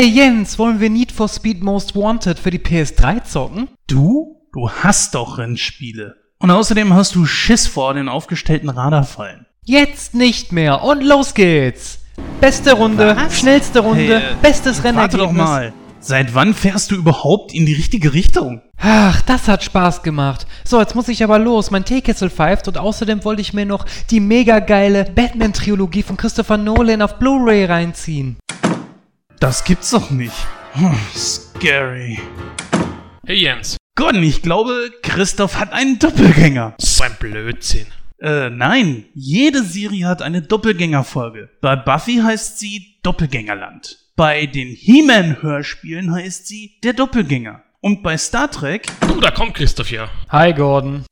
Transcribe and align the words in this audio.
Hey 0.00 0.06
Jens, 0.06 0.60
wollen 0.60 0.78
wir 0.78 0.90
Need 0.90 1.10
for 1.10 1.26
Speed 1.26 1.60
Most 1.60 1.96
Wanted 1.96 2.38
für 2.38 2.52
die 2.52 2.60
PS3 2.60 3.24
zocken? 3.24 3.66
Du? 3.88 4.36
Du 4.52 4.70
hast 4.70 5.16
doch 5.16 5.38
Rennspiele. 5.38 6.14
Und 6.38 6.52
außerdem 6.52 6.94
hast 6.94 7.16
du 7.16 7.26
Schiss 7.26 7.66
vor 7.66 7.94
den 7.94 8.08
aufgestellten 8.08 8.68
Radarfallen. 8.68 9.46
Jetzt 9.64 10.14
nicht 10.14 10.52
mehr 10.52 10.84
und 10.84 11.02
los 11.02 11.34
geht's! 11.34 11.98
Beste 12.40 12.74
Runde, 12.74 13.16
Was? 13.16 13.40
schnellste 13.40 13.80
Runde, 13.80 14.20
Hey, 14.20 14.34
äh, 14.34 14.36
bestes 14.40 14.76
Warte 14.84 14.88
Rennergebnis. 14.88 15.20
doch 15.20 15.32
mal. 15.32 15.72
Seit 15.98 16.32
wann 16.32 16.54
fährst 16.54 16.92
du 16.92 16.94
überhaupt 16.94 17.52
in 17.52 17.66
die 17.66 17.74
richtige 17.74 18.14
Richtung? 18.14 18.62
Ach, 18.80 19.20
das 19.22 19.48
hat 19.48 19.64
Spaß 19.64 20.04
gemacht. 20.04 20.46
So, 20.64 20.78
jetzt 20.78 20.94
muss 20.94 21.08
ich 21.08 21.24
aber 21.24 21.40
los. 21.40 21.72
Mein 21.72 21.84
Teekessel 21.84 22.30
pfeift 22.30 22.68
und 22.68 22.78
außerdem 22.78 23.24
wollte 23.24 23.42
ich 23.42 23.52
mir 23.52 23.66
noch 23.66 23.84
die 24.12 24.20
mega 24.20 24.60
geile 24.60 25.06
Batman-Trilogie 25.06 26.04
von 26.04 26.16
Christopher 26.16 26.56
Nolan 26.56 27.02
auf 27.02 27.18
Blu-ray 27.18 27.64
reinziehen. 27.64 28.36
Das 29.40 29.64
gibt's 29.64 29.90
doch 29.90 30.10
nicht. 30.10 30.32
Hm, 30.72 30.96
scary. 31.14 32.18
Hey 33.26 33.36
Jens, 33.42 33.76
Gordon, 33.96 34.22
ich 34.22 34.42
glaube, 34.42 34.90
Christoph 35.02 35.56
hat 35.56 35.72
einen 35.72 35.98
Doppelgänger. 35.98 36.74
so 36.78 37.04
ein 37.04 37.16
Blödsinn. 37.18 37.86
Äh, 38.20 38.50
nein. 38.50 39.04
Jede 39.14 39.62
Serie 39.62 40.06
hat 40.06 40.22
eine 40.22 40.42
Doppelgängerfolge. 40.42 41.50
Bei 41.60 41.76
Buffy 41.76 42.16
heißt 42.16 42.58
sie 42.58 42.98
Doppelgängerland. 43.02 43.98
Bei 44.16 44.46
den 44.46 44.68
He-Man-Hörspielen 44.68 46.12
heißt 46.12 46.46
sie 46.48 46.72
Der 46.82 46.92
Doppelgänger. 46.94 47.62
Und 47.80 48.02
bei 48.02 48.18
Star 48.18 48.50
Trek, 48.50 48.88
Du, 49.06 49.20
da 49.20 49.30
kommt 49.30 49.54
Christoph 49.54 49.92
ja. 49.92 50.08
Hi, 50.30 50.52
Gordon. 50.52 51.04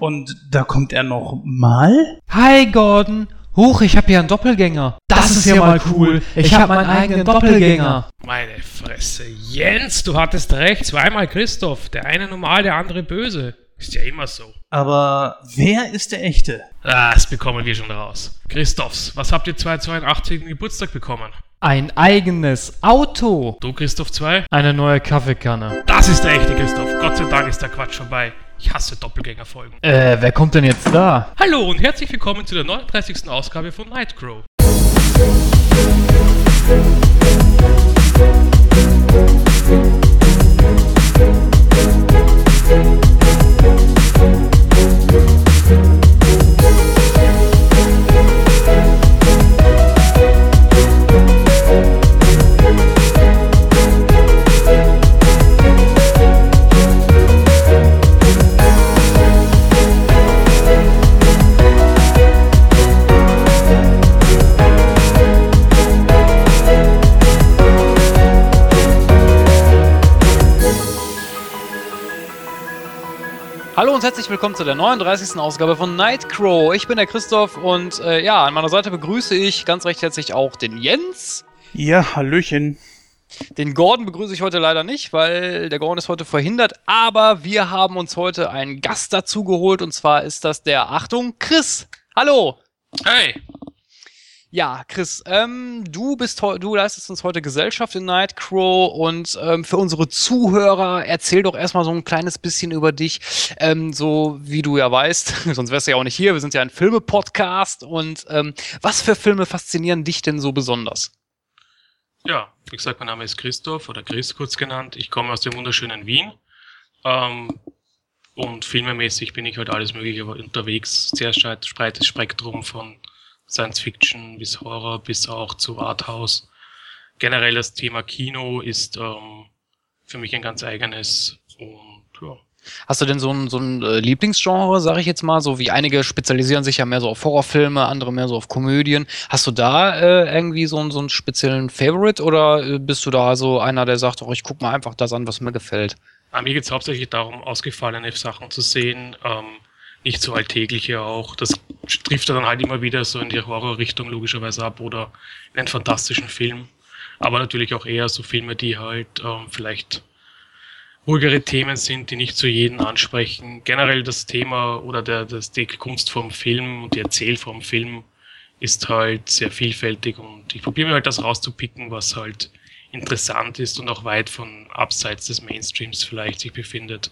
und 0.00 0.36
da 0.50 0.64
kommt 0.64 0.92
er 0.92 1.02
noch 1.02 1.40
mal? 1.44 2.18
Hi, 2.28 2.66
Gordon. 2.66 3.28
Huch, 3.60 3.82
ich 3.82 3.94
habe 3.94 4.06
hier 4.06 4.20
einen 4.20 4.28
Doppelgänger. 4.28 4.96
Das, 5.06 5.32
ist 5.32 5.44
ja 5.44 5.56
mal 5.56 5.78
cool. 5.92 6.22
Ich 6.34 6.54
habe 6.54 6.76
meinen 6.76 6.88
eigenen 6.88 7.26
Doppelgänger. 7.26 8.08
Meine 8.24 8.58
Fresse. 8.62 9.24
Jens, 9.50 10.02
du 10.02 10.16
hattest 10.16 10.54
recht. 10.54 10.86
Zweimal 10.86 11.26
Christoph. 11.26 11.90
Der 11.90 12.06
eine 12.06 12.26
normal, 12.26 12.62
der 12.62 12.76
andere 12.76 13.02
böse. 13.02 13.54
Ist 13.76 13.92
ja 13.92 14.00
immer 14.00 14.26
so. 14.26 14.44
Aber 14.70 15.40
wer 15.56 15.92
ist 15.92 16.10
der 16.12 16.24
echte? 16.24 16.62
Ah, 16.84 17.12
das 17.12 17.28
bekommen 17.28 17.66
wir 17.66 17.74
schon 17.74 17.90
raus. 17.90 18.40
Christophs, 18.48 19.14
was 19.14 19.30
habt 19.30 19.46
ihr 19.46 19.58
282. 19.58 20.46
Geburtstag 20.46 20.94
bekommen? 20.94 21.30
Ein 21.60 21.94
eigenes 21.98 22.82
Auto. 22.82 23.58
Du, 23.60 23.74
Christoph 23.74 24.10
2? 24.10 24.46
Eine 24.50 24.72
neue 24.72 25.00
Kaffeekanne. 25.00 25.82
Das 25.84 26.08
ist 26.08 26.24
der 26.24 26.32
echte 26.32 26.54
Christoph. 26.54 26.88
Gott 27.02 27.18
sei 27.18 27.24
Dank 27.24 27.46
ist 27.46 27.60
der 27.60 27.68
Quatsch 27.68 27.96
vorbei. 27.96 28.32
Ich 28.62 28.72
hasse 28.74 28.96
Doppelgängerfolgen. 28.96 29.82
Äh, 29.82 30.18
wer 30.20 30.32
kommt 30.32 30.54
denn 30.54 30.64
jetzt 30.64 30.86
da? 30.92 31.32
Hallo 31.38 31.70
und 31.70 31.80
herzlich 31.80 32.12
willkommen 32.12 32.44
zu 32.44 32.54
der 32.54 32.64
39. 32.64 33.28
Ausgabe 33.28 33.72
von 33.72 33.88
Nightcrow. 33.88 34.44
Hallo 73.80 73.94
und 73.94 74.04
herzlich 74.04 74.28
willkommen 74.28 74.54
zu 74.54 74.62
der 74.62 74.74
39. 74.74 75.40
Ausgabe 75.40 75.74
von 75.74 75.96
Nightcrow. 75.96 76.74
Ich 76.74 76.86
bin 76.86 76.98
der 76.98 77.06
Christoph 77.06 77.56
und 77.56 77.98
äh, 78.00 78.22
ja, 78.22 78.44
an 78.44 78.52
meiner 78.52 78.68
Seite 78.68 78.90
begrüße 78.90 79.34
ich 79.34 79.64
ganz 79.64 79.86
recht 79.86 80.02
herzlich 80.02 80.34
auch 80.34 80.54
den 80.54 80.76
Jens. 80.76 81.46
Ja, 81.72 82.14
Hallöchen. 82.14 82.76
Den 83.56 83.72
Gordon 83.72 84.04
begrüße 84.04 84.34
ich 84.34 84.42
heute 84.42 84.58
leider 84.58 84.84
nicht, 84.84 85.14
weil 85.14 85.70
der 85.70 85.78
Gordon 85.78 85.96
ist 85.96 86.10
heute 86.10 86.26
verhindert. 86.26 86.74
Aber 86.84 87.42
wir 87.42 87.70
haben 87.70 87.96
uns 87.96 88.18
heute 88.18 88.50
einen 88.50 88.82
Gast 88.82 89.14
dazu 89.14 89.44
geholt 89.44 89.80
und 89.80 89.94
zwar 89.94 90.24
ist 90.24 90.44
das 90.44 90.62
der, 90.62 90.90
Achtung, 90.90 91.36
Chris. 91.38 91.88
Hallo. 92.14 92.58
Hey! 93.02 93.40
Ja, 94.52 94.82
Chris, 94.88 95.22
ähm, 95.26 95.84
du 95.88 96.16
bist 96.16 96.42
du 96.42 96.74
leistest 96.74 97.08
uns 97.08 97.22
heute 97.22 97.40
Gesellschaft 97.40 97.94
in 97.94 98.04
Nightcrow 98.04 98.92
und 98.92 99.38
ähm, 99.40 99.62
für 99.62 99.76
unsere 99.76 100.08
Zuhörer 100.08 101.06
erzähl 101.06 101.44
doch 101.44 101.54
erstmal 101.54 101.84
so 101.84 101.92
ein 101.92 102.02
kleines 102.02 102.36
bisschen 102.36 102.72
über 102.72 102.90
dich, 102.90 103.20
ähm, 103.58 103.92
so 103.92 104.40
wie 104.42 104.62
du 104.62 104.76
ja 104.76 104.90
weißt, 104.90 105.54
sonst 105.54 105.70
wärst 105.70 105.86
du 105.86 105.92
ja 105.92 105.96
auch 105.96 106.02
nicht 106.02 106.16
hier. 106.16 106.34
Wir 106.34 106.40
sind 106.40 106.52
ja 106.54 106.62
ein 106.62 106.70
Filme-Podcast 106.70 107.84
und 107.84 108.26
ähm, 108.28 108.54
was 108.82 109.02
für 109.02 109.14
Filme 109.14 109.46
faszinieren 109.46 110.02
dich 110.02 110.20
denn 110.20 110.40
so 110.40 110.50
besonders? 110.50 111.12
Ja, 112.26 112.52
wie 112.70 112.76
gesagt, 112.76 112.98
mein 112.98 113.06
Name 113.06 113.22
ist 113.22 113.36
Christoph 113.36 113.88
oder 113.88 114.02
Chris 114.02 114.34
kurz 114.34 114.56
genannt. 114.56 114.96
Ich 114.96 115.12
komme 115.12 115.32
aus 115.32 115.42
dem 115.42 115.54
wunderschönen 115.54 116.06
Wien. 116.06 116.32
Ähm, 117.04 117.56
und 118.34 118.64
filmemäßig 118.64 119.32
bin 119.32 119.46
ich 119.46 119.58
halt 119.58 119.70
alles 119.70 119.94
Mögliche 119.94 120.24
unterwegs. 120.24 121.10
Sehr 121.10 121.30
breit- 121.30 121.72
breites 121.74 122.06
Spektrum 122.06 122.62
von 122.62 122.96
Science 123.50 123.80
Fiction 123.80 124.38
bis 124.38 124.60
Horror 124.60 125.02
bis 125.02 125.28
auch 125.28 125.54
zu 125.54 125.78
Arthouse. 125.78 126.48
Generell 127.18 127.54
das 127.54 127.74
Thema 127.74 128.02
Kino 128.02 128.60
ist 128.60 128.96
ähm, 128.96 129.46
für 130.04 130.18
mich 130.18 130.34
ein 130.34 130.42
ganz 130.42 130.62
eigenes 130.64 131.38
und 131.58 132.04
ja. 132.22 132.36
Hast 132.86 133.00
du 133.00 133.06
denn 133.06 133.18
so 133.18 133.32
ein, 133.32 133.48
so 133.48 133.56
ein 133.58 133.82
äh, 133.82 134.00
Lieblingsgenre, 134.00 134.80
sag 134.80 134.98
ich 134.98 135.06
jetzt 135.06 135.22
mal, 135.22 135.40
so 135.40 135.58
wie 135.58 135.70
einige 135.70 136.04
spezialisieren 136.04 136.62
sich 136.62 136.76
ja 136.76 136.84
mehr 136.84 137.00
so 137.00 137.08
auf 137.08 137.24
Horrorfilme, 137.24 137.86
andere 137.86 138.12
mehr 138.12 138.28
so 138.28 138.36
auf 138.36 138.48
Komödien. 138.48 139.06
Hast 139.30 139.46
du 139.46 139.50
da 139.50 139.98
äh, 139.98 140.34
irgendwie 140.34 140.66
so, 140.66 140.78
einen- 140.78 140.90
so 140.90 140.98
einen 140.98 141.08
speziellen 141.08 141.70
Favorite 141.70 142.22
oder 142.22 142.62
äh, 142.62 142.78
bist 142.78 143.04
du 143.06 143.10
da 143.10 143.34
so 143.34 143.60
einer, 143.60 143.86
der 143.86 143.98
sagt, 143.98 144.20
oh, 144.20 144.30
ich 144.32 144.42
guck 144.42 144.60
mal 144.60 144.74
einfach 144.74 144.94
das 144.94 145.12
an, 145.14 145.26
was 145.26 145.40
mir 145.40 145.52
gefällt? 145.52 145.96
Aber 146.32 146.42
mir 146.42 146.52
geht 146.52 146.64
es 146.64 146.70
hauptsächlich 146.70 147.08
darum, 147.08 147.42
ausgefallene 147.42 148.12
Sachen 148.12 148.50
zu 148.50 148.60
sehen, 148.60 149.16
ähm, 149.24 149.46
nicht 150.04 150.22
so 150.22 150.34
alltägliche 150.34 151.00
auch. 151.00 151.36
Das 151.36 151.52
trifft 152.04 152.28
dann 152.28 152.46
halt 152.46 152.62
immer 152.62 152.82
wieder 152.82 153.04
so 153.04 153.20
in 153.20 153.28
die 153.28 153.40
Horrorrichtung 153.40 154.08
logischerweise 154.08 154.64
ab 154.64 154.80
oder 154.80 155.12
in 155.52 155.60
einen 155.60 155.68
fantastischen 155.68 156.28
Film. 156.28 156.68
Aber 157.18 157.38
natürlich 157.38 157.74
auch 157.74 157.86
eher 157.86 158.08
so 158.08 158.22
Filme, 158.22 158.56
die 158.56 158.78
halt 158.78 159.22
ähm, 159.22 159.46
vielleicht 159.50 160.02
ruhigere 161.06 161.42
Themen 161.42 161.76
sind, 161.76 162.10
die 162.10 162.16
nicht 162.16 162.36
zu 162.36 162.46
jedem 162.46 162.80
ansprechen. 162.80 163.62
Generell 163.64 164.02
das 164.02 164.26
Thema 164.26 164.76
oder 164.76 165.02
der, 165.02 165.24
das, 165.24 165.50
die 165.50 165.66
Kunst 165.66 166.10
vom 166.10 166.30
Film 166.30 166.84
und 166.84 166.94
die 166.94 167.00
Erzählform 167.00 167.62
Film 167.62 168.04
ist 168.60 168.88
halt 168.88 169.28
sehr 169.28 169.50
vielfältig 169.50 170.18
und 170.18 170.54
ich 170.54 170.62
probiere 170.62 170.88
mir 170.88 170.94
halt 170.94 171.06
das 171.06 171.22
rauszupicken, 171.22 171.90
was 171.90 172.16
halt 172.16 172.50
interessant 172.92 173.58
ist 173.58 173.80
und 173.80 173.88
auch 173.88 174.04
weit 174.04 174.28
von 174.28 174.66
abseits 174.70 175.26
des 175.26 175.42
Mainstreams 175.42 176.04
vielleicht 176.04 176.40
sich 176.40 176.52
befindet. 176.52 177.10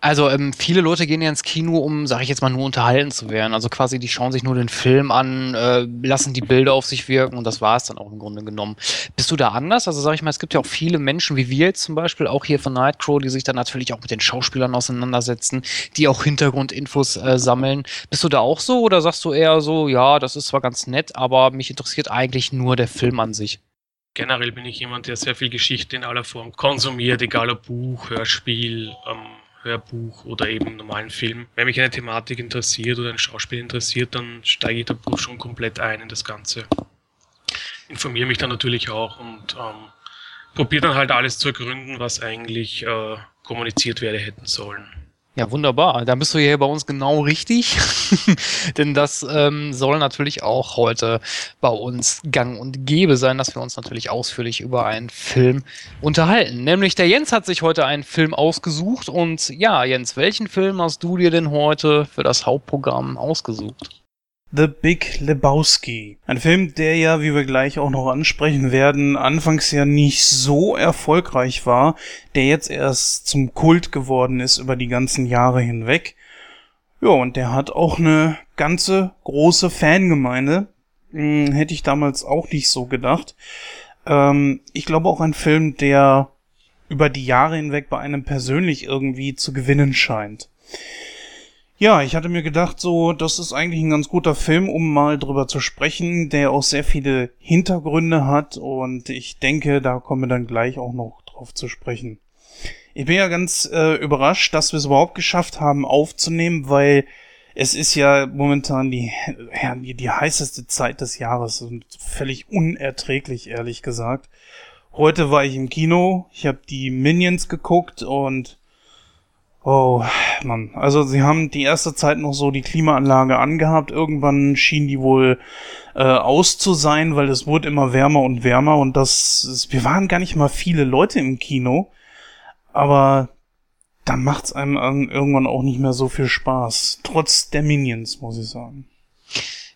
Also 0.00 0.30
ähm, 0.30 0.52
viele 0.52 0.80
Leute 0.80 1.08
gehen 1.08 1.20
ja 1.20 1.28
ins 1.28 1.42
Kino, 1.42 1.78
um, 1.78 2.06
sag 2.06 2.22
ich 2.22 2.28
jetzt 2.28 2.40
mal, 2.40 2.50
nur 2.50 2.64
unterhalten 2.64 3.10
zu 3.10 3.30
werden. 3.30 3.52
Also 3.52 3.68
quasi, 3.68 3.98
die 3.98 4.06
schauen 4.06 4.30
sich 4.30 4.44
nur 4.44 4.54
den 4.54 4.68
Film 4.68 5.10
an, 5.10 5.54
äh, 5.54 5.88
lassen 6.06 6.32
die 6.34 6.40
Bilder 6.40 6.72
auf 6.72 6.86
sich 6.86 7.08
wirken 7.08 7.36
und 7.36 7.42
das 7.42 7.60
war 7.60 7.76
es 7.76 7.84
dann 7.84 7.98
auch 7.98 8.12
im 8.12 8.20
Grunde 8.20 8.44
genommen. 8.44 8.76
Bist 9.16 9.28
du 9.32 9.36
da 9.36 9.48
anders? 9.48 9.88
Also 9.88 10.00
sag 10.00 10.14
ich 10.14 10.22
mal, 10.22 10.30
es 10.30 10.38
gibt 10.38 10.54
ja 10.54 10.60
auch 10.60 10.66
viele 10.66 11.00
Menschen 11.00 11.36
wie 11.36 11.48
wir 11.48 11.66
jetzt 11.66 11.82
zum 11.82 11.96
Beispiel, 11.96 12.28
auch 12.28 12.44
hier 12.44 12.60
von 12.60 12.74
Nightcrow, 12.74 13.20
die 13.20 13.28
sich 13.28 13.42
dann 13.42 13.56
natürlich 13.56 13.92
auch 13.92 14.00
mit 14.00 14.12
den 14.12 14.20
Schauspielern 14.20 14.74
auseinandersetzen, 14.76 15.62
die 15.96 16.06
auch 16.06 16.22
Hintergrundinfos 16.22 17.16
äh, 17.16 17.36
sammeln. 17.36 17.82
Bist 18.08 18.22
du 18.22 18.28
da 18.28 18.38
auch 18.38 18.60
so 18.60 18.82
oder 18.82 19.00
sagst 19.00 19.24
du 19.24 19.32
eher 19.32 19.60
so, 19.60 19.88
ja, 19.88 20.20
das 20.20 20.36
ist 20.36 20.46
zwar 20.46 20.60
ganz 20.60 20.86
nett, 20.86 21.16
aber 21.16 21.50
mich 21.50 21.70
interessiert 21.70 22.08
eigentlich 22.08 22.52
nur 22.52 22.76
der 22.76 22.88
Film 22.88 23.18
an 23.18 23.34
sich? 23.34 23.58
Generell 24.14 24.52
bin 24.52 24.64
ich 24.64 24.78
jemand, 24.78 25.08
der 25.08 25.16
sehr 25.16 25.34
viel 25.34 25.50
Geschichte 25.50 25.96
in 25.96 26.04
aller 26.04 26.24
Form 26.24 26.52
konsumiert, 26.52 27.20
egal 27.20 27.50
ob 27.50 27.66
Buch, 27.66 28.10
Hörspiel, 28.10 28.92
ähm, 29.08 29.37
Hörbuch 29.62 30.24
oder 30.24 30.48
eben 30.48 30.76
normalen 30.76 31.10
Film. 31.10 31.46
Wenn 31.54 31.66
mich 31.66 31.80
eine 31.80 31.90
Thematik 31.90 32.38
interessiert 32.38 32.98
oder 32.98 33.10
ein 33.10 33.18
Schauspiel 33.18 33.58
interessiert, 33.58 34.14
dann 34.14 34.40
steige 34.44 34.80
ich 34.80 34.86
da 34.86 34.96
schon 35.16 35.38
komplett 35.38 35.80
ein 35.80 36.00
in 36.00 36.08
das 36.08 36.24
Ganze. 36.24 36.66
Informiere 37.88 38.26
mich 38.26 38.38
dann 38.38 38.50
natürlich 38.50 38.90
auch 38.90 39.18
und 39.18 39.56
ähm, 39.58 39.90
probiere 40.54 40.82
dann 40.82 40.94
halt 40.94 41.10
alles 41.10 41.38
zu 41.38 41.48
ergründen, 41.48 41.98
was 41.98 42.22
eigentlich 42.22 42.84
äh, 42.84 43.16
kommuniziert 43.42 44.00
werde 44.00 44.18
hätten 44.18 44.46
sollen. 44.46 45.07
Ja, 45.38 45.52
wunderbar. 45.52 46.04
Da 46.04 46.16
bist 46.16 46.34
du 46.34 46.38
hier 46.38 46.58
bei 46.58 46.66
uns 46.66 46.84
genau 46.84 47.20
richtig. 47.20 47.78
Denn 48.76 48.92
das 48.92 49.24
ähm, 49.30 49.72
soll 49.72 50.00
natürlich 50.00 50.42
auch 50.42 50.76
heute 50.76 51.20
bei 51.60 51.68
uns 51.68 52.22
gang 52.28 52.58
und 52.58 52.86
gäbe 52.86 53.16
sein, 53.16 53.38
dass 53.38 53.54
wir 53.54 53.62
uns 53.62 53.76
natürlich 53.76 54.10
ausführlich 54.10 54.60
über 54.60 54.84
einen 54.86 55.10
Film 55.10 55.62
unterhalten. 56.00 56.64
Nämlich 56.64 56.96
der 56.96 57.06
Jens 57.06 57.30
hat 57.30 57.46
sich 57.46 57.62
heute 57.62 57.86
einen 57.86 58.02
Film 58.02 58.34
ausgesucht. 58.34 59.08
Und 59.08 59.50
ja, 59.50 59.84
Jens, 59.84 60.16
welchen 60.16 60.48
Film 60.48 60.82
hast 60.82 61.04
du 61.04 61.16
dir 61.16 61.30
denn 61.30 61.52
heute 61.52 62.04
für 62.06 62.24
das 62.24 62.44
Hauptprogramm 62.44 63.16
ausgesucht? 63.16 64.02
The 64.50 64.66
Big 64.66 65.20
Lebowski. 65.20 66.16
Ein 66.26 66.38
Film, 66.38 66.74
der 66.74 66.96
ja, 66.96 67.20
wie 67.20 67.34
wir 67.34 67.44
gleich 67.44 67.78
auch 67.78 67.90
noch 67.90 68.08
ansprechen 68.08 68.72
werden, 68.72 69.16
anfangs 69.16 69.70
ja 69.72 69.84
nicht 69.84 70.24
so 70.24 70.74
erfolgreich 70.74 71.66
war, 71.66 71.96
der 72.34 72.46
jetzt 72.46 72.70
erst 72.70 73.26
zum 73.26 73.52
Kult 73.52 73.92
geworden 73.92 74.40
ist 74.40 74.56
über 74.56 74.74
die 74.74 74.88
ganzen 74.88 75.26
Jahre 75.26 75.60
hinweg. 75.60 76.16
Ja, 77.02 77.10
und 77.10 77.36
der 77.36 77.52
hat 77.52 77.70
auch 77.70 77.98
eine 77.98 78.38
ganze 78.56 79.12
große 79.24 79.68
Fangemeinde. 79.68 80.68
Hm, 81.12 81.52
hätte 81.52 81.74
ich 81.74 81.82
damals 81.82 82.24
auch 82.24 82.50
nicht 82.50 82.68
so 82.68 82.86
gedacht. 82.86 83.36
Ähm, 84.06 84.60
ich 84.72 84.86
glaube 84.86 85.08
auch 85.08 85.20
ein 85.20 85.34
Film, 85.34 85.76
der 85.76 86.30
über 86.88 87.10
die 87.10 87.26
Jahre 87.26 87.56
hinweg 87.56 87.90
bei 87.90 87.98
einem 87.98 88.24
persönlich 88.24 88.84
irgendwie 88.84 89.34
zu 89.34 89.52
gewinnen 89.52 89.92
scheint. 89.92 90.48
Ja, 91.80 92.02
ich 92.02 92.16
hatte 92.16 92.28
mir 92.28 92.42
gedacht, 92.42 92.80
so, 92.80 93.12
das 93.12 93.38
ist 93.38 93.52
eigentlich 93.52 93.80
ein 93.80 93.90
ganz 93.90 94.08
guter 94.08 94.34
Film, 94.34 94.68
um 94.68 94.92
mal 94.92 95.16
drüber 95.16 95.46
zu 95.46 95.60
sprechen, 95.60 96.28
der 96.28 96.50
auch 96.50 96.64
sehr 96.64 96.82
viele 96.82 97.30
Hintergründe 97.38 98.26
hat 98.26 98.56
und 98.56 99.08
ich 99.10 99.38
denke, 99.38 99.80
da 99.80 100.00
kommen 100.00 100.22
wir 100.22 100.26
dann 100.26 100.48
gleich 100.48 100.76
auch 100.76 100.92
noch 100.92 101.22
drauf 101.22 101.54
zu 101.54 101.68
sprechen. 101.68 102.18
Ich 102.94 103.04
bin 103.04 103.14
ja 103.14 103.28
ganz 103.28 103.70
äh, 103.72 103.94
überrascht, 103.94 104.52
dass 104.54 104.72
wir 104.72 104.78
es 104.78 104.86
überhaupt 104.86 105.14
geschafft 105.14 105.60
haben 105.60 105.86
aufzunehmen, 105.86 106.68
weil 106.68 107.04
es 107.54 107.74
ist 107.74 107.94
ja 107.94 108.26
momentan 108.26 108.90
die, 108.90 109.12
ja, 109.62 109.76
die, 109.76 109.94
die 109.94 110.10
heißeste 110.10 110.66
Zeit 110.66 111.00
des 111.00 111.20
Jahres 111.20 111.62
und 111.62 111.84
völlig 112.00 112.48
unerträglich, 112.48 113.50
ehrlich 113.50 113.82
gesagt. 113.82 114.28
Heute 114.92 115.30
war 115.30 115.44
ich 115.44 115.54
im 115.54 115.68
Kino, 115.68 116.26
ich 116.32 116.44
habe 116.44 116.58
die 116.68 116.90
Minions 116.90 117.48
geguckt 117.48 118.02
und 118.02 118.58
oh 119.68 120.02
Mann, 120.44 120.70
also 120.72 121.02
sie 121.02 121.20
haben 121.20 121.50
die 121.50 121.62
erste 121.62 121.94
Zeit 121.94 122.16
noch 122.16 122.32
so 122.32 122.50
die 122.50 122.62
Klimaanlage 122.62 123.38
angehabt, 123.38 123.90
irgendwann 123.90 124.56
schien 124.56 124.88
die 124.88 124.98
wohl 124.98 125.38
äh, 125.94 126.04
aus 126.04 126.56
zu 126.56 126.72
sein, 126.72 127.16
weil 127.16 127.28
es 127.28 127.46
wurde 127.46 127.68
immer 127.68 127.92
wärmer 127.92 128.22
und 128.22 128.44
wärmer 128.44 128.78
und 128.78 128.96
das, 128.96 129.68
wir 129.70 129.84
waren 129.84 130.08
gar 130.08 130.20
nicht 130.20 130.36
mal 130.36 130.48
viele 130.48 130.84
Leute 130.84 131.18
im 131.18 131.38
Kino, 131.38 131.90
aber 132.72 133.28
dann 134.06 134.24
macht's 134.24 134.54
einem 134.54 135.10
irgendwann 135.10 135.46
auch 135.46 135.62
nicht 135.62 135.80
mehr 135.80 135.92
so 135.92 136.08
viel 136.08 136.28
Spaß, 136.28 137.00
trotz 137.02 137.50
der 137.50 137.62
Minions, 137.62 138.22
muss 138.22 138.38
ich 138.38 138.48
sagen. 138.48 138.86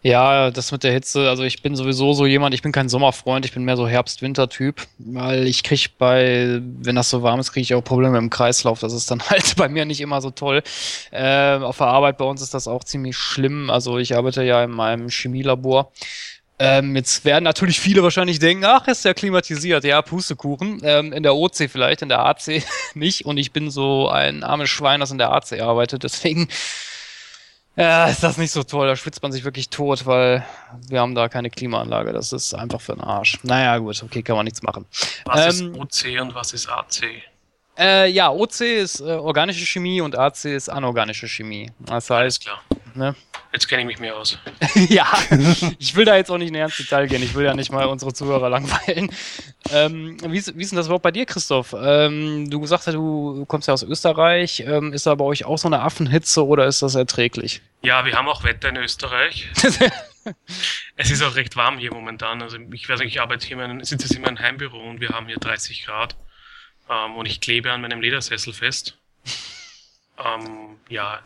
Ja, 0.04 0.50
das 0.50 0.72
mit 0.72 0.82
der 0.82 0.90
Hitze, 0.92 1.28
also 1.28 1.44
ich 1.44 1.62
bin 1.62 1.76
sowieso 1.76 2.12
so 2.12 2.26
jemand, 2.26 2.54
ich 2.54 2.62
bin 2.62 2.72
kein 2.72 2.88
Sommerfreund, 2.88 3.44
ich 3.44 3.52
bin 3.52 3.62
mehr 3.62 3.76
so 3.76 3.86
Herbst-Winter-Typ, 3.86 4.82
weil 4.98 5.46
ich 5.46 5.62
kriege 5.62 5.90
bei, 5.96 6.60
wenn 6.60 6.96
das 6.96 7.08
so 7.08 7.22
warm 7.22 7.38
ist, 7.38 7.52
kriege 7.52 7.62
ich 7.62 7.74
auch 7.76 7.84
Probleme 7.84 8.18
im 8.18 8.28
Kreislauf. 8.28 8.80
Das 8.80 8.92
ist 8.92 9.08
dann 9.12 9.22
halt 9.30 9.54
bei 9.56 9.68
mir 9.68 9.84
nicht 9.84 10.00
immer 10.00 10.20
so 10.20 10.30
toll. 10.30 10.64
Äh, 11.12 11.54
auf 11.58 11.78
der 11.78 11.86
Arbeit 11.86 12.18
bei 12.18 12.24
uns 12.24 12.42
ist 12.42 12.52
das 12.52 12.66
auch 12.66 12.82
ziemlich 12.82 13.16
schlimm. 13.16 13.70
Also 13.70 13.98
ich 13.98 14.16
arbeite 14.16 14.42
ja 14.42 14.64
in 14.64 14.72
meinem 14.72 15.08
Chemielabor. 15.08 15.92
Ähm, 16.58 16.96
jetzt 16.96 17.24
werden 17.24 17.44
natürlich 17.44 17.78
viele 17.78 18.02
wahrscheinlich 18.02 18.40
denken, 18.40 18.64
ach, 18.64 18.88
ist 18.88 19.04
ja 19.04 19.14
klimatisiert. 19.14 19.84
Ja, 19.84 20.02
Pustekuchen. 20.02 20.80
Ähm, 20.82 21.12
in 21.12 21.22
der 21.22 21.36
OC 21.36 21.70
vielleicht, 21.70 22.02
in 22.02 22.08
der 22.08 22.24
AC 22.26 22.64
nicht. 22.94 23.24
Und 23.24 23.36
ich 23.36 23.52
bin 23.52 23.70
so 23.70 24.08
ein 24.08 24.42
armes 24.42 24.68
Schwein, 24.68 24.98
das 24.98 25.12
in 25.12 25.18
der 25.18 25.32
AC 25.32 25.60
arbeitet. 25.60 26.02
Deswegen 26.02 26.48
ja, 27.76 28.06
ist 28.06 28.22
das 28.22 28.36
nicht 28.38 28.50
so 28.50 28.62
toll. 28.62 28.86
Da 28.86 28.96
schwitzt 28.96 29.22
man 29.22 29.32
sich 29.32 29.44
wirklich 29.44 29.70
tot, 29.70 30.06
weil 30.06 30.44
wir 30.88 31.00
haben 31.00 31.14
da 31.14 31.28
keine 31.28 31.50
Klimaanlage. 31.50 32.12
Das 32.12 32.32
ist 32.32 32.54
einfach 32.54 32.80
für 32.80 32.92
den 32.92 33.02
Arsch. 33.02 33.38
Naja, 33.42 33.78
gut, 33.78 34.02
okay, 34.02 34.22
kann 34.22 34.36
man 34.36 34.44
nichts 34.44 34.62
machen. 34.62 34.84
Was 35.24 35.60
ähm, 35.60 35.74
ist 35.74 36.06
OC 36.06 36.20
und 36.20 36.34
was 36.34 36.52
ist 36.52 36.68
AC? 36.68 37.02
Äh, 37.78 38.10
ja, 38.10 38.30
OC 38.30 38.60
ist 38.60 39.00
äh, 39.00 39.04
organische 39.04 39.64
Chemie 39.64 40.00
und 40.02 40.16
AC 40.16 40.44
ist 40.46 40.68
anorganische 40.68 41.26
Chemie. 41.26 41.70
Das 41.78 42.10
heißt, 42.10 42.10
Alles 42.10 42.40
klar. 42.40 42.62
Ne? 42.94 43.14
Jetzt 43.52 43.68
kenne 43.68 43.82
ich 43.82 43.86
mich 43.86 43.98
mehr 43.98 44.16
aus. 44.16 44.38
ja, 44.88 45.06
ich 45.78 45.94
will 45.94 46.06
da 46.06 46.16
jetzt 46.16 46.30
auch 46.30 46.38
nicht 46.38 46.52
näher 46.52 46.66
ins 46.66 46.76
Detail 46.78 47.06
gehen. 47.06 47.22
Ich 47.22 47.34
will 47.34 47.44
ja 47.44 47.54
nicht 47.54 47.70
mal 47.70 47.84
unsere 47.84 48.14
Zuhörer 48.14 48.48
langweilen. 48.48 49.10
Ähm, 49.70 50.16
wie, 50.26 50.38
ist, 50.38 50.56
wie 50.56 50.62
ist 50.62 50.72
denn 50.72 50.78
das 50.78 50.86
überhaupt 50.86 51.02
bei 51.02 51.10
dir, 51.10 51.26
Christoph? 51.26 51.74
Ähm, 51.78 52.48
du 52.48 52.64
sagst 52.66 52.86
ja, 52.86 52.94
du 52.94 53.44
kommst 53.46 53.68
ja 53.68 53.74
aus 53.74 53.82
Österreich. 53.82 54.60
Ähm, 54.60 54.92
ist 54.92 55.06
da 55.06 55.14
bei 55.14 55.24
euch 55.24 55.44
auch 55.44 55.58
so 55.58 55.68
eine 55.68 55.80
Affenhitze 55.80 56.46
oder 56.46 56.66
ist 56.66 56.80
das 56.80 56.94
erträglich? 56.94 57.60
Ja, 57.82 58.06
wir 58.06 58.14
haben 58.14 58.28
auch 58.28 58.42
Wetter 58.42 58.70
in 58.70 58.76
Österreich. 58.76 59.48
es 60.96 61.10
ist 61.10 61.22
auch 61.22 61.36
recht 61.36 61.54
warm 61.54 61.76
hier 61.76 61.92
momentan. 61.92 62.40
Also 62.40 62.56
ich 62.72 62.88
weiß 62.88 63.00
nicht, 63.00 63.14
ich 63.14 63.20
arbeite 63.20 63.46
hier, 63.46 63.58
in, 63.62 63.84
sitze 63.84 64.06
jetzt 64.06 64.16
in 64.16 64.22
meinem 64.22 64.38
Heimbüro 64.38 64.78
und 64.78 65.00
wir 65.00 65.10
haben 65.10 65.26
hier 65.26 65.38
30 65.38 65.84
Grad. 65.84 66.16
Ähm, 66.88 67.16
und 67.16 67.26
ich 67.26 67.40
klebe 67.40 67.70
an 67.70 67.82
meinem 67.82 68.00
Ledersessel 68.00 68.52
fest. 68.52 68.98
Ähm, 70.22 70.76
ja, 70.88 71.20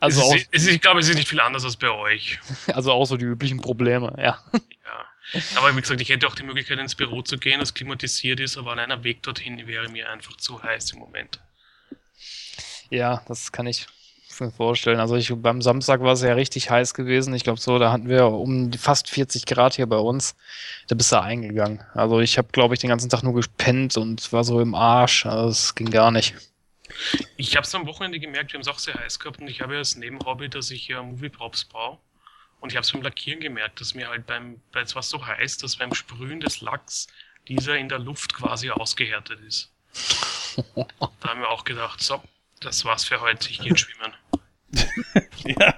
also 0.00 0.20
es 0.20 0.42
ist, 0.42 0.48
es 0.52 0.62
ist, 0.62 0.68
ich 0.74 0.80
glaube, 0.80 1.00
es 1.00 1.08
ist 1.08 1.16
nicht 1.16 1.28
viel 1.28 1.40
anders 1.40 1.64
als 1.64 1.76
bei 1.76 1.90
euch. 1.90 2.38
Also 2.72 2.92
auch 2.92 3.04
so 3.04 3.16
die 3.16 3.24
üblichen 3.24 3.60
Probleme, 3.60 4.14
ja. 4.18 4.38
Ja. 4.52 5.38
Aber 5.56 5.74
wie 5.76 5.80
gesagt, 5.80 6.00
ich 6.00 6.08
hätte 6.08 6.26
auch 6.26 6.34
die 6.34 6.42
Möglichkeit, 6.42 6.78
ins 6.78 6.94
Büro 6.94 7.22
zu 7.22 7.38
gehen, 7.38 7.60
das 7.60 7.74
klimatisiert 7.74 8.40
ist, 8.40 8.56
aber 8.56 8.72
allein 8.72 8.90
ein 8.92 9.04
Weg 9.04 9.22
dorthin 9.22 9.66
wäre 9.66 9.88
mir 9.88 10.10
einfach 10.10 10.36
zu 10.36 10.62
heiß 10.62 10.92
im 10.92 10.98
Moment. 11.00 11.40
Ja, 12.90 13.22
das 13.26 13.52
kann 13.52 13.66
ich 13.66 13.86
mir 14.42 14.50
vorstellen. 14.50 15.00
Also 15.00 15.16
ich, 15.16 15.32
beim 15.34 15.62
Samstag 15.62 16.02
war 16.02 16.12
es 16.12 16.22
ja 16.22 16.34
richtig 16.34 16.70
heiß 16.70 16.94
gewesen. 16.94 17.34
Ich 17.34 17.44
glaube 17.44 17.60
so, 17.60 17.78
da 17.78 17.92
hatten 17.92 18.08
wir 18.08 18.26
um 18.26 18.72
fast 18.72 19.08
40 19.08 19.46
Grad 19.46 19.74
hier 19.74 19.86
bei 19.86 19.96
uns. 19.96 20.36
Da 20.88 20.94
bist 20.94 21.12
du 21.12 21.20
eingegangen. 21.20 21.82
Also 21.94 22.20
ich 22.20 22.38
habe, 22.38 22.48
glaube 22.52 22.74
ich, 22.74 22.80
den 22.80 22.90
ganzen 22.90 23.08
Tag 23.08 23.22
nur 23.22 23.34
gepennt 23.34 23.96
und 23.96 24.32
war 24.32 24.44
so 24.44 24.60
im 24.60 24.74
Arsch. 24.74 25.26
Also 25.26 25.48
es 25.48 25.74
ging 25.74 25.90
gar 25.90 26.10
nicht. 26.10 26.34
Ich 27.36 27.56
habe 27.56 27.66
es 27.66 27.74
am 27.74 27.86
Wochenende 27.86 28.20
gemerkt, 28.20 28.52
wir 28.52 28.58
haben 28.58 28.62
es 28.62 28.68
auch 28.68 28.78
sehr 28.78 28.94
heiß 28.94 29.18
gehabt 29.18 29.40
und 29.40 29.48
ich 29.48 29.60
habe 29.60 29.74
ja 29.74 29.78
als 29.78 29.96
Nebenhobby, 29.96 30.48
dass 30.48 30.70
ich 30.70 30.88
ja 30.88 31.02
Movie 31.02 31.28
Props 31.28 31.64
baue. 31.64 31.98
Und 32.60 32.70
ich 32.70 32.76
habe 32.76 32.84
es 32.84 32.92
beim 32.92 33.02
Lackieren 33.02 33.40
gemerkt, 33.40 33.80
dass 33.80 33.94
mir 33.94 34.08
halt 34.08 34.26
beim, 34.26 34.60
weil 34.72 34.84
es 34.84 34.94
war 34.94 35.02
so 35.02 35.26
heiß, 35.26 35.58
dass 35.58 35.76
beim 35.76 35.92
Sprühen 35.94 36.38
des 36.38 36.60
Lacks 36.60 37.08
dieser 37.48 37.76
in 37.76 37.88
der 37.88 37.98
Luft 37.98 38.34
quasi 38.34 38.70
ausgehärtet 38.70 39.40
ist. 39.40 39.72
da 40.76 41.28
haben 41.28 41.40
wir 41.40 41.50
auch 41.50 41.64
gedacht, 41.64 42.00
so, 42.00 42.22
das 42.60 42.84
war's 42.84 43.04
für 43.04 43.20
heute, 43.20 43.50
ich 43.50 43.58
gehe 43.60 43.76
schwimmen. 43.76 44.14
ja. 45.58 45.74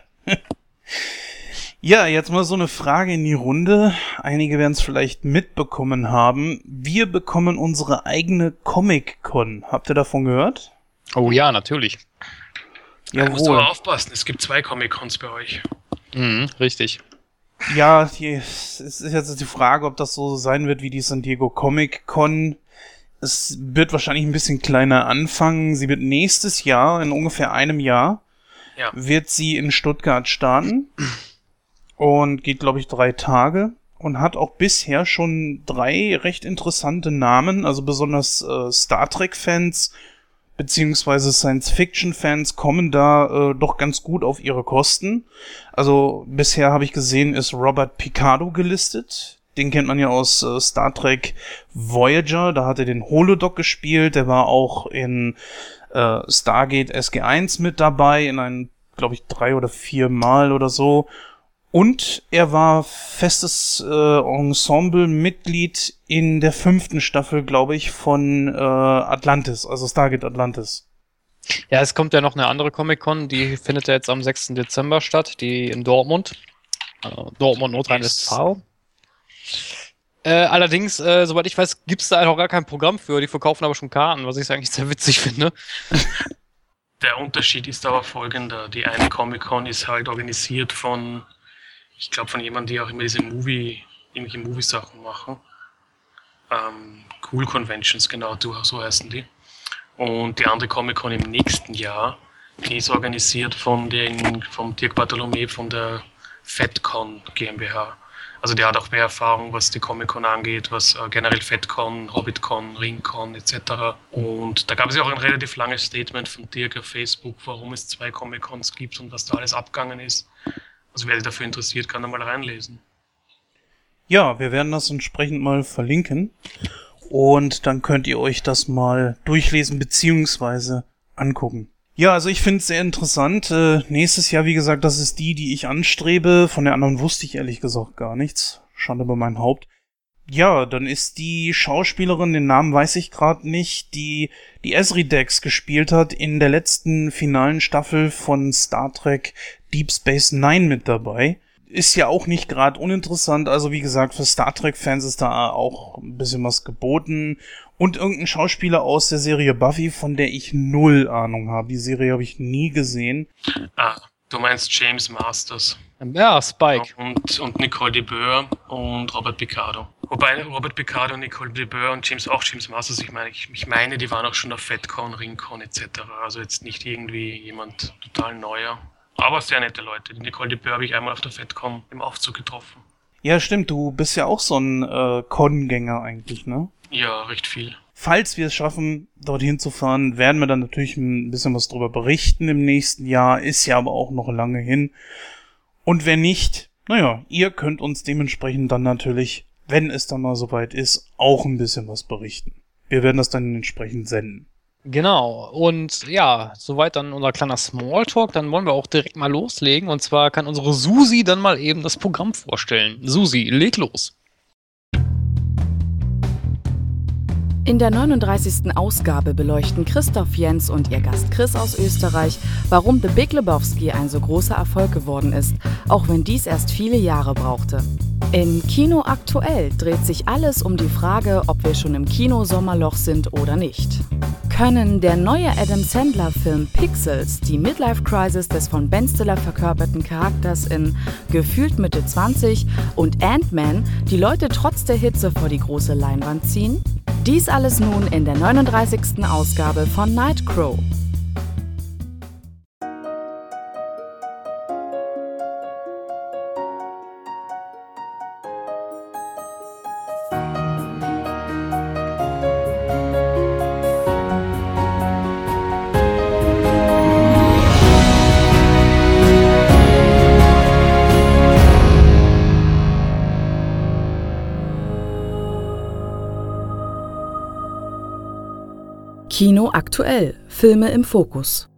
Ja, 1.81 2.07
jetzt 2.07 2.31
mal 2.31 2.45
so 2.45 2.55
eine 2.55 2.69
Frage 2.69 3.13
in 3.13 3.25
die 3.25 3.35
Runde. 3.35 3.95
Einige 4.17 4.59
werden 4.59 4.73
es 4.73 4.81
vielleicht 4.81 5.25
mitbekommen 5.25 6.11
haben. 6.11 6.63
Wir 6.65 7.05
bekommen 7.05 7.59
unsere 7.59 8.07
eigene 8.07 8.53
Comic-Con. 8.53 9.65
Habt 9.69 9.91
ihr 9.91 9.95
davon 9.95 10.25
gehört? 10.25 10.74
Oh 11.15 11.31
ja, 11.31 11.53
natürlich. 11.53 11.99
Ja, 13.13 13.29
musst 13.29 13.47
du 13.47 13.53
aber 13.53 13.71
aufpassen, 13.71 14.11
es 14.13 14.25
gibt 14.25 14.41
zwei 14.41 14.63
Comic-Cons 14.63 15.19
bei 15.19 15.31
euch. 15.31 15.63
Mhm, 16.15 16.51
richtig. 16.59 17.01
Ja, 17.77 18.05
die, 18.07 18.35
es 18.35 18.81
ist 18.81 19.01
jetzt 19.01 19.41
die 19.41 19.45
Frage, 19.45 19.87
ob 19.87 19.97
das 19.97 20.15
so 20.15 20.37
sein 20.37 20.67
wird 20.67 20.83
wie 20.83 20.91
die 20.91 21.01
San 21.01 21.23
Diego 21.23 21.49
Comic 21.49 22.07
Con. 22.07 22.57
Es 23.21 23.57
wird 23.61 23.93
wahrscheinlich 23.93 24.25
ein 24.25 24.33
bisschen 24.33 24.61
kleiner 24.61 25.07
anfangen. 25.07 25.77
Sie 25.77 25.89
wird 25.89 26.01
nächstes 26.01 26.65
Jahr, 26.65 27.01
in 27.03 27.13
ungefähr 27.13 27.53
einem 27.53 27.81
Jahr, 27.81 28.23
ja. 28.77 28.91
wird 28.93 29.31
sie 29.31 29.57
in 29.57 29.71
Stuttgart 29.71 30.29
starten. 30.29 30.89
Und 31.97 32.43
geht, 32.43 32.61
glaube 32.61 32.81
ich, 32.81 32.89
drei 32.89 33.13
Tage. 33.13 33.73
Und 33.99 34.21
hat 34.21 34.37
auch 34.37 34.57
bisher 34.57 35.07
schon 35.07 35.63
drei 35.65 36.17
recht 36.17 36.45
interessante 36.45 37.11
Namen. 37.11 37.65
Also 37.65 37.83
besonders 37.83 38.43
äh, 38.43 38.73
Star 38.73 39.09
Trek-Fans 39.09 39.93
beziehungsweise 40.57 41.33
Science-Fiction-Fans 41.33 42.57
kommen 42.57 42.91
da 42.91 43.51
äh, 43.51 43.55
doch 43.55 43.77
ganz 43.77 44.03
gut 44.03 44.23
auf 44.23 44.43
ihre 44.43 44.65
Kosten. 44.65 45.25
Also 45.73 46.25
bisher 46.29 46.71
habe 46.71 46.85
ich 46.85 46.93
gesehen, 46.93 47.35
ist 47.35 47.55
Robert 47.55 47.97
Picardo 47.99 48.51
gelistet. 48.51 49.39
Den 49.57 49.71
kennt 49.71 49.89
man 49.89 49.99
ja 49.99 50.09
aus 50.09 50.43
äh, 50.43 50.61
Star 50.61 50.93
Trek 50.95 51.35
Voyager. 51.73 52.53
Da 52.53 52.67
hat 52.67 52.79
er 52.79 52.85
den 52.85 53.05
Holodoc 53.05 53.57
gespielt. 53.57 54.15
Der 54.15 54.27
war 54.27 54.47
auch 54.47 54.87
in 54.87 55.37
äh, 55.93 56.21
Stargate 56.29 56.95
SG1 56.95 57.63
mit 57.63 57.81
dabei, 57.81 58.27
in 58.27 58.39
ein, 58.39 58.71
glaube 58.97 59.15
ich, 59.15 59.25
drei 59.27 59.55
oder 59.55 59.69
vier 59.69 60.09
Mal 60.09 60.53
oder 60.53 60.69
so. 60.69 61.07
Und 61.71 62.23
er 62.31 62.53
war 62.53 62.85
festes 62.85 63.85
äh, 63.85 64.19
Ensemble-Mitglied 64.19 65.94
in 66.07 66.41
der 66.41 66.53
fünften 66.53 67.01
Staffel, 67.01 67.43
glaube 67.43 67.77
ich, 67.77 67.91
von 67.91 68.49
äh, 68.49 68.59
Atlantis, 68.59 69.67
also 69.67 69.87
Stargate 69.87 70.25
Atlantis. 70.25 70.89
Ja, 71.71 71.81
es 71.81 71.95
kommt 71.95 72.15
ja 72.15 72.21
noch 72.21 72.35
eine 72.35 72.47
andere 72.47 72.71
Comic-Con, 72.71 73.29
die 73.29 73.57
findet 73.57 73.89
ja 73.89 73.95
jetzt 73.95 74.09
am 74.09 74.23
6. 74.23 74.49
Dezember 74.49 75.01
statt, 75.01 75.41
die 75.41 75.69
in 75.69 75.85
Dortmund. 75.85 76.37
Äh, 77.03 77.11
Dortmund, 77.39 77.73
Nordrhein-Westfalen. 77.73 78.63
Äh, 80.23 80.31
allerdings, 80.31 81.01
äh, 81.01 81.27
soweit 81.27 81.47
ich 81.47 81.57
weiß, 81.57 81.85
gibt 81.85 82.01
es 82.01 82.09
da 82.09 82.27
auch 82.27 82.37
gar 82.37 82.49
kein 82.49 82.65
Programm 82.65 82.99
für. 82.99 83.21
Die 83.21 83.27
verkaufen 83.27 83.65
aber 83.65 83.75
schon 83.75 83.91
Karten, 83.91 84.27
was 84.27 84.39
ich 84.39 84.51
eigentlich 84.51 84.71
sehr 84.71 84.89
witzig 84.89 85.21
finde. 85.21 85.53
Der 87.03 87.19
Unterschied 87.19 87.67
ist 87.67 87.85
aber 87.85 88.03
folgender. 88.03 88.69
Die 88.69 88.87
eine 88.87 89.11
Comic-Con 89.11 89.67
ist 89.67 89.87
halt 89.87 90.09
organisiert 90.09 90.73
von 90.73 91.23
ich 91.97 92.11
glaube 92.11 92.31
von 92.31 92.41
jemandem, 92.41 92.75
die 92.75 92.81
auch 92.81 92.91
immer 92.91 93.03
diese 93.03 93.23
Movie, 93.23 93.83
irgendwelche 94.13 94.47
Movie-Sachen 94.47 95.03
machen. 95.03 95.41
Ähm, 96.51 97.05
cool 97.33 97.47
Conventions, 97.47 98.09
genau, 98.09 98.37
so 98.41 98.83
heißen 98.83 99.11
die. 99.11 99.25
Und 99.97 100.39
die 100.39 100.47
andere 100.47 100.69
Comic-Con 100.69 101.13
im 101.13 101.31
nächsten 101.31 101.75
Jahr, 101.75 102.19
die 102.59 102.77
ist 102.77 102.91
organisiert 102.91 103.55
von 103.55 103.89
den, 103.91 104.43
vom 104.43 104.75
Dirk 104.77 104.95
Bartholomä 104.95 105.47
von 105.47 105.71
der 105.71 106.03
FedCon 106.43 107.23
GmbH. 107.35 107.97
Also 108.43 108.55
der 108.55 108.67
hat 108.67 108.77
auch 108.77 108.91
mehr 108.91 109.01
Erfahrung, 109.01 109.55
was 109.55 109.71
die 109.71 109.81
Comic-Con 109.81 110.27
angeht, 110.27 110.71
was 110.71 110.97
äh, 110.97 111.09
generell 111.09 111.41
FedCon, 111.41 112.13
HobbitCon, 112.13 112.77
RingCon 112.77 113.35
etc. 113.35 113.97
Und 114.11 114.71
da 114.71 114.75
gab 114.75 114.91
es 114.91 114.97
ja 114.97 115.03
auch 115.03 115.11
ein 115.11 115.17
relativ 115.17 115.57
langes 115.57 115.85
Statement 115.85 116.29
von 116.29 116.51
Dirk 116.51 116.77
auf 116.77 116.85
Facebook, 116.85 117.37
warum 117.47 117.73
es 117.73 117.89
zwei 117.89 118.11
Comic-Cons 118.11 118.75
gibt 118.75 119.01
und 119.01 119.11
was 119.13 119.25
da 119.25 119.39
alles 119.39 119.55
abgegangen 119.55 119.99
ist. 119.99 120.29
Also 120.93 121.09
wer 121.09 121.15
sich 121.15 121.25
dafür 121.25 121.47
interessiert, 121.47 121.89
kann 121.89 122.03
da 122.03 122.09
mal 122.09 122.21
reinlesen. 122.21 122.81
Ja, 124.07 124.39
wir 124.39 124.53
werden 124.53 124.73
das 124.73 124.91
entsprechend 124.91 125.41
mal 125.41 125.63
verlinken. 125.63 126.31
Und 127.09 127.67
dann 127.67 127.83
könnt 127.83 128.07
ihr 128.07 128.19
euch 128.19 128.43
das 128.43 128.69
mal 128.69 129.19
durchlesen 129.25 129.79
beziehungsweise 129.79 130.85
angucken. 131.17 131.69
Ja, 131.95 132.13
also 132.13 132.29
ich 132.29 132.43
finde 132.43 132.59
es 132.59 132.67
sehr 132.67 132.81
interessant. 132.81 133.51
Äh, 133.51 133.81
nächstes 133.89 134.31
Jahr, 134.31 134.45
wie 134.45 134.55
gesagt, 134.55 134.85
das 134.85 134.99
ist 134.99 135.19
die, 135.19 135.35
die 135.35 135.55
ich 135.55 135.69
anstrebe. 135.69 136.49
Von 136.49 136.65
der 136.65 136.75
anderen 136.75 136.99
wusste 136.99 137.25
ich 137.25 137.37
ehrlich 137.37 137.61
gesagt 137.61 137.97
gar 137.97 138.17
nichts. 138.17 138.61
Schande 138.75 139.05
über 139.05 139.17
mein 139.17 139.39
Haupt. 139.39 139.69
Ja, 140.29 140.67
dann 140.67 140.87
ist 140.87 141.19
die 141.19 141.53
Schauspielerin, 141.53 142.33
den 142.33 142.47
Namen 142.47 142.73
weiß 142.73 142.97
ich 142.97 143.11
gerade 143.11 143.49
nicht, 143.49 143.95
die 143.95 144.31
die 144.65 144.73
Esri 144.73 145.05
Dex 145.05 145.43
gespielt 145.43 145.93
hat 145.93 146.15
in 146.15 146.41
der 146.41 146.49
letzten 146.49 147.11
finalen 147.11 147.61
Staffel 147.61 148.11
von 148.11 148.53
Star 148.53 148.93
Trek 148.93 149.35
Deep 149.73 149.93
Space 149.93 150.33
Nine 150.33 150.67
mit 150.67 150.89
dabei 150.89 151.39
ist 151.75 151.97
ja 151.97 152.07
auch 152.07 152.27
nicht 152.29 152.49
gerade 152.49 152.79
uninteressant. 152.79 153.49
Also 153.49 153.73
wie 153.73 153.81
gesagt, 153.81 154.15
für 154.15 154.25
Star 154.25 154.55
Trek-Fans 154.55 155.05
ist 155.05 155.21
da 155.21 155.51
auch 155.51 155.99
ein 155.99 156.17
bisschen 156.17 156.45
was 156.45 156.63
geboten. 156.63 157.39
Und 157.77 157.97
irgendein 157.97 158.29
Schauspieler 158.29 158.83
aus 158.83 159.09
der 159.09 159.19
Serie 159.19 159.55
Buffy, 159.55 159.91
von 159.91 160.17
der 160.17 160.29
ich 160.29 160.53
null 160.53 161.09
Ahnung 161.09 161.51
habe. 161.51 161.69
Die 161.69 161.77
Serie 161.77 162.13
habe 162.13 162.23
ich 162.23 162.39
nie 162.39 162.71
gesehen. 162.71 163.27
Ah, 163.75 163.97
du 164.29 164.39
meinst 164.39 164.73
James 164.73 165.09
Masters. 165.09 165.77
Ja, 166.13 166.41
Spike. 166.41 166.95
Und, 166.97 167.41
und 167.41 167.59
Nicole 167.59 167.91
DeBeur 167.91 168.49
und 168.69 169.13
Robert 169.13 169.39
Picardo. 169.39 169.89
Wobei 170.03 170.43
Robert 170.45 170.77
Picardo, 170.77 171.17
Nicole 171.17 171.51
DeBeur 171.51 171.93
und 171.93 172.09
James, 172.09 172.29
auch 172.29 172.45
James 172.45 172.69
Masters, 172.69 173.01
ich 173.01 173.11
meine, 173.11 173.31
ich, 173.31 173.49
ich 173.53 173.67
meine, 173.67 173.99
die 173.99 174.11
waren 174.11 174.27
auch 174.27 174.35
schon 174.35 174.53
auf 174.53 174.61
FedCon, 174.61 175.15
Ringcon 175.15 175.61
etc. 175.61 176.03
Also 176.23 176.41
jetzt 176.41 176.63
nicht 176.63 176.87
irgendwie 176.87 177.37
jemand 177.37 177.95
total 178.03 178.37
neuer. 178.37 178.79
Aber 179.17 179.41
sehr 179.41 179.61
nette 179.61 179.83
Leute. 179.83 180.15
Die 180.15 180.21
Nicole 180.21 180.49
de 180.49 180.59
Boer 180.59 180.73
habe 180.73 180.85
ich 180.85 180.95
einmal 180.95 181.13
auf 181.13 181.21
der 181.21 181.31
FedCon 181.31 181.83
im 181.91 182.03
Aufzug 182.03 182.35
getroffen. 182.35 182.83
Ja, 183.23 183.41
stimmt. 183.41 183.71
Du 183.71 183.91
bist 183.91 184.17
ja 184.17 184.27
auch 184.27 184.41
so 184.41 184.59
ein 184.59 184.83
äh, 184.83 185.23
Con-Gänger 185.29 186.03
eigentlich, 186.03 186.47
ne? 186.47 186.69
Ja, 186.91 187.23
recht 187.23 187.47
viel. 187.47 187.75
Falls 187.95 188.37
wir 188.37 188.49
es 188.49 188.55
schaffen, 188.55 189.09
dorthin 189.17 189.59
zu 189.59 189.71
fahren, 189.71 190.19
werden 190.19 190.41
wir 190.41 190.47
dann 190.47 190.61
natürlich 190.61 190.97
ein 190.97 191.31
bisschen 191.31 191.55
was 191.55 191.69
drüber 191.69 191.89
berichten 191.89 192.49
im 192.49 192.65
nächsten 192.65 193.07
Jahr. 193.07 193.41
Ist 193.41 193.65
ja 193.67 193.79
aber 193.79 193.93
auch 193.93 194.11
noch 194.11 194.29
lange 194.29 194.59
hin. 194.59 194.91
Und 195.85 196.05
wenn 196.05 196.21
nicht, 196.21 196.71
naja, 196.89 197.25
ihr 197.29 197.51
könnt 197.51 197.81
uns 197.81 198.03
dementsprechend 198.03 198.71
dann 198.73 198.83
natürlich, 198.83 199.47
wenn 199.69 199.91
es 199.91 200.07
dann 200.07 200.23
mal 200.23 200.37
soweit 200.37 200.75
ist, 200.75 201.11
auch 201.17 201.45
ein 201.45 201.57
bisschen 201.57 201.89
was 201.89 202.03
berichten. 202.03 202.53
Wir 202.89 203.03
werden 203.03 203.17
das 203.17 203.31
dann 203.31 203.55
entsprechend 203.55 204.09
senden. 204.09 204.47
Genau. 204.85 205.51
Und 205.51 206.07
ja, 206.07 206.53
soweit 206.59 206.97
dann 206.97 207.15
unser 207.15 207.33
kleiner 207.33 207.57
Smalltalk. 207.57 208.33
Dann 208.33 208.51
wollen 208.51 208.67
wir 208.67 208.73
auch 208.73 208.87
direkt 208.87 209.17
mal 209.17 209.31
loslegen. 209.31 209.89
Und 209.89 210.03
zwar 210.03 210.31
kann 210.31 210.47
unsere 210.47 210.75
Susi 210.75 211.25
dann 211.25 211.41
mal 211.41 211.59
eben 211.59 211.83
das 211.83 211.97
Programm 211.97 212.35
vorstellen. 212.35 212.99
Susi, 213.03 213.45
leg 213.45 213.79
los. 213.79 214.15
In 217.67 217.79
der 217.79 217.91
39. 217.91 218.77
Ausgabe 218.77 219.33
beleuchten 219.33 219.87
Christoph 219.87 220.35
Jens 220.35 220.69
und 220.69 220.91
ihr 220.91 221.01
Gast 221.01 221.31
Chris 221.31 221.57
aus 221.57 221.79
Österreich, 221.79 222.39
warum 222.69 223.01
The 223.01 223.09
Big 223.09 223.33
Lebowski 223.33 223.91
ein 223.91 224.11
so 224.11 224.21
großer 224.21 224.55
Erfolg 224.55 224.93
geworden 224.93 225.33
ist, 225.33 225.55
auch 225.89 226.07
wenn 226.09 226.25
dies 226.25 226.45
erst 226.45 226.71
viele 226.71 226.99
Jahre 226.99 227.33
brauchte. 227.33 227.83
In 228.33 228.63
Kino 228.67 229.01
aktuell 229.07 229.71
dreht 229.79 230.05
sich 230.05 230.29
alles 230.29 230.61
um 230.61 230.77
die 230.77 230.91
Frage, 230.91 231.41
ob 231.47 231.65
wir 231.65 231.75
schon 231.75 231.95
im 231.95 232.05
Kino-Sommerloch 232.05 232.97
sind 232.97 233.33
oder 233.33 233.57
nicht. 233.57 234.01
Können 234.51 235.01
der 235.01 235.17
neue 235.17 235.49
Adam 235.57 235.83
Sandler-Film 235.83 236.69
Pixels 236.71 237.41
die 237.41 237.57
Midlife-Crisis 237.57 238.49
des 238.49 238.69
von 238.69 238.91
Ben 238.91 239.09
Stiller 239.09 239.39
verkörperten 239.39 240.05
Charakters 240.05 240.67
in 240.67 240.95
Gefühlt 241.31 241.79
Mitte 241.79 242.05
20 242.05 242.67
und 242.95 243.25
Ant-Man 243.25 243.85
die 244.11 244.19
Leute 244.19 244.49
trotz 244.49 244.85
der 244.85 244.97
Hitze 244.97 245.31
vor 245.31 245.49
die 245.49 245.61
große 245.61 245.95
Leinwand 245.95 246.45
ziehen? 246.45 246.83
Dies 247.27 247.49
alles 247.49 247.81
nun 247.81 248.07
in 248.09 248.27
der 248.27 248.37
39. 248.37 249.25
Ausgabe 249.25 249.87
von 249.87 250.15
Nightcrow. 250.15 250.79
Kino 279.45 279.69
aktuell. 279.75 280.41
Filme 280.49 280.91
im 280.93 281.05
Fokus. 281.05 281.69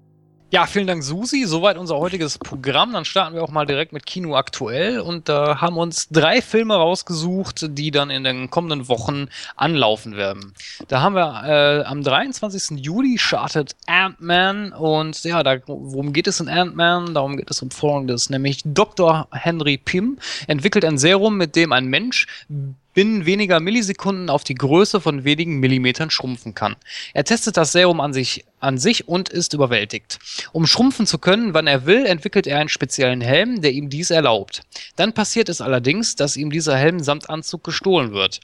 Ja, 0.53 0.67
vielen 0.67 0.87
Dank, 0.87 1.03
Susi. 1.03 1.47
Soweit 1.47 1.77
unser 1.77 1.97
heutiges 1.97 2.39
Programm. 2.39 2.93
Dann 2.93 3.05
starten 3.05 3.35
wir 3.35 3.43
auch 3.43 3.51
mal 3.51 3.67
direkt 3.67 3.93
mit 3.93 4.07
Kino 4.07 4.37
aktuell 4.37 5.01
und 5.01 5.29
da 5.29 5.51
äh, 5.51 5.55
haben 5.57 5.77
uns 5.77 6.07
drei 6.09 6.41
Filme 6.43 6.77
rausgesucht, 6.77 7.77
die 7.77 7.91
dann 7.91 8.11
in 8.11 8.23
den 8.23 8.51
kommenden 8.51 8.89
Wochen 8.89 9.27
anlaufen 9.57 10.17
werden. 10.17 10.55
Da 10.87 11.01
haben 11.01 11.17
wir 11.17 11.43
äh, 11.45 11.85
am 11.87 12.05
23. 12.05 12.79
Juli 12.85 13.19
startet 13.19 13.75
Ant-Man 13.89 14.71
und 14.73 15.25
ja, 15.25 15.43
da, 15.43 15.57
worum 15.67 16.13
geht 16.13 16.29
es 16.29 16.39
in 16.39 16.49
Ant-Man? 16.49 17.15
Darum 17.15 17.37
geht 17.37 17.51
es 17.51 17.63
um 17.63 17.73
Folgendes, 17.73 18.31
nämlich 18.31 18.63
Dr. 18.65 19.27
Henry 19.33 19.77
Pym 19.77 20.21
entwickelt 20.47 20.85
ein 20.85 20.99
Serum, 20.99 21.37
mit 21.37 21.57
dem 21.57 21.73
ein 21.73 21.87
Mensch 21.87 22.29
binnen 22.97 23.27
weniger 23.27 23.61
Millisekunden 23.61 24.31
auf 24.31 24.43
die 24.43 24.55
Größe 24.55 25.03
von 25.03 25.23
wenigen 25.23 25.61
Millimetern 25.61 26.09
schrumpfen 26.09 26.55
kann. 26.55 26.77
Er 27.13 27.25
testet 27.25 27.59
das 27.59 27.73
Serum 27.73 28.01
an 28.01 28.15
sich, 28.15 28.47
an 28.59 28.79
sich 28.79 29.07
und 29.07 29.29
ist 29.29 29.53
überwältigt. 29.53 30.19
Um 30.53 30.67
schrumpfen 30.67 31.07
zu 31.07 31.19
können, 31.19 31.53
wann 31.53 31.67
er 31.67 31.85
will, 31.85 32.07
entwickelt 32.07 32.47
er 32.47 32.59
einen 32.59 32.71
speziellen 32.71 33.21
Helm, 33.21 33.61
der 33.61 33.73
ihm 33.73 33.91
dies 33.91 34.11
erlaubt. 34.11 34.63
Dann 34.97 35.13
passiert 35.13 35.51
es 35.51 35.61
allerdings, 35.61 36.17
dass 36.17 36.39
ihm 36.39 36.51
dieser 36.51 36.79
Helm 36.79 37.01
samt 37.01 37.29
Anzug 37.29 37.65
gestohlen 37.65 38.13
wird. 38.13 38.41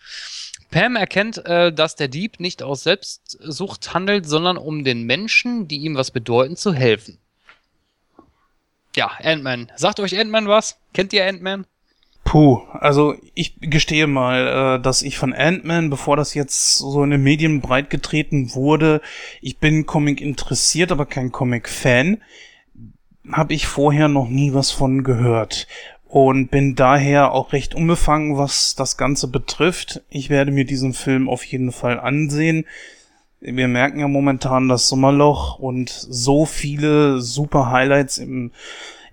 Pam 0.70 0.96
erkennt, 0.96 1.38
äh, 1.46 1.72
dass 1.72 1.96
der 1.96 2.08
Dieb 2.08 2.38
nicht 2.38 2.62
aus 2.62 2.82
Selbstsucht 2.82 3.94
handelt, 3.94 4.28
sondern 4.28 4.58
um 4.58 4.84
den 4.84 5.04
Menschen, 5.04 5.66
die 5.66 5.78
ihm 5.78 5.96
was 5.96 6.10
bedeuten, 6.10 6.56
zu 6.56 6.74
helfen. 6.74 7.16
Ja, 8.96 9.12
Ant-Man. 9.22 9.72
Sagt 9.76 9.98
euch 9.98 10.18
Ant-Man 10.18 10.46
was? 10.46 10.76
Kennt 10.92 11.14
ihr 11.14 11.26
Ant-Man? 11.26 11.64
Puh, 12.24 12.62
also 12.72 13.14
ich 13.34 13.56
gestehe 13.60 14.06
mal, 14.06 14.78
äh, 14.78 14.82
dass 14.82 15.02
ich 15.02 15.18
von 15.18 15.32
Ant-Man, 15.32 15.90
bevor 15.90 16.16
das 16.16 16.34
jetzt 16.34 16.78
so 16.78 17.02
in 17.02 17.10
den 17.10 17.22
Medien 17.22 17.60
breit 17.60 17.90
getreten 17.90 18.54
wurde, 18.54 19.00
ich 19.40 19.58
bin 19.58 19.86
Comic 19.86 20.20
interessiert, 20.20 20.92
aber 20.92 21.04
kein 21.04 21.32
Comic-Fan, 21.32 22.22
habe 23.30 23.54
ich 23.54 23.66
vorher 23.66 24.08
noch 24.08 24.28
nie 24.28 24.54
was 24.54 24.70
von 24.70 25.04
gehört 25.04 25.66
und 26.12 26.50
bin 26.50 26.74
daher 26.74 27.32
auch 27.32 27.52
recht 27.52 27.74
unbefangen, 27.74 28.36
was 28.36 28.74
das 28.74 28.96
Ganze 28.96 29.28
betrifft. 29.28 30.02
Ich 30.10 30.28
werde 30.28 30.52
mir 30.52 30.64
diesen 30.64 30.92
Film 30.92 31.28
auf 31.28 31.44
jeden 31.44 31.72
Fall 31.72 31.98
ansehen. 31.98 32.66
Wir 33.40 33.66
merken 33.66 33.98
ja 33.98 34.08
momentan 34.08 34.68
das 34.68 34.88
Sommerloch 34.88 35.58
und 35.58 35.88
so 35.88 36.44
viele 36.46 37.20
super 37.20 37.70
Highlights 37.70 38.18
im 38.18 38.52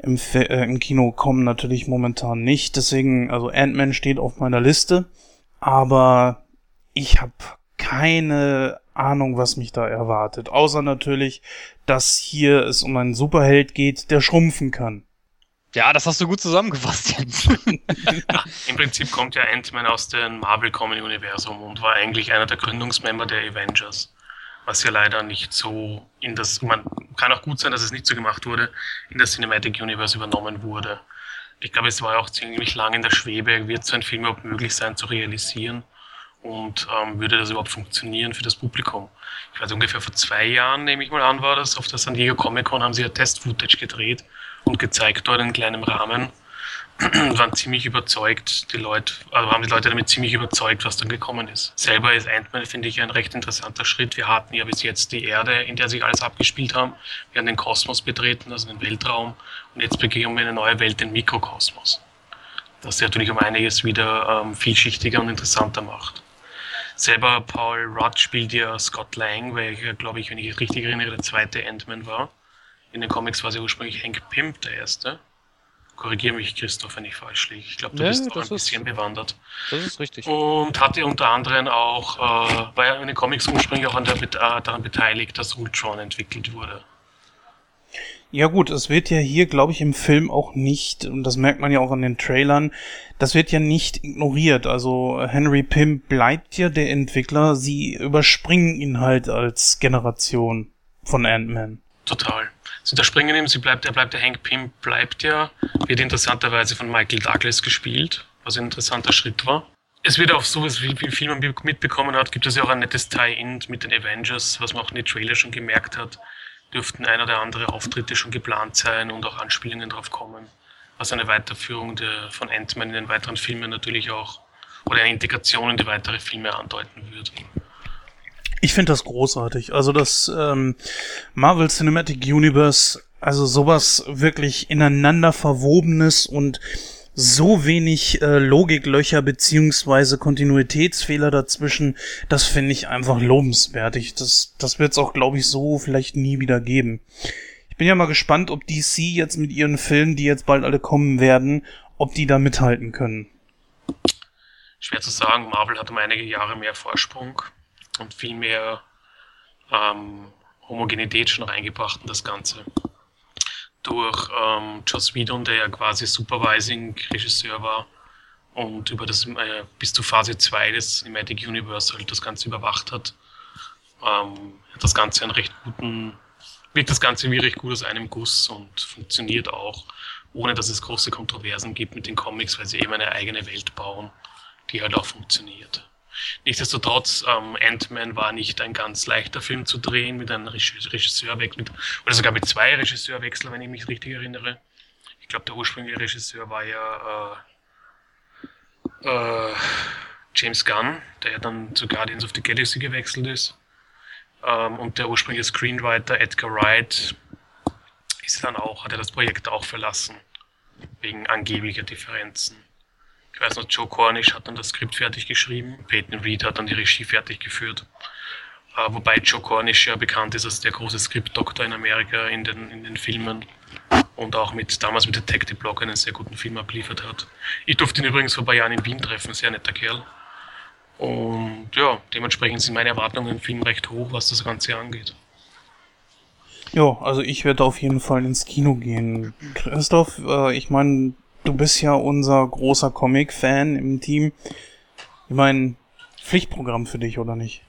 im, 0.02 0.20
äh, 0.34 0.64
im 0.64 0.80
Kino 0.80 1.12
kommen 1.12 1.44
natürlich 1.44 1.88
momentan 1.88 2.42
nicht. 2.42 2.76
Deswegen, 2.76 3.32
also 3.32 3.50
Ant-Man 3.50 3.94
steht 3.94 4.20
auf 4.20 4.40
meiner 4.40 4.62
Liste, 4.62 5.06
aber 5.60 6.44
ich 6.94 7.22
habe 7.22 7.34
keine 7.78 8.80
Ahnung, 8.94 9.38
was 9.38 9.58
mich 9.58 9.72
da 9.72 9.88
erwartet. 9.88 10.50
Außer 10.50 10.82
natürlich, 10.82 11.42
dass 11.86 12.18
hier 12.18 12.66
es 12.66 12.84
um 12.84 12.96
einen 12.98 13.16
Superheld 13.16 13.74
geht, 13.74 14.12
der 14.12 14.22
schrumpfen 14.22 14.72
kann. 14.72 15.04
Ja, 15.76 15.94
das 15.94 16.08
hast 16.08 16.20
du 16.20 16.28
gut 16.28 16.42
zusammengefasst, 16.42 17.18
Jens. 17.18 17.46
ja, 17.68 18.44
Im 18.68 18.76
Prinzip 18.76 19.12
kommt 19.12 19.36
ja 19.36 19.44
Ant-Man 19.54 19.86
aus 19.86 20.08
dem 20.08 20.40
Marvel 20.40 20.72
Comedy 20.72 21.02
Universum 21.02 21.62
und 21.62 21.82
war 21.82 21.94
eigentlich 21.94 22.34
einer 22.34 22.48
der 22.48 22.58
Gründungsmember 22.58 23.28
der 23.28 23.42
Avengers 23.42 24.14
was 24.70 24.84
ja 24.84 24.92
leider 24.92 25.24
nicht 25.24 25.52
so 25.52 26.08
in 26.20 26.36
das, 26.36 26.62
man 26.62 26.84
kann 27.18 27.32
auch 27.32 27.42
gut 27.42 27.60
sein, 27.60 27.72
dass 27.72 27.82
es 27.82 27.92
nicht 27.92 28.06
so 28.06 28.14
gemacht 28.14 28.46
wurde, 28.46 28.72
in 29.10 29.18
das 29.18 29.32
Cinematic 29.32 29.82
Universe 29.82 30.16
übernommen 30.16 30.62
wurde. 30.62 31.00
Ich 31.60 31.72
glaube, 31.72 31.88
es 31.88 32.04
war 32.04 32.20
auch 32.20 32.30
ziemlich 32.30 32.76
lange 32.76 32.98
in 32.98 33.02
der 33.02 33.10
Schwebe, 33.10 33.68
wird 33.68 33.84
so 33.84 33.96
ein 33.96 34.04
Film 34.04 34.22
überhaupt 34.22 34.46
möglich 34.46 34.76
sein 34.76 34.96
zu 34.96 35.08
realisieren 35.08 35.82
und 36.44 36.88
ähm, 36.96 37.20
würde 37.20 37.40
das 37.40 37.50
überhaupt 37.50 37.70
funktionieren 37.70 38.36
für 38.36 38.44
das 38.44 38.56
Publikum. 38.56 39.10
Ich 39.56 39.60
weiß 39.60 39.72
ungefähr 39.72 40.02
vor 40.02 40.14
zwei 40.14 40.46
Jahren, 40.46 40.84
nehme 40.84 41.04
ich 41.04 41.10
mal 41.10 41.24
an, 41.24 41.42
war 41.42 41.56
das, 41.56 41.76
auf 41.76 41.88
der 41.88 41.98
San 41.98 42.14
Diego 42.14 42.36
Comic 42.36 42.66
Con 42.66 42.84
haben 42.84 42.94
sie 42.94 43.02
ja 43.02 43.10
Test-Footage 43.10 43.78
gedreht 43.78 44.24
und 44.66 44.78
gezeigt 44.78 45.28
dort 45.28 45.42
in 45.42 45.52
kleinem 45.52 45.82
Rahmen. 45.82 46.30
waren 47.38 47.54
ziemlich 47.54 47.86
überzeugt, 47.86 48.74
die 48.74 48.78
Leute, 48.78 49.14
also 49.32 49.50
haben 49.50 49.64
die 49.64 49.70
Leute 49.70 49.90
damit 49.90 50.10
ziemlich 50.10 50.34
überzeugt, 50.34 50.84
was 50.84 50.98
dann 50.98 51.08
gekommen 51.08 51.48
ist. 51.48 51.72
Selber 51.78 52.14
ist 52.14 52.28
Ant-Man, 52.28 52.66
finde 52.66 52.90
ich, 52.90 53.02
ein 53.02 53.10
recht 53.10 53.34
interessanter 53.34 53.86
Schritt. 53.86 54.18
Wir 54.18 54.28
hatten 54.28 54.54
ja 54.54 54.66
bis 54.66 54.84
jetzt 54.84 55.14
die 55.14 55.24
Erde, 55.24 55.64
in 55.64 55.78
der 55.78 55.88
sich 55.88 56.04
alles 56.04 56.22
abgespielt 56.22 56.76
haben. 56.76 56.94
Wir 57.32 57.40
haben 57.40 57.46
den 57.46 57.56
Kosmos 57.56 58.02
betreten, 58.02 58.52
also 58.52 58.68
den 58.68 58.82
Weltraum. 58.82 59.34
Und 59.76 59.82
jetzt 59.82 59.98
beginnen 59.98 60.36
wir 60.36 60.42
eine 60.42 60.52
neue 60.52 60.78
Welt, 60.80 61.00
den 61.00 61.14
Mikrokosmos. 61.14 62.02
Das 62.82 63.00
natürlich 63.00 63.32
um 63.32 63.38
einiges 63.38 63.86
wieder 63.86 64.42
ähm, 64.44 64.54
vielschichtiger 64.54 65.22
und 65.22 65.30
interessanter 65.30 65.82
macht. 65.82 66.22
Selber 66.98 67.40
Paul 67.40 67.86
Rudd 67.86 68.20
spielt 68.20 68.52
ja 68.52 68.78
Scott 68.78 69.16
Lang, 69.16 69.56
welcher, 69.56 69.94
glaube 69.94 70.20
ich, 70.20 70.30
wenn 70.30 70.38
ich 70.38 70.48
es 70.48 70.60
richtig 70.60 70.84
erinnere, 70.84 71.12
der 71.12 71.20
zweite 71.20 71.66
Ant-Man 71.66 72.06
war. 72.06 72.30
In 72.92 73.00
den 73.00 73.10
Comics 73.10 73.42
war 73.42 73.54
sie 73.54 73.60
ursprünglich 73.60 74.04
Hank 74.04 74.22
Pym, 74.30 74.54
der 74.66 74.74
erste. 74.74 75.20
Korrigiere 76.00 76.36
mich, 76.36 76.56
Christoph, 76.56 76.96
wenn 76.96 77.04
ich 77.04 77.16
falsch 77.16 77.50
liege. 77.50 77.66
Ich 77.68 77.78
glaube, 77.78 77.98
du 77.98 78.04
nee, 78.04 78.10
bist 78.10 78.32
auch 78.32 78.42
ein 78.42 78.48
bisschen 78.48 78.86
bewandert. 78.86 79.36
Das 79.70 79.86
ist 79.86 80.00
richtig. 80.00 80.26
Und 80.28 80.80
hatte 80.80 81.06
unter 81.06 81.28
anderem 81.28 81.68
auch, 81.68 82.18
äh, 82.18 82.78
war 82.78 82.86
ja 82.86 82.96
in 82.96 83.08
den 83.08 83.16
Comics 83.16 83.48
ursprünglich 83.50 83.86
auch 83.86 83.96
an 83.96 84.06
der, 84.06 84.16
äh, 84.16 84.28
daran 84.30 84.82
beteiligt, 84.82 85.38
dass 85.38 85.56
Ultron 85.56 86.00
entwickelt 86.00 86.54
wurde. 86.54 86.82
Ja 88.32 88.48
gut, 88.48 88.70
es 88.70 88.90
wird 88.90 89.10
ja 89.10 89.18
hier, 89.18 89.48
glaube 89.48 89.74
ich, 89.74 89.82
im 89.82 89.94
Film 89.94 90.32
auch 90.32 90.56
nicht, 90.56 91.04
und 91.04 91.24
das 91.24 91.36
merkt 91.36 91.60
man 91.60 91.72
ja 91.72 91.80
auch 91.80 91.92
an 91.92 92.02
den 92.02 92.18
Trailern, 92.18 92.72
das 93.18 93.36
wird 93.36 93.52
ja 93.52 93.60
nicht 93.60 94.04
ignoriert. 94.04 94.68
Also 94.68 95.22
Henry 95.28 95.64
Pym 95.64 96.00
bleibt 96.00 96.58
ja 96.58 96.70
der 96.70 96.92
Entwickler, 96.92 97.56
sie 97.56 97.96
überspringen 97.96 98.80
ihn 98.80 99.02
halt 99.02 99.28
als 99.28 99.80
Generation 99.80 100.72
von 101.04 101.26
Ant-Man. 101.26 101.82
Total. 102.06 102.50
Sie 102.90 102.96
überspringen 102.96 103.36
ihn, 103.36 103.46
sie 103.46 103.60
bleibt, 103.60 103.86
er 103.86 103.92
bleibt, 103.92 104.14
der 104.16 104.22
Hank 104.24 104.42
Pym 104.42 104.72
bleibt 104.82 105.22
ja, 105.22 105.52
wird 105.86 106.00
interessanterweise 106.00 106.76
von 106.76 106.90
Michael 106.90 107.20
Douglas 107.20 107.62
gespielt, 107.62 108.26
was 108.44 108.58
ein 108.58 108.64
interessanter 108.64 109.14
Schritt 109.14 109.46
war. 109.46 109.70
Es 110.02 110.18
wird 110.18 110.32
auch 110.32 110.42
so, 110.42 110.64
wie, 110.64 111.00
wie 111.00 111.12
viel 111.12 111.30
man 111.30 111.38
mitbekommen 111.38 112.16
hat, 112.16 112.32
gibt 112.32 112.48
es 112.48 112.56
ja 112.56 112.64
auch 112.64 112.70
ein 112.70 112.80
nettes 112.80 113.08
Tie-In 113.08 113.60
mit 113.68 113.84
den 113.84 113.94
Avengers, 113.94 114.60
was 114.60 114.74
man 114.74 114.82
auch 114.82 114.90
in 114.90 114.96
den 114.96 115.06
Trailer 115.06 115.36
schon 115.36 115.52
gemerkt 115.52 116.00
hat. 116.00 116.18
Dürften 116.74 117.06
ein 117.06 117.22
oder 117.22 117.40
andere 117.40 117.70
Auftritte 117.70 118.16
schon 118.16 118.32
geplant 118.32 118.76
sein 118.76 119.12
und 119.12 119.24
auch 119.24 119.38
Anspielungen 119.38 119.92
drauf 119.92 120.10
kommen, 120.10 120.48
was 120.98 121.14
eine 121.14 121.28
Weiterführung 121.28 121.96
der, 121.96 122.32
von 122.32 122.50
Ant-Man 122.50 122.88
in 122.88 122.96
den 122.96 123.08
weiteren 123.08 123.38
Filmen 123.38 123.70
natürlich 123.70 124.10
auch 124.10 124.42
oder 124.86 125.02
eine 125.02 125.12
Integration 125.12 125.70
in 125.70 125.78
die 125.78 125.86
weitere 125.86 126.18
Filme 126.18 126.56
andeuten 126.56 127.12
wird. 127.12 127.32
Ich 128.62 128.74
finde 128.74 128.92
das 128.92 129.04
großartig. 129.04 129.74
Also 129.74 129.92
das 129.92 130.32
ähm, 130.36 130.76
Marvel 131.34 131.70
Cinematic 131.70 132.26
Universe, 132.26 133.02
also 133.20 133.46
sowas 133.46 134.04
wirklich 134.08 134.70
ineinander 134.70 135.34
verwobenes 135.34 136.26
und 136.26 136.60
so 137.14 137.66
wenig 137.66 138.22
äh, 138.22 138.38
Logiklöcher 138.38 139.22
beziehungsweise 139.22 140.18
Kontinuitätsfehler 140.18 141.32
dazwischen, 141.32 141.98
das 142.30 142.46
finde 142.46 142.72
ich 142.72 142.88
einfach 142.88 143.20
lobenswertig. 143.20 144.16
Das, 144.16 144.56
das 144.58 144.80
wird 144.80 144.94
es 144.94 144.98
auch, 144.98 145.14
glaube 145.14 145.38
ich, 145.38 145.48
so 145.48 145.80
vielleicht 145.80 146.16
nie 146.16 146.40
wieder 146.40 146.62
geben. 146.62 147.02
Ich 147.70 147.76
bin 147.76 147.88
ja 147.88 147.96
mal 147.96 148.06
gespannt, 148.06 148.52
ob 148.52 148.66
DC 148.68 149.00
jetzt 149.00 149.38
mit 149.38 149.52
ihren 149.52 149.78
Filmen, 149.78 150.16
die 150.16 150.24
jetzt 150.24 150.46
bald 150.46 150.64
alle 150.64 150.80
kommen 150.80 151.20
werden, 151.20 151.66
ob 151.98 152.14
die 152.14 152.26
da 152.26 152.40
mithalten 152.40 152.92
können. 152.92 153.28
Schwer 154.80 155.02
zu 155.02 155.10
sagen, 155.10 155.50
Marvel 155.50 155.78
hat 155.78 155.92
um 155.92 155.98
einige 155.98 156.24
Jahre 156.24 156.56
mehr 156.56 156.74
Vorsprung 156.74 157.42
und 158.00 158.14
viel 158.14 158.36
mehr 158.36 158.82
ähm, 159.72 160.32
Homogenität 160.68 161.30
schon 161.30 161.50
reingebracht 161.50 162.02
in 162.02 162.08
das 162.08 162.24
Ganze. 162.24 162.64
Durch 163.84 164.30
ähm, 164.40 164.84
Joss 164.86 165.16
Whedon, 165.16 165.44
der 165.44 165.56
ja 165.56 165.70
quasi 165.70 166.06
Supervising-Regisseur 166.06 167.62
war 167.62 167.88
und 168.54 168.90
über 168.90 169.06
das 169.06 169.26
äh, 169.26 169.64
bis 169.80 169.94
zu 169.94 170.04
Phase 170.04 170.38
2 170.38 170.72
des 170.72 171.00
Cinematic 171.00 171.48
Universe 171.48 171.94
halt 171.94 172.12
das 172.12 172.22
Ganze 172.22 172.48
überwacht 172.50 172.92
hat, 172.92 173.14
ähm, 174.02 174.54
hat 174.74 174.84
das 174.84 174.94
Ganze 174.94 175.24
einen 175.24 175.32
recht 175.32 175.54
guten, 175.64 176.18
wirkt 176.74 176.90
das 176.90 177.02
Ganze 177.02 177.32
wie 177.32 177.40
recht 177.40 177.58
gut 177.58 177.72
aus 177.72 177.84
einem 177.84 178.10
Guss 178.10 178.50
und 178.50 178.80
funktioniert 178.80 179.52
auch, 179.52 179.86
ohne 180.34 180.54
dass 180.54 180.70
es 180.70 180.82
große 180.82 181.10
Kontroversen 181.10 181.74
gibt 181.74 181.96
mit 181.96 182.06
den 182.06 182.16
Comics, 182.16 182.60
weil 182.60 182.66
sie 182.66 182.80
eben 182.80 182.94
eine 182.94 183.12
eigene 183.12 183.46
Welt 183.46 183.74
bauen, 183.76 184.12
die 184.72 184.82
halt 184.82 184.94
auch 184.94 185.06
funktioniert. 185.06 185.89
Nichtsdestotrotz, 186.46 187.24
ähm, 187.28 187.58
Ant-Man 187.62 188.16
war 188.16 188.32
nicht 188.32 188.62
ein 188.62 188.74
ganz 188.74 189.08
leichter 189.08 189.42
Film 189.42 189.66
zu 189.66 189.78
drehen, 189.78 190.18
mit 190.18 190.32
einem 190.32 190.48
Regisseurwechsel, 190.48 191.66
oder 192.06 192.14
sogar 192.14 192.32
mit 192.32 192.46
zwei 192.46 192.76
Regisseurwechseln, 192.76 193.54
wenn 193.54 193.62
ich 193.62 193.70
mich 193.70 193.88
richtig 193.88 194.14
erinnere. 194.14 194.60
Ich 195.22 195.28
glaube, 195.28 195.46
der 195.46 195.56
ursprüngliche 195.56 196.00
Regisseur 196.00 196.50
war 196.50 196.64
ja 196.64 197.36
äh, 199.04 199.08
äh, 199.08 199.54
James 200.36 200.66
Gunn, 200.66 201.02
der 201.24 201.34
ja 201.34 201.40
dann 201.40 201.76
zu 201.76 201.88
Guardians 201.88 202.24
of 202.24 202.32
the 202.34 202.42
Galaxy 202.42 202.80
gewechselt 202.80 203.28
ist. 203.28 203.58
Ähm, 204.44 204.80
und 204.80 204.98
der 204.98 205.10
ursprüngliche 205.10 205.44
Screenwriter 205.44 206.20
Edgar 206.20 206.52
Wright 206.52 207.16
ist 208.24 208.44
dann 208.44 208.56
auch, 208.56 208.86
hat 208.86 208.92
er 208.92 208.98
das 208.98 209.12
Projekt 209.12 209.48
auch 209.48 209.66
verlassen, 209.66 210.16
wegen 211.02 211.28
angeblicher 211.28 211.84
Differenzen 211.84 212.69
ich 213.34 213.42
weiß 213.42 213.56
noch, 213.56 213.66
Joe 213.70 213.88
Cornish 213.88 214.34
hat 214.34 214.48
dann 214.48 214.56
das 214.56 214.70
Skript 214.70 214.96
fertig 214.96 215.28
geschrieben, 215.28 215.80
Peyton 215.88 216.20
Reed 216.20 216.44
hat 216.44 216.58
dann 216.58 216.68
die 216.68 216.74
Regie 216.74 217.04
fertig 217.04 217.40
geführt. 217.40 217.86
Äh, 218.76 218.94
wobei 218.94 219.16
Joe 219.18 219.42
Cornish 219.42 219.88
ja 219.88 219.96
bekannt 219.96 220.36
ist 220.36 220.46
als 220.46 220.60
der 220.62 220.72
große 220.72 221.00
Skriptdoktor 221.00 221.66
in 221.66 221.74
Amerika 221.74 222.28
in 222.28 222.44
den, 222.44 222.70
in 222.72 222.84
den 222.84 222.98
Filmen 222.98 223.46
und 224.16 224.36
auch 224.36 224.54
mit 224.54 224.82
damals 224.84 225.06
mit 225.06 225.16
Detective 225.16 225.56
Block 225.56 225.82
einen 225.82 225.96
sehr 225.96 226.14
guten 226.14 226.36
Film 226.36 226.58
abliefert 226.58 227.08
hat. 227.08 227.28
Ich 227.66 227.78
durfte 227.78 228.02
ihn 228.02 228.08
übrigens 228.08 228.34
vor 228.34 228.44
ein 228.44 228.46
paar 228.46 228.56
Jahren 228.56 228.74
in 228.74 228.86
Wien 228.86 229.00
treffen, 229.00 229.34
sehr 229.34 229.52
netter 229.52 229.74
Kerl. 229.74 230.04
Und 230.98 231.70
ja, 231.76 232.02
dementsprechend 232.14 232.62
sind 232.62 232.74
meine 232.74 232.90
Erwartungen 232.90 233.30
im 233.30 233.40
Film 233.40 233.64
recht 233.64 233.90
hoch, 233.90 234.12
was 234.12 234.30
das 234.30 234.44
Ganze 234.44 234.76
angeht. 234.76 235.16
Ja, 236.74 236.98
also 237.00 237.22
ich 237.22 237.46
werde 237.46 237.64
auf 237.64 237.82
jeden 237.82 238.00
Fall 238.00 238.26
ins 238.26 238.46
Kino 238.46 238.76
gehen. 238.76 239.34
Christoph, 239.56 240.20
äh, 240.20 240.56
ich 240.56 240.70
meine, 240.70 241.14
du 241.44 241.54
bist 241.54 241.82
ja 241.82 241.94
unser 241.94 242.48
großer 242.48 242.92
Comic-Fan 242.92 243.76
im 243.76 244.02
Team. 244.02 244.32
Ich 245.28 245.36
meine, 245.36 245.76
Pflichtprogramm 246.22 246.86
für 246.86 247.00
dich, 247.00 247.20
oder 247.20 247.36
nicht? 247.36 247.64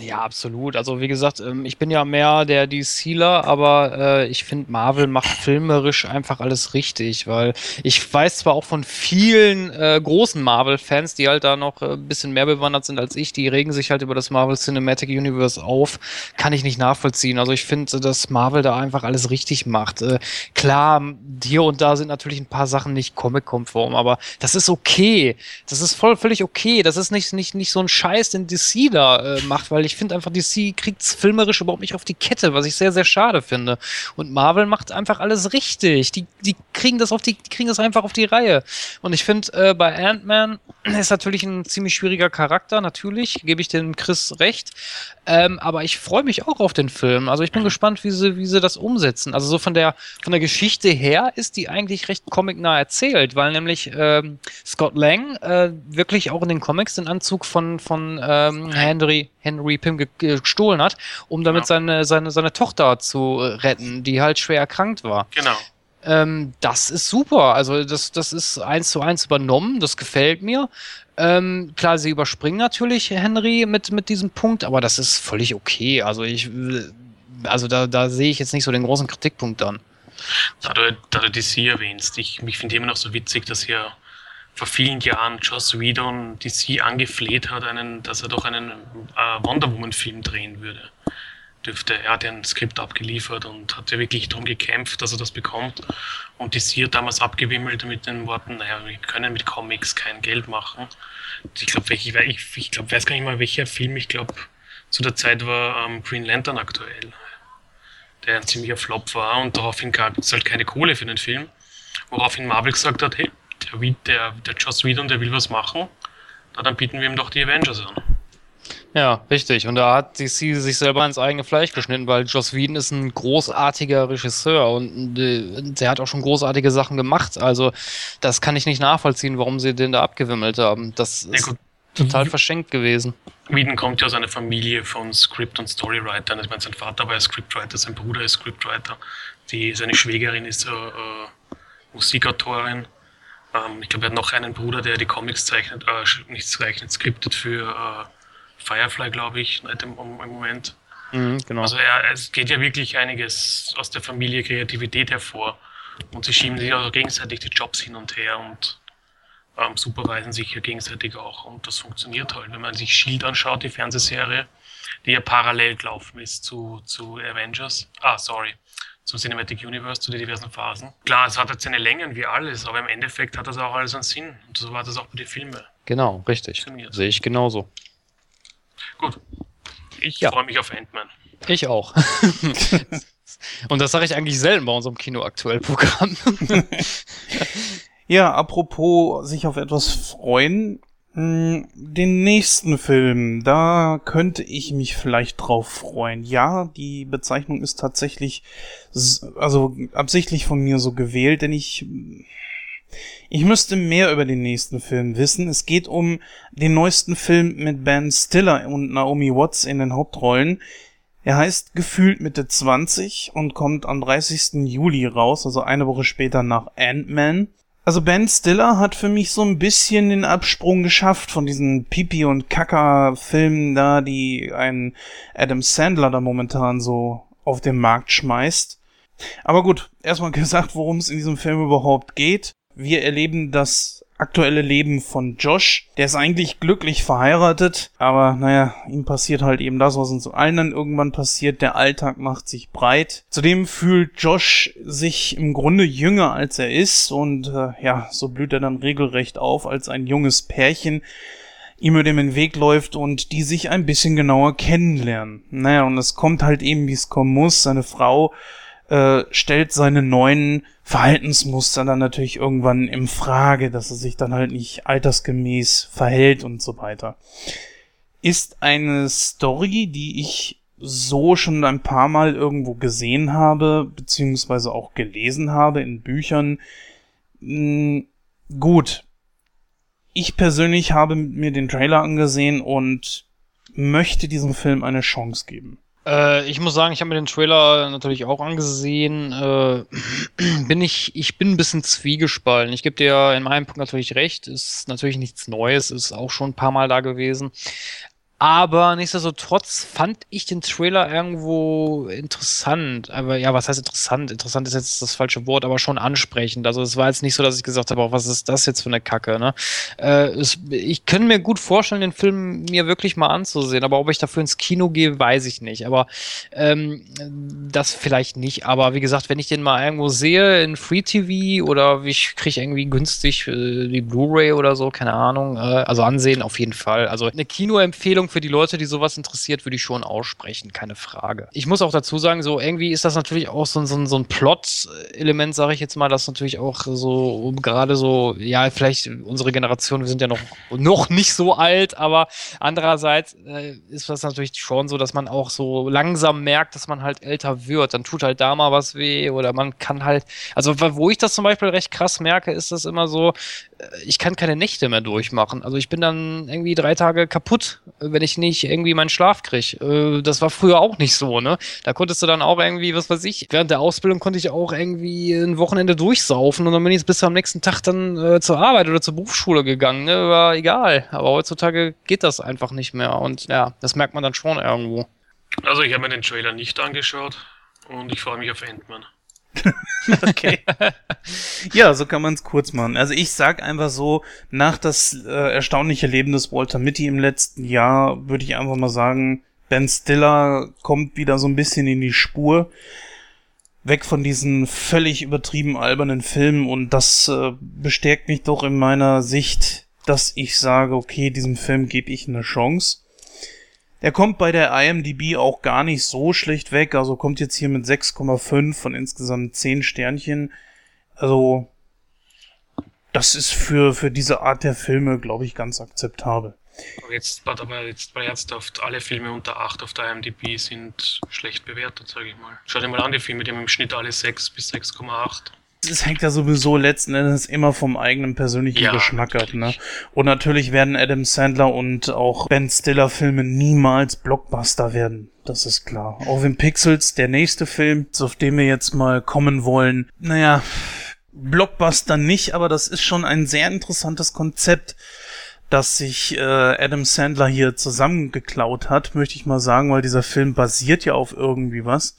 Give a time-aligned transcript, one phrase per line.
[0.00, 0.76] Ja, absolut.
[0.76, 5.08] Also wie gesagt, ähm, ich bin ja mehr der DCler, aber äh, ich finde, Marvel
[5.08, 11.14] macht filmerisch einfach alles richtig, weil ich weiß zwar auch von vielen äh, großen Marvel-Fans,
[11.16, 13.90] die halt da noch äh, ein bisschen mehr bewandert sind als ich, die regen sich
[13.90, 15.98] halt über das Marvel Cinematic Universe auf,
[16.36, 17.38] kann ich nicht nachvollziehen.
[17.38, 20.02] Also ich finde, dass Marvel da einfach alles richtig macht.
[20.02, 20.20] Äh,
[20.54, 21.02] klar,
[21.42, 25.36] hier und da sind natürlich ein paar Sachen nicht Comic-konform, aber das ist okay.
[25.68, 26.82] Das ist voll völlig okay.
[26.82, 29.86] Das ist nicht, nicht, nicht so ein Scheiß, den DC da äh, macht, weil weil
[29.90, 32.92] ich finde einfach, DC kriegt es filmerisch überhaupt nicht auf die Kette, was ich sehr,
[32.92, 33.78] sehr schade finde.
[34.16, 36.12] Und Marvel macht einfach alles richtig.
[36.12, 38.62] Die, die kriegen das auf die, die kriegen das einfach auf die Reihe.
[39.02, 43.68] Und ich finde, äh, bei Ant-Man ist natürlich ein ziemlich schwieriger Charakter, natürlich, gebe ich
[43.68, 44.70] dem Chris recht.
[45.26, 47.28] Ähm, aber ich freue mich auch auf den Film.
[47.28, 49.34] Also ich bin gespannt, wie sie, wie sie das umsetzen.
[49.34, 53.52] Also so von der, von der Geschichte her ist die eigentlich recht comicnah erzählt, weil
[53.52, 58.72] nämlich ähm, Scott Lang äh, wirklich auch in den Comics den Anzug von, von ähm,
[58.72, 60.96] Henry, Henry Pym gestohlen hat,
[61.28, 61.66] um damit genau.
[61.66, 65.26] seine, seine, seine Tochter zu retten, die halt schwer erkrankt war.
[65.34, 65.56] Genau.
[66.02, 67.54] Ähm, das ist super.
[67.54, 69.80] Also das, das ist eins zu eins übernommen.
[69.80, 70.68] Das gefällt mir.
[71.16, 76.02] Ähm, klar, sie überspringen natürlich Henry mit, mit diesem Punkt, aber das ist völlig okay.
[76.02, 76.48] Also ich,
[77.42, 79.80] also da, da sehe ich jetzt nicht so den großen Kritikpunkt dann.
[80.62, 83.86] Da du, da du DC erwähnst, ich, ich finde immer noch so witzig, dass hier
[84.60, 89.72] vor vielen Jahren Joss Whedon DC angefleht hat, einen, dass er doch einen äh, Wonder
[89.72, 90.90] Woman Film drehen würde.
[91.64, 91.94] dürfte.
[91.94, 95.30] Er hat ja ein Skript abgeliefert und hat ja wirklich darum gekämpft, dass er das
[95.30, 95.80] bekommt.
[96.36, 100.46] Und Sie hat damals abgewimmelt mit den Worten, naja, wir können mit Comics kein Geld
[100.46, 100.86] machen.
[101.58, 104.34] Ich glaube, ich, ich, ich glaub, weiß gar nicht mal, welcher Film, ich glaube,
[104.90, 107.14] zu der Zeit war ähm, Green Lantern aktuell,
[108.26, 111.48] der ein ziemlicher Flop war und daraufhin gab es halt keine Kohle für den Film.
[112.10, 115.88] Woraufhin Marvel gesagt hat, hey, der, der, der Joss Whedon, der will was machen,
[116.56, 118.02] na, dann bieten wir ihm doch die Avengers an.
[118.92, 119.68] Ja, richtig.
[119.68, 123.14] Und da hat DC sich selber ins eigene Fleisch geschnitten, weil Joss Whedon ist ein
[123.14, 127.38] großartiger Regisseur und äh, der hat auch schon großartige Sachen gemacht.
[127.38, 127.72] Also
[128.20, 130.92] das kann ich nicht nachvollziehen, warum sie den da abgewimmelt haben.
[130.96, 131.54] Das ist ja,
[131.94, 133.14] total verschenkt gewesen.
[133.48, 136.40] Whedon kommt ja aus einer Familie von Script- und Storywritern.
[136.40, 138.96] Ich meine, sein Vater war ja Scriptwriter, sein Bruder ist Scriptwriter,
[139.52, 141.56] die, seine Schwägerin ist äh, äh,
[141.92, 142.86] Musikautorin.
[143.54, 146.92] Ähm, ich glaube, er hat noch einen Bruder, der die Comics zeichnet, äh, nicht zeichnet,
[146.92, 150.74] skriptet für äh, Firefly, glaube ich, im, im Moment.
[151.12, 151.62] Mhm, genau.
[151.62, 155.58] Also er, es geht ja wirklich einiges aus der Familie Kreativität hervor.
[156.12, 158.80] Und sie schieben sich also gegenseitig die Jobs hin und her und
[159.58, 161.44] ähm, superweisen sich ja gegenseitig auch.
[161.44, 162.52] Und das funktioniert halt.
[162.52, 164.46] Wenn man sich Shield anschaut, die Fernsehserie,
[165.04, 167.90] die ja parallel gelaufen ist zu, zu Avengers.
[168.00, 168.54] Ah, sorry.
[169.10, 170.92] Zum Cinematic Universe, zu den diversen Phasen.
[171.04, 173.92] Klar, es hat jetzt seine Längen wie alles, aber im Endeffekt hat das auch alles
[173.92, 174.36] einen Sinn.
[174.46, 175.60] Und so war das auch bei den Filmen.
[175.84, 176.64] Genau, richtig.
[176.90, 177.68] Sehe ich genauso.
[178.98, 179.18] Gut.
[180.00, 180.30] Ich ja.
[180.30, 181.08] freue mich auf Ant-Man.
[181.48, 181.92] Ich auch.
[183.68, 186.16] Und das sage ich eigentlich selten bei unserem Kino aktuell Programm.
[188.06, 190.80] ja, apropos sich auf etwas freuen.
[191.14, 196.22] Hm, den nächsten Film, da könnte ich mich vielleicht drauf freuen.
[196.22, 198.44] Ja, die Bezeichnung ist tatsächlich,
[199.36, 201.86] also absichtlich von mir so gewählt, denn ich
[203.28, 205.48] ich müsste mehr über den nächsten Film wissen.
[205.48, 206.20] Es geht um
[206.50, 210.60] den neuesten Film mit Ben Stiller und Naomi Watts in den Hauptrollen.
[211.22, 214.66] Er heißt Gefühlt Mitte 20 und kommt am 30.
[214.68, 217.48] Juli raus, also eine Woche später nach Ant-Man.
[217.90, 222.24] Also Ben Stiller hat für mich so ein bisschen den Absprung geschafft von diesen Pipi
[222.24, 224.94] und Kaka Filmen da, die ein
[225.34, 228.78] Adam Sandler da momentan so auf den Markt schmeißt.
[229.42, 232.52] Aber gut, erstmal gesagt, worum es in diesem Film überhaupt geht.
[232.76, 235.88] Wir erleben das aktuelle Leben von Josh.
[235.96, 240.56] Der ist eigentlich glücklich verheiratet, aber naja, ihm passiert halt eben das, was uns allen
[240.56, 241.62] dann irgendwann passiert.
[241.62, 243.24] Der Alltag macht sich breit.
[243.30, 248.52] Zudem fühlt Josh sich im Grunde jünger als er ist und äh, ja, so blüht
[248.52, 251.02] er dann regelrecht auf als ein junges Pärchen
[251.80, 255.42] ihm über den Weg läuft und die sich ein bisschen genauer kennenlernen.
[255.50, 257.62] Naja, und es kommt halt eben, wie es kommen muss.
[257.62, 258.34] Seine Frau
[258.90, 264.50] äh, stellt seine neuen Verhaltensmuster dann natürlich irgendwann in Frage, dass er sich dann halt
[264.50, 267.16] nicht altersgemäß verhält und so weiter.
[268.22, 274.94] Ist eine Story, die ich so schon ein paar Mal irgendwo gesehen habe, beziehungsweise auch
[274.94, 276.58] gelesen habe in Büchern.
[277.38, 278.08] Hm,
[278.58, 279.04] gut.
[280.12, 283.26] Ich persönlich habe mir den Trailer angesehen und
[283.74, 285.78] möchte diesem Film eine Chance geben.
[286.10, 289.32] Äh, ich muss sagen, ich habe mir den Trailer natürlich auch angesehen.
[289.32, 289.84] Äh,
[290.66, 292.74] bin ich, ich bin ein bisschen zwiegespalten.
[292.74, 294.48] Ich gebe dir in meinem Punkt natürlich recht.
[294.48, 297.52] Ist natürlich nichts Neues, ist auch schon ein paar Mal da gewesen.
[298.42, 303.10] Aber nichtsdestotrotz fand ich den Trailer irgendwo interessant.
[303.10, 304.30] Aber ja, was heißt interessant?
[304.30, 306.66] Interessant ist jetzt das falsche Wort, aber schon ansprechend.
[306.66, 308.80] Also es war jetzt nicht so, dass ich gesagt habe, oh, was ist das jetzt
[308.80, 309.52] für eine Kacke, ne?
[309.98, 313.84] Äh, es, ich könnte mir gut vorstellen, den Film mir wirklich mal anzusehen.
[313.84, 315.86] Aber ob ich dafür ins Kino gehe, weiß ich nicht.
[315.86, 316.06] Aber
[316.52, 317.04] ähm,
[317.70, 318.64] das vielleicht nicht.
[318.64, 322.62] Aber wie gesagt, wenn ich den mal irgendwo sehe in Free TV oder ich kriege
[322.62, 325.58] irgendwie günstig äh, die Blu-ray oder so, keine Ahnung.
[325.58, 327.06] Äh, also ansehen auf jeden Fall.
[327.06, 331.48] Also eine Kinoempfehlung für die Leute, die sowas interessiert, würde ich schon aussprechen, keine Frage.
[331.52, 334.26] Ich muss auch dazu sagen, so irgendwie ist das natürlich auch so, so, so ein
[334.26, 340.00] Plot-Element, sage ich jetzt mal, das natürlich auch so gerade so, ja, vielleicht unsere Generation,
[340.00, 340.38] wir sind ja noch,
[340.70, 345.50] noch nicht so alt, aber andererseits äh, ist das natürlich schon so, dass man auch
[345.50, 347.94] so langsam merkt, dass man halt älter wird.
[347.94, 351.34] Dann tut halt da mal was weh oder man kann halt, also wo ich das
[351.34, 353.32] zum Beispiel recht krass merke, ist das immer so,
[353.78, 355.62] äh, ich kann keine Nächte mehr durchmachen.
[355.62, 359.42] Also ich bin dann irgendwie drei Tage kaputt, wenn wenn ich nicht irgendwie meinen Schlaf
[359.42, 359.78] kriege.
[359.80, 361.56] Äh, das war früher auch nicht so, ne?
[361.84, 364.72] Da konntest du dann auch irgendwie, was weiß ich, während der Ausbildung konnte ich auch
[364.72, 368.58] irgendwie ein Wochenende durchsaufen und dann bin ich bis am nächsten Tag dann äh, zur
[368.58, 370.28] Arbeit oder zur Berufsschule gegangen, ne?
[370.28, 371.08] War egal.
[371.12, 375.06] Aber heutzutage geht das einfach nicht mehr und ja, das merkt man dann schon irgendwo.
[375.62, 377.38] Also ich habe mir den Trailer nicht angeschaut
[377.88, 379.06] und ich freue mich auf Endman.
[380.22, 380.60] okay.
[381.72, 382.96] ja, so kann man es kurz machen.
[382.96, 387.64] Also ich sag einfach so, nach das äh, erstaunliche Leben des Walter Mitty im letzten
[387.64, 392.12] Jahr, würde ich einfach mal sagen, Ben Stiller kommt wieder so ein bisschen in die
[392.12, 392.70] Spur.
[393.82, 399.22] Weg von diesen völlig übertrieben albernen Filmen und das äh, bestärkt mich doch in meiner
[399.22, 402.98] Sicht, dass ich sage, okay, diesem Film gebe ich eine Chance.
[404.00, 407.68] Er kommt bei der IMDb auch gar nicht so schlecht weg, also kommt jetzt hier
[407.68, 410.52] mit 6,5 von insgesamt 10 Sternchen.
[411.14, 411.70] Also,
[413.12, 416.56] das ist für, für diese Art der Filme, glaube ich, ganz akzeptabel.
[417.10, 422.08] Jetzt, aber jetzt bei ernsthaft, alle Filme unter 8 auf der IMDb sind schlecht bewertet,
[422.08, 422.58] sage ich mal.
[422.64, 425.52] Schau dir mal an, die Filme, die haben im Schnitt alle 6 bis 6,8.
[425.88, 429.72] Es hängt ja sowieso letzten Endes immer vom eigenen persönlichen Ja, Geschmack ab, ne?
[430.12, 435.30] Und natürlich werden Adam Sandler und auch Ben Stiller Filme niemals Blockbuster werden.
[435.44, 436.18] Das ist klar.
[436.26, 440.62] Auch wenn Pixels, der nächste Film, auf den wir jetzt mal kommen wollen, naja,
[441.32, 444.96] Blockbuster nicht, aber das ist schon ein sehr interessantes Konzept,
[445.70, 450.54] das sich äh, Adam Sandler hier zusammengeklaut hat, möchte ich mal sagen, weil dieser Film
[450.54, 452.16] basiert ja auf irgendwie was.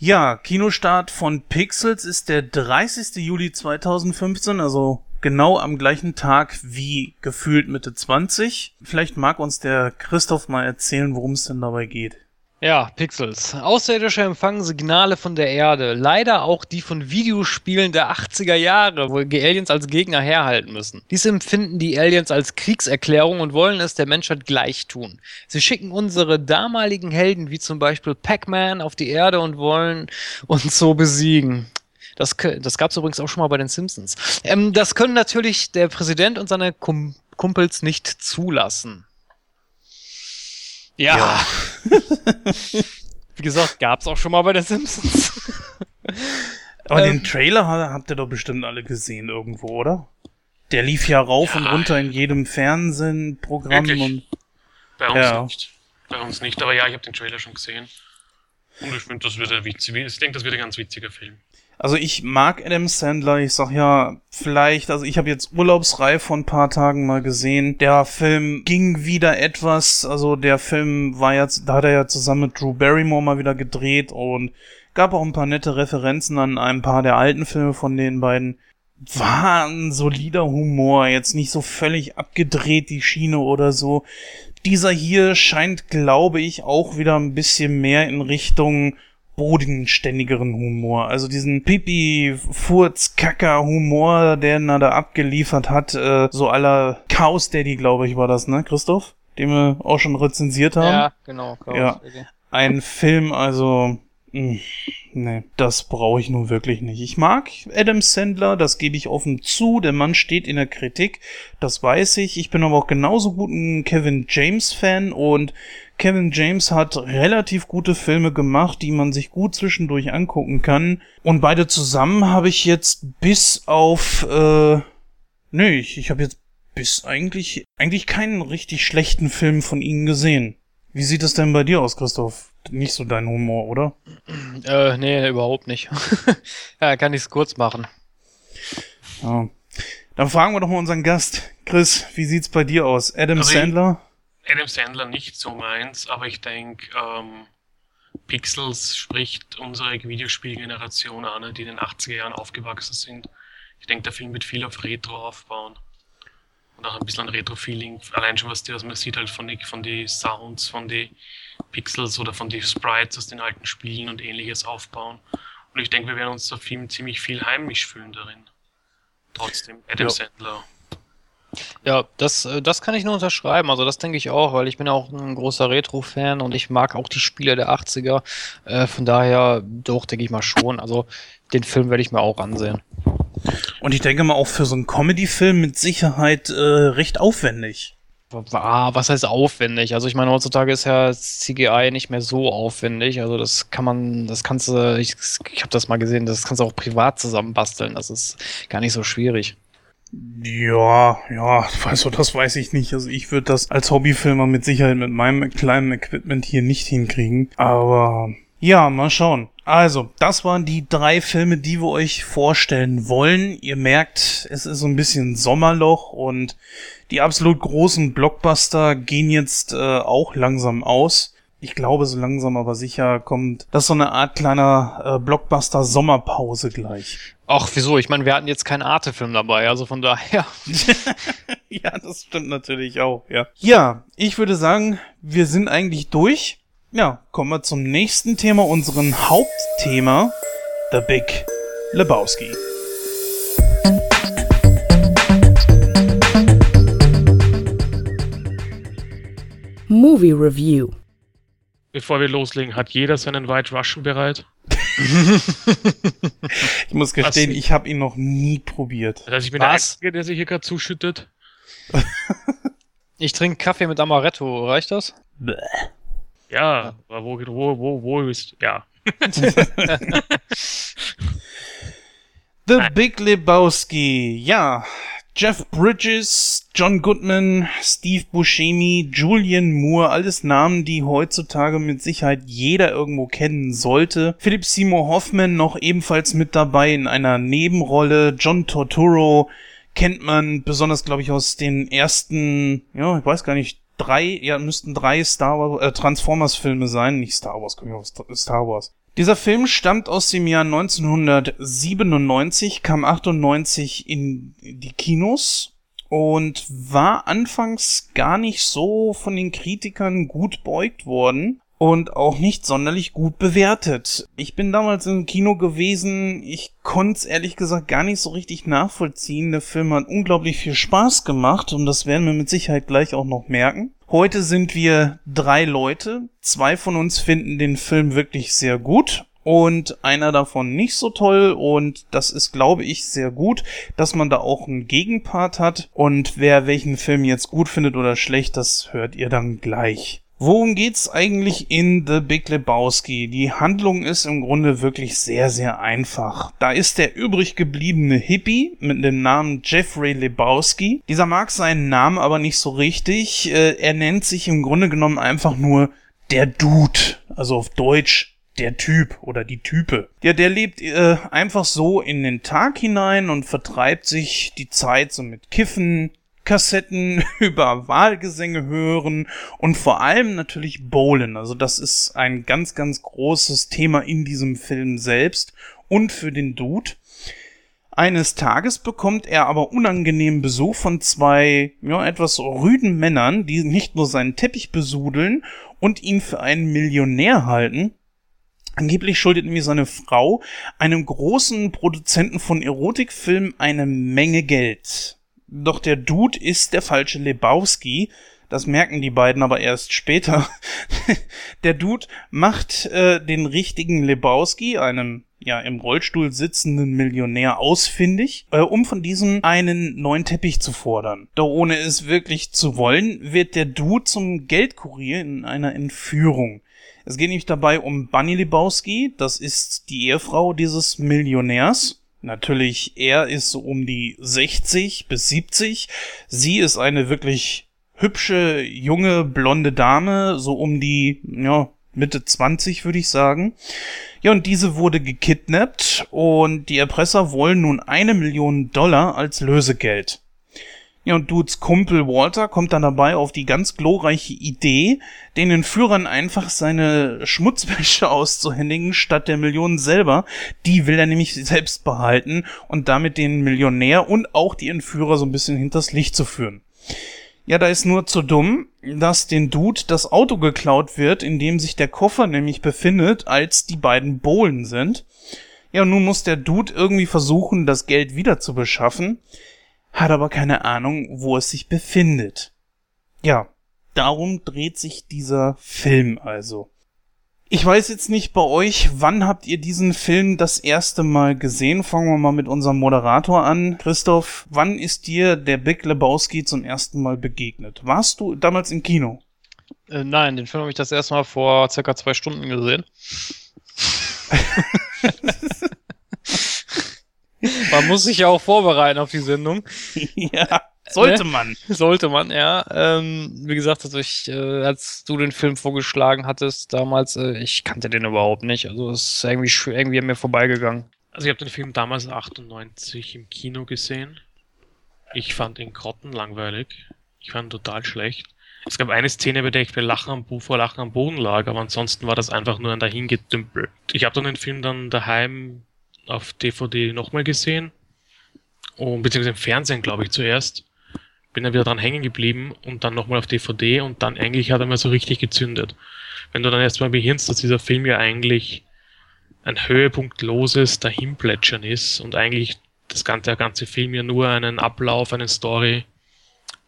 [0.00, 3.16] Ja, Kinostart von Pixels ist der 30.
[3.16, 8.76] Juli 2015, also genau am gleichen Tag wie gefühlt Mitte 20.
[8.80, 12.16] Vielleicht mag uns der Christoph mal erzählen, worum es denn dabei geht.
[12.60, 13.54] Ja, Pixels.
[13.54, 15.94] Außerirdische empfangen Signale von der Erde.
[15.94, 21.02] Leider auch die von Videospielen der 80er Jahre, wo Aliens als Gegner herhalten müssen.
[21.12, 25.20] Dies empfinden die Aliens als Kriegserklärung und wollen es der Menschheit gleich tun.
[25.46, 30.08] Sie schicken unsere damaligen Helden, wie zum Beispiel Pac-Man, auf die Erde und wollen
[30.48, 31.66] uns so besiegen.
[32.16, 34.16] Das, das gab es übrigens auch schon mal bei den Simpsons.
[34.42, 39.04] Ähm, das können natürlich der Präsident und seine Kum Kumpels nicht zulassen.
[40.98, 41.40] Ja.
[43.36, 45.32] Wie gesagt, gab's auch schon mal bei den Simpsons.
[46.86, 47.18] Aber Ähm.
[47.18, 50.08] den Trailer ha- habt ihr doch bestimmt alle gesehen irgendwo, oder?
[50.72, 51.60] Der lief ja rauf Ja.
[51.60, 54.02] und runter in jedem Fernsehprogramm Wirklich?
[54.02, 54.22] und
[54.98, 55.42] Bei uns Ja.
[55.42, 55.70] nicht.
[56.08, 57.88] Bei uns nicht, aber ja, ich habe den Trailer schon gesehen.
[58.80, 59.94] Und ich finde, das wird ein witzig.
[59.94, 61.38] Ich denke, das wird ein ganz witziger Film.
[61.78, 63.38] Also ich mag Adam Sandler.
[63.38, 67.78] Ich sag ja, vielleicht, also ich habe jetzt Urlaubsreif vor ein paar Tagen mal gesehen.
[67.78, 72.42] Der Film ging wieder etwas, also der Film war jetzt, da hat er ja zusammen
[72.42, 74.50] mit Drew Barrymore mal wieder gedreht und
[74.94, 78.58] gab auch ein paar nette Referenzen an ein paar der alten Filme von den beiden.
[79.14, 84.02] War ein solider Humor, jetzt nicht so völlig abgedreht die Schiene oder so.
[84.66, 88.96] Dieser hier scheint, glaube ich, auch wieder ein bisschen mehr in Richtung
[89.38, 91.08] bodenständigeren Humor.
[91.08, 97.48] Also diesen Pipi, Furz, Kacker Humor, den er da abgeliefert hat, äh, so aller Chaos
[97.48, 99.14] Daddy, glaube ich, war das, ne, Christoph?
[99.38, 100.92] Den wir auch schon rezensiert haben.
[100.92, 101.56] Ja, genau.
[101.66, 102.00] Ja.
[102.50, 103.98] Ein Film, also,
[104.32, 107.00] nee, das brauche ich nun wirklich nicht.
[107.00, 109.80] Ich mag Adam Sandler, das gebe ich offen zu.
[109.80, 111.20] Der Mann steht in der Kritik,
[111.60, 112.38] das weiß ich.
[112.38, 115.52] Ich bin aber auch genauso gut ein Kevin James Fan und
[115.98, 121.02] Kevin James hat relativ gute Filme gemacht, die man sich gut zwischendurch angucken kann.
[121.24, 124.80] Und beide zusammen habe ich jetzt bis auf, äh,
[125.50, 126.38] nö, ich, ich habe jetzt
[126.74, 130.54] bis eigentlich, eigentlich keinen richtig schlechten Film von ihnen gesehen.
[130.92, 132.52] Wie sieht es denn bei dir aus, Christoph?
[132.70, 133.96] Nicht so dein Humor, oder?
[134.64, 135.88] Äh, nee, überhaupt nicht.
[136.80, 137.86] ja, kann ich's kurz machen.
[139.22, 139.48] Ja.
[140.16, 141.42] Dann fragen wir doch mal unseren Gast.
[141.64, 143.14] Chris, wie sieht's bei dir aus?
[143.14, 144.00] Adam Also ich- Sandler?
[144.50, 147.46] Adam Sandler nicht so meins, aber ich denke, ähm,
[148.26, 153.28] Pixels spricht unsere Videospielgeneration an, die in den 80er Jahren aufgewachsen sind.
[153.80, 155.74] Ich denke, der Film wird viel auf Retro aufbauen.
[156.76, 158.00] Und auch ein bisschen ein Retro-Feeling.
[158.12, 161.14] Allein schon, was, die, was man sieht, halt von den von die Sounds, von den
[161.72, 165.18] Pixels oder von den Sprites aus den alten Spielen und ähnliches aufbauen.
[165.74, 168.44] Und ich denke, wir werden uns da viel, ziemlich viel heimisch fühlen darin.
[169.34, 170.10] Trotzdem, Adam Ja.
[170.10, 170.64] Sandler.
[171.84, 173.70] Ja, das, äh, das kann ich nur unterschreiben.
[173.70, 176.94] Also das denke ich auch, weil ich bin auch ein großer Retro-Fan und ich mag
[176.94, 178.22] auch die Spiele der 80er.
[178.64, 180.78] Äh, von daher, doch, denke ich mal schon.
[180.80, 181.06] Also
[181.52, 182.82] den Film werde ich mir auch ansehen.
[183.80, 187.96] Und ich denke mal auch für so einen Comedy-Film mit Sicherheit äh, recht aufwendig.
[188.52, 189.94] Ah, was heißt aufwendig?
[189.94, 193.20] Also ich meine, heutzutage ist ja CGI nicht mehr so aufwendig.
[193.22, 195.14] Also das kann man, das kannst du, ich,
[195.52, 197.94] ich habe das mal gesehen, das kannst du auch privat zusammenbasteln.
[197.94, 198.36] Das ist
[198.68, 199.56] gar nicht so schwierig.
[200.42, 201.68] Ja, ja,
[202.02, 202.92] du, das weiß ich nicht.
[202.92, 207.50] Also ich würde das als Hobbyfilmer mit Sicherheit mit meinem kleinen Equipment hier nicht hinkriegen.
[207.56, 209.48] Aber ja, mal schauen.
[209.68, 213.58] Also, das waren die drei Filme, die wir euch vorstellen wollen.
[213.60, 216.56] Ihr merkt, es ist so ein bisschen Sommerloch und
[217.10, 221.34] die absolut großen Blockbuster gehen jetzt äh, auch langsam aus.
[221.60, 227.34] Ich glaube, so langsam aber sicher kommt das so eine Art kleiner äh, Blockbuster-Sommerpause gleich.
[227.46, 227.98] Ach, wieso?
[227.98, 230.46] Ich meine, wir hatten jetzt keinen Arte-Film dabei, also von daher.
[231.68, 233.46] ja, das stimmt natürlich auch, ja.
[233.56, 236.58] Ja, ich würde sagen, wir sind eigentlich durch.
[236.90, 239.14] Ja, kommen wir zum nächsten Thema, unseren
[239.78, 240.32] Hauptthema,
[240.90, 241.44] The Big
[241.92, 242.50] Lebowski.
[249.86, 250.90] Movie Review.
[251.92, 254.44] Bevor wir loslegen, hat jeder seinen White Russian bereit?
[254.98, 257.56] ich muss gestehen, Was?
[257.56, 259.22] ich habe ihn noch nie probiert.
[259.26, 259.68] Das heißt, ich bin Was?
[259.68, 261.28] der Einzige, der sich hier gerade zuschüttet.
[263.18, 265.14] ich trinke Kaffee mit Amaretto, reicht das?
[265.38, 265.54] Bäh.
[266.50, 268.84] Ja, aber wo, wo, wo, wo ist, ja.
[272.66, 272.88] The.
[272.94, 274.84] Big Lebowski, ja.
[275.34, 282.90] Jeff Bridges, John Goodman, Steve Buscemi, Julian Moore, alles Namen, die heutzutage mit Sicherheit jeder
[282.90, 284.34] irgendwo kennen sollte.
[284.38, 288.34] Philip Seymour Hoffman noch ebenfalls mit dabei in einer Nebenrolle.
[288.36, 289.48] John Torturo
[289.94, 294.58] kennt man besonders, glaube ich, aus den ersten, ja, ich weiß gar nicht, drei, ja,
[294.58, 297.20] müssten drei Star Wars, äh, Transformers-Filme sein.
[297.20, 298.92] Nicht Star Wars, komme ich auf Star Wars.
[299.18, 305.74] Dieser Film stammt aus dem Jahr 1997, kam 98 in die Kinos
[306.08, 312.64] und war anfangs gar nicht so von den Kritikern gut beugt worden und auch nicht
[312.64, 314.28] sonderlich gut bewertet.
[314.36, 318.68] Ich bin damals im Kino gewesen, ich konnte es ehrlich gesagt gar nicht so richtig
[318.68, 319.50] nachvollziehen.
[319.50, 323.24] Der Film hat unglaublich viel Spaß gemacht und das werden wir mit Sicherheit gleich auch
[323.24, 323.90] noch merken.
[324.10, 326.30] Heute sind wir drei Leute.
[326.40, 331.52] Zwei von uns finden den Film wirklich sehr gut und einer davon nicht so toll
[331.52, 333.64] und das ist, glaube ich, sehr gut,
[333.98, 338.16] dass man da auch einen Gegenpart hat und wer welchen Film jetzt gut findet oder
[338.16, 340.22] schlecht, das hört ihr dann gleich.
[340.40, 343.26] Worum geht's eigentlich in The Big Lebowski?
[343.26, 346.52] Die Handlung ist im Grunde wirklich sehr, sehr einfach.
[346.60, 351.02] Da ist der übrig gebliebene Hippie mit dem Namen Jeffrey Lebowski.
[351.08, 353.50] Dieser mag seinen Namen aber nicht so richtig.
[353.52, 355.90] Äh, er nennt sich im Grunde genommen einfach nur
[356.30, 357.16] der Dude.
[357.34, 360.08] Also auf Deutsch der Typ oder die Type.
[360.22, 365.12] Ja, der lebt äh, einfach so in den Tag hinein und vertreibt sich die Zeit
[365.12, 366.12] so mit Kiffen,
[366.48, 371.36] Kassetten über Wahlgesänge hören und vor allem natürlich Bowlen.
[371.36, 375.52] Also das ist ein ganz, ganz großes Thema in diesem Film selbst
[375.88, 376.92] und für den Dude.
[377.90, 383.94] Eines Tages bekommt er aber unangenehmen Besuch von zwei, ja, etwas rüden Männern, die nicht
[383.94, 385.44] nur seinen Teppich besudeln
[385.80, 387.92] und ihn für einen Millionär halten,
[388.74, 390.40] Angeblich schuldet nämlich seine Frau
[390.78, 395.17] einem großen Produzenten von Erotikfilmen eine Menge Geld.
[395.48, 398.10] Doch der Dude ist der falsche Lebowski.
[398.48, 400.48] Das merken die beiden aber erst später.
[401.64, 408.58] der Dude macht äh, den richtigen Lebowski, einem ja im Rollstuhl sitzenden Millionär ausfindig, äh,
[408.58, 411.28] um von diesem einen neuen Teppich zu fordern.
[411.34, 416.62] Doch ohne es wirklich zu wollen, wird der Dude zum Geldkurier in einer Entführung.
[417.04, 422.02] Es geht nämlich dabei um Bunny Lebowski, das ist die Ehefrau dieses Millionärs.
[422.20, 425.88] Natürlich, er ist so um die 60 bis 70.
[426.26, 432.98] Sie ist eine wirklich hübsche, junge, blonde Dame, so um die, ja, Mitte 20 würde
[432.98, 433.54] ich sagen.
[434.22, 440.20] Ja, und diese wurde gekidnappt und die Erpresser wollen nun eine Million Dollar als Lösegeld.
[441.08, 445.00] Ja, und Dudes Kumpel Walter kommt dann dabei auf die ganz glorreiche Idee,
[445.38, 450.26] den Entführern einfach seine Schmutzwäsche auszuhändigen, statt der Millionen selber.
[450.66, 455.24] Die will er nämlich selbst behalten und damit den Millionär und auch die Entführer so
[455.24, 456.60] ein bisschen hinters Licht zu führen.
[457.46, 461.58] Ja, da ist nur zu dumm, dass den Dude das Auto geklaut wird, in dem
[461.58, 465.06] sich der Koffer nämlich befindet, als die beiden Bohlen sind.
[465.72, 469.20] Ja, und nun muss der Dude irgendwie versuchen, das Geld wieder zu beschaffen
[469.92, 472.52] hat aber keine Ahnung, wo es sich befindet.
[473.22, 473.48] Ja,
[473.94, 476.70] darum dreht sich dieser Film also.
[477.50, 481.82] Ich weiß jetzt nicht bei euch, wann habt ihr diesen Film das erste Mal gesehen?
[481.82, 483.78] Fangen wir mal mit unserem Moderator an.
[483.78, 487.80] Christoph, wann ist dir der Big Lebowski zum ersten Mal begegnet?
[487.84, 489.20] Warst du damals im Kino?
[489.88, 492.84] Äh, nein, den Film habe ich das erste Mal vor circa zwei Stunden gesehen.
[497.70, 499.64] Man muss sich ja auch vorbereiten auf die Sendung.
[500.14, 501.30] ja, sollte ne?
[501.30, 501.56] man.
[501.68, 502.64] Sollte man, ja.
[502.70, 507.64] Ähm, wie gesagt, also ich, äh, als du den Film vorgeschlagen hattest damals, äh, ich
[507.64, 508.68] kannte den überhaupt nicht.
[508.68, 510.84] Also es ist irgendwie, irgendwie an mir vorbeigegangen.
[511.10, 514.20] Also ich habe den Film damals 98 im Kino gesehen.
[515.14, 516.68] Ich fand ihn grottenlangweilig.
[517.20, 518.26] Ich fand ihn total schlecht.
[518.66, 521.46] Es gab eine Szene, bei der ich bei Lachen am, vor Lachen am Boden lag,
[521.46, 523.70] aber ansonsten war das einfach nur ein Dahingedümpel.
[523.92, 525.62] Ich habe dann den Film dann daheim
[526.08, 527.72] auf DVD nochmal gesehen.
[528.76, 530.64] Und, beziehungsweise im Fernsehen, glaube ich, zuerst.
[531.32, 534.60] Bin dann wieder dran hängen geblieben und dann nochmal auf DVD und dann eigentlich hat
[534.60, 535.74] er mal so richtig gezündet.
[536.32, 538.64] Wenn du dann erstmal behirnst, dass dieser Film ja eigentlich
[539.44, 545.12] ein höhepunktloses Dahinplätschern ist und eigentlich das ganze, der ganze Film ja nur einen Ablauf,
[545.12, 545.84] eine Story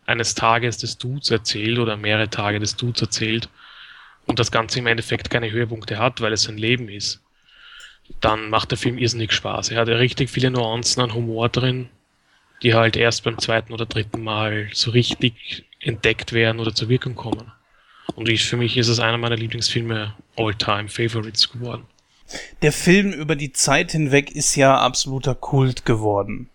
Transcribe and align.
eines 0.06 0.34
Tages 0.34 0.78
des 0.78 0.98
Dudes 0.98 1.30
erzählt 1.30 1.78
oder 1.78 1.96
mehrere 1.96 2.28
Tage 2.28 2.58
des 2.58 2.76
Dudes 2.76 3.02
erzählt 3.02 3.48
und 4.26 4.38
das 4.38 4.50
Ganze 4.50 4.78
im 4.78 4.86
Endeffekt 4.86 5.30
keine 5.30 5.50
Höhepunkte 5.50 5.98
hat, 5.98 6.20
weil 6.20 6.32
es 6.32 6.42
sein 6.42 6.58
Leben 6.58 6.88
ist, 6.88 7.22
dann 8.20 8.50
macht 8.50 8.70
der 8.70 8.78
Film 8.78 8.98
irrsinnig 8.98 9.32
Spaß. 9.32 9.70
Er 9.70 9.80
hat 9.80 9.88
ja 9.88 9.96
richtig 9.96 10.30
viele 10.30 10.50
Nuancen 10.50 11.02
an 11.02 11.14
Humor 11.14 11.48
drin, 11.48 11.88
die 12.62 12.74
halt 12.74 12.96
erst 12.96 13.24
beim 13.24 13.38
zweiten 13.38 13.72
oder 13.72 13.86
dritten 13.86 14.22
Mal 14.22 14.68
so 14.72 14.90
richtig 14.90 15.64
entdeckt 15.80 16.32
werden 16.32 16.60
oder 16.60 16.74
zur 16.74 16.88
Wirkung 16.88 17.14
kommen. 17.14 17.52
Und 18.14 18.28
ich, 18.28 18.44
für 18.44 18.56
mich 18.56 18.76
ist 18.76 18.88
es 18.88 19.00
einer 19.00 19.18
meiner 19.18 19.36
Lieblingsfilme 19.36 20.14
All-Time 20.36 20.88
Favorites 20.88 21.50
geworden. 21.50 21.84
Der 22.62 22.72
Film 22.72 23.12
über 23.12 23.36
die 23.36 23.52
Zeit 23.52 23.92
hinweg 23.92 24.30
ist 24.32 24.54
ja 24.56 24.76
absoluter 24.78 25.34
Kult 25.34 25.84
geworden. 25.84 26.48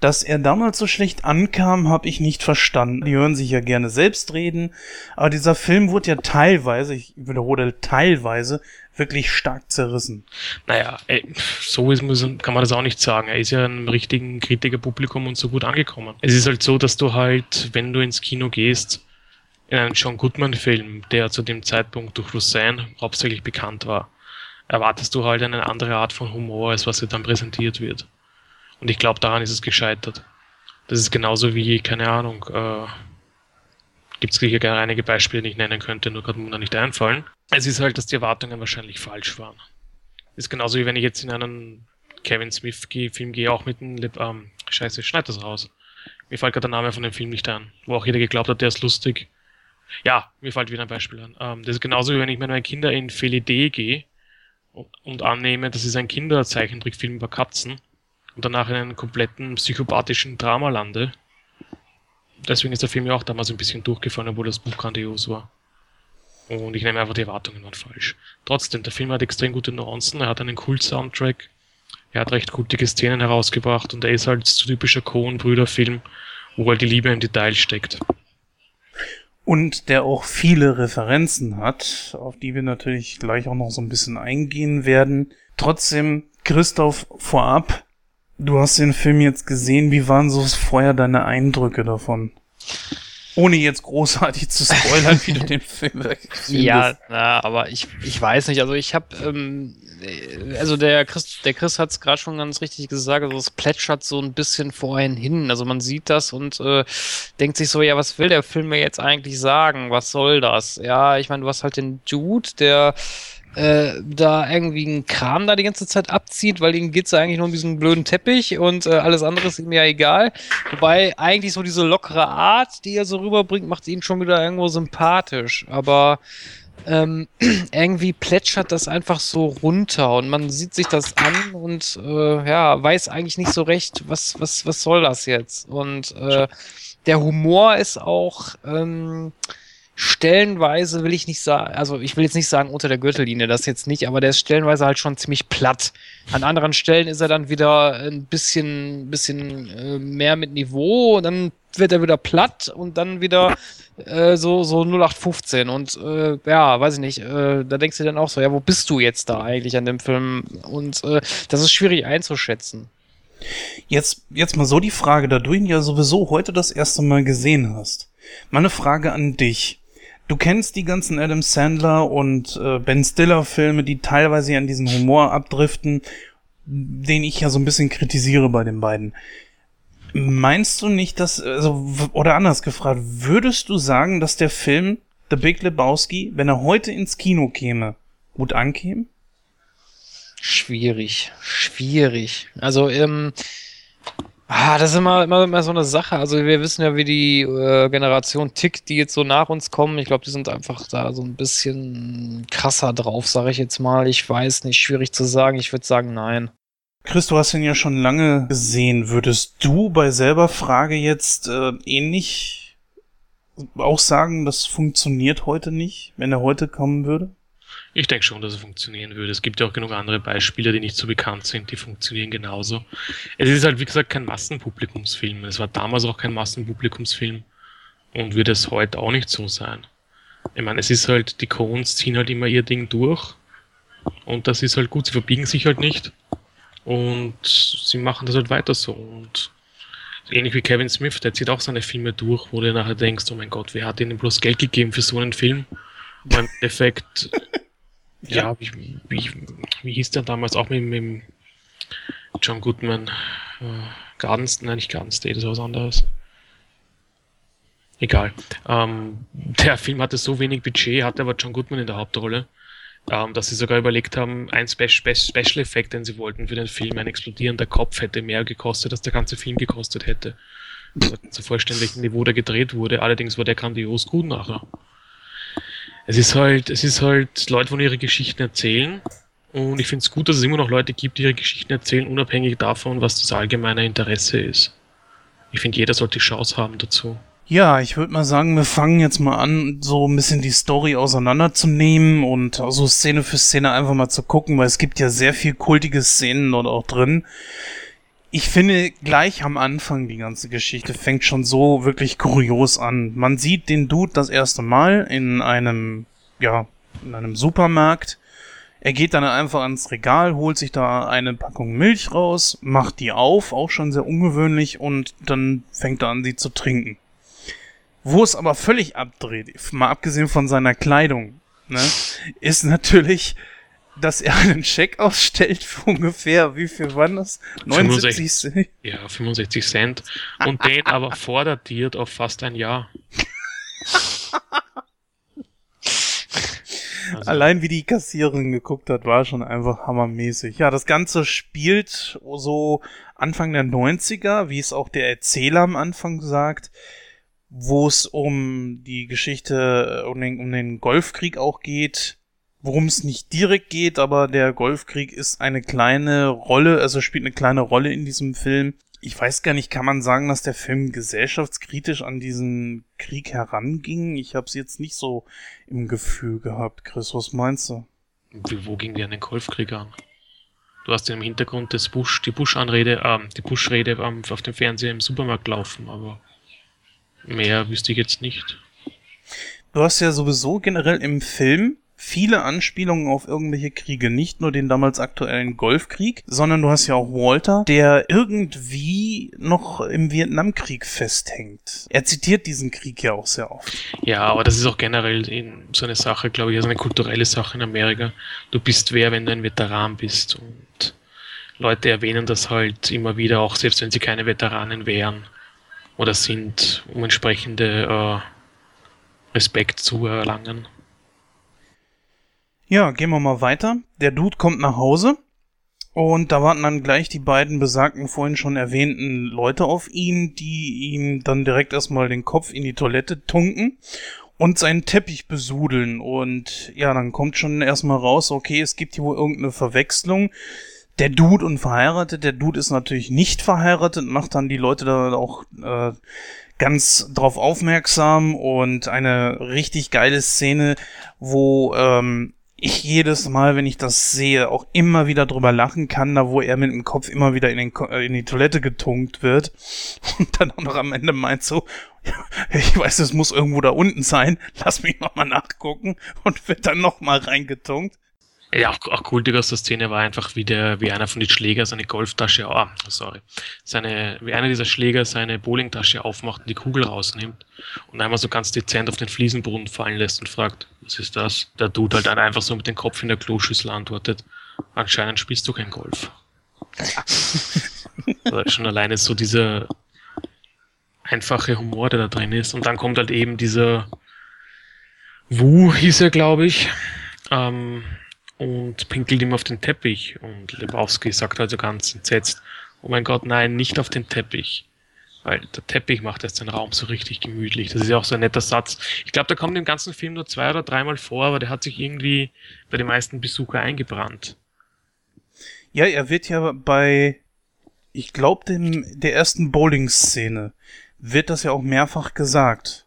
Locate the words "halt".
16.46-16.62, 17.12-17.70, 25.24-25.42, 37.80-37.98, 74.26-74.46, 76.68-76.82, 111.62-111.76, 144.84-144.98, 223.64-223.78, 231.08-231.40, 232.18-232.28, 234.76-234.90, 235.64-235.80, 238.34-238.50, 276.34-276.70, 277.02-277.50, 402.50-402.90, 471.96-472.06, 482.96-483.10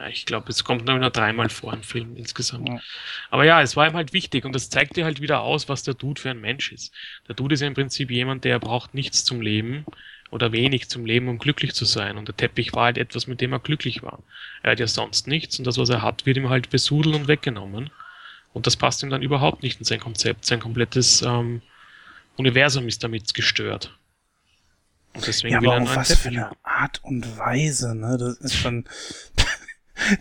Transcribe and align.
Ja, 0.00 0.08
ich 0.08 0.24
glaube, 0.24 0.48
es 0.48 0.64
kommt 0.64 0.86
nur 0.86 1.10
dreimal 1.10 1.50
vor 1.50 1.74
im 1.74 1.82
Film 1.82 2.16
insgesamt. 2.16 2.68
Ja. 2.68 2.80
Aber 3.28 3.44
ja, 3.44 3.60
es 3.60 3.76
war 3.76 3.86
ihm 3.86 3.96
halt 3.96 4.14
wichtig 4.14 4.46
und 4.46 4.54
das 4.54 4.70
zeigt 4.70 4.96
dir 4.96 5.04
halt 5.04 5.20
wieder 5.20 5.42
aus, 5.42 5.68
was 5.68 5.82
der 5.82 5.92
Dude 5.92 6.18
für 6.20 6.30
ein 6.30 6.40
Mensch 6.40 6.72
ist. 6.72 6.94
Der 7.28 7.34
Dude 7.34 7.54
ist 7.54 7.60
ja 7.60 7.66
im 7.66 7.74
Prinzip 7.74 8.10
jemand, 8.10 8.44
der 8.44 8.58
braucht 8.58 8.94
nichts 8.94 9.24
zum 9.24 9.42
Leben 9.42 9.84
oder 10.30 10.52
wenig 10.52 10.88
zum 10.88 11.04
Leben, 11.04 11.28
um 11.28 11.38
glücklich 11.38 11.74
zu 11.74 11.84
sein. 11.84 12.16
Und 12.16 12.28
der 12.28 12.36
Teppich 12.36 12.72
war 12.72 12.84
halt 12.84 12.96
etwas, 12.96 13.26
mit 13.26 13.42
dem 13.42 13.52
er 13.52 13.58
glücklich 13.58 14.02
war. 14.02 14.22
Er 14.62 14.72
hat 14.72 14.80
ja 14.80 14.86
sonst 14.86 15.26
nichts 15.26 15.58
und 15.58 15.66
das, 15.66 15.76
was 15.76 15.90
er 15.90 16.00
hat, 16.00 16.24
wird 16.24 16.38
ihm 16.38 16.48
halt 16.48 16.70
besudeln 16.70 17.14
und 17.14 17.28
weggenommen. 17.28 17.90
Und 18.54 18.66
das 18.66 18.76
passt 18.76 19.02
ihm 19.02 19.10
dann 19.10 19.22
überhaupt 19.22 19.62
nicht 19.62 19.80
in 19.80 19.84
sein 19.84 20.00
Konzept. 20.00 20.46
Sein 20.46 20.60
komplettes 20.60 21.20
ähm, 21.20 21.60
Universum 22.36 22.88
ist 22.88 23.04
damit 23.04 23.34
gestört. 23.34 23.94
Und 25.12 25.26
deswegen 25.26 25.54
ja, 25.54 25.60
will 25.60 25.68
aber 25.68 25.76
er 25.78 25.82
auf 25.82 25.96
was 25.96 26.08
Teppich. 26.08 26.22
für 26.22 26.28
eine 26.28 26.50
Art 26.62 27.00
und 27.02 27.36
Weise, 27.36 27.94
ne? 27.94 28.16
Das 28.18 28.38
ist 28.38 28.56
schon. 28.56 28.84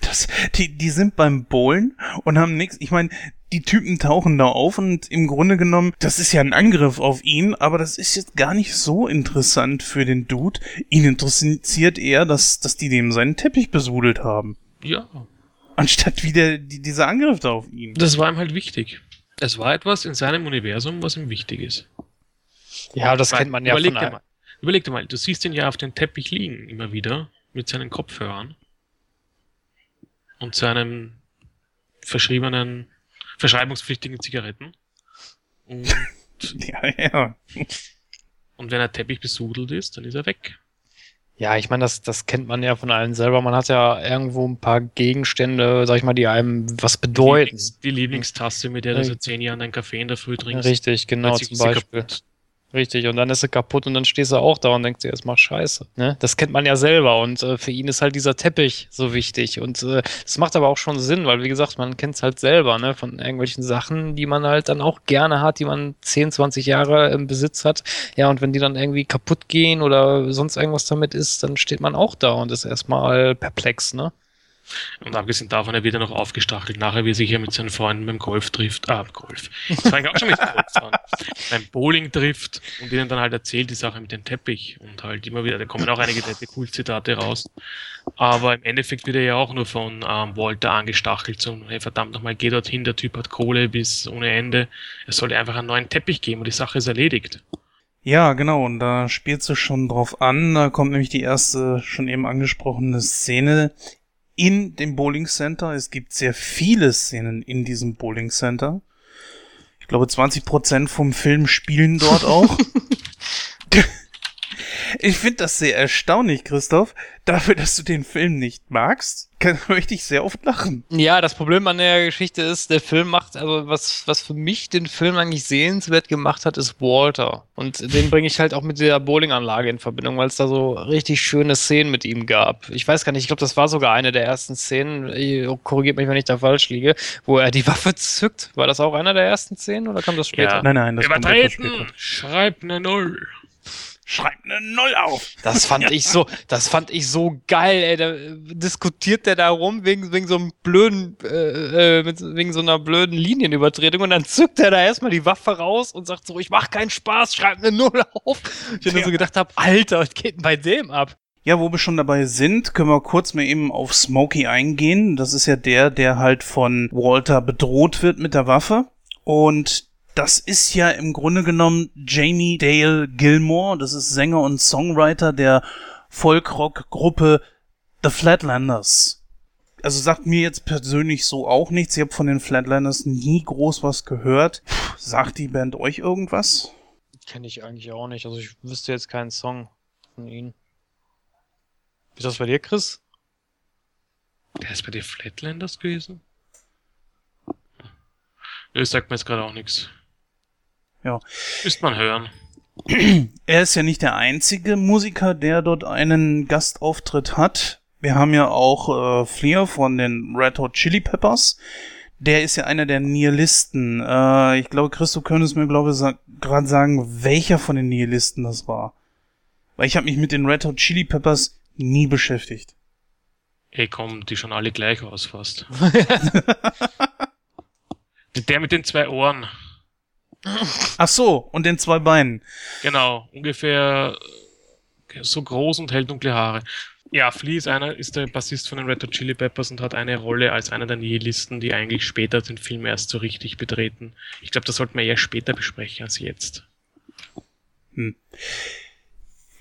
Das, 0.01 0.27
die, 0.55 0.77
die 0.77 0.89
sind 0.89 1.15
beim 1.15 1.45
Bowlen 1.45 1.95
und 2.23 2.37
haben 2.37 2.57
nichts. 2.57 2.77
Ich 2.79 2.91
meine, 2.91 3.09
die 3.51 3.61
Typen 3.61 3.97
tauchen 3.97 4.37
da 4.37 4.45
auf 4.45 4.77
und 4.77 5.09
im 5.11 5.27
Grunde 5.27 5.57
genommen, 5.57 5.93
das 5.99 6.19
ist 6.19 6.31
ja 6.33 6.41
ein 6.41 6.53
Angriff 6.53 6.99
auf 6.99 7.23
ihn, 7.23 7.55
aber 7.55 7.77
das 7.77 7.97
ist 7.97 8.15
jetzt 8.15 8.35
gar 8.35 8.53
nicht 8.53 8.75
so 8.75 9.07
interessant 9.07 9.81
für 9.81 10.05
den 10.05 10.27
Dude. 10.27 10.59
Ihn 10.89 11.05
interessiert 11.05 11.97
eher, 11.97 12.25
dass, 12.25 12.59
dass 12.59 12.77
die 12.77 12.89
dem 12.89 13.11
seinen 13.11 13.35
Teppich 13.35 13.71
besudelt 13.71 14.19
haben. 14.19 14.57
Ja. 14.83 15.07
Anstatt 15.75 16.23
wieder 16.23 16.57
die, 16.57 16.81
dieser 16.81 17.07
Angriff 17.07 17.39
da 17.39 17.51
auf 17.51 17.71
ihn. 17.71 17.93
Das 17.95 18.17
war 18.17 18.29
ihm 18.29 18.37
halt 18.37 18.53
wichtig. 18.53 19.01
Es 19.39 19.57
war 19.57 19.73
etwas 19.73 20.05
in 20.05 20.13
seinem 20.13 20.45
Universum, 20.45 21.01
was 21.01 21.15
ihm 21.15 21.29
wichtig 21.29 21.61
ist. 21.61 21.87
Ja, 22.93 23.15
das 23.15 23.31
kennt 23.31 23.51
man 23.51 23.65
ja 23.65 23.73
überleg 23.73 23.93
von 23.93 24.01
dir 24.01 24.11
mal, 24.11 24.21
Überleg 24.61 24.83
dir 24.83 24.91
mal, 24.91 25.05
du 25.05 25.15
siehst 25.15 25.45
ihn 25.45 25.53
ja 25.53 25.67
auf 25.69 25.77
dem 25.77 25.95
Teppich 25.95 26.31
liegen, 26.31 26.67
immer 26.69 26.91
wieder, 26.91 27.29
mit 27.53 27.69
seinen 27.69 27.89
Kopfhörern 27.89 28.55
und 30.39 30.55
seinen 30.55 31.21
verschriebenen, 32.05 32.87
verschreibungspflichtigen 33.37 34.19
Zigaretten. 34.19 34.73
Und, 35.65 35.93
Ja, 36.55 36.81
ja. 36.97 37.35
und 38.55 38.71
wenn 38.71 38.79
er 38.79 38.91
Teppich 38.91 39.19
besudelt 39.19 39.71
ist, 39.71 39.97
dann 39.97 40.05
ist 40.05 40.15
er 40.15 40.25
weg. 40.25 40.57
Ja, 41.35 41.55
ich 41.57 41.69
meine, 41.69 41.83
das, 41.83 42.01
das 42.01 42.25
kennt 42.25 42.47
man 42.47 42.63
ja 42.63 42.75
von 42.75 42.91
allen 42.91 43.13
selber. 43.13 43.41
Man 43.41 43.53
hat 43.55 43.69
ja 43.69 44.01
irgendwo 44.01 44.45
ein 44.47 44.57
paar 44.59 44.81
Gegenstände, 44.81 45.85
sag 45.87 45.95
ich 45.97 46.03
mal, 46.03 46.13
die 46.13 46.27
einem 46.27 46.65
was 46.81 46.97
bedeuten. 46.97 47.45
Lieblings, 47.51 47.79
die 47.79 47.91
Lieblingstasse, 47.91 48.69
mit 48.69 48.83
der 48.85 48.95
du 48.95 49.05
seit 49.05 49.21
zehn 49.21 49.39
Jahren 49.39 49.61
einen 49.61 49.71
Kaffee 49.71 50.01
in 50.01 50.09
der 50.09 50.17
Früh 50.17 50.35
trinkst. 50.37 50.65
Richtig, 50.67 51.07
genau, 51.07 51.37
zum 51.37 51.57
Beispiel. 51.57 52.01
kaputt. 52.01 52.23
Richtig, 52.71 53.07
und 53.07 53.15
dann 53.15 53.31
ist 53.31 53.41
sie 53.41 53.47
kaputt 53.47 53.87
und 53.87 53.95
dann 53.95 54.05
stehst 54.05 54.31
du 54.31 54.37
auch 54.37 54.59
da 54.59 54.69
und 54.69 54.83
denkst 54.83 55.01
dir 55.01 55.09
erstmal 55.09 55.37
Scheiße. 55.37 55.87
Ne? 55.95 56.17
Das 56.19 56.37
kennt 56.37 56.51
man 56.51 56.67
ja 56.67 56.75
selber 56.75 57.19
und 57.19 57.41
äh, 57.41 57.57
für 57.57 57.71
ihn 57.71 57.87
ist 57.87 58.03
halt 58.03 58.13
dieser 58.13 58.35
Teppich 58.35 58.87
so 58.91 59.11
wichtig. 59.13 59.59
Und 59.59 59.81
äh, 59.81 60.03
das 60.23 60.37
macht 60.37 60.55
aber 60.55 60.67
auch 60.67 60.77
schon 60.77 60.99
Sinn, 60.99 61.25
weil 61.25 61.41
wie 61.41 61.49
gesagt, 61.49 61.79
man 61.79 61.97
kennt 61.97 62.15
es 62.15 62.21
halt 62.21 62.39
selber, 62.39 62.77
ne? 62.77 62.93
Von 62.93 63.17
irgendwelchen 63.17 63.63
Sachen, 63.63 64.15
die 64.15 64.27
man 64.27 64.45
halt 64.45 64.69
dann 64.69 64.81
auch 64.81 64.99
gerne 65.07 65.41
hat, 65.41 65.57
die 65.57 65.65
man 65.65 65.95
10, 66.01 66.31
20 66.31 66.67
Jahre 66.67 67.09
im 67.09 67.25
Besitz 67.25 67.65
hat. 67.65 67.83
Ja, 68.15 68.29
und 68.29 68.39
wenn 68.41 68.53
die 68.53 68.59
dann 68.59 68.75
irgendwie 68.75 69.05
kaputt 69.05 69.47
gehen 69.47 69.81
oder 69.81 70.31
sonst 70.31 70.55
irgendwas 70.55 70.85
damit 70.85 71.15
ist, 71.15 71.41
dann 71.41 71.57
steht 71.57 71.79
man 71.79 71.95
auch 71.95 72.13
da 72.13 72.33
und 72.33 72.51
ist 72.51 72.65
erstmal 72.65 73.33
perplex, 73.33 73.95
ne? 73.95 74.11
Und 75.03 75.15
abgesehen 75.15 75.49
davon, 75.49 75.75
er 75.75 75.83
wird 75.83 75.93
ja 75.93 75.99
noch 75.99 76.11
aufgestachelt. 76.11 76.79
Nachher, 76.79 77.05
wie 77.05 77.11
er 77.11 77.15
sich 77.15 77.29
ja 77.29 77.39
mit 77.39 77.53
seinen 77.53 77.69
Freunden 77.69 78.05
beim 78.05 78.19
Golf 78.19 78.49
trifft. 78.49 78.89
Ah, 78.89 79.05
Golf. 79.11 79.49
Das 79.69 79.89
fange 79.89 80.07
ich 80.07 80.13
auch 80.13 80.19
schon 80.19 80.29
mit 80.29 80.37
Golf 80.37 80.75
an. 80.75 80.91
Beim 81.49 81.65
Bowling 81.71 82.11
trifft 82.11 82.61
und 82.81 82.91
ihnen 82.91 83.09
dann 83.09 83.19
halt 83.19 83.33
erzählt 83.33 83.69
die 83.69 83.75
Sache 83.75 83.99
mit 84.01 84.11
dem 84.11 84.23
Teppich. 84.23 84.79
Und 84.79 85.03
halt 85.03 85.25
immer 85.27 85.43
wieder, 85.43 85.57
da 85.57 85.65
kommen 85.65 85.87
auch 85.89 85.99
einige 85.99 86.19
nette 86.19 86.45
Cool-Zitate 86.55 87.13
raus. 87.13 87.49
Aber 88.15 88.55
im 88.55 88.63
Endeffekt 88.63 89.05
wird 89.05 89.15
er 89.15 89.23
ja 89.23 89.35
auch 89.35 89.53
nur 89.53 89.65
von 89.65 90.05
ähm, 90.07 90.35
Walter 90.35 90.71
angestachelt. 90.71 91.41
So, 91.41 91.59
hey, 91.67 91.79
verdammt 91.79 92.11
nochmal, 92.11 92.35
geh 92.35 92.49
dorthin, 92.49 92.83
der 92.83 92.95
Typ 92.95 93.17
hat 93.17 93.29
Kohle 93.29 93.69
bis 93.69 94.07
ohne 94.07 94.31
Ende. 94.31 94.67
Es 95.07 95.17
soll 95.17 95.33
einfach 95.33 95.55
einen 95.55 95.67
neuen 95.67 95.89
Teppich 95.89 96.21
geben 96.21 96.41
und 96.41 96.47
die 96.47 96.51
Sache 96.51 96.77
ist 96.77 96.87
erledigt. 96.87 97.41
Ja, 98.01 98.33
genau, 98.33 98.65
und 98.65 98.79
da 98.79 99.09
spielst 99.09 99.49
du 99.49 99.55
schon 99.55 99.89
drauf 99.89 100.21
an. 100.21 100.55
Da 100.55 100.69
kommt 100.69 100.91
nämlich 100.91 101.09
die 101.09 101.21
erste 101.21 101.81
schon 101.83 102.07
eben 102.07 102.25
angesprochene 102.25 103.01
Szene 103.01 103.71
in 104.39 104.77
dem 104.77 104.95
Bowling 104.95 105.25
Center. 105.25 105.73
Es 105.73 105.91
gibt 105.91 106.13
sehr 106.13 106.33
viele 106.33 106.93
Szenen 106.93 107.41
in 107.41 107.65
diesem 107.65 107.95
Bowling 107.95 108.29
Center. 108.29 108.81
Ich 109.81 109.87
glaube, 109.87 110.05
20% 110.05 110.87
vom 110.87 111.11
Film 111.11 111.45
spielen 111.45 111.97
dort 111.97 112.23
auch. 112.23 112.57
Ich 114.99 115.17
finde 115.17 115.37
das 115.37 115.59
sehr 115.59 115.77
erstaunlich, 115.77 116.43
Christoph. 116.43 116.95
Dafür, 117.25 117.53
dass 117.53 117.75
du 117.75 117.83
den 117.83 118.03
Film 118.03 118.39
nicht 118.39 118.71
magst, 118.71 119.29
kann, 119.39 119.59
möchte 119.67 119.93
ich 119.93 120.03
sehr 120.03 120.25
oft 120.25 120.43
lachen. 120.43 120.83
Ja, 120.89 121.21
das 121.21 121.35
Problem 121.35 121.67
an 121.67 121.77
der 121.77 122.05
Geschichte 122.05 122.41
ist, 122.41 122.69
der 122.71 122.81
Film 122.81 123.07
macht, 123.07 123.37
also 123.37 123.67
was, 123.67 124.03
was 124.07 124.21
für 124.21 124.33
mich 124.33 124.69
den 124.69 124.87
Film 124.87 125.15
eigentlich 125.17 125.43
sehenswert 125.43 126.07
gemacht 126.07 126.45
hat, 126.45 126.57
ist 126.57 126.81
Walter. 126.81 127.43
Und 127.55 127.93
den 127.93 128.09
bringe 128.09 128.27
ich 128.27 128.39
halt 128.39 128.53
auch 128.53 128.63
mit 128.63 128.79
der 128.79 128.99
Bowlinganlage 128.99 129.69
in 129.69 129.79
Verbindung, 129.79 130.17
weil 130.17 130.27
es 130.27 130.37
da 130.37 130.47
so 130.47 130.73
richtig 130.73 131.21
schöne 131.21 131.55
Szenen 131.55 131.91
mit 131.91 132.05
ihm 132.05 132.25
gab. 132.25 132.69
Ich 132.69 132.87
weiß 132.87 133.05
gar 133.05 133.11
nicht, 133.11 133.21
ich 133.21 133.27
glaube, 133.27 133.41
das 133.41 133.57
war 133.57 133.67
sogar 133.67 133.93
eine 133.93 134.11
der 134.11 134.25
ersten 134.25 134.55
Szenen, 134.55 135.09
äh, 135.09 135.47
korrigiert 135.63 135.97
mich, 135.97 136.07
wenn 136.07 136.17
ich 136.17 136.25
da 136.25 136.37
falsch 136.37 136.69
liege, 136.69 136.95
wo 137.25 137.37
er 137.37 137.51
die 137.51 137.67
Waffe 137.67 137.95
zückt. 137.95 138.49
War 138.55 138.67
das 138.67 138.79
auch 138.79 138.93
einer 138.93 139.13
der 139.13 139.25
ersten 139.25 139.55
Szenen 139.55 139.87
oder 139.87 140.01
kam 140.01 140.17
das 140.17 140.29
später? 140.29 140.55
Ja. 140.55 140.63
Nein, 140.63 140.75
nein, 140.75 140.95
das 140.95 141.07
kommt 141.07 141.25
etwas 141.25 141.53
später. 141.53 141.67
Übertreten! 141.67 141.93
Schreib 141.95 142.63
eine 142.63 142.79
Null! 142.79 143.27
Schreib 144.11 144.33
eine 144.43 144.59
Null 144.59 144.95
auf! 144.95 145.33
Das 145.43 145.65
fand 145.67 145.91
ich 145.91 146.07
so, 146.07 146.25
das 146.47 146.67
fand 146.67 146.89
ich 146.89 147.07
so 147.07 147.39
geil, 147.45 147.83
ey. 147.83 147.95
Da 147.95 148.09
äh, 148.09 148.37
diskutiert 148.55 149.27
der 149.27 149.35
da 149.35 149.49
rum 149.49 149.85
wegen, 149.85 150.11
wegen 150.11 150.25
so 150.25 150.35
einem 150.35 150.51
blöden, 150.63 151.15
äh, 151.23 151.99
äh, 151.99 152.03
mit, 152.03 152.19
wegen 152.19 152.51
so 152.51 152.59
einer 152.59 152.79
blöden 152.79 153.15
Linienübertretung 153.15 154.01
und 154.01 154.09
dann 154.09 154.25
zückt 154.25 154.59
er 154.59 154.71
da 154.71 154.81
erstmal 154.81 155.11
die 155.11 155.25
Waffe 155.25 155.59
raus 155.59 155.91
und 155.91 156.07
sagt 156.07 156.25
so, 156.25 156.39
ich 156.39 156.49
mach 156.49 156.71
keinen 156.71 156.89
Spaß, 156.89 157.35
schreib 157.35 157.59
eine 157.59 157.71
Null 157.71 158.01
auf. 158.25 158.41
Ich 158.81 158.91
mir 158.91 159.01
Ja. 159.01 159.05
so 159.05 159.11
gedacht 159.11 159.37
habe, 159.37 159.51
Alter, 159.55 159.99
was 159.99 160.09
geht 160.15 160.37
denn 160.37 160.41
bei 160.41 160.55
dem 160.55 160.89
ab? 160.89 161.15
Ja, 161.43 161.59
wo 161.59 161.71
wir 161.71 161.77
schon 161.77 161.95
dabei 161.95 162.25
sind, 162.25 162.73
können 162.73 162.89
wir 162.89 163.01
kurz 163.01 163.35
mal 163.35 163.43
eben 163.43 163.71
auf 163.71 163.93
Smokey 163.93 164.47
eingehen. 164.47 165.17
Das 165.17 165.33
ist 165.35 165.45
ja 165.45 165.55
der, 165.55 165.91
der 165.91 166.17
halt 166.17 166.43
von 166.43 166.89
Walter 166.91 167.41
bedroht 167.41 168.01
wird 168.01 168.17
mit 168.17 168.33
der 168.33 168.47
Waffe. 168.47 168.85
Und 169.23 169.88
das 170.19 170.37
ist 170.37 170.73
ja 170.73 170.89
im 170.89 171.13
Grunde 171.13 171.45
genommen 171.45 171.91
Jamie 171.95 172.57
Dale 172.57 173.07
Gilmore. 173.07 173.77
Das 173.77 173.93
ist 173.93 174.09
Sänger 174.09 174.41
und 174.41 174.59
Songwriter 174.59 175.31
der 175.31 175.63
Folkrock-Gruppe 176.09 177.41
The 178.03 178.09
Flatlanders. 178.09 179.23
Also 179.81 180.01
sagt 180.01 180.25
mir 180.25 180.41
jetzt 180.41 180.65
persönlich 180.65 181.25
so 181.25 181.47
auch 181.47 181.71
nichts. 181.71 181.95
Ich 181.95 182.01
habe 182.01 182.11
von 182.11 182.27
den 182.27 182.41
Flatlanders 182.41 183.05
nie 183.05 183.45
groß 183.45 183.81
was 183.81 184.03
gehört. 184.03 184.61
Puh, 184.65 184.93
sagt 184.97 185.37
die 185.37 185.47
Band 185.47 185.77
euch 185.77 185.99
irgendwas? 185.99 186.73
Kenne 187.25 187.47
ich 187.47 187.63
eigentlich 187.63 187.93
auch 187.93 188.09
nicht. 188.09 188.25
Also 188.25 188.39
ich 188.39 188.57
wüsste 188.61 188.91
jetzt 188.91 189.07
keinen 189.07 189.31
Song 189.31 189.69
von 190.15 190.27
ihnen. 190.27 190.53
Wie 192.15 192.17
ist 192.17 192.25
das 192.25 192.39
bei 192.39 192.45
dir, 192.45 192.59
Chris? 192.59 193.01
Der 194.61 194.71
ist 194.71 194.83
bei 194.83 194.91
den 194.91 195.01
Flatlanders 195.01 195.79
gewesen? 195.79 196.19
Nö, 198.73 198.83
sagt 198.83 199.09
mir 199.09 199.15
jetzt 199.15 199.25
gerade 199.25 199.45
auch 199.45 199.53
nichts. 199.53 199.89
Ja. 201.03 201.19
Müsste 201.63 201.83
man 201.83 201.95
hören. 201.95 202.29
Er 203.45 203.61
ist 203.63 203.75
ja 203.75 203.83
nicht 203.83 204.01
der 204.01 204.15
einzige 204.15 204.75
Musiker, 204.75 205.33
der 205.33 205.61
dort 205.61 205.83
einen 205.83 206.47
Gastauftritt 206.47 207.35
hat. 207.35 207.81
Wir 207.99 208.15
haben 208.15 208.33
ja 208.33 208.47
auch 208.47 209.23
äh, 209.23 209.25
Fleer 209.25 209.67
von 209.67 209.97
den 209.97 210.35
Red 210.35 210.59
Hot 210.59 210.73
Chili 210.73 211.01
Peppers. 211.01 211.57
Der 212.19 212.43
ist 212.43 212.55
ja 212.55 212.65
einer 212.65 212.85
der 212.85 212.99
Nihilisten. 212.99 214.01
Äh, 214.05 214.59
ich 214.59 214.69
glaube, 214.69 214.89
Chris, 214.89 215.11
du 215.13 215.21
könntest 215.21 215.55
mir, 215.55 215.67
glaube 215.67 215.91
ich, 215.91 215.97
sa 215.97 216.17
gerade 216.39 216.67
sagen, 216.67 217.23
welcher 217.23 217.59
von 217.59 217.75
den 217.75 217.89
Nihilisten 217.89 218.43
das 218.43 218.67
war. 218.67 218.93
Weil 219.75 219.87
ich 219.87 219.97
habe 219.97 220.05
mich 220.05 220.17
mit 220.17 220.31
den 220.31 220.45
Red 220.45 220.65
Hot 220.65 220.77
Chili 220.77 221.03
Peppers 221.03 221.59
nie 221.75 222.07
beschäftigt. 222.07 222.75
Ey, 223.71 223.87
kommen 223.87 224.25
die 224.25 224.35
schon 224.35 224.51
alle 224.51 224.71
gleich 224.71 225.01
aus 225.03 225.25
fast. 225.25 225.65
Der 228.47 228.59
mit 228.59 228.71
den 228.71 228.83
zwei 228.83 229.09
Ohren. 229.09 229.47
Ach 230.97 231.07
so, 231.07 231.37
und 231.37 231.65
den 231.65 231.77
zwei 231.77 231.99
Beinen. 231.99 232.41
Genau, 232.81 233.27
ungefähr 233.33 234.17
äh, 235.13 235.23
so 235.23 235.41
groß 235.41 235.79
und 235.79 235.91
hell 235.91 236.05
dunkle 236.05 236.33
Haare. 236.33 236.63
Ja, 237.11 237.31
Flea 237.31 237.57
ist 237.57 237.67
einer, 237.67 237.95
ist 237.95 238.15
der 238.15 238.27
Bassist 238.27 238.69
von 238.69 238.77
den 238.77 238.87
Red 238.87 239.03
Hot 239.03 239.11
Chili 239.11 239.33
Peppers 239.33 239.71
und 239.71 239.81
hat 239.81 239.95
eine 239.95 240.17
Rolle 240.17 240.51
als 240.51 240.71
einer 240.71 240.85
der 240.85 240.97
Nihilisten, 240.97 241.59
die 241.59 241.73
eigentlich 241.73 242.05
später 242.05 242.41
den 242.41 242.57
Film 242.57 242.85
erst 242.85 243.09
so 243.09 243.17
richtig 243.17 243.57
betreten. 243.57 244.13
Ich 244.41 244.51
glaube, 244.51 244.65
das 244.65 244.75
sollten 244.75 244.97
wir 244.97 245.05
eher 245.05 245.17
später 245.17 245.53
besprechen 245.53 246.03
als 246.03 246.19
jetzt. 246.19 246.67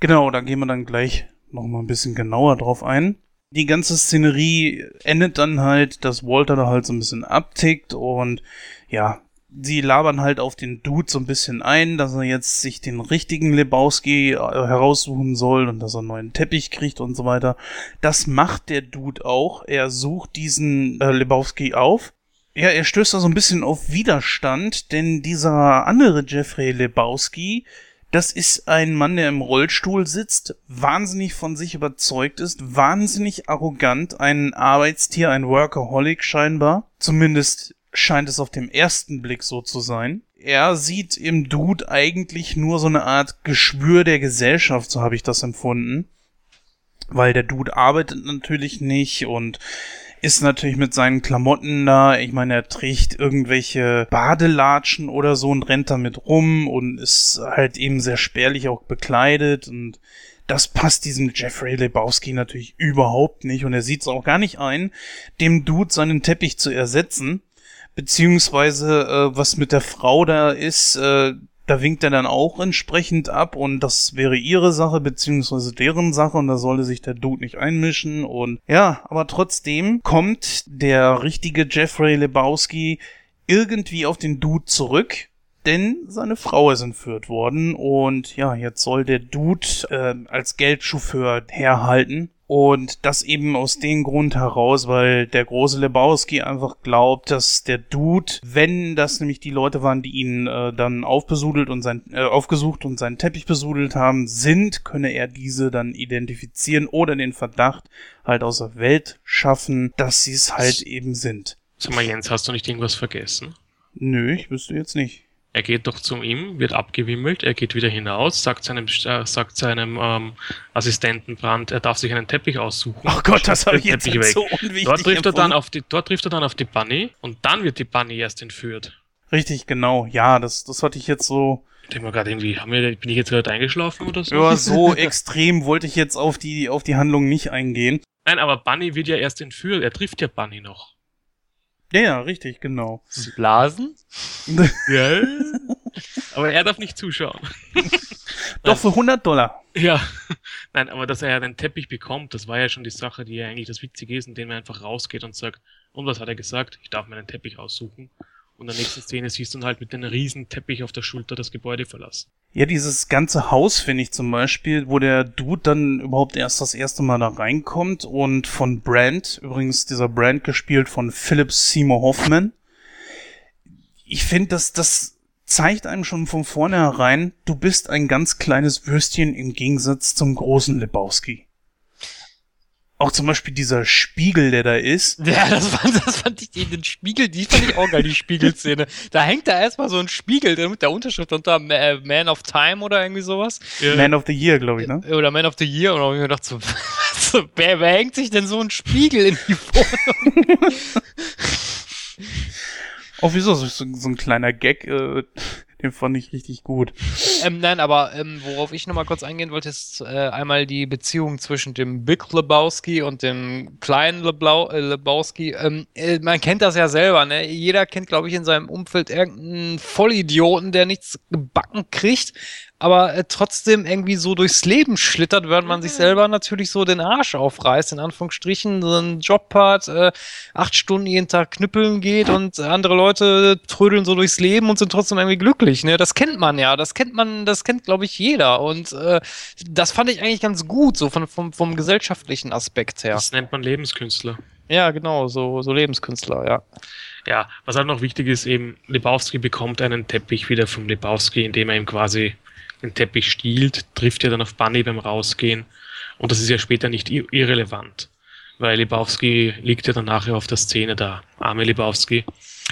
Genau, 0.00 0.30
da 0.30 0.40
gehen 0.40 0.60
wir 0.60 0.66
dann 0.66 0.84
gleich 0.84 1.24
noch 1.50 1.62
mal 1.62 1.80
ein 1.80 1.86
bisschen 1.86 2.14
genauer 2.14 2.56
drauf 2.56 2.84
ein. 2.84 3.16
Die 3.50 3.66
ganze 3.66 3.96
Szenerie 3.96 4.84
endet 5.04 5.38
dann 5.38 5.60
halt, 5.60 6.04
dass 6.04 6.22
Walter 6.22 6.54
da 6.54 6.66
halt 6.66 6.84
so 6.84 6.92
ein 6.92 6.98
bisschen 6.98 7.24
abtickt 7.24 7.94
und 7.94 8.42
ja, 8.88 9.22
sie 9.50 9.80
labern 9.80 10.20
halt 10.20 10.40
auf 10.40 10.56
den 10.56 10.82
Dude 10.82 11.10
so 11.10 11.18
ein 11.18 11.26
bisschen 11.26 11.62
ein, 11.62 11.96
dass 11.96 12.14
er 12.14 12.22
jetzt 12.22 12.60
sich 12.60 12.80
den 12.80 13.00
richtigen 13.00 13.52
Lebowski 13.52 14.32
äh, 14.32 14.36
heraussuchen 14.36 15.36
soll 15.36 15.68
und 15.68 15.78
dass 15.80 15.94
er 15.94 16.00
einen 16.00 16.08
neuen 16.08 16.32
Teppich 16.32 16.70
kriegt 16.70 17.00
und 17.00 17.14
so 17.14 17.24
weiter. 17.24 17.56
Das 18.00 18.26
macht 18.26 18.68
der 18.68 18.82
Dude 18.82 19.24
auch. 19.24 19.64
Er 19.66 19.90
sucht 19.90 20.36
diesen 20.36 21.00
äh, 21.00 21.10
Lebowski 21.10 21.74
auf. 21.74 22.12
Ja, 22.54 22.68
er 22.68 22.84
stößt 22.84 23.14
da 23.14 23.20
so 23.20 23.28
ein 23.28 23.34
bisschen 23.34 23.62
auf 23.62 23.90
Widerstand, 23.90 24.92
denn 24.92 25.22
dieser 25.22 25.86
andere 25.86 26.24
Jeffrey 26.26 26.72
Lebowski, 26.72 27.64
das 28.10 28.32
ist 28.32 28.68
ein 28.68 28.94
Mann, 28.94 29.16
der 29.16 29.28
im 29.28 29.42
Rollstuhl 29.42 30.06
sitzt, 30.06 30.56
wahnsinnig 30.66 31.34
von 31.34 31.56
sich 31.56 31.74
überzeugt 31.74 32.40
ist, 32.40 32.74
wahnsinnig 32.74 33.48
arrogant, 33.48 34.18
ein 34.18 34.54
Arbeitstier, 34.54 35.30
ein 35.30 35.46
Workaholic 35.46 36.24
scheinbar. 36.24 36.90
Zumindest 36.98 37.74
scheint 37.92 38.28
es 38.28 38.40
auf 38.40 38.50
dem 38.50 38.68
ersten 38.68 39.22
Blick 39.22 39.42
so 39.42 39.62
zu 39.62 39.80
sein. 39.80 40.22
Er 40.36 40.76
sieht 40.76 41.16
im 41.16 41.48
Dude 41.48 41.88
eigentlich 41.88 42.56
nur 42.56 42.78
so 42.78 42.86
eine 42.86 43.04
Art 43.04 43.44
Geschwür 43.44 44.04
der 44.04 44.20
Gesellschaft, 44.20 44.90
so 44.90 45.00
habe 45.00 45.14
ich 45.16 45.22
das 45.22 45.42
empfunden. 45.42 46.08
Weil 47.08 47.32
der 47.32 47.42
Dude 47.42 47.76
arbeitet 47.76 48.24
natürlich 48.24 48.80
nicht 48.80 49.26
und 49.26 49.58
ist 50.20 50.42
natürlich 50.42 50.76
mit 50.76 50.94
seinen 50.94 51.22
Klamotten 51.22 51.86
da. 51.86 52.18
Ich 52.18 52.32
meine, 52.32 52.54
er 52.54 52.68
trägt 52.68 53.18
irgendwelche 53.18 54.06
Badelatschen 54.10 55.08
oder 55.08 55.36
so 55.36 55.50
und 55.50 55.62
rennt 55.64 55.90
damit 55.90 56.26
rum 56.26 56.68
und 56.68 56.98
ist 56.98 57.40
halt 57.42 57.76
eben 57.76 58.00
sehr 58.00 58.16
spärlich 58.16 58.68
auch 58.68 58.82
bekleidet 58.82 59.68
und 59.68 60.00
das 60.46 60.66
passt 60.66 61.04
diesem 61.04 61.30
Jeffrey 61.34 61.76
Lebowski 61.76 62.32
natürlich 62.32 62.74
überhaupt 62.78 63.44
nicht 63.44 63.64
und 63.64 63.74
er 63.74 63.82
sieht 63.82 64.00
es 64.00 64.08
auch 64.08 64.24
gar 64.24 64.38
nicht 64.38 64.58
ein, 64.58 64.92
dem 65.40 65.64
Dude 65.64 65.92
seinen 65.92 66.22
Teppich 66.22 66.58
zu 66.58 66.70
ersetzen. 66.70 67.42
Beziehungsweise, 67.98 69.08
äh, 69.08 69.36
was 69.36 69.56
mit 69.56 69.72
der 69.72 69.80
Frau 69.80 70.24
da 70.24 70.52
ist, 70.52 70.94
äh, 70.94 71.32
da 71.66 71.82
winkt 71.82 72.04
er 72.04 72.10
dann 72.10 72.26
auch 72.26 72.60
entsprechend 72.60 73.28
ab 73.28 73.56
und 73.56 73.80
das 73.80 74.14
wäre 74.14 74.36
ihre 74.36 74.72
Sache 74.72 75.00
beziehungsweise 75.00 75.72
deren 75.72 76.12
Sache 76.12 76.38
und 76.38 76.46
da 76.46 76.58
sollte 76.58 76.84
sich 76.84 77.02
der 77.02 77.14
Dude 77.14 77.42
nicht 77.42 77.58
einmischen 77.58 78.24
und 78.24 78.60
ja, 78.68 79.00
aber 79.08 79.26
trotzdem 79.26 80.00
kommt 80.04 80.62
der 80.66 81.24
richtige 81.24 81.66
Jeffrey 81.68 82.14
Lebowski 82.14 83.00
irgendwie 83.48 84.06
auf 84.06 84.16
den 84.16 84.38
Dude 84.38 84.66
zurück 84.66 85.28
denn 85.66 86.04
seine 86.06 86.36
Frau 86.36 86.70
ist 86.70 86.82
entführt 86.82 87.28
worden 87.28 87.74
und 87.74 88.36
ja, 88.36 88.54
jetzt 88.54 88.80
soll 88.80 89.04
der 89.04 89.18
Dude 89.18 89.66
äh, 89.90 90.14
als 90.28 90.56
Geldchauffeur 90.56 91.42
herhalten. 91.48 92.30
Und 92.48 93.04
das 93.04 93.20
eben 93.20 93.56
aus 93.56 93.78
dem 93.78 94.04
Grund 94.04 94.34
heraus, 94.34 94.88
weil 94.88 95.26
der 95.26 95.44
große 95.44 95.78
Lebowski 95.78 96.40
einfach 96.40 96.76
glaubt, 96.82 97.30
dass 97.30 97.62
der 97.62 97.76
Dude, 97.76 98.32
wenn 98.42 98.96
das 98.96 99.20
nämlich 99.20 99.38
die 99.38 99.50
Leute 99.50 99.82
waren, 99.82 100.00
die 100.00 100.12
ihn 100.12 100.46
äh, 100.46 100.72
dann 100.72 101.04
aufbesudelt 101.04 101.68
und 101.68 101.82
sein, 101.82 102.04
äh, 102.10 102.22
aufgesucht 102.22 102.86
und 102.86 102.98
seinen 102.98 103.18
Teppich 103.18 103.44
besudelt 103.44 103.94
haben, 103.94 104.26
sind, 104.26 104.82
könne 104.82 105.12
er 105.12 105.28
diese 105.28 105.70
dann 105.70 105.92
identifizieren 105.92 106.86
oder 106.86 107.14
den 107.14 107.34
Verdacht 107.34 107.84
halt 108.24 108.42
aus 108.42 108.58
der 108.58 108.76
Welt 108.76 109.20
schaffen, 109.24 109.92
dass 109.98 110.24
sie 110.24 110.32
es 110.32 110.56
halt 110.56 110.80
eben 110.80 111.14
sind. 111.14 111.58
Sag 111.76 111.94
mal, 111.94 112.02
Jens, 112.02 112.30
hast 112.30 112.48
du 112.48 112.52
nicht 112.52 112.66
irgendwas 112.66 112.94
vergessen? 112.94 113.56
Nö, 113.92 114.32
ich 114.32 114.50
wüsste 114.50 114.74
jetzt 114.74 114.96
nicht. 114.96 115.27
Er 115.52 115.62
geht 115.62 115.86
doch 115.86 115.98
zu 115.98 116.22
ihm, 116.22 116.58
wird 116.58 116.72
abgewimmelt, 116.72 117.42
er 117.42 117.54
geht 117.54 117.74
wieder 117.74 117.88
hinaus, 117.88 118.42
sagt 118.42 118.64
seinem, 118.64 118.86
äh, 118.86 119.26
sagt 119.26 119.56
seinem 119.56 119.98
ähm, 120.00 120.32
Assistenten 120.74 121.36
Brandt, 121.36 121.70
er 121.70 121.80
darf 121.80 121.96
sich 121.98 122.12
einen 122.12 122.26
Teppich 122.26 122.58
aussuchen. 122.58 123.00
Oh 123.04 123.20
Gott, 123.24 123.48
das 123.48 123.66
habe 123.66 123.78
ich 123.78 123.84
jetzt 123.84 124.06
weg. 124.06 124.24
so 124.24 124.42
unwichtig 124.44 124.84
dort 124.84 125.02
trifft, 125.02 125.26
er 125.26 125.32
dann 125.32 125.52
auf 125.52 125.70
die, 125.70 125.82
dort 125.88 126.08
trifft 126.08 126.26
er 126.26 126.30
dann 126.30 126.44
auf 126.44 126.54
die 126.54 126.64
Bunny 126.64 127.10
und 127.22 127.38
dann 127.42 127.64
wird 127.64 127.78
die 127.78 127.84
Bunny 127.84 128.18
erst 128.18 128.42
entführt. 128.42 129.00
Richtig, 129.32 129.66
genau. 129.66 130.06
Ja, 130.06 130.38
das, 130.38 130.64
das 130.64 130.82
hatte 130.82 130.98
ich 130.98 131.06
jetzt 131.06 131.26
so. 131.26 131.64
Ich 131.84 131.88
denke 131.90 132.04
mal 132.04 132.12
gerade 132.12 132.30
irgendwie, 132.30 132.58
haben 132.58 132.70
wir, 132.70 132.96
bin 132.96 133.10
ich 133.10 133.16
jetzt 133.16 133.30
gerade 133.30 133.50
eingeschlafen 133.50 134.06
oder 134.06 134.22
so? 134.24 134.34
Ja, 134.34 134.56
so 134.56 134.94
extrem 134.96 135.64
wollte 135.64 135.86
ich 135.86 135.96
jetzt 135.96 136.16
auf 136.16 136.36
die, 136.36 136.68
auf 136.68 136.82
die 136.82 136.96
Handlung 136.96 137.28
nicht 137.28 137.50
eingehen. 137.50 138.00
Nein, 138.26 138.38
aber 138.38 138.58
Bunny 138.58 138.94
wird 138.94 139.08
ja 139.08 139.16
erst 139.16 139.40
entführt. 139.40 139.82
Er 139.82 139.90
trifft 139.90 140.20
ja 140.20 140.28
Bunny 140.28 140.60
noch. 140.60 140.94
Ja, 141.92 142.00
ja, 142.00 142.20
richtig, 142.20 142.60
genau. 142.60 143.02
Blasen? 143.36 143.94
ja. 144.88 145.22
Aber 146.34 146.52
er 146.52 146.64
darf 146.64 146.78
nicht 146.78 146.98
zuschauen. 146.98 147.40
Doch 148.62 148.76
für 148.76 148.88
100 148.88 149.24
Dollar. 149.26 149.62
Ja. 149.74 150.00
Nein, 150.72 150.88
aber 150.90 151.06
dass 151.06 151.22
er 151.22 151.30
ja 151.30 151.40
den 151.40 151.56
Teppich 151.56 151.88
bekommt, 151.88 152.34
das 152.34 152.46
war 152.46 152.58
ja 152.58 152.68
schon 152.68 152.84
die 152.84 152.90
Sache, 152.90 153.24
die 153.24 153.36
ja 153.36 153.48
eigentlich 153.48 153.68
das 153.68 153.82
Witzige 153.82 154.16
ist, 154.16 154.28
indem 154.28 154.50
er 154.50 154.58
einfach 154.58 154.82
rausgeht 154.82 155.24
und 155.24 155.34
sagt, 155.34 155.62
und 155.92 156.06
was 156.06 156.20
hat 156.20 156.28
er 156.28 156.34
gesagt? 156.34 156.78
Ich 156.82 156.90
darf 156.90 157.06
meinen 157.08 157.26
Teppich 157.26 157.58
aussuchen. 157.58 158.10
Und 158.58 158.68
in 158.68 158.74
der 158.74 158.82
nächsten 158.82 159.02
Szene 159.02 159.30
siehst 159.30 159.54
du 159.54 159.58
dann 159.58 159.66
halt 159.66 159.80
mit 159.80 159.94
einem 159.94 160.10
riesen 160.10 160.48
Teppich 160.48 160.82
auf 160.82 160.90
der 160.90 161.02
Schulter 161.02 161.36
das 161.36 161.52
Gebäude 161.52 161.86
verlassen. 161.86 162.28
Ja, 162.52 162.66
dieses 162.66 163.08
ganze 163.08 163.52
Haus 163.52 163.78
finde 163.78 164.02
ich 164.02 164.10
zum 164.10 164.32
Beispiel, 164.32 164.88
wo 164.88 164.98
der 164.98 165.22
Dude 165.22 165.62
dann 165.62 166.00
überhaupt 166.00 166.34
erst 166.34 166.60
das 166.60 166.74
erste 166.74 167.04
Mal 167.04 167.20
da 167.20 167.28
reinkommt 167.28 168.04
und 168.04 168.48
von 168.48 168.80
Brand, 168.80 169.38
übrigens 169.44 169.86
dieser 169.86 170.08
Brand 170.08 170.42
gespielt 170.42 170.88
von 170.88 171.12
Philip 171.12 171.52
Seymour 171.52 172.02
Hoffman. 172.02 172.52
Ich 174.04 174.24
finde, 174.24 174.48
dass 174.48 174.72
das 174.72 175.18
zeigt 175.44 175.86
einem 175.86 176.02
schon 176.02 176.26
von 176.26 176.44
vornherein, 176.44 177.32
du 177.44 177.54
bist 177.54 177.88
ein 177.88 178.08
ganz 178.08 178.38
kleines 178.38 178.88
Würstchen 178.88 179.34
im 179.34 179.52
Gegensatz 179.52 180.16
zum 180.16 180.34
großen 180.34 180.80
Lebowski. 180.80 181.47
Auch 183.00 183.12
zum 183.12 183.26
Beispiel 183.26 183.54
dieser 183.54 183.84
Spiegel, 183.84 184.50
der 184.50 184.64
da 184.64 184.74
ist. 184.74 185.20
Ja, 185.28 185.48
das 185.48 185.68
fand, 185.68 186.04
das 186.04 186.16
fand 186.22 186.42
ich, 186.42 186.50
den 186.50 186.82
Spiegel, 186.82 187.28
die 187.28 187.44
fand 187.44 187.68
ich 187.68 187.76
auch 187.76 187.88
geil, 187.90 188.02
die 188.02 188.14
Spiegelszene. 188.14 188.86
Da 189.12 189.22
hängt 189.22 189.46
da 189.46 189.60
erstmal 189.60 189.88
so 189.88 189.98
ein 189.98 190.08
Spiegel 190.08 190.68
mit 190.68 190.82
der 190.82 190.90
Unterschrift 190.90 191.32
unter 191.32 191.60
äh, 191.70 192.00
Man 192.02 192.28
of 192.28 192.42
Time 192.42 192.82
oder 192.82 193.00
irgendwie 193.02 193.22
sowas. 193.22 193.60
Man 193.96 194.14
of 194.14 194.24
the 194.26 194.32
Year, 194.32 194.58
glaube 194.58 194.82
ich, 194.82 194.88
ne? 194.88 195.00
Oder 195.10 195.30
Man 195.30 195.46
of 195.46 195.54
the 195.58 195.64
Year. 195.64 195.94
Und 195.94 196.02
ich 196.14 196.16
mir 196.16 196.22
gedacht, 196.22 196.44
so, 196.44 196.58
wer, 197.54 197.78
wer 197.78 197.92
hängt 197.92 198.16
sich 198.16 198.30
denn 198.30 198.48
so 198.48 198.60
ein 198.60 198.70
Spiegel 198.70 199.26
in 199.26 199.38
die 199.46 199.54
Wohnung? 199.54 200.72
Auch 203.20 203.34
wieso 203.34 203.54
so, 203.54 203.66
so 203.66 204.08
ein 204.08 204.16
kleiner 204.16 204.52
Gag. 204.52 204.84
Äh, 204.84 205.22
den 205.82 205.92
fand 205.92 206.16
ich 206.16 206.32
richtig 206.32 206.64
gut. 206.64 206.92
Ähm, 207.44 207.60
nein, 207.60 207.78
aber 207.78 208.12
ähm, 208.14 208.40
worauf 208.44 208.72
ich 208.72 208.86
nochmal 208.86 209.04
kurz 209.04 209.22
eingehen 209.22 209.50
wollte, 209.52 209.68
ist 209.68 210.00
äh, 210.00 210.04
einmal 210.04 210.66
die 210.66 210.86
Beziehung 210.86 211.38
zwischen 211.38 211.72
dem 211.72 212.04
Big 212.04 212.32
Lebowski 212.32 213.02
und 213.02 213.22
dem 213.22 213.78
kleinen 213.78 214.24
Leblau 214.24 214.70
äh, 214.70 214.80
Lebowski. 214.80 215.52
Ähm, 215.52 215.86
äh, 215.94 216.18
man 216.18 216.40
kennt 216.40 216.62
das 216.62 216.74
ja 216.74 216.88
selber, 216.88 217.24
ne? 217.24 217.46
Jeder 217.48 217.86
kennt, 217.86 218.08
glaube 218.08 218.28
ich, 218.28 218.34
in 218.34 218.44
seinem 218.44 218.68
Umfeld 218.68 219.08
irgendeinen 219.08 219.78
Vollidioten, 219.78 220.72
der 220.72 220.86
nichts 220.86 221.20
gebacken 221.30 221.84
kriegt, 221.90 222.32
aber 222.80 223.14
äh, 223.14 223.24
trotzdem 223.26 223.86
irgendwie 223.86 224.14
so 224.14 224.34
durchs 224.34 224.64
Leben 224.64 224.96
schlittert, 224.96 225.48
während 225.48 225.66
man 225.66 225.82
sich 225.82 225.92
mhm. 225.92 225.96
selber 225.96 226.28
natürlich 226.28 226.70
so 226.70 226.84
den 226.84 227.00
Arsch 227.00 227.34
aufreißt, 227.34 227.92
in 227.92 227.98
Anführungsstrichen, 227.98 228.82
so 228.82 228.94
einen 228.94 229.20
Job 229.20 229.52
hat, 229.54 229.88
äh, 229.88 230.12
acht 230.54 230.76
Stunden 230.76 231.06
jeden 231.06 231.26
Tag 231.26 231.52
knüppeln 231.52 232.00
geht 232.00 232.28
und 232.28 232.60
andere 232.60 232.94
Leute 232.94 233.60
trödeln 233.66 234.04
so 234.04 234.14
durchs 234.14 234.38
Leben 234.38 234.70
und 234.70 234.78
sind 234.78 234.92
trotzdem 234.92 235.18
irgendwie 235.18 235.38
glücklich. 235.38 235.82
Ne? 235.82 235.96
Das 235.96 236.14
kennt 236.14 236.38
man 236.38 236.58
ja, 236.58 236.76
das 236.76 236.94
kennt 236.94 237.14
man, 237.14 237.44
das 237.44 237.64
kennt, 237.64 237.84
glaube 237.84 238.04
ich, 238.04 238.18
jeder. 238.18 238.60
Und 238.60 238.92
äh, 238.92 239.20
das 239.68 239.90
fand 239.90 240.10
ich 240.10 240.22
eigentlich 240.22 240.40
ganz 240.40 240.68
gut, 240.68 240.96
so 240.96 241.10
von, 241.10 241.26
vom, 241.26 241.52
vom 241.52 241.74
gesellschaftlichen 241.74 242.52
Aspekt 242.52 243.02
her. 243.02 243.14
Das 243.14 243.32
nennt 243.32 243.50
man 243.50 243.62
Lebenskünstler. 243.62 244.38
Ja, 244.68 244.90
genau, 244.90 245.28
so, 245.28 245.62
so 245.62 245.72
Lebenskünstler, 245.72 246.46
ja. 246.46 246.62
Ja, 247.26 247.48
was 247.64 247.76
halt 247.76 247.86
noch 247.86 248.02
wichtig 248.02 248.28
ist, 248.28 248.46
eben, 248.46 248.76
Lebowski 248.86 249.38
bekommt 249.38 249.82
einen 249.82 250.06
Teppich 250.06 250.48
wieder 250.48 250.66
vom 250.66 250.86
Lebowski, 250.88 251.44
indem 251.44 251.70
er 251.70 251.76
ihm 251.76 251.86
quasi 251.86 252.36
den 252.82 252.94
Teppich 252.94 253.30
stiehlt, 253.30 253.86
trifft 253.94 254.24
ja 254.24 254.30
dann 254.30 254.42
auf 254.42 254.54
Bunny 254.54 254.82
beim 254.82 254.98
Rausgehen. 254.98 255.64
Und 256.18 256.32
das 256.32 256.40
ist 256.40 256.48
ja 256.48 256.58
später 256.58 256.88
nicht 256.88 257.10
irrelevant, 257.10 258.08
weil 258.58 258.78
Lebowski 258.78 259.54
liegt 259.62 259.86
ja 259.86 259.92
dann 259.92 260.06
nachher 260.06 260.36
auf 260.36 260.46
der 260.46 260.56
Szene 260.56 260.96
da, 260.96 261.22
arme 261.38 261.64
Lebowski. 261.64 262.24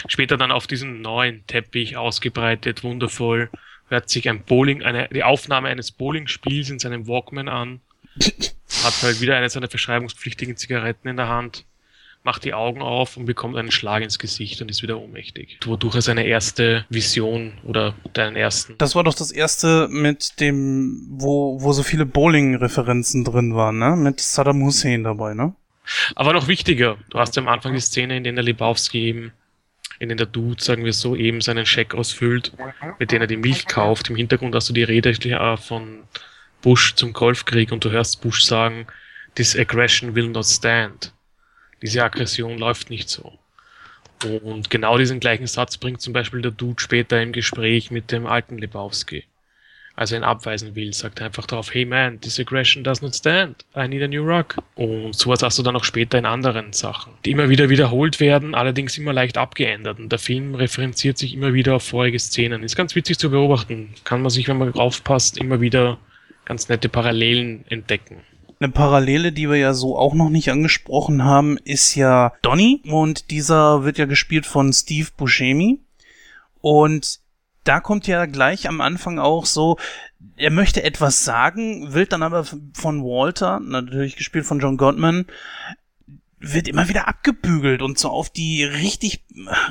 Später 0.08 0.36
dann 0.36 0.52
auf 0.52 0.66
diesem 0.66 1.00
neuen 1.00 1.46
Teppich 1.46 1.96
ausgebreitet, 1.96 2.82
wundervoll, 2.82 3.50
hört 3.88 4.08
sich 4.08 4.28
ein 4.28 4.42
Bowling, 4.42 4.82
eine, 4.82 5.08
die 5.08 5.22
Aufnahme 5.22 5.68
eines 5.68 5.92
Bowling-Spiels 5.92 6.70
in 6.70 6.78
seinem 6.78 7.06
Walkman 7.06 7.48
an, 7.48 7.80
hat 8.84 9.02
halt 9.02 9.20
wieder 9.20 9.36
eine 9.36 9.48
seiner 9.48 9.68
verschreibungspflichtigen 9.68 10.56
Zigaretten 10.56 11.08
in 11.08 11.16
der 11.16 11.28
Hand 11.28 11.64
macht 12.26 12.44
die 12.44 12.54
Augen 12.54 12.82
auf 12.82 13.16
und 13.16 13.24
bekommt 13.24 13.56
einen 13.56 13.70
Schlag 13.70 14.02
ins 14.02 14.18
Gesicht 14.18 14.60
und 14.60 14.68
ist 14.68 14.82
wieder 14.82 14.98
ohnmächtig. 14.98 15.60
Wodurch 15.64 15.94
er 15.94 16.02
seine 16.02 16.26
erste 16.26 16.84
Vision 16.90 17.52
oder 17.62 17.94
deinen 18.14 18.34
ersten. 18.34 18.74
Das 18.78 18.96
war 18.96 19.04
doch 19.04 19.14
das 19.14 19.30
erste 19.30 19.86
mit 19.88 20.40
dem, 20.40 21.06
wo, 21.08 21.62
wo 21.62 21.72
so 21.72 21.84
viele 21.84 22.04
Bowling-Referenzen 22.04 23.24
drin 23.24 23.54
waren, 23.54 23.78
ne? 23.78 23.94
Mit 23.94 24.20
Saddam 24.20 24.62
Hussein 24.64 25.04
dabei, 25.04 25.34
ne? 25.34 25.54
Aber 26.16 26.32
noch 26.32 26.48
wichtiger, 26.48 26.98
du 27.10 27.18
hast 27.20 27.36
ja 27.36 27.42
am 27.42 27.48
Anfang 27.48 27.72
die 27.72 27.80
Szene, 27.80 28.16
in 28.16 28.24
der 28.24 28.32
der 28.32 28.42
Lebowski 28.42 29.06
eben, 29.06 29.32
in 30.00 30.08
der 30.08 30.16
der 30.16 30.26
Dude, 30.26 30.62
sagen 30.62 30.84
wir 30.84 30.92
so, 30.92 31.14
eben 31.14 31.40
seinen 31.40 31.64
Scheck 31.64 31.94
ausfüllt, 31.94 32.52
mit 32.98 33.12
dem 33.12 33.20
er 33.20 33.28
die 33.28 33.36
Milch 33.36 33.66
kauft. 33.66 34.10
Im 34.10 34.16
Hintergrund 34.16 34.52
hast 34.56 34.68
du 34.68 34.72
die 34.72 34.82
Rede 34.82 35.10
äh, 35.10 35.56
von 35.56 36.02
Bush 36.60 36.96
zum 36.96 37.12
Golfkrieg 37.12 37.70
und 37.70 37.84
du 37.84 37.90
hörst 37.92 38.20
Bush 38.20 38.42
sagen, 38.42 38.88
this 39.36 39.56
aggression 39.56 40.16
will 40.16 40.28
not 40.28 40.44
stand 40.44 41.12
diese 41.86 42.02
Aggression 42.02 42.58
läuft 42.58 42.90
nicht 42.90 43.08
so. 43.08 43.32
Und 44.24 44.70
genau 44.70 44.98
diesen 44.98 45.20
gleichen 45.20 45.46
Satz 45.46 45.76
bringt 45.76 46.00
zum 46.00 46.12
Beispiel 46.12 46.42
der 46.42 46.50
Dude 46.50 46.82
später 46.82 47.22
im 47.22 47.30
Gespräch 47.30 47.92
mit 47.92 48.10
dem 48.10 48.26
alten 48.26 48.58
Lebowski. 48.58 49.22
Als 49.94 50.10
er 50.10 50.18
ihn 50.18 50.24
abweisen 50.24 50.74
will, 50.74 50.92
sagt 50.92 51.20
er 51.20 51.26
einfach 51.26 51.46
darauf, 51.46 51.72
hey 51.72 51.84
man, 51.84 52.20
this 52.20 52.40
aggression 52.40 52.82
does 52.82 53.02
not 53.02 53.14
stand. 53.14 53.64
I 53.76 53.86
need 53.86 54.02
a 54.02 54.08
new 54.08 54.24
rock. 54.24 54.56
Und 54.74 55.14
sowas 55.14 55.44
hast 55.44 55.60
du 55.60 55.62
dann 55.62 55.76
auch 55.76 55.84
später 55.84 56.18
in 56.18 56.26
anderen 56.26 56.72
Sachen, 56.72 57.12
die 57.24 57.30
immer 57.30 57.48
wieder 57.48 57.68
wiederholt 57.68 58.18
werden, 58.18 58.56
allerdings 58.56 58.98
immer 58.98 59.12
leicht 59.12 59.38
abgeändert. 59.38 60.00
Und 60.00 60.10
der 60.10 60.18
Film 60.18 60.56
referenziert 60.56 61.18
sich 61.18 61.34
immer 61.34 61.54
wieder 61.54 61.76
auf 61.76 61.84
vorige 61.84 62.18
Szenen. 62.18 62.64
Ist 62.64 62.76
ganz 62.76 62.96
witzig 62.96 63.18
zu 63.18 63.30
beobachten. 63.30 63.94
Kann 64.02 64.22
man 64.22 64.30
sich, 64.30 64.48
wenn 64.48 64.58
man 64.58 64.74
aufpasst, 64.74 65.38
immer 65.38 65.60
wieder 65.60 65.98
ganz 66.44 66.68
nette 66.68 66.88
Parallelen 66.88 67.64
entdecken. 67.68 68.16
Eine 68.58 68.72
Parallele, 68.72 69.32
die 69.32 69.50
wir 69.50 69.56
ja 69.56 69.74
so 69.74 69.98
auch 69.98 70.14
noch 70.14 70.30
nicht 70.30 70.50
angesprochen 70.50 71.24
haben, 71.24 71.58
ist 71.58 71.94
ja 71.94 72.32
Donny. 72.42 72.82
Und 72.86 73.30
dieser 73.30 73.84
wird 73.84 73.98
ja 73.98 74.06
gespielt 74.06 74.46
von 74.46 74.72
Steve 74.72 75.08
Buscemi. 75.16 75.80
Und 76.62 77.20
da 77.64 77.80
kommt 77.80 78.06
ja 78.06 78.26
gleich 78.26 78.68
am 78.68 78.80
Anfang 78.80 79.18
auch 79.18 79.44
so, 79.44 79.76
er 80.36 80.50
möchte 80.50 80.82
etwas 80.82 81.24
sagen, 81.24 81.92
will 81.92 82.06
dann 82.06 82.22
aber 82.22 82.44
von 82.44 83.02
Walter, 83.02 83.60
natürlich 83.60 84.16
gespielt 84.16 84.46
von 84.46 84.60
John 84.60 84.76
Gottman, 84.76 85.26
wird 86.52 86.68
immer 86.68 86.88
wieder 86.88 87.08
abgebügelt 87.08 87.82
und 87.82 87.98
so 87.98 88.08
auf 88.08 88.30
die 88.30 88.64
richtig, 88.64 89.24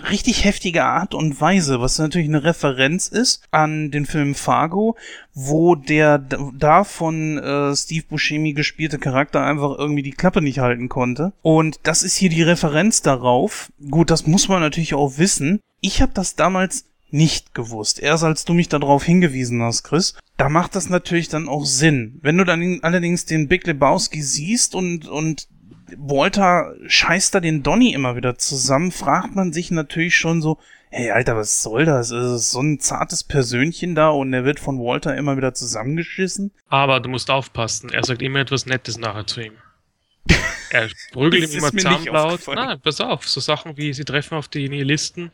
richtig 0.09 0.43
heftige 0.43 0.83
Art 0.83 1.13
und 1.13 1.39
Weise, 1.39 1.81
was 1.81 1.99
natürlich 1.99 2.27
eine 2.27 2.43
Referenz 2.43 3.07
ist 3.07 3.43
an 3.51 3.91
den 3.91 4.05
Film 4.05 4.35
Fargo, 4.35 4.97
wo 5.33 5.75
der 5.75 6.17
da 6.17 6.83
von 6.83 7.37
äh, 7.37 7.75
Steve 7.75 8.05
Buscemi 8.09 8.53
gespielte 8.53 8.99
Charakter 8.99 9.45
einfach 9.45 9.77
irgendwie 9.77 10.03
die 10.03 10.11
Klappe 10.11 10.41
nicht 10.41 10.59
halten 10.59 10.89
konnte. 10.89 11.33
Und 11.41 11.79
das 11.83 12.03
ist 12.03 12.15
hier 12.15 12.29
die 12.29 12.43
Referenz 12.43 13.01
darauf. 13.01 13.71
Gut, 13.89 14.09
das 14.09 14.27
muss 14.27 14.47
man 14.47 14.61
natürlich 14.61 14.93
auch 14.93 15.17
wissen. 15.17 15.59
Ich 15.81 16.01
habe 16.01 16.13
das 16.13 16.35
damals 16.35 16.85
nicht 17.11 17.53
gewusst. 17.53 17.99
Erst 17.99 18.23
als 18.23 18.45
du 18.45 18.53
mich 18.53 18.67
darauf 18.67 19.03
hingewiesen 19.03 19.61
hast, 19.61 19.83
Chris, 19.83 20.15
da 20.37 20.49
macht 20.49 20.75
das 20.75 20.89
natürlich 20.89 21.29
dann 21.29 21.47
auch 21.47 21.65
Sinn. 21.65 22.19
Wenn 22.21 22.37
du 22.37 22.43
dann 22.43 22.79
allerdings 22.81 23.25
den 23.25 23.47
Big 23.47 23.65
Lebowski 23.65 24.21
siehst 24.21 24.75
und, 24.75 25.07
und 25.07 25.47
Walter 25.97 26.75
scheißt 26.87 27.35
da 27.35 27.39
den 27.39 27.63
Donny 27.63 27.93
immer 27.93 28.15
wieder 28.15 28.37
zusammen, 28.37 28.91
fragt 28.91 29.35
man 29.35 29.53
sich 29.53 29.71
natürlich 29.71 30.15
schon 30.15 30.41
so, 30.41 30.59
hey 30.89 31.11
Alter, 31.11 31.35
was 31.35 31.61
soll 31.61 31.85
das? 31.85 32.11
Ist 32.11 32.23
es 32.23 32.51
so 32.51 32.61
ein 32.61 32.79
zartes 32.79 33.23
Persönchen 33.23 33.95
da 33.95 34.09
und 34.09 34.33
er 34.33 34.45
wird 34.45 34.59
von 34.59 34.79
Walter 34.79 35.15
immer 35.15 35.37
wieder 35.37 35.53
zusammengeschissen? 35.53 36.51
Aber 36.69 36.99
du 36.99 37.09
musst 37.09 37.29
aufpassen, 37.29 37.89
er 37.89 38.03
sagt 38.03 38.21
immer 38.21 38.39
etwas 38.39 38.65
Nettes 38.65 38.97
nachher 38.97 39.27
zu 39.27 39.41
ihm. 39.41 39.53
Er 40.71 40.89
prügelt 41.13 41.51
ihm 41.51 41.59
immer 41.59 41.71
zusammenlaut. 41.71 42.41
Nein, 42.47 42.79
pass 42.81 42.99
auf, 42.99 43.29
so 43.29 43.39
Sachen 43.39 43.77
wie 43.77 43.93
sie 43.93 44.03
treffen 44.03 44.35
auf 44.35 44.47
die 44.47 44.67
Nihilisten 44.67 45.31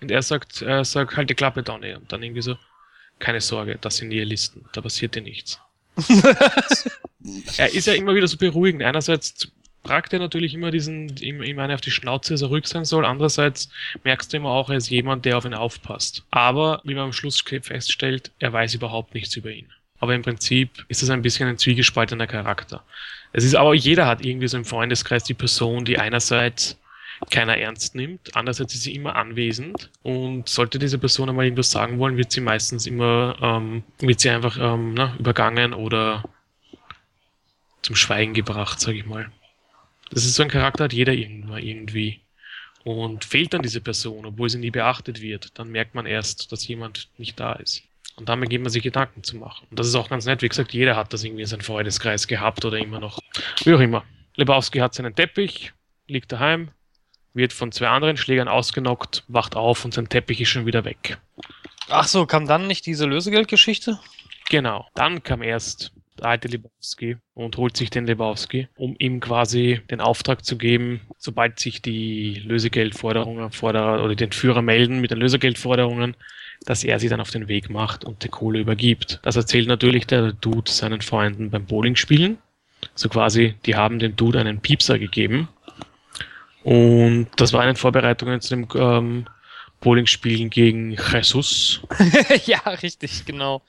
und 0.00 0.10
er 0.10 0.22
sagt, 0.22 0.62
er 0.62 0.84
sagt, 0.84 1.16
halt 1.16 1.28
die 1.28 1.34
Klappe, 1.34 1.62
Donny. 1.62 1.94
Und 1.94 2.10
dann 2.12 2.22
irgendwie 2.22 2.40
so, 2.40 2.56
keine 3.18 3.40
Sorge, 3.40 3.78
das 3.80 3.96
sind 3.96 4.08
Nihilisten, 4.08 4.64
da 4.72 4.80
passiert 4.80 5.16
dir 5.16 5.22
nichts. 5.22 5.60
er 7.58 7.74
ist 7.74 7.86
ja 7.86 7.94
immer 7.94 8.14
wieder 8.14 8.28
so 8.28 8.38
beruhigend. 8.38 8.82
Einerseits 8.82 9.50
fragt 9.84 10.12
er 10.12 10.18
natürlich 10.18 10.54
immer 10.54 10.70
diesen, 10.70 11.16
ihm, 11.18 11.42
ihm 11.42 11.58
eine 11.58 11.74
auf 11.74 11.80
die 11.80 11.90
Schnauze, 11.90 12.34
dass 12.34 12.42
er 12.42 12.48
ruhig 12.48 12.66
sein 12.66 12.84
soll. 12.84 13.04
Andererseits 13.04 13.70
merkst 14.04 14.32
du 14.32 14.36
immer 14.36 14.50
auch, 14.50 14.70
er 14.70 14.76
ist 14.76 14.90
jemand, 14.90 15.24
der 15.24 15.38
auf 15.38 15.44
ihn 15.44 15.54
aufpasst. 15.54 16.24
Aber, 16.30 16.80
wie 16.84 16.94
man 16.94 17.04
am 17.04 17.12
Schluss 17.12 17.42
feststellt, 17.42 18.30
er 18.38 18.52
weiß 18.52 18.74
überhaupt 18.74 19.14
nichts 19.14 19.36
über 19.36 19.50
ihn. 19.50 19.68
Aber 19.98 20.14
im 20.14 20.22
Prinzip 20.22 20.84
ist 20.88 21.02
es 21.02 21.10
ein 21.10 21.22
bisschen 21.22 21.48
ein 21.48 21.58
zwiegespaltener 21.58 22.26
Charakter. 22.26 22.84
Es 23.32 23.44
ist 23.44 23.54
aber, 23.54 23.74
jeder 23.74 24.06
hat 24.06 24.24
irgendwie 24.24 24.48
so 24.48 24.56
im 24.56 24.64
Freundeskreis 24.64 25.24
die 25.24 25.34
Person, 25.34 25.84
die 25.84 25.98
einerseits 25.98 26.78
keiner 27.28 27.58
ernst 27.58 27.94
nimmt, 27.94 28.34
andererseits 28.34 28.74
ist 28.74 28.82
sie 28.84 28.94
immer 28.94 29.14
anwesend 29.14 29.90
und 30.02 30.48
sollte 30.48 30.78
diese 30.78 30.98
Person 30.98 31.28
einmal 31.28 31.44
irgendwas 31.44 31.70
sagen 31.70 31.98
wollen, 31.98 32.16
wird 32.16 32.32
sie 32.32 32.40
meistens 32.40 32.86
immer, 32.86 33.36
ähm, 33.42 33.82
wird 33.98 34.20
sie 34.20 34.30
einfach 34.30 34.56
ähm, 34.58 34.94
na, 34.94 35.14
übergangen 35.18 35.74
oder 35.74 36.24
zum 37.82 37.94
Schweigen 37.94 38.32
gebracht, 38.32 38.80
sag 38.80 38.94
ich 38.94 39.04
mal. 39.04 39.30
Das 40.10 40.24
ist 40.24 40.34
so 40.34 40.42
ein 40.42 40.48
Charakter, 40.48 40.84
hat 40.84 40.92
jeder 40.92 41.12
irgendwann 41.12 41.62
irgendwie. 41.62 42.20
Und 42.82 43.24
fehlt 43.24 43.52
dann 43.52 43.62
diese 43.62 43.80
Person, 43.80 44.24
obwohl 44.24 44.48
sie 44.48 44.58
nie 44.58 44.70
beachtet 44.70 45.20
wird, 45.20 45.58
dann 45.58 45.70
merkt 45.70 45.94
man 45.94 46.06
erst, 46.06 46.50
dass 46.50 46.66
jemand 46.66 47.08
nicht 47.18 47.38
da 47.38 47.52
ist. 47.52 47.82
Und 48.16 48.28
damit 48.28 48.50
geht 48.50 48.60
man 48.60 48.70
sich 48.70 48.82
Gedanken 48.82 49.22
zu 49.22 49.36
machen. 49.36 49.66
Und 49.70 49.78
das 49.78 49.86
ist 49.86 49.94
auch 49.94 50.08
ganz 50.08 50.26
nett. 50.26 50.42
Wie 50.42 50.48
gesagt, 50.48 50.72
jeder 50.72 50.96
hat 50.96 51.12
das 51.12 51.24
irgendwie 51.24 51.42
in 51.42 51.48
seinem 51.48 51.60
Freundeskreis 51.60 52.26
gehabt 52.26 52.64
oder 52.64 52.78
immer 52.78 53.00
noch. 53.00 53.18
Wie 53.64 53.74
auch 53.74 53.80
immer. 53.80 54.04
Lebowski 54.36 54.78
hat 54.78 54.94
seinen 54.94 55.14
Teppich, 55.14 55.72
liegt 56.06 56.32
daheim, 56.32 56.70
wird 57.34 57.52
von 57.52 57.72
zwei 57.72 57.88
anderen 57.88 58.16
Schlägern 58.16 58.48
ausgenockt, 58.48 59.24
wacht 59.28 59.56
auf 59.56 59.84
und 59.84 59.94
sein 59.94 60.08
Teppich 60.08 60.40
ist 60.40 60.48
schon 60.48 60.66
wieder 60.66 60.84
weg. 60.84 61.18
Ach 61.88 62.06
so, 62.06 62.26
kam 62.26 62.46
dann 62.46 62.66
nicht 62.66 62.86
diese 62.86 63.06
Lösegeldgeschichte? 63.06 63.98
Genau. 64.48 64.86
Dann 64.94 65.22
kam 65.22 65.42
erst 65.42 65.92
alte 66.22 66.48
Lebowski 66.48 67.16
und 67.34 67.56
holt 67.56 67.76
sich 67.76 67.90
den 67.90 68.06
Lebowski, 68.06 68.68
um 68.76 68.94
ihm 68.98 69.20
quasi 69.20 69.80
den 69.90 70.00
Auftrag 70.00 70.44
zu 70.44 70.56
geben, 70.56 71.00
sobald 71.18 71.58
sich 71.58 71.82
die 71.82 72.42
Lösegeldforderungen 72.44 73.52
Forderer, 73.52 74.04
oder 74.04 74.14
den 74.14 74.32
Führer 74.32 74.62
melden 74.62 75.00
mit 75.00 75.10
den 75.10 75.18
Lösegeldforderungen, 75.18 76.16
dass 76.64 76.84
er 76.84 76.98
sie 76.98 77.08
dann 77.08 77.20
auf 77.20 77.30
den 77.30 77.48
Weg 77.48 77.70
macht 77.70 78.04
und 78.04 78.22
die 78.24 78.28
Kohle 78.28 78.60
übergibt. 78.60 79.20
Das 79.22 79.36
erzählt 79.36 79.68
natürlich 79.68 80.06
der 80.06 80.32
Dude 80.32 80.70
seinen 80.70 81.00
Freunden 81.00 81.50
beim 81.50 81.64
Bowling 81.64 81.96
spielen. 81.96 82.38
So 82.94 83.08
quasi, 83.08 83.54
die 83.66 83.76
haben 83.76 83.98
dem 83.98 84.16
Dude 84.16 84.40
einen 84.40 84.60
Piepser 84.60 84.98
gegeben. 84.98 85.48
Und 86.62 87.28
das 87.36 87.52
war 87.52 87.66
in 87.68 87.76
Vorbereitungen 87.76 88.40
zu 88.40 88.54
dem 88.54 88.68
ähm, 88.74 89.26
Bowling-Spielen 89.80 90.50
gegen 90.50 90.90
Jesus. 90.92 91.80
ja, 92.46 92.58
richtig, 92.58 93.24
genau. 93.24 93.62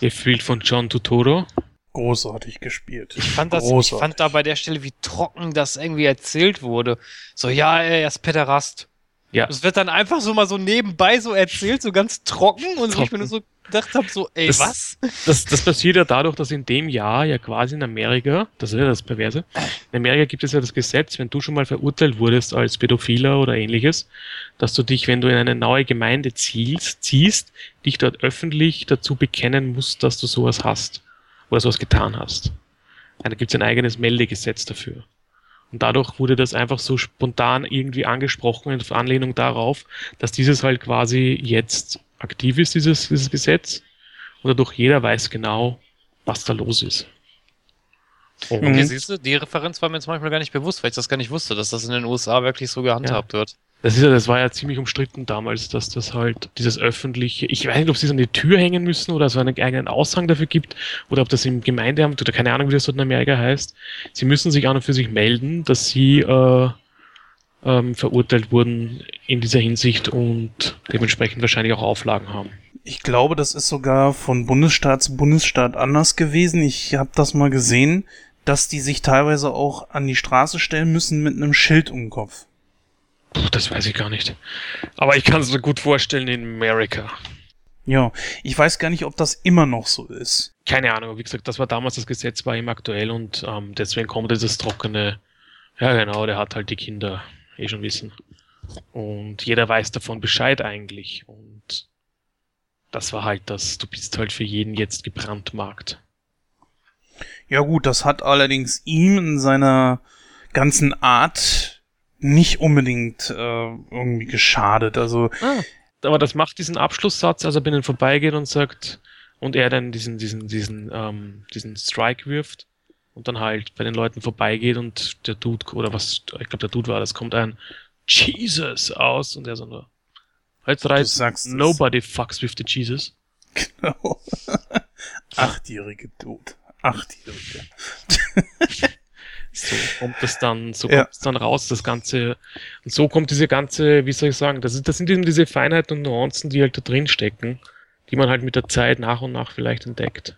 Gefühlt 0.00 0.42
von 0.42 0.60
John 0.60 0.88
Tutoro. 0.88 1.46
Großartig 1.94 2.58
gespielt. 2.58 3.14
Ich 3.16 3.30
fand, 3.30 3.52
das, 3.52 3.70
ich 3.70 3.90
fand 3.90 4.18
da 4.18 4.26
bei 4.26 4.42
der 4.42 4.56
Stelle, 4.56 4.82
wie 4.82 4.92
trocken 5.00 5.54
das 5.54 5.76
irgendwie 5.76 6.04
erzählt 6.04 6.60
wurde. 6.60 6.98
So, 7.36 7.48
ja, 7.48 7.80
er 7.80 8.08
ist 8.08 8.18
Pederast. 8.18 8.88
Ja. 9.30 9.46
Es 9.48 9.62
wird 9.62 9.76
dann 9.76 9.88
einfach 9.88 10.20
so 10.20 10.34
mal 10.34 10.48
so 10.48 10.58
nebenbei 10.58 11.20
so 11.20 11.34
erzählt, 11.34 11.82
so 11.82 11.92
ganz 11.92 12.24
trocken 12.24 12.78
und 12.78 12.92
trocken. 12.92 13.04
ich 13.04 13.10
bin 13.10 13.26
so 13.28 13.42
gedacht 13.62 13.94
habe, 13.94 14.08
so, 14.08 14.28
ey, 14.34 14.48
das, 14.48 14.58
was? 14.58 14.98
Das, 15.24 15.44
das 15.44 15.64
passiert 15.64 15.94
ja 15.94 16.04
dadurch, 16.04 16.34
dass 16.34 16.50
in 16.50 16.66
dem 16.66 16.88
Jahr 16.88 17.26
ja 17.26 17.38
quasi 17.38 17.76
in 17.76 17.82
Amerika, 17.84 18.48
das 18.58 18.72
ist 18.72 18.80
ja 18.80 18.86
das 18.86 19.02
Perverse, 19.02 19.44
in 19.92 19.98
Amerika 19.98 20.24
gibt 20.24 20.42
es 20.42 20.50
ja 20.50 20.60
das 20.60 20.74
Gesetz, 20.74 21.20
wenn 21.20 21.30
du 21.30 21.40
schon 21.40 21.54
mal 21.54 21.64
verurteilt 21.64 22.18
wurdest 22.18 22.54
als 22.54 22.76
Pädophiler 22.76 23.38
oder 23.38 23.56
ähnliches, 23.56 24.08
dass 24.58 24.74
du 24.74 24.82
dich, 24.82 25.06
wenn 25.06 25.20
du 25.20 25.28
in 25.28 25.36
eine 25.36 25.54
neue 25.54 25.84
Gemeinde 25.84 26.34
ziehst, 26.34 27.04
ziehst 27.04 27.52
dich 27.86 27.98
dort 27.98 28.24
öffentlich 28.24 28.86
dazu 28.86 29.14
bekennen 29.14 29.74
musst, 29.74 30.02
dass 30.02 30.18
du 30.18 30.26
sowas 30.26 30.64
hast 30.64 31.03
oder 31.54 31.60
sowas 31.60 31.78
getan 31.78 32.18
hast. 32.18 32.52
Da 33.18 33.30
gibt 33.30 33.50
es 33.50 33.54
ein 33.54 33.62
eigenes 33.62 33.98
Meldegesetz 33.98 34.64
dafür. 34.64 35.04
Und 35.72 35.82
dadurch 35.82 36.18
wurde 36.18 36.36
das 36.36 36.52
einfach 36.52 36.78
so 36.78 36.96
spontan 36.96 37.64
irgendwie 37.64 38.06
angesprochen 38.06 38.72
in 38.72 38.82
Anlehnung 38.90 39.34
darauf, 39.34 39.84
dass 40.18 40.32
dieses 40.32 40.62
halt 40.62 40.80
quasi 40.80 41.38
jetzt 41.40 42.00
aktiv 42.18 42.58
ist, 42.58 42.74
dieses, 42.74 43.08
dieses 43.08 43.30
Gesetz. 43.30 43.82
Und 44.42 44.48
dadurch 44.48 44.72
jeder 44.74 45.02
weiß 45.02 45.30
genau, 45.30 45.80
was 46.24 46.44
da 46.44 46.52
los 46.52 46.82
ist. 46.82 47.06
Und 48.50 48.62
mhm. 48.62 48.84
siehst 48.84 49.08
du, 49.08 49.16
die 49.16 49.36
Referenz 49.36 49.80
war 49.80 49.88
mir 49.88 49.96
jetzt 49.96 50.06
manchmal 50.06 50.30
gar 50.30 50.38
nicht 50.38 50.52
bewusst, 50.52 50.82
weil 50.82 50.90
ich 50.90 50.96
das 50.96 51.08
gar 51.08 51.16
nicht 51.16 51.30
wusste, 51.30 51.54
dass 51.54 51.70
das 51.70 51.84
in 51.84 51.92
den 51.92 52.04
USA 52.04 52.42
wirklich 52.42 52.70
so 52.70 52.82
gehandhabt 52.82 53.32
ja. 53.32 53.40
wird. 53.40 53.56
Das, 53.84 53.98
ist 53.98 54.02
ja, 54.02 54.08
das 54.08 54.28
war 54.28 54.38
ja 54.38 54.50
ziemlich 54.50 54.78
umstritten 54.78 55.26
damals, 55.26 55.68
dass 55.68 55.90
das 55.90 56.14
halt 56.14 56.48
dieses 56.56 56.78
öffentliche, 56.78 57.44
ich 57.44 57.66
weiß 57.66 57.76
nicht, 57.76 57.90
ob 57.90 57.98
sie 57.98 58.06
es 58.06 58.10
an 58.10 58.16
die 58.16 58.26
Tür 58.26 58.56
hängen 58.56 58.82
müssen 58.82 59.12
oder 59.12 59.28
so 59.28 59.38
einen 59.38 59.54
eigenen 59.60 59.88
Aushang 59.88 60.26
dafür 60.26 60.46
gibt 60.46 60.74
oder 61.10 61.20
ob 61.20 61.28
das 61.28 61.44
im 61.44 61.60
Gemeindeamt 61.60 62.18
oder 62.22 62.32
keine 62.32 62.54
Ahnung, 62.54 62.70
wie 62.70 62.72
das 62.72 62.86
dort 62.86 62.96
in 62.96 63.02
Amerika 63.02 63.36
heißt. 63.36 63.74
Sie 64.14 64.24
müssen 64.24 64.50
sich 64.50 64.66
an 64.66 64.76
und 64.76 64.82
für 64.82 64.94
sich 64.94 65.10
melden, 65.10 65.64
dass 65.64 65.90
sie 65.90 66.20
äh, 66.20 66.70
ähm, 67.62 67.94
verurteilt 67.94 68.50
wurden 68.50 69.04
in 69.26 69.42
dieser 69.42 69.60
Hinsicht 69.60 70.08
und 70.08 70.78
dementsprechend 70.90 71.42
wahrscheinlich 71.42 71.74
auch 71.74 71.82
Auflagen 71.82 72.32
haben. 72.32 72.48
Ich 72.84 73.02
glaube, 73.02 73.36
das 73.36 73.54
ist 73.54 73.68
sogar 73.68 74.14
von 74.14 74.46
Bundesstaat 74.46 75.02
zu 75.02 75.14
Bundesstaat 75.14 75.76
anders 75.76 76.16
gewesen. 76.16 76.62
Ich 76.62 76.94
habe 76.94 77.10
das 77.14 77.34
mal 77.34 77.50
gesehen, 77.50 78.04
dass 78.46 78.66
die 78.66 78.80
sich 78.80 79.02
teilweise 79.02 79.52
auch 79.52 79.90
an 79.90 80.06
die 80.06 80.16
Straße 80.16 80.58
stellen 80.58 80.90
müssen 80.90 81.22
mit 81.22 81.36
einem 81.36 81.52
Schild 81.52 81.90
um 81.90 81.98
den 81.98 82.10
Kopf. 82.10 82.46
Puh, 83.34 83.48
das 83.50 83.70
weiß 83.70 83.84
ich 83.86 83.94
gar 83.94 84.08
nicht. 84.08 84.34
Aber 84.96 85.16
ich 85.16 85.24
kann 85.24 85.42
es 85.42 85.52
mir 85.52 85.60
gut 85.60 85.80
vorstellen 85.80 86.28
in 86.28 86.42
Amerika. 86.42 87.10
Ja, 87.84 88.12
ich 88.42 88.56
weiß 88.56 88.78
gar 88.78 88.88
nicht, 88.88 89.04
ob 89.04 89.16
das 89.16 89.34
immer 89.34 89.66
noch 89.66 89.86
so 89.86 90.06
ist. 90.06 90.54
Keine 90.64 90.94
Ahnung, 90.94 91.18
wie 91.18 91.22
gesagt, 91.22 91.46
das 91.46 91.58
war 91.58 91.66
damals 91.66 91.96
das 91.96 92.06
Gesetz, 92.06 92.46
war 92.46 92.56
ihm 92.56 92.70
aktuell 92.70 93.10
und 93.10 93.44
ähm, 93.46 93.74
deswegen 93.74 94.06
kommt 94.06 94.30
dieses 94.30 94.56
trockene, 94.56 95.20
ja 95.78 95.92
genau, 95.92 96.24
der 96.24 96.38
hat 96.38 96.54
halt 96.54 96.70
die 96.70 96.76
Kinder 96.76 97.22
eh 97.58 97.68
schon 97.68 97.82
wissen. 97.82 98.12
Und 98.92 99.44
jeder 99.44 99.68
weiß 99.68 99.92
davon 99.92 100.20
Bescheid 100.20 100.62
eigentlich. 100.62 101.24
Und 101.26 101.88
das 102.90 103.12
war 103.12 103.24
halt 103.24 103.42
das, 103.46 103.78
du 103.78 103.86
bist 103.86 104.16
halt 104.16 104.32
für 104.32 104.44
jeden 104.44 104.74
jetzt 104.74 105.04
gebrandmarkt. 105.04 106.00
Ja 107.48 107.60
gut, 107.60 107.86
das 107.86 108.04
hat 108.04 108.22
allerdings 108.22 108.82
ihm 108.84 109.18
in 109.18 109.40
seiner 109.40 110.00
ganzen 110.52 110.94
Art 111.02 111.73
nicht 112.24 112.58
unbedingt 112.60 113.28
äh, 113.28 113.34
irgendwie 113.34 114.24
geschadet. 114.24 114.96
Also 114.96 115.30
ah, 115.42 115.62
aber 116.02 116.18
das 116.18 116.34
macht 116.34 116.58
diesen 116.58 116.78
Abschlusssatz, 116.78 117.44
als 117.44 117.54
er 117.54 117.60
bei 117.60 117.70
ihnen 117.70 117.82
vorbeigeht 117.82 118.32
und 118.32 118.46
sagt 118.46 118.98
und 119.40 119.54
er 119.54 119.68
dann 119.68 119.92
diesen 119.92 120.16
diesen 120.16 120.48
diesen 120.48 120.90
ähm, 120.90 121.44
diesen 121.52 121.76
Strike 121.76 122.24
wirft 122.24 122.66
und 123.12 123.28
dann 123.28 123.40
halt 123.40 123.74
bei 123.74 123.84
den 123.84 123.92
Leuten 123.92 124.22
vorbeigeht 124.22 124.78
und 124.78 125.26
der 125.26 125.34
Dude, 125.34 125.66
oder 125.74 125.92
was, 125.92 126.22
ich 126.40 126.48
glaube 126.48 126.58
der 126.58 126.70
Dude 126.70 126.90
war, 126.90 126.98
das 126.98 127.12
kommt 127.12 127.34
ein 127.34 127.58
Jesus 128.08 128.90
aus 128.90 129.36
und 129.36 129.46
er 129.46 129.56
so 129.56 129.66
nur, 129.66 129.90
halt 130.64 130.84
reizt, 130.86 131.46
nobody 131.46 131.98
es. 131.98 132.06
fucks 132.06 132.40
with 132.40 132.54
the 132.56 132.64
Jesus. 132.66 133.14
Genau. 133.52 134.18
Achtjährige 135.36 136.10
Dude. 136.18 136.52
Achtjährige. 136.80 137.66
so 139.54 139.76
kommt 139.98 140.16
es 140.22 140.38
dann, 140.38 140.74
so 140.74 140.88
kommt 140.88 141.08
es 141.10 141.18
dann 141.20 141.36
raus, 141.36 141.68
das 141.68 141.84
Ganze, 141.84 142.36
und 142.84 142.92
so 142.92 143.08
kommt 143.08 143.30
diese 143.30 143.48
ganze, 143.48 144.06
wie 144.06 144.12
soll 144.12 144.30
ich 144.30 144.36
sagen, 144.36 144.60
das, 144.60 144.74
ist, 144.74 144.88
das 144.88 144.98
sind 144.98 145.10
eben 145.10 145.24
diese 145.24 145.46
Feinheiten 145.46 145.96
und 145.96 146.02
Nuancen, 146.02 146.50
die 146.50 146.60
halt 146.60 146.76
da 146.76 146.80
drin 146.80 147.06
stecken, 147.06 147.60
die 148.10 148.16
man 148.16 148.28
halt 148.28 148.42
mit 148.42 148.56
der 148.56 148.68
Zeit 148.68 148.98
nach 148.98 149.22
und 149.22 149.32
nach 149.32 149.52
vielleicht 149.52 149.86
entdeckt. 149.86 150.36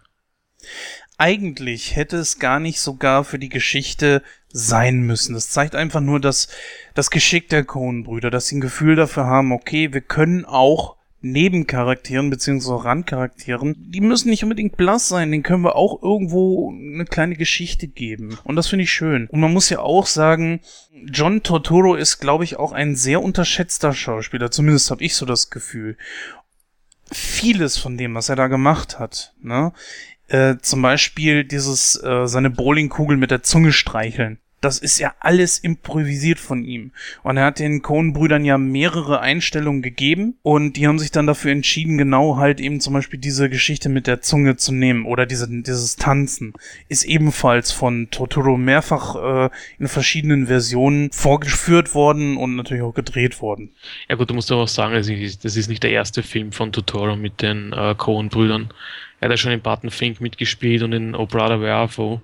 Eigentlich 1.18 1.96
hätte 1.96 2.18
es 2.18 2.38
gar 2.38 2.60
nicht 2.60 2.80
sogar 2.80 3.24
für 3.24 3.38
die 3.38 3.48
Geschichte 3.48 4.22
sein 4.48 5.00
müssen. 5.00 5.34
Das 5.34 5.48
zeigt 5.48 5.74
einfach 5.74 6.00
nur 6.00 6.20
das, 6.20 6.48
das 6.94 7.10
Geschick 7.10 7.48
der 7.48 7.64
Coen-Brüder, 7.64 8.30
dass 8.30 8.48
sie 8.48 8.56
ein 8.56 8.60
Gefühl 8.60 8.96
dafür 8.96 9.24
haben, 9.24 9.52
okay, 9.52 9.92
wir 9.92 10.02
können 10.02 10.44
auch 10.44 10.95
Nebencharakteren 11.20 12.30
beziehungsweise 12.30 12.84
Randcharakteren, 12.84 13.74
die 13.90 14.00
müssen 14.00 14.28
nicht 14.28 14.42
unbedingt 14.42 14.76
blass 14.76 15.08
sein, 15.08 15.32
den 15.32 15.42
können 15.42 15.64
wir 15.64 15.74
auch 15.74 16.02
irgendwo 16.02 16.72
eine 16.72 17.04
kleine 17.04 17.36
Geschichte 17.36 17.88
geben. 17.88 18.38
Und 18.44 18.56
das 18.56 18.68
finde 18.68 18.84
ich 18.84 18.92
schön. 18.92 19.26
Und 19.28 19.40
man 19.40 19.52
muss 19.52 19.70
ja 19.70 19.80
auch 19.80 20.06
sagen, 20.06 20.60
John 20.92 21.42
Tortoro 21.42 21.94
ist, 21.94 22.18
glaube 22.18 22.44
ich, 22.44 22.56
auch 22.56 22.72
ein 22.72 22.96
sehr 22.96 23.22
unterschätzter 23.22 23.92
Schauspieler. 23.92 24.50
Zumindest 24.50 24.90
habe 24.90 25.04
ich 25.04 25.14
so 25.14 25.26
das 25.26 25.50
Gefühl. 25.50 25.96
Vieles 27.10 27.78
von 27.78 27.96
dem, 27.96 28.14
was 28.14 28.28
er 28.28 28.36
da 28.36 28.48
gemacht 28.48 28.98
hat, 28.98 29.34
ne? 29.40 29.72
Äh, 30.28 30.56
zum 30.60 30.82
Beispiel 30.82 31.44
dieses, 31.44 32.02
äh, 32.02 32.26
seine 32.26 32.50
Bowlingkugel 32.50 33.16
mit 33.16 33.30
der 33.30 33.44
Zunge 33.44 33.72
streicheln 33.72 34.40
das 34.61 34.78
ist 34.78 34.98
ja 34.98 35.14
alles 35.20 35.59
improvisiert 35.59 36.38
von 36.38 36.64
ihm. 36.64 36.92
Und 37.22 37.36
er 37.36 37.46
hat 37.46 37.59
den 37.59 37.82
Cohen-Brüdern 37.82 38.44
ja 38.44 38.59
mehrere 38.59 39.20
Einstellungen 39.20 39.82
gegeben 39.82 40.36
und 40.42 40.74
die 40.76 40.86
haben 40.86 40.98
sich 40.98 41.11
dann 41.11 41.26
dafür 41.26 41.52
entschieden, 41.52 41.98
genau 41.98 42.36
halt 42.36 42.61
eben 42.61 42.80
zum 42.80 42.94
Beispiel 42.94 43.20
diese 43.20 43.50
Geschichte 43.50 43.88
mit 43.88 44.07
der 44.07 44.22
Zunge 44.22 44.57
zu 44.57 44.72
nehmen 44.72 45.04
oder 45.04 45.26
diese, 45.26 45.46
dieses 45.48 45.96
Tanzen 45.96 46.54
ist 46.88 47.04
ebenfalls 47.04 47.70
von 47.70 48.09
Totoro 48.11 48.57
mehrfach 48.57 49.46
äh, 49.46 49.50
in 49.78 49.88
verschiedenen 49.88 50.46
Versionen 50.46 51.12
vorgeführt 51.12 51.94
worden 51.94 52.36
und 52.36 52.57
natürlich 52.57 52.82
auch 52.82 52.94
gedreht 52.94 53.40
worden. 53.42 53.70
Ja 54.09 54.16
gut, 54.16 54.30
du 54.30 54.34
musst 54.34 54.50
aber 54.50 54.62
auch 54.62 54.68
sagen, 54.68 54.94
das 54.94 55.09
ist 55.09 55.68
nicht 55.68 55.82
der 55.82 55.90
erste 55.90 56.22
Film 56.22 56.52
von 56.52 56.72
Totoro 56.72 57.16
mit 57.16 57.42
den 57.42 57.72
äh, 57.72 57.94
Cohen-Brüdern. 57.96 58.72
Er 59.20 59.26
hat 59.26 59.32
ja 59.32 59.36
schon 59.36 59.52
in 59.52 59.61
Barton 59.61 59.90
Fink 59.90 60.20
mitgespielt 60.20 60.82
und 60.82 60.92
in 60.92 61.14
O 61.14 61.26
Brother 61.26 61.61
Where 61.61 62.20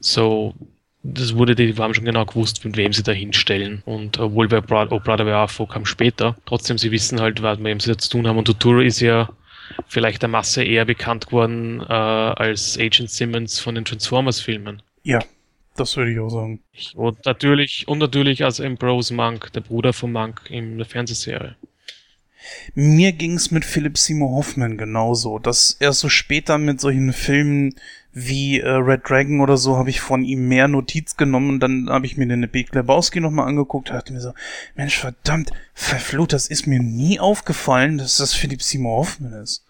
So, 0.00 0.54
das 1.02 1.34
wurde, 1.36 1.54
die 1.54 1.74
haben 1.74 1.94
schon 1.94 2.04
genau 2.04 2.24
gewusst, 2.24 2.64
mit 2.64 2.76
wem 2.76 2.92
sie 2.92 3.02
da 3.02 3.12
hinstellen. 3.12 3.82
Und 3.84 4.18
obwohl 4.18 4.48
bei 4.48 4.60
Bra 4.60 4.86
oh 4.90 5.00
Brother 5.00 5.26
Where 5.26 5.36
Art 5.36 5.58
kam 5.68 5.84
später, 5.84 6.36
trotzdem 6.46 6.78
sie 6.78 6.92
wissen 6.92 7.20
halt, 7.20 7.42
was 7.42 7.58
mit 7.58 7.66
wem 7.66 7.80
sie 7.80 7.90
da 7.90 7.98
zu 7.98 8.10
tun 8.10 8.26
haben. 8.26 8.38
Und 8.38 8.44
Totoro 8.44 8.80
ist 8.80 9.00
ja 9.00 9.28
vielleicht 9.88 10.22
der 10.22 10.28
Masse 10.28 10.62
eher 10.62 10.84
bekannt 10.84 11.26
geworden 11.26 11.80
äh, 11.80 11.92
als 11.92 12.78
Agent 12.78 13.10
Simmons 13.10 13.58
von 13.58 13.74
den 13.74 13.84
Transformers-Filmen. 13.84 14.82
Ja, 15.02 15.18
das 15.76 15.96
würde 15.96 16.12
ich 16.12 16.20
auch 16.20 16.28
sagen. 16.28 16.60
Und 16.94 17.24
natürlich, 17.24 17.88
und 17.88 17.98
natürlich 17.98 18.44
als 18.44 18.60
Ambrose 18.60 19.14
Monk, 19.14 19.52
der 19.54 19.60
Bruder 19.60 19.92
von 19.92 20.12
Monk 20.12 20.42
in 20.50 20.78
der 20.78 20.86
Fernsehserie. 20.86 21.56
Mir 22.74 23.12
ging's 23.12 23.50
mit 23.50 23.64
Philip 23.64 23.96
Seymour 23.96 24.36
Hoffman 24.36 24.76
genauso, 24.76 25.38
dass 25.38 25.76
er 25.78 25.92
so 25.92 26.08
später 26.08 26.58
mit 26.58 26.80
solchen 26.80 27.12
Filmen 27.12 27.76
wie 28.12 28.60
äh, 28.60 28.68
Red 28.68 29.08
Dragon 29.08 29.40
oder 29.40 29.56
so 29.56 29.76
habe 29.76 29.90
ich 29.90 30.00
von 30.00 30.22
ihm 30.22 30.48
mehr 30.48 30.68
Notiz 30.68 31.16
genommen 31.16 31.50
und 31.50 31.60
dann 31.60 31.88
habe 31.88 32.06
ich 32.06 32.16
mir 32.16 32.26
den 32.26 32.48
Big 32.48 32.74
Lebowski 32.74 33.20
nochmal 33.20 33.48
angeguckt 33.48 33.90
und 33.90 33.96
dachte 33.96 34.12
mir 34.12 34.20
so, 34.20 34.32
Mensch, 34.74 34.98
verdammt, 34.98 35.50
verflucht, 35.72 36.32
das 36.32 36.46
ist 36.46 36.66
mir 36.66 36.80
nie 36.80 37.18
aufgefallen, 37.18 37.98
dass 37.98 38.18
das 38.18 38.34
Philipp 38.34 38.62
Seymour 38.62 38.98
Hoffman 38.98 39.32
ist. 39.32 39.64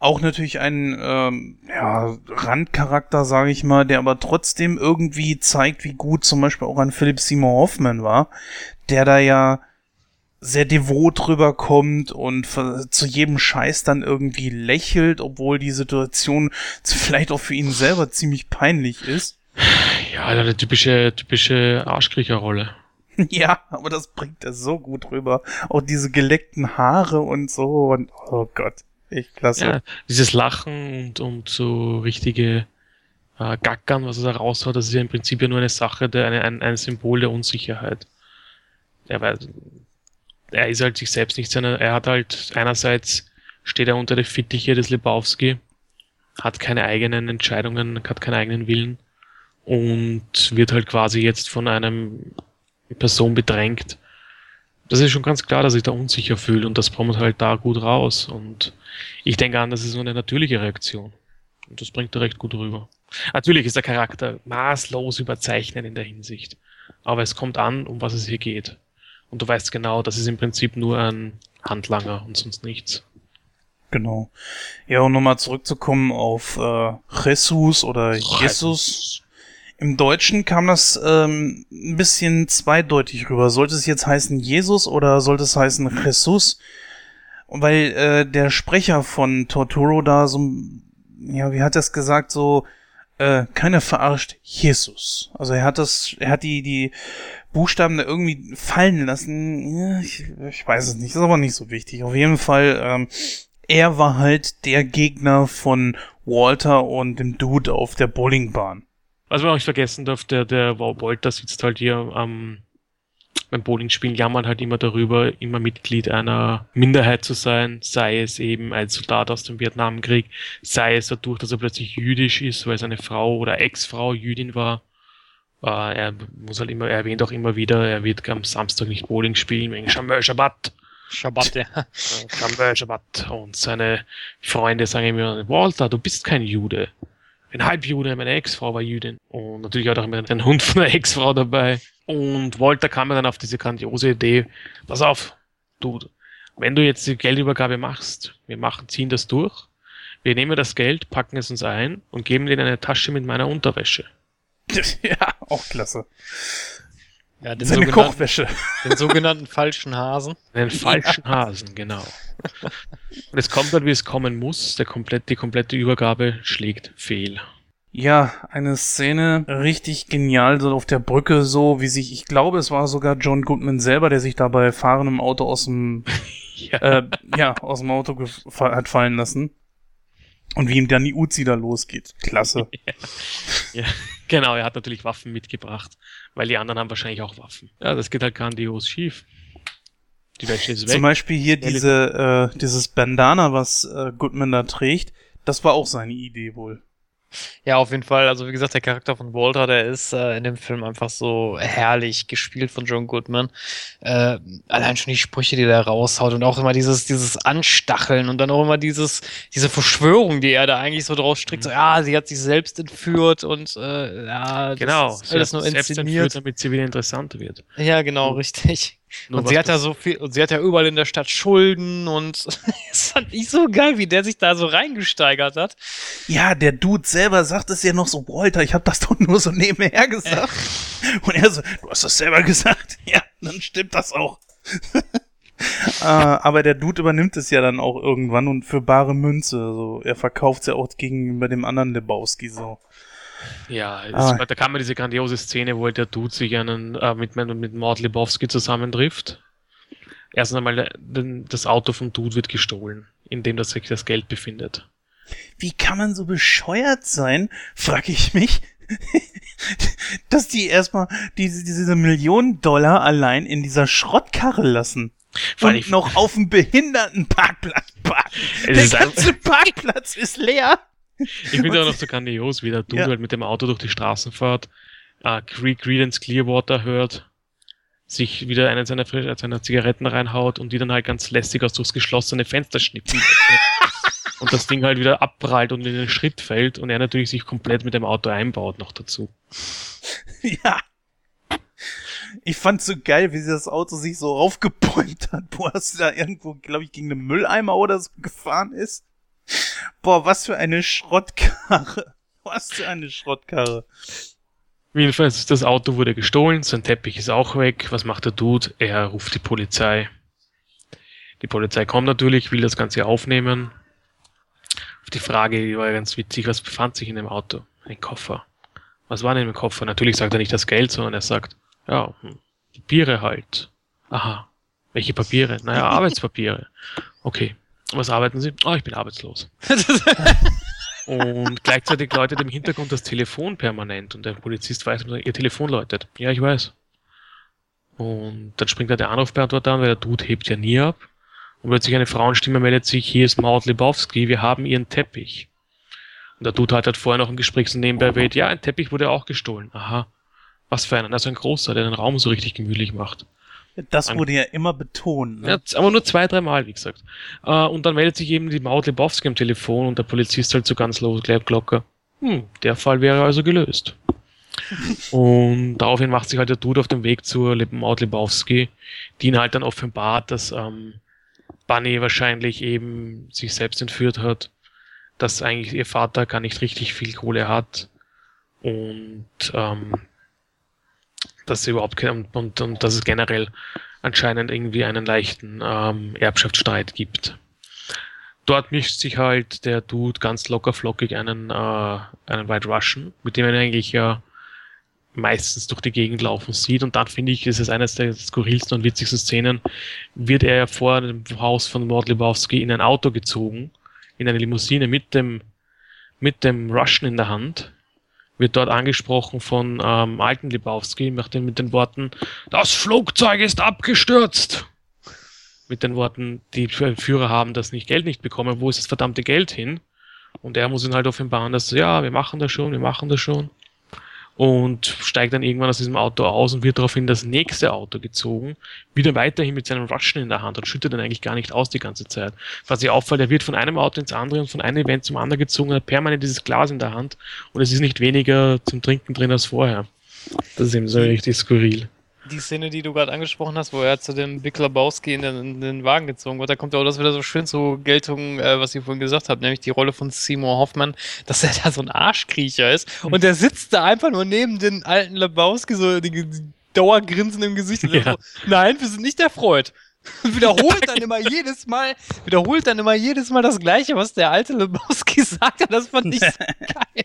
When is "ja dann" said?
233.06-233.60, 237.50-237.80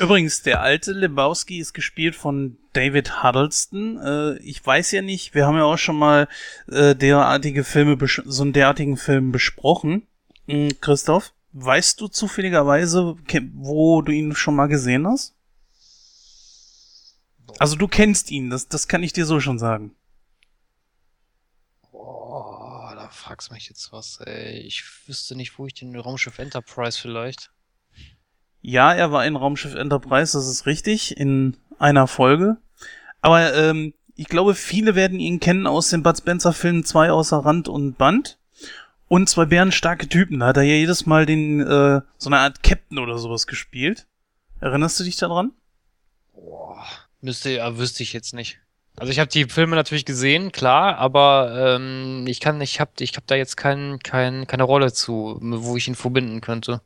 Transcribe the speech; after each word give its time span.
Übrigens, 0.00 0.42
der 0.42 0.62
alte 0.62 0.92
Lebowski 0.92 1.58
ist 1.58 1.74
gespielt 1.74 2.16
von 2.16 2.56
David 2.72 3.22
Huddleston. 3.22 3.98
Äh, 3.98 4.38
ich 4.38 4.64
weiß 4.64 4.92
ja 4.92 5.02
nicht, 5.02 5.34
wir 5.34 5.46
haben 5.46 5.56
ja 5.56 5.64
auch 5.64 5.78
schon 5.78 5.96
mal 5.96 6.28
äh, 6.68 6.94
derartige 6.94 7.64
Filme, 7.64 7.98
so 8.24 8.42
einen 8.42 8.52
derartigen 8.52 8.96
Film 8.96 9.32
besprochen. 9.32 10.06
Hm, 10.46 10.80
Christoph, 10.80 11.32
weißt 11.52 12.00
du 12.00 12.08
zufälligerweise, 12.08 13.16
wo 13.54 14.02
du 14.02 14.12
ihn 14.12 14.34
schon 14.34 14.56
mal 14.56 14.68
gesehen 14.68 15.06
hast? 15.06 15.34
Also 17.58 17.76
du 17.76 17.88
kennst 17.88 18.30
ihn, 18.30 18.50
das, 18.50 18.68
das 18.68 18.88
kann 18.88 19.02
ich 19.02 19.12
dir 19.12 19.26
so 19.26 19.40
schon 19.40 19.58
sagen. 19.58 19.94
Boah, 21.90 22.92
da 22.94 23.08
fragst 23.08 23.50
du 23.50 23.54
mich 23.54 23.68
jetzt 23.68 23.92
was, 23.92 24.20
ey. 24.20 24.60
Ich 24.60 24.84
wüsste 25.06 25.34
nicht, 25.34 25.58
wo 25.58 25.66
ich 25.66 25.74
den 25.74 25.96
Raumschiff 25.96 26.38
Enterprise 26.38 26.98
vielleicht. 26.98 27.50
Ja, 28.68 28.92
er 28.92 29.12
war 29.12 29.24
in 29.24 29.34
Raumschiff 29.34 29.74
Enterprise, 29.74 30.36
das 30.36 30.46
ist 30.46 30.66
richtig, 30.66 31.16
in 31.16 31.56
einer 31.78 32.06
Folge. 32.06 32.58
Aber 33.22 33.54
ähm, 33.54 33.94
ich 34.14 34.26
glaube, 34.26 34.54
viele 34.54 34.94
werden 34.94 35.20
ihn 35.20 35.40
kennen 35.40 35.66
aus 35.66 35.88
dem 35.88 36.02
Bud 36.02 36.18
Spencer 36.18 36.52
Film 36.52 36.84
Zwei 36.84 37.10
außer 37.10 37.38
Rand 37.38 37.68
und 37.68 37.96
Band. 37.96 38.36
Und 39.08 39.30
zwei 39.30 39.46
bärenstarke 39.46 40.06
Typen. 40.06 40.40
Da 40.40 40.48
hat 40.48 40.58
er 40.58 40.64
ja 40.64 40.74
jedes 40.74 41.06
Mal 41.06 41.24
den, 41.24 41.62
äh, 41.62 42.02
so 42.18 42.28
eine 42.28 42.40
Art 42.40 42.62
Captain 42.62 42.98
oder 42.98 43.16
sowas 43.16 43.46
gespielt. 43.46 44.06
Erinnerst 44.60 45.00
du 45.00 45.04
dich 45.04 45.16
daran? 45.16 45.52
Boah, 46.34 46.84
müsste, 47.22 47.48
ja, 47.48 47.78
wüsste 47.78 48.02
ich 48.02 48.12
jetzt 48.12 48.34
nicht. 48.34 48.58
Also 48.98 49.10
ich 49.10 49.18
habe 49.18 49.30
die 49.30 49.46
Filme 49.46 49.76
natürlich 49.76 50.04
gesehen, 50.04 50.52
klar, 50.52 50.98
aber 50.98 51.78
ähm, 51.78 52.26
ich 52.26 52.40
kann, 52.40 52.60
ich 52.60 52.80
habe, 52.80 52.90
ich 52.98 53.16
habe 53.16 53.24
da 53.26 53.34
jetzt 53.34 53.56
kein, 53.56 53.98
kein, 54.00 54.46
keine 54.46 54.64
Rolle 54.64 54.92
zu, 54.92 55.38
wo 55.40 55.74
ich 55.78 55.88
ihn 55.88 55.94
verbinden 55.94 56.42
könnte. 56.42 56.82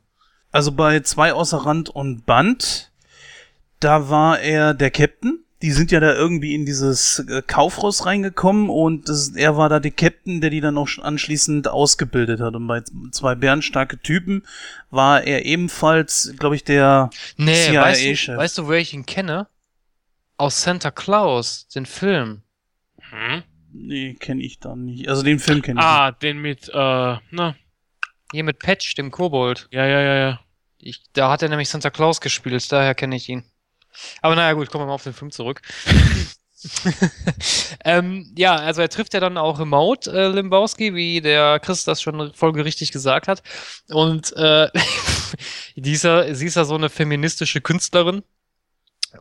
Also 0.53 0.71
bei 0.71 1.01
zwei 1.01 1.33
außer 1.33 1.57
Rand 1.65 1.89
und 1.89 2.25
Band, 2.25 2.91
da 3.79 4.09
war 4.09 4.39
er 4.39 4.73
der 4.73 4.91
Captain. 4.91 5.39
Die 5.61 5.71
sind 5.71 5.91
ja 5.91 6.01
da 6.01 6.13
irgendwie 6.13 6.53
in 6.55 6.65
dieses 6.65 7.19
äh, 7.19 7.41
Kaufhaus 7.41 8.05
reingekommen 8.05 8.69
und 8.69 9.07
das, 9.07 9.29
er 9.29 9.55
war 9.55 9.69
da 9.69 9.79
der 9.79 9.91
Captain, 9.91 10.41
der 10.41 10.49
die 10.49 10.59
dann 10.59 10.77
auch 10.77 10.89
anschließend 11.01 11.69
ausgebildet 11.69 12.41
hat. 12.41 12.53
Und 12.55 12.67
bei 12.67 12.81
zwei 13.11 13.33
bärenstarke 13.35 13.97
Typen 13.97 14.43
war 14.89 15.23
er 15.23 15.45
ebenfalls, 15.45 16.33
glaube 16.37 16.55
ich, 16.57 16.65
der 16.65 17.09
Nee, 17.37 17.53
CIA-Chef. 17.69 17.77
weißt 18.05 18.27
du, 18.27 18.37
weißt 18.37 18.57
du, 18.57 18.67
woher 18.67 18.79
ich 18.79 18.93
ihn 18.93 19.05
kenne? 19.05 19.47
Aus 20.35 20.61
Santa 20.63 20.91
Claus, 20.91 21.67
den 21.69 21.85
Film. 21.85 22.41
Hm? 23.09 23.43
Nee, 23.71 24.15
kenne 24.15 24.43
ich 24.43 24.59
da 24.59 24.75
nicht. 24.75 25.07
Also 25.07 25.23
den 25.23 25.39
Film 25.39 25.61
kenne 25.61 25.79
ich 25.79 25.85
Ah, 25.85 26.11
den 26.11 26.39
mit, 26.39 26.67
äh, 26.69 26.73
na, 27.31 27.55
Hier 28.33 28.43
mit 28.43 28.59
Patch, 28.59 28.95
dem 28.95 29.11
Kobold. 29.11 29.67
ja, 29.71 29.85
ja, 29.85 30.01
ja, 30.01 30.15
ja. 30.15 30.39
Ich, 30.83 31.01
da 31.13 31.29
hat 31.29 31.41
er 31.41 31.49
nämlich 31.49 31.69
Santa 31.69 31.89
Claus 31.89 32.21
gespielt, 32.21 32.71
daher 32.71 32.95
kenne 32.95 33.15
ich 33.15 33.29
ihn. 33.29 33.43
Aber 34.21 34.35
naja, 34.35 34.53
gut, 34.53 34.69
kommen 34.69 34.83
wir 34.83 34.87
mal 34.87 34.95
auf 34.95 35.03
den 35.03 35.13
Film 35.13 35.31
zurück. 35.31 35.61
ähm, 37.85 38.31
ja, 38.35 38.55
also 38.55 38.81
er 38.81 38.89
trifft 38.89 39.13
ja 39.13 39.19
dann 39.19 39.37
auch 39.37 39.59
Remote 39.59 40.11
äh, 40.11 40.27
Limbowski, 40.27 40.95
wie 40.95 41.21
der 41.21 41.59
Chris 41.59 41.83
das 41.83 42.01
schon 42.01 42.33
folgerichtig 42.33 42.91
gesagt 42.91 43.27
hat. 43.27 43.43
Und 43.89 44.33
äh, 44.35 44.69
die 45.75 45.91
ist 45.91 46.03
ja, 46.03 46.33
sie 46.33 46.45
ist 46.45 46.55
ja 46.55 46.65
so 46.65 46.75
eine 46.75 46.89
feministische 46.89 47.61
Künstlerin. 47.61 48.23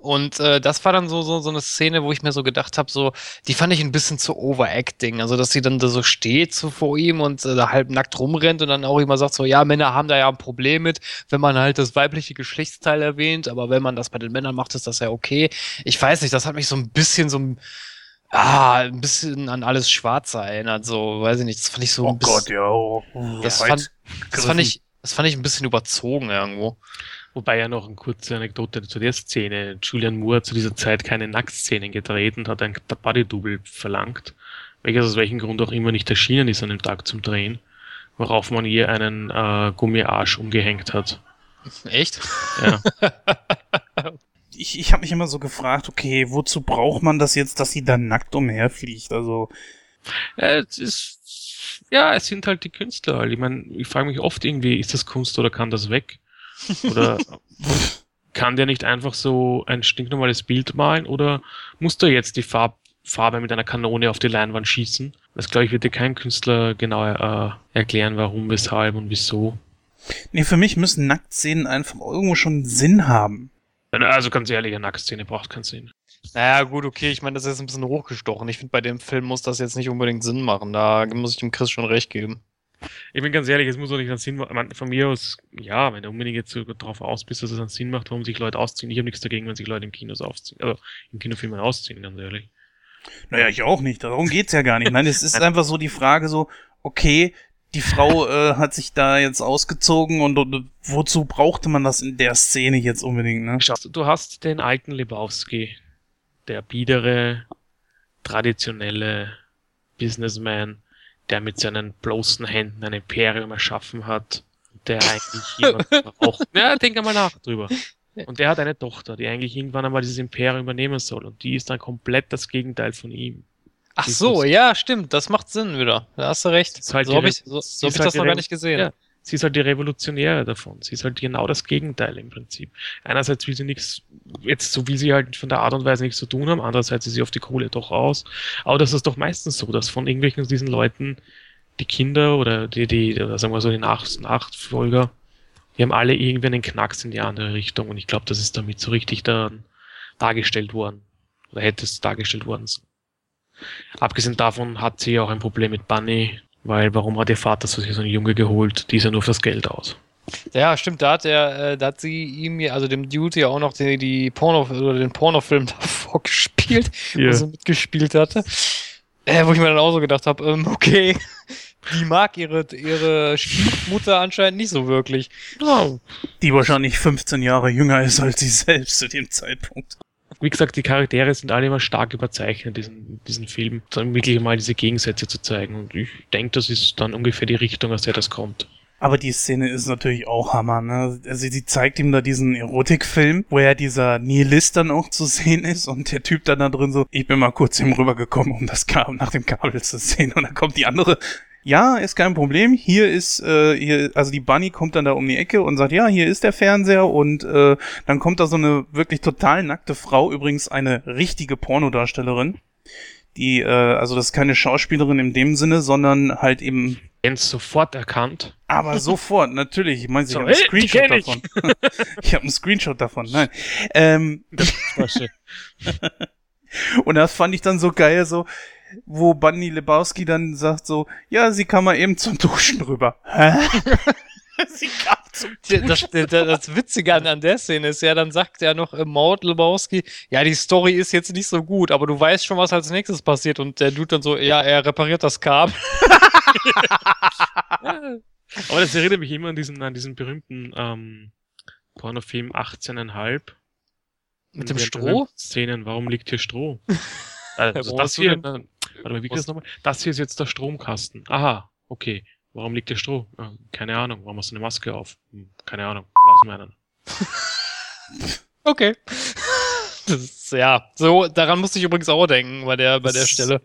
Und 0.00 0.40
äh, 0.40 0.60
das 0.60 0.84
war 0.84 0.92
dann 0.92 1.08
so, 1.08 1.22
so, 1.22 1.40
so 1.40 1.50
eine 1.50 1.60
Szene, 1.60 2.02
wo 2.02 2.12
ich 2.12 2.22
mir 2.22 2.32
so 2.32 2.42
gedacht 2.42 2.78
habe, 2.78 2.90
so, 2.90 3.12
die 3.46 3.54
fand 3.54 3.72
ich 3.72 3.80
ein 3.80 3.92
bisschen 3.92 4.18
zu 4.18 4.36
overacting. 4.36 5.20
Also, 5.20 5.36
dass 5.36 5.50
sie 5.50 5.60
dann 5.60 5.78
da 5.78 5.88
so 5.88 6.02
steht 6.02 6.54
so 6.54 6.70
vor 6.70 6.96
ihm 6.96 7.20
und 7.20 7.44
äh, 7.44 7.54
da 7.54 7.70
halb 7.70 7.90
nackt 7.90 8.18
rumrennt 8.18 8.62
und 8.62 8.68
dann 8.68 8.84
auch 8.84 8.98
immer 8.98 9.18
sagt, 9.18 9.34
so, 9.34 9.44
ja, 9.44 9.64
Männer 9.64 9.94
haben 9.94 10.08
da 10.08 10.16
ja 10.16 10.28
ein 10.28 10.38
Problem 10.38 10.82
mit, 10.82 11.00
wenn 11.28 11.40
man 11.40 11.56
halt 11.58 11.78
das 11.78 11.94
weibliche 11.94 12.34
Geschlechtsteil 12.34 13.02
erwähnt, 13.02 13.48
aber 13.48 13.70
wenn 13.70 13.82
man 13.82 13.96
das 13.96 14.10
bei 14.10 14.18
den 14.18 14.32
Männern 14.32 14.54
macht, 14.54 14.74
ist 14.74 14.86
das 14.86 15.00
ja 15.00 15.10
okay. 15.10 15.50
Ich 15.84 16.00
weiß 16.00 16.22
nicht, 16.22 16.32
das 16.32 16.46
hat 16.46 16.54
mich 16.54 16.66
so 16.68 16.76
ein 16.76 16.90
bisschen 16.90 17.28
so 17.28 17.38
ein, 17.38 17.60
ah, 18.30 18.76
ein 18.78 19.00
bisschen 19.00 19.48
an 19.48 19.62
alles 19.62 19.90
Schwarze 19.90 20.38
erinnert, 20.38 20.86
so, 20.86 21.20
weiß 21.22 21.40
ich 21.40 21.44
nicht, 21.44 21.60
das 21.60 21.68
fand 21.68 21.84
ich 21.84 21.92
so 21.92 22.06
Oh 22.06 22.10
ein 22.10 22.18
bisschen, 22.18 22.34
Gott, 22.34 22.48
ja. 22.50 22.68
Oh, 22.70 23.02
das, 23.42 23.60
weit 23.60 23.68
fand, 23.68 23.90
das 24.30 24.44
fand 24.44 24.60
ich, 24.60 24.82
das 25.02 25.12
fand 25.12 25.28
ich 25.28 25.36
ein 25.36 25.42
bisschen 25.42 25.66
überzogen 25.66 26.30
irgendwo. 26.30 26.78
Wobei 27.34 27.58
ja 27.58 27.68
noch 27.68 27.86
eine 27.86 27.94
kurze 27.94 28.36
Anekdote 28.36 28.82
zu 28.82 28.98
der 28.98 29.12
Szene. 29.12 29.78
Julian 29.82 30.18
Moore 30.18 30.36
hat 30.36 30.46
zu 30.46 30.54
dieser 30.54 30.76
Zeit 30.76 31.02
keine 31.02 31.28
Nacktszenen 31.28 31.90
gedreht 31.90 32.36
und 32.36 32.48
hat 32.48 32.60
ein 32.62 32.76
Body-Double 33.02 33.60
verlangt, 33.64 34.34
welches 34.82 35.06
aus 35.06 35.16
welchem 35.16 35.38
Grund 35.38 35.62
auch 35.62 35.72
immer 35.72 35.92
nicht 35.92 36.10
erschienen 36.10 36.48
ist 36.48 36.62
an 36.62 36.68
dem 36.68 36.82
Tag 36.82 37.06
zum 37.08 37.22
Drehen, 37.22 37.58
worauf 38.18 38.50
man 38.50 38.66
ihr 38.66 38.88
einen 38.90 39.30
äh, 39.30 39.72
Gummiarsch 39.76 40.38
umgehängt 40.38 40.92
hat. 40.92 41.20
Echt? 41.84 42.20
Ja. 42.60 42.82
ich, 44.54 44.78
ich 44.78 44.92
habe 44.92 45.02
mich 45.02 45.12
immer 45.12 45.26
so 45.26 45.38
gefragt, 45.38 45.88
okay, 45.88 46.26
wozu 46.28 46.60
braucht 46.60 47.02
man 47.02 47.18
das 47.18 47.34
jetzt, 47.34 47.60
dass 47.60 47.72
sie 47.72 47.84
da 47.84 47.96
nackt 47.96 48.34
umherfliegt? 48.34 49.12
Also, 49.12 49.48
Äh, 50.36 50.64
es 50.68 50.78
ist, 50.78 51.82
ja, 51.90 52.14
es 52.14 52.26
sind 52.26 52.46
halt 52.46 52.64
die 52.64 52.70
Künstler 52.70 53.18
halt. 53.18 53.32
Ich 53.32 53.38
meine, 53.38 53.64
ich 53.70 53.86
frage 53.88 54.06
mich 54.08 54.20
oft 54.20 54.44
irgendwie, 54.44 54.78
ist 54.78 54.94
das 54.94 55.06
Kunst 55.06 55.38
oder 55.38 55.50
kann 55.50 55.70
das 55.70 55.90
weg? 55.90 56.18
Oder 56.84 57.18
kann 58.32 58.56
der 58.56 58.66
nicht 58.66 58.84
einfach 58.84 59.14
so 59.14 59.64
ein 59.66 59.82
stinknormales 59.82 60.42
Bild 60.42 60.74
malen 60.74 61.06
oder 61.06 61.42
muss 61.78 61.98
der 61.98 62.10
jetzt 62.10 62.36
die 62.36 62.42
Farb 62.42 62.78
Farbe 63.04 63.40
mit 63.40 63.50
einer 63.50 63.64
Kanone 63.64 64.10
auf 64.10 64.20
die 64.20 64.28
Leinwand 64.28 64.68
schießen? 64.68 65.12
Das 65.34 65.50
glaube 65.50 65.64
ich, 65.64 65.72
wird 65.72 65.82
dir 65.82 65.90
kein 65.90 66.14
Künstler 66.14 66.74
genau 66.74 67.04
äh, 67.04 67.50
erklären, 67.72 68.16
warum, 68.16 68.48
weshalb 68.48 68.94
und 68.94 69.10
wieso. 69.10 69.58
nee, 70.30 70.44
für 70.44 70.56
mich 70.56 70.76
müssen 70.76 71.08
Nacktszenen 71.08 71.66
einfach 71.66 71.98
irgendwo 72.00 72.36
schon 72.36 72.64
Sinn 72.64 73.08
haben. 73.08 73.50
Also 73.90 74.30
ganz 74.30 74.48
ehrlich, 74.50 74.72
eine 74.72 74.82
Nacktszene 74.82 75.24
braucht 75.24 75.50
keinen 75.50 75.64
Sinn. 75.64 75.90
Naja, 76.34 76.62
gut, 76.62 76.84
okay, 76.84 77.10
ich 77.10 77.22
meine, 77.22 77.34
das 77.34 77.44
ist 77.44 77.50
jetzt 77.50 77.60
ein 77.60 77.66
bisschen 77.66 77.84
hochgestochen. 77.84 78.48
Ich 78.48 78.58
finde, 78.58 78.70
bei 78.70 78.80
dem 78.80 79.00
Film 79.00 79.24
muss 79.24 79.42
das 79.42 79.58
jetzt 79.58 79.76
nicht 79.76 79.90
unbedingt 79.90 80.22
Sinn 80.22 80.40
machen. 80.40 80.72
Da 80.72 81.04
muss 81.12 81.32
ich 81.32 81.38
dem 81.38 81.50
Chris 81.50 81.70
schon 81.70 81.84
recht 81.84 82.08
geben. 82.08 82.40
Ich 83.12 83.22
bin 83.22 83.32
ganz 83.32 83.48
ehrlich, 83.48 83.68
es 83.68 83.76
muss 83.76 83.92
auch 83.92 83.96
nicht 83.96 84.08
einen 84.08 84.18
Sinn 84.18 84.36
machen. 84.36 84.70
Von 84.74 84.88
mir 84.88 85.08
aus, 85.08 85.36
ja, 85.52 85.92
wenn 85.92 86.02
du 86.02 86.08
unbedingt 86.08 86.36
jetzt 86.36 86.50
so 86.50 86.64
drauf 86.64 87.00
aus 87.00 87.24
bist, 87.24 87.42
dass 87.42 87.50
es 87.50 87.58
einen 87.58 87.68
Sinn 87.68 87.90
macht, 87.90 88.10
warum 88.10 88.24
sich 88.24 88.38
Leute 88.38 88.58
ausziehen. 88.58 88.90
Ich 88.90 88.98
habe 88.98 89.04
nichts 89.04 89.20
dagegen, 89.20 89.46
wenn 89.46 89.56
sich 89.56 89.66
Leute 89.66 89.84
im 89.84 89.92
Kinos 89.92 90.20
aufziehen. 90.20 90.58
Also 90.60 90.78
im 91.12 91.18
Kinofilmen 91.18 91.60
ausziehen, 91.60 92.02
ganz 92.02 92.18
ehrlich. 92.18 92.48
Naja, 93.30 93.48
ich 93.48 93.62
auch 93.62 93.80
nicht. 93.80 94.04
Darum 94.04 94.28
geht's 94.28 94.52
ja 94.52 94.62
gar 94.62 94.78
nicht. 94.78 94.90
Nein, 94.90 95.06
es 95.06 95.22
ist 95.22 95.34
einfach 95.40 95.64
so 95.64 95.76
die 95.76 95.88
Frage 95.88 96.28
so, 96.28 96.48
okay, 96.82 97.34
die 97.74 97.80
Frau 97.80 98.28
äh, 98.28 98.54
hat 98.56 98.74
sich 98.74 98.92
da 98.92 99.18
jetzt 99.18 99.40
ausgezogen 99.40 100.20
und, 100.20 100.38
und 100.38 100.70
wozu 100.82 101.24
brauchte 101.24 101.68
man 101.68 101.84
das 101.84 102.02
in 102.02 102.18
der 102.18 102.34
Szene 102.34 102.76
jetzt 102.76 103.02
unbedingt, 103.02 103.44
ne? 103.44 103.58
Schau, 103.60 103.74
du 103.90 104.04
hast 104.04 104.44
den 104.44 104.60
alten 104.60 104.92
Lebowski, 104.92 105.74
der 106.48 106.60
biedere, 106.60 107.46
traditionelle 108.24 109.32
Businessman, 109.98 110.81
der 111.32 111.40
mit 111.40 111.58
seinen 111.58 111.94
bloßen 111.94 112.46
Händen 112.46 112.84
ein 112.84 112.92
Imperium 112.92 113.50
erschaffen 113.50 114.06
hat, 114.06 114.44
der 114.86 114.98
eigentlich 115.02 115.58
jemand 115.58 115.88
braucht. 116.18 116.46
Ja, 116.54 116.76
denk 116.76 116.96
einmal 116.96 117.14
nach 117.14 117.36
drüber. 117.38 117.68
Und 118.26 118.38
der 118.38 118.50
hat 118.50 118.58
eine 118.58 118.78
Tochter, 118.78 119.16
die 119.16 119.26
eigentlich 119.26 119.56
irgendwann 119.56 119.86
einmal 119.86 120.02
dieses 120.02 120.18
Imperium 120.18 120.60
übernehmen 120.60 120.98
soll. 120.98 121.24
Und 121.24 121.42
die 121.42 121.54
ist 121.56 121.70
dann 121.70 121.78
komplett 121.78 122.26
das 122.32 122.48
Gegenteil 122.48 122.92
von 122.92 123.10
ihm. 123.10 123.44
Ach 123.94 124.04
Die 124.04 124.10
so, 124.10 124.44
ja, 124.44 124.74
stimmt. 124.74 125.14
Das 125.14 125.30
macht 125.30 125.48
Sinn 125.48 125.78
wieder. 125.78 126.06
Da 126.16 126.28
hast 126.28 126.44
du 126.44 126.50
recht. 126.50 126.78
halt 126.92 127.06
so 127.06 127.14
habe 127.14 127.28
ich, 127.28 127.42
so, 127.44 127.60
so 127.60 127.86
hab 127.86 127.94
ich 127.94 127.98
halt 127.98 128.06
das 128.06 128.14
noch 128.14 128.24
gar 128.24 128.34
nicht 128.34 128.50
gesehen. 128.50 128.78
Ja. 128.78 128.92
Sie 129.22 129.36
ist 129.36 129.44
halt 129.44 129.54
die 129.54 129.60
Revolutionäre 129.60 130.44
davon. 130.44 130.82
Sie 130.82 130.94
ist 130.94 131.04
halt 131.04 131.20
genau 131.20 131.46
das 131.46 131.64
Gegenteil 131.64 132.18
im 132.18 132.28
Prinzip. 132.28 132.70
Einerseits 133.04 133.46
will 133.46 133.56
sie 133.56 133.64
nichts, 133.64 134.02
jetzt 134.40 134.72
so 134.72 134.86
will 134.88 134.98
sie 134.98 135.12
halt 135.12 135.36
von 135.36 135.48
der 135.48 135.60
Art 135.60 135.74
und 135.74 135.84
Weise 135.84 136.02
nichts 136.02 136.18
zu 136.18 136.26
tun 136.26 136.48
haben, 136.48 136.60
andererseits 136.60 137.06
ist 137.06 137.14
sie 137.14 137.22
auf 137.22 137.30
die 137.30 137.38
Kohle 137.38 137.70
doch 137.70 137.92
aus. 137.92 138.24
Aber 138.64 138.78
das 138.78 138.92
ist 138.92 139.06
doch 139.06 139.16
meistens 139.16 139.58
so, 139.58 139.70
dass 139.70 139.88
von 139.88 140.06
irgendwelchen 140.06 140.46
diesen 140.46 140.68
Leuten 140.68 141.16
die 141.78 141.84
Kinder 141.84 142.36
oder 142.36 142.68
die, 142.68 142.86
die, 142.86 143.14
oder 143.20 143.38
sagen 143.38 143.54
wir 143.54 143.60
so, 143.60 143.70
die 143.70 143.78
Nach 143.78 144.04
Nachfolger, 144.20 145.10
die 145.78 145.82
haben 145.82 145.92
alle 145.92 146.14
irgendwie 146.14 146.48
einen 146.48 146.62
Knacks 146.62 147.04
in 147.04 147.12
die 147.12 147.20
andere 147.20 147.54
Richtung 147.54 147.88
und 147.88 147.96
ich 147.96 148.06
glaube, 148.06 148.26
das 148.26 148.38
ist 148.38 148.56
damit 148.56 148.80
so 148.80 148.90
richtig 148.90 149.22
dann 149.22 149.64
dargestellt 150.18 150.74
worden. 150.74 151.02
Oder 151.52 151.62
hätte 151.62 151.84
es 151.84 152.00
dargestellt 152.00 152.46
worden. 152.46 152.66
Abgesehen 154.00 154.36
davon 154.36 154.80
hat 154.80 155.00
sie 155.00 155.18
auch 155.18 155.30
ein 155.30 155.38
Problem 155.38 155.70
mit 155.70 155.86
Bunny, 155.86 156.40
weil 156.64 156.94
warum 156.94 157.18
hat 157.18 157.28
ihr 157.30 157.36
Vater 157.36 157.66
so 157.66 157.80
sich 157.82 157.94
so 157.94 158.00
einen 158.02 158.10
Junge 158.10 158.34
geholt? 158.34 158.90
Die 158.90 158.96
ist 158.96 159.04
ja 159.04 159.10
nur 159.10 159.22
fürs 159.22 159.42
Geld 159.42 159.68
aus. 159.68 159.96
Ja, 160.52 160.76
stimmt. 160.76 161.02
Da 161.02 161.12
hat 161.12 161.24
er, 161.24 161.72
äh, 161.72 161.76
da 161.76 161.86
hat 161.86 162.00
sie 162.00 162.24
ihm, 162.24 162.60
ja- 162.60 162.72
also 162.74 162.86
dem 162.88 163.08
Dude 163.08 163.40
ja 163.40 163.48
auch 163.48 163.58
noch 163.58 163.72
die, 163.72 163.98
die 163.98 164.30
Porno 164.30 164.62
oder 164.70 164.98
den 164.98 165.10
Pornofilm 165.12 165.66
davor 165.80 166.22
gespielt, 166.22 166.90
Ja. 167.14 167.28
wo 167.28 167.32
sie 167.32 167.46
mitgespielt 167.48 168.14
hatte. 168.14 168.44
Äh, 169.24 169.44
wo 169.46 169.52
ich 169.52 169.58
mir 169.58 169.66
dann 169.66 169.78
auch 169.78 169.92
so 169.92 170.00
gedacht 170.00 170.26
habe, 170.26 170.44
ähm, 170.44 170.66
okay, 170.68 171.16
die 171.98 172.04
mag 172.04 172.36
ihre, 172.38 172.64
ihre 172.72 173.36
Stiefmutter 173.36 174.20
anscheinend 174.20 174.56
nicht 174.58 174.70
so 174.70 174.86
wirklich. 174.86 175.28
Die 176.42 176.54
wahrscheinlich 176.54 176.98
15 176.98 177.42
Jahre 177.42 177.68
jünger 177.70 178.02
ist 178.02 178.20
als 178.20 178.40
sie 178.40 178.48
selbst 178.48 178.98
zu 178.98 179.08
dem 179.08 179.28
Zeitpunkt. 179.30 179.96
Wie 180.42 180.50
gesagt, 180.50 180.76
die 180.76 180.82
Charaktere 180.82 181.32
sind 181.32 181.52
alle 181.52 181.66
immer 181.66 181.80
stark 181.80 182.14
überzeichnet, 182.14 182.76
diesen, 182.76 183.20
diesen 183.28 183.46
Film, 183.46 183.82
dann 183.90 184.12
wirklich 184.12 184.40
mal 184.40 184.56
diese 184.56 184.74
Gegensätze 184.74 185.28
zu 185.28 185.40
zeigen. 185.40 185.76
Und 185.76 185.94
ich 185.94 186.08
denke, 186.32 186.50
das 186.50 186.68
ist 186.68 187.00
dann 187.00 187.14
ungefähr 187.14 187.46
die 187.46 187.54
Richtung, 187.54 187.92
aus 187.92 188.02
der 188.02 188.12
das 188.12 188.28
kommt. 188.28 188.68
Aber 188.98 189.18
die 189.18 189.32
Szene 189.32 189.68
ist 189.68 189.86
natürlich 189.86 190.28
auch 190.28 190.52
Hammer, 190.52 190.80
ne? 190.80 191.20
Also 191.26 191.48
sie 191.48 191.64
zeigt 191.64 191.98
ihm 191.98 192.12
da 192.12 192.20
diesen 192.20 192.54
Erotikfilm, 192.54 193.44
wo 193.50 193.58
ja 193.58 193.74
dieser 193.74 194.18
Nihilist 194.18 194.76
dann 194.76 194.90
auch 194.90 195.10
zu 195.10 195.26
sehen 195.26 195.64
ist 195.64 195.88
und 195.88 196.12
der 196.12 196.22
Typ 196.22 196.44
dann 196.44 196.60
da 196.60 196.68
drin 196.68 196.92
so, 196.92 197.06
ich 197.10 197.26
bin 197.26 197.38
mal 197.38 197.50
kurz 197.50 197.80
eben 197.80 197.92
rübergekommen, 197.92 198.52
um 198.52 198.66
das 198.66 198.86
nach 199.10 199.30
dem 199.30 199.46
Kabel 199.46 199.80
zu 199.82 199.98
sehen. 199.98 200.32
Und 200.32 200.44
dann 200.44 200.54
kommt 200.54 200.76
die 200.76 200.86
andere, 200.86 201.18
ja, 201.62 201.96
ist 201.96 202.16
kein 202.16 202.34
Problem. 202.34 202.72
Hier 202.72 203.08
ist, 203.10 203.40
äh, 203.40 203.76
hier, 203.76 204.10
also 204.14 204.30
die 204.30 204.40
Bunny 204.40 204.70
kommt 204.70 204.96
dann 204.96 205.04
da 205.04 205.12
um 205.12 205.26
die 205.26 205.36
Ecke 205.36 205.62
und 205.62 205.76
sagt, 205.76 205.92
ja, 205.92 206.06
hier 206.06 206.26
ist 206.26 206.44
der 206.44 206.52
Fernseher 206.52 207.06
und 207.06 207.44
äh, 207.44 207.76
dann 208.06 208.18
kommt 208.18 208.40
da 208.40 208.46
so 208.46 208.56
eine 208.56 208.86
wirklich 208.92 209.20
total 209.20 209.62
nackte 209.62 209.94
Frau, 209.94 210.32
übrigens 210.32 210.68
eine 210.68 211.06
richtige 211.06 211.56
Pornodarstellerin. 211.56 212.58
Die, 213.36 213.60
äh, 213.60 213.66
also 213.66 214.14
das 214.16 214.26
ist 214.26 214.32
keine 214.32 214.54
Schauspielerin 214.54 215.18
in 215.18 215.32
dem 215.32 215.56
Sinne, 215.56 215.80
sondern 215.80 216.36
halt 216.36 216.60
eben 216.62 217.00
Jens 217.24 217.48
sofort 217.48 217.94
erkannt. 217.94 218.56
Aber 218.66 218.98
sofort, 218.98 219.52
natürlich. 219.52 220.02
Ich 220.02 220.08
meine, 220.08 220.26
ich 220.26 220.32
So, 220.32 220.40
habe 220.40 220.48
einen 220.48 220.56
Screenshot 220.56 221.08
davon. 221.10 221.42
ich 222.22 222.34
habe 222.34 222.42
einen 222.42 222.50
Screenshot 222.50 223.00
davon. 223.00 223.28
Nein. 223.30 223.48
Ähm, 223.94 224.44
Das 224.50 224.72
war 224.96 225.08
schön. 225.08 225.28
und 227.04 227.14
das 227.14 227.32
fand 227.32 227.54
ich 227.54 227.60
dann 227.60 227.78
so 227.78 227.92
geil, 227.92 228.26
so, 228.26 228.44
wo 229.06 229.34
Bunny 229.34 229.70
Lebowski 229.70 230.24
dann 230.24 230.54
sagt 230.54 230.86
so, 230.86 231.06
ja, 231.28 231.52
sie 231.52 231.64
kam 231.64 231.84
mal 231.84 231.96
eben 231.96 232.16
zum 232.16 232.38
Duschen 232.38 232.80
rüber. 232.82 233.16
Hä? 233.24 233.52
sie 234.68 234.88
kam 235.04 235.16
zum 235.32 235.56
Das, 235.86 236.08
das, 236.10 236.30
das 236.30 236.76
Witzige 236.76 237.14
an, 237.14 237.26
an 237.26 237.40
der 237.40 237.58
Szene 237.58 237.88
ist 237.88 238.02
ja, 238.02 238.14
dann 238.14 238.30
sagt 238.30 238.62
ja 238.62 238.74
noch 238.74 238.94
äh, 238.94 239.04
Maud 239.04 239.44
Lebowski, 239.44 240.04
ja, 240.30 240.44
die 240.44 240.54
Story 240.54 240.92
ist 240.92 241.12
jetzt 241.12 241.32
nicht 241.32 241.46
so 241.46 241.62
gut, 241.62 241.90
aber 241.90 242.06
du 242.06 242.18
weißt 242.18 242.44
schon, 242.44 242.58
was 242.58 242.72
als 242.72 242.90
nächstes 242.90 243.22
passiert. 243.22 243.60
Und 243.60 243.80
der 243.80 243.90
Dude 243.90 244.08
dann 244.08 244.22
so, 244.22 244.36
ja, 244.36 244.62
er 244.62 244.84
repariert 244.84 245.22
das 245.22 245.40
Kabel. 245.40 245.74
Aber 248.68 248.80
das 248.80 248.94
erinnert 248.94 249.20
mich 249.20 249.30
immer 249.30 249.48
an 249.48 249.56
diesen, 249.56 249.82
an 249.82 249.94
diesen 249.94 250.14
berühmten 250.14 250.72
ähm, 250.76 251.32
Pornofilm 251.94 252.52
18,5. 252.52 253.40
Mit 254.52 254.68
dem 254.68 254.78
Stroh? 254.78 255.28
Szenen, 255.36 255.86
warum 255.86 256.08
liegt 256.08 256.28
hier 256.28 256.38
Stroh? 256.38 256.80
Also 257.58 257.94
das 257.98 258.14
hier, 258.14 258.40
warte 259.02 259.14
mal, 259.14 259.22
wie 259.22 259.28
geht 259.28 259.38
das 259.38 259.46
nochmal? 259.46 259.64
Das 259.82 260.02
hier 260.02 260.10
ist 260.10 260.18
jetzt 260.18 260.38
der 260.40 260.46
Stromkasten. 260.46 261.24
Aha, 261.28 261.70
okay. 261.88 262.24
Warum 262.54 262.74
liegt 262.74 262.90
der 262.90 262.96
Stroh? 262.96 263.26
Äh, 263.38 263.48
keine 263.72 263.96
Ahnung. 263.96 264.20
Warum 264.24 264.36
hast 264.38 264.50
du 264.50 264.56
eine 264.56 264.62
Maske 264.62 264.94
auf? 264.94 265.16
Hm, 265.30 265.50
keine 265.64 265.86
Ahnung. 265.86 266.04
Lassen 266.26 266.46
wir 266.46 266.54
einen. 266.54 266.76
Okay. 268.64 268.94
Das 270.06 270.08
ist, 270.08 270.52
ja, 270.52 270.84
so, 270.94 271.26
daran 271.26 271.58
musste 271.58 271.78
ich 271.78 271.84
übrigens 271.84 272.08
auch 272.08 272.26
denken 272.26 272.64
bei 272.64 272.76
der, 272.76 273.00
bei 273.00 273.10
der 273.10 273.26
Stelle. 273.26 273.60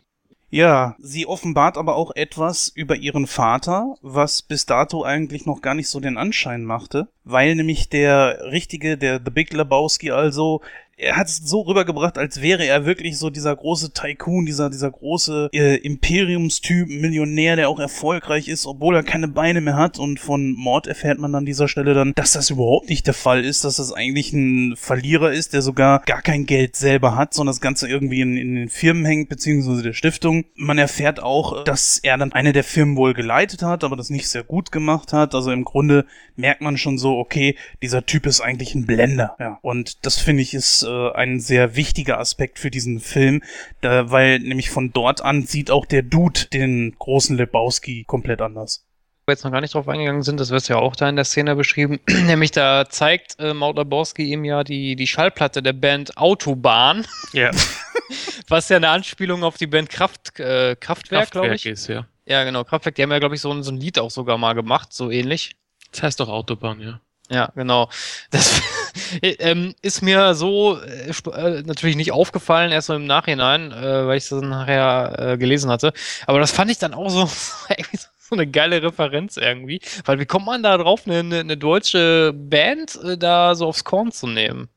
Ja, 0.50 0.96
sie 1.00 1.26
offenbart 1.26 1.78
aber 1.78 1.96
auch 1.96 2.16
etwas 2.16 2.70
über 2.70 2.96
ihren 2.96 3.28
Vater, 3.28 3.96
was 4.02 4.42
bis 4.42 4.66
dato 4.66 5.04
eigentlich 5.04 5.46
noch 5.46 5.62
gar 5.62 5.76
nicht 5.76 5.90
so 5.90 6.00
den 6.00 6.18
Anschein 6.18 6.64
machte, 6.64 7.10
weil 7.26 7.54
nämlich 7.56 7.90
der 7.90 8.40
richtige, 8.52 8.98
der 8.98 9.22
The 9.24 9.30
Big 9.30 9.52
Lebowski 9.52 10.12
also, 10.12 10.62
er 11.00 11.16
hat 11.16 11.28
es 11.28 11.38
so 11.38 11.62
rübergebracht, 11.62 12.18
als 12.18 12.42
wäre 12.42 12.66
er 12.66 12.86
wirklich 12.86 13.20
so 13.20 13.30
dieser 13.30 13.56
große 13.56 13.94
Tycoon, 13.94 14.48
dieser, 14.48 14.72
dieser 14.72 14.90
große 14.90 15.50
äh, 15.54 15.76
Imperiumstyp, 15.76 16.90
Millionär, 16.90 17.56
der 17.56 17.70
auch 17.70 17.80
erfolgreich 17.80 18.48
ist, 18.48 18.66
obwohl 18.66 18.96
er 18.96 19.04
keine 19.04 19.28
Beine 19.28 19.62
mehr 19.62 19.76
hat. 19.76 20.00
Und 20.00 20.20
von 20.20 20.54
Mord 20.54 20.88
erfährt 20.88 21.20
man 21.20 21.36
an 21.36 21.46
dieser 21.46 21.68
Stelle 21.68 21.94
dann, 21.94 22.14
dass 22.16 22.34
das 22.34 22.50
überhaupt 22.50 22.90
nicht 22.90 23.06
der 23.06 23.14
Fall 23.14 23.46
ist, 23.46 23.64
dass 23.64 23.76
das 23.76 23.94
eigentlich 23.94 24.34
ein 24.34 24.76
Verlierer 24.76 25.32
ist, 25.32 25.54
der 25.54 25.62
sogar 25.62 26.02
gar 26.02 26.24
kein 26.24 26.48
Geld 26.48 26.76
selber 26.76 27.16
hat, 27.16 27.36
sondern 27.36 27.54
das 27.54 27.62
Ganze 27.62 27.88
irgendwie 27.88 28.22
in, 28.22 28.36
in 28.36 28.56
den 28.56 28.70
Firmen 28.70 29.06
hängt, 29.06 29.30
beziehungsweise 29.30 29.84
der 29.84 29.94
Stiftung. 29.94 30.46
Man 30.56 30.80
erfährt 30.80 31.22
auch, 31.22 31.64
dass 31.64 32.00
er 32.00 32.18
dann 32.18 32.34
eine 32.34 32.54
der 32.54 32.64
Firmen 32.64 32.98
wohl 32.98 33.14
geleitet 33.14 33.62
hat, 33.62 33.84
aber 33.84 33.98
das 33.98 34.10
nicht 34.10 34.28
sehr 34.28 34.44
gut 34.44 34.72
gemacht 34.72 35.14
hat. 35.14 35.36
Also 35.36 35.52
im 35.52 35.64
Grunde 35.64 36.08
merkt 36.36 36.62
man 36.62 36.78
schon 36.78 36.98
so, 36.98 37.20
okay, 37.20 37.56
dieser 37.84 38.08
Typ 38.08 38.26
ist 38.26 38.42
eigentlich 38.42 38.74
ein 38.74 38.88
Blender. 38.88 39.36
Ja. 39.40 39.60
Und 39.62 40.04
das 40.04 40.18
finde 40.18 40.42
ich 40.42 40.56
ist 40.56 40.87
äh, 40.88 41.12
ein 41.12 41.40
sehr 41.40 41.76
wichtiger 41.76 42.20
Aspekt 42.20 42.58
für 42.60 42.72
diesen 42.72 43.00
Film, 43.00 43.44
da, 43.82 44.10
weil 44.10 44.40
nämlich 44.40 44.70
von 44.72 44.92
dort 44.94 45.22
an 45.22 45.44
sieht 45.46 45.70
auch 45.70 45.86
der 45.86 46.02
Dude 46.02 46.46
den 46.54 46.96
großen 46.98 47.38
Lebowski 47.38 48.06
komplett 48.08 48.42
anders. 48.42 48.86
wir 49.28 49.34
jetzt 49.34 49.44
noch 49.44 49.52
gar 49.52 49.62
nicht 49.62 49.74
drauf 49.74 49.88
eingegangen 49.90 50.24
sind, 50.24 50.40
das 50.40 50.50
wird 50.52 50.68
ja 50.70 50.78
auch 50.78 50.96
da 50.96 51.08
in 51.10 51.16
der 51.18 51.26
Szene 51.26 51.56
beschrieben, 51.56 52.00
nämlich 52.26 52.52
da 52.52 52.86
zeigt 52.90 53.36
äh, 53.40 53.54
Maud 53.54 53.78
Lebowski 53.78 54.24
ihm 54.32 54.46
ja 54.46 54.64
die, 54.64 54.96
die 54.96 55.06
Schallplatte 55.08 55.62
der 55.62 55.74
Band 55.74 56.18
Autobahn, 56.18 57.06
Ja, 57.34 57.52
was 58.48 58.70
ja 58.70 58.78
eine 58.78 58.90
Anspielung 58.90 59.44
auf 59.44 59.58
die 59.58 59.68
Band 59.68 59.90
Kraft, 59.90 60.40
äh, 60.40 60.76
Kraftwerk, 60.80 61.32
glaube 61.32 61.56
ich. 61.56 61.66
ist, 61.66 61.88
ja. 61.88 62.08
Ja, 62.26 62.44
genau, 62.44 62.64
Kraftwerk, 62.64 62.96
die 62.96 63.04
haben 63.04 63.12
ja, 63.12 63.20
glaube 63.20 63.36
ich, 63.36 63.42
so, 63.42 63.52
ein- 63.52 63.64
so 63.64 63.72
ein 63.72 63.78
Lied 63.78 64.00
auch 64.00 64.12
sogar 64.12 64.38
mal 64.38 64.54
gemacht, 64.54 64.92
so 64.94 65.10
ähnlich. 65.12 65.56
Das 65.92 66.04
heißt 66.04 66.20
doch 66.20 66.28
Autobahn, 66.30 66.80
ja. 66.82 67.00
Ja, 67.30 67.52
genau. 67.56 67.90
Das 68.32 68.62
ähm, 69.22 69.76
ist 69.82 70.02
mir 70.02 70.34
so 70.34 70.80
äh, 70.80 71.10
äh, 71.10 71.64
natürlich 71.64 71.96
nicht 71.96 72.12
aufgefallen, 72.12 72.72
erst 72.72 72.88
so 72.88 72.96
im 72.96 73.06
Nachhinein, 73.06 73.72
äh, 73.72 74.08
weil 74.08 74.18
ich 74.18 74.30
dann 74.30 74.50
nachher 74.50 75.16
äh, 75.18 75.38
gelesen 75.38 75.70
hatte. 75.70 75.94
Aber 76.26 76.40
das 76.40 76.52
fand 76.52 76.72
ich 76.72 76.78
dann 76.78 76.94
auch 76.94 77.10
so, 77.10 77.26
so 78.20 78.36
eine 78.36 78.48
geile 78.48 78.82
Referenz 78.82 79.38
irgendwie. 79.38 79.82
Weil 80.06 80.20
wie 80.20 80.26
kommt 80.26 80.46
man 80.46 80.64
da 80.64 80.78
drauf, 80.78 81.02
eine, 81.06 81.20
eine, 81.20 81.40
eine 81.40 81.58
deutsche 81.58 82.34
Band 82.34 82.98
äh, 83.04 83.18
da 83.18 83.56
so 83.56 83.68
aufs 83.68 83.84
Korn 83.84 84.12
zu 84.12 84.28
nehmen? 84.28 84.70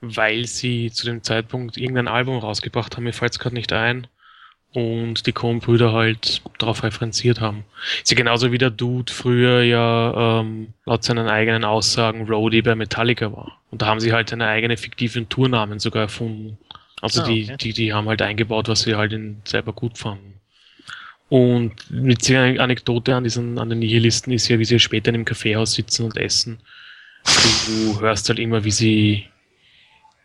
Weil 0.00 0.46
sie 0.46 0.90
zu 0.90 1.06
dem 1.06 1.22
Zeitpunkt 1.22 1.76
irgendein 1.76 2.08
Album 2.08 2.38
rausgebracht 2.38 2.96
haben, 2.96 3.04
mir 3.04 3.12
fällt 3.12 3.32
es 3.32 3.38
gerade 3.38 3.54
nicht 3.54 3.72
ein. 3.72 4.06
Und 4.74 5.26
die 5.26 5.32
Coen-Brüder 5.32 5.92
halt 5.92 6.40
darauf 6.58 6.82
referenziert 6.82 7.40
haben. 7.42 7.64
Ist 8.02 8.10
ja 8.10 8.16
genauso 8.16 8.52
wie 8.52 8.58
der 8.58 8.70
Dude 8.70 9.12
früher 9.12 9.62
ja 9.62 10.40
ähm, 10.40 10.72
laut 10.86 11.04
seinen 11.04 11.28
eigenen 11.28 11.64
Aussagen 11.64 12.26
Roadie 12.26 12.62
bei 12.62 12.74
Metallica 12.74 13.30
war. 13.32 13.58
Und 13.70 13.82
da 13.82 13.86
haben 13.86 14.00
sie 14.00 14.14
halt 14.14 14.32
eine 14.32 14.46
eigene 14.46 14.78
fiktiven 14.78 15.28
Tournamen 15.28 15.78
sogar 15.78 16.04
erfunden. 16.04 16.56
Also 17.02 17.20
Ah, 17.20 17.26
die, 17.26 17.44
okay. 17.44 17.56
die, 17.60 17.72
die 17.74 17.92
haben 17.92 18.08
halt 18.08 18.22
eingebaut, 18.22 18.68
was 18.68 18.82
sie 18.82 18.94
halt 18.94 19.12
in, 19.12 19.42
selber 19.44 19.74
gut 19.74 19.98
fanden. 19.98 20.40
Und 21.28 21.90
mit 21.90 22.28
der 22.28 22.60
Anekdote 22.60 23.14
an 23.14 23.24
diesen, 23.24 23.58
an 23.58 23.68
den 23.70 23.78
Nihilisten 23.80 24.32
ist 24.32 24.48
ja, 24.48 24.58
wie 24.58 24.64
sie 24.64 24.78
später 24.78 25.08
in 25.08 25.16
einem 25.16 25.24
Kaffeehaus 25.24 25.72
sitzen 25.72 26.04
und 26.04 26.16
essen. 26.16 26.60
Du 27.66 28.00
hörst 28.00 28.28
halt 28.28 28.38
immer, 28.38 28.64
wie 28.64 28.70
sie 28.70 29.26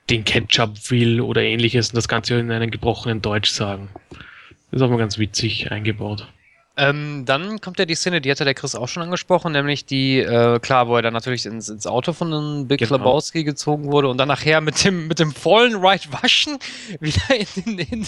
den 0.09 0.23
Ketchup 0.23 0.89
will 0.89 1.21
oder 1.21 1.41
ähnliches 1.41 1.89
und 1.89 1.95
das 1.95 2.07
Ganze 2.07 2.39
in 2.39 2.51
einem 2.51 2.71
gebrochenen 2.71 3.21
Deutsch 3.21 3.49
sagen. 3.49 3.89
Das 4.71 4.81
ist 4.81 4.85
auch 4.85 4.89
mal 4.89 4.97
ganz 4.97 5.17
witzig 5.17 5.71
eingebaut. 5.71 6.27
Ähm, 6.79 7.23
dann 7.25 7.59
kommt 7.59 7.79
ja 7.79 7.85
die 7.85 7.95
Szene, 7.95 8.21
die 8.21 8.29
hatte 8.29 8.45
der 8.45 8.53
Chris 8.53 8.75
auch 8.75 8.87
schon 8.87 9.01
angesprochen, 9.01 9.51
nämlich 9.51 9.87
die, 9.87 10.19
äh, 10.19 10.59
klar, 10.59 10.87
wo 10.87 10.95
er 10.95 11.01
dann 11.01 11.13
natürlich 11.13 11.47
ins, 11.47 11.69
ins 11.69 11.87
Auto 11.87 12.13
von 12.13 12.29
dem 12.29 12.67
Big 12.67 12.77
Genau. 12.81 12.97
Lebowski 12.97 13.43
gezogen 13.43 13.85
wurde 13.85 14.09
und 14.09 14.19
dann 14.19 14.27
nachher 14.27 14.61
mit 14.61 14.83
dem, 14.85 15.07
mit 15.07 15.17
dem 15.17 15.31
vollen 15.31 15.75
Right 15.83 16.13
Waschen 16.13 16.59
wieder 16.99 17.19
in, 17.65 17.79
in, 17.79 18.07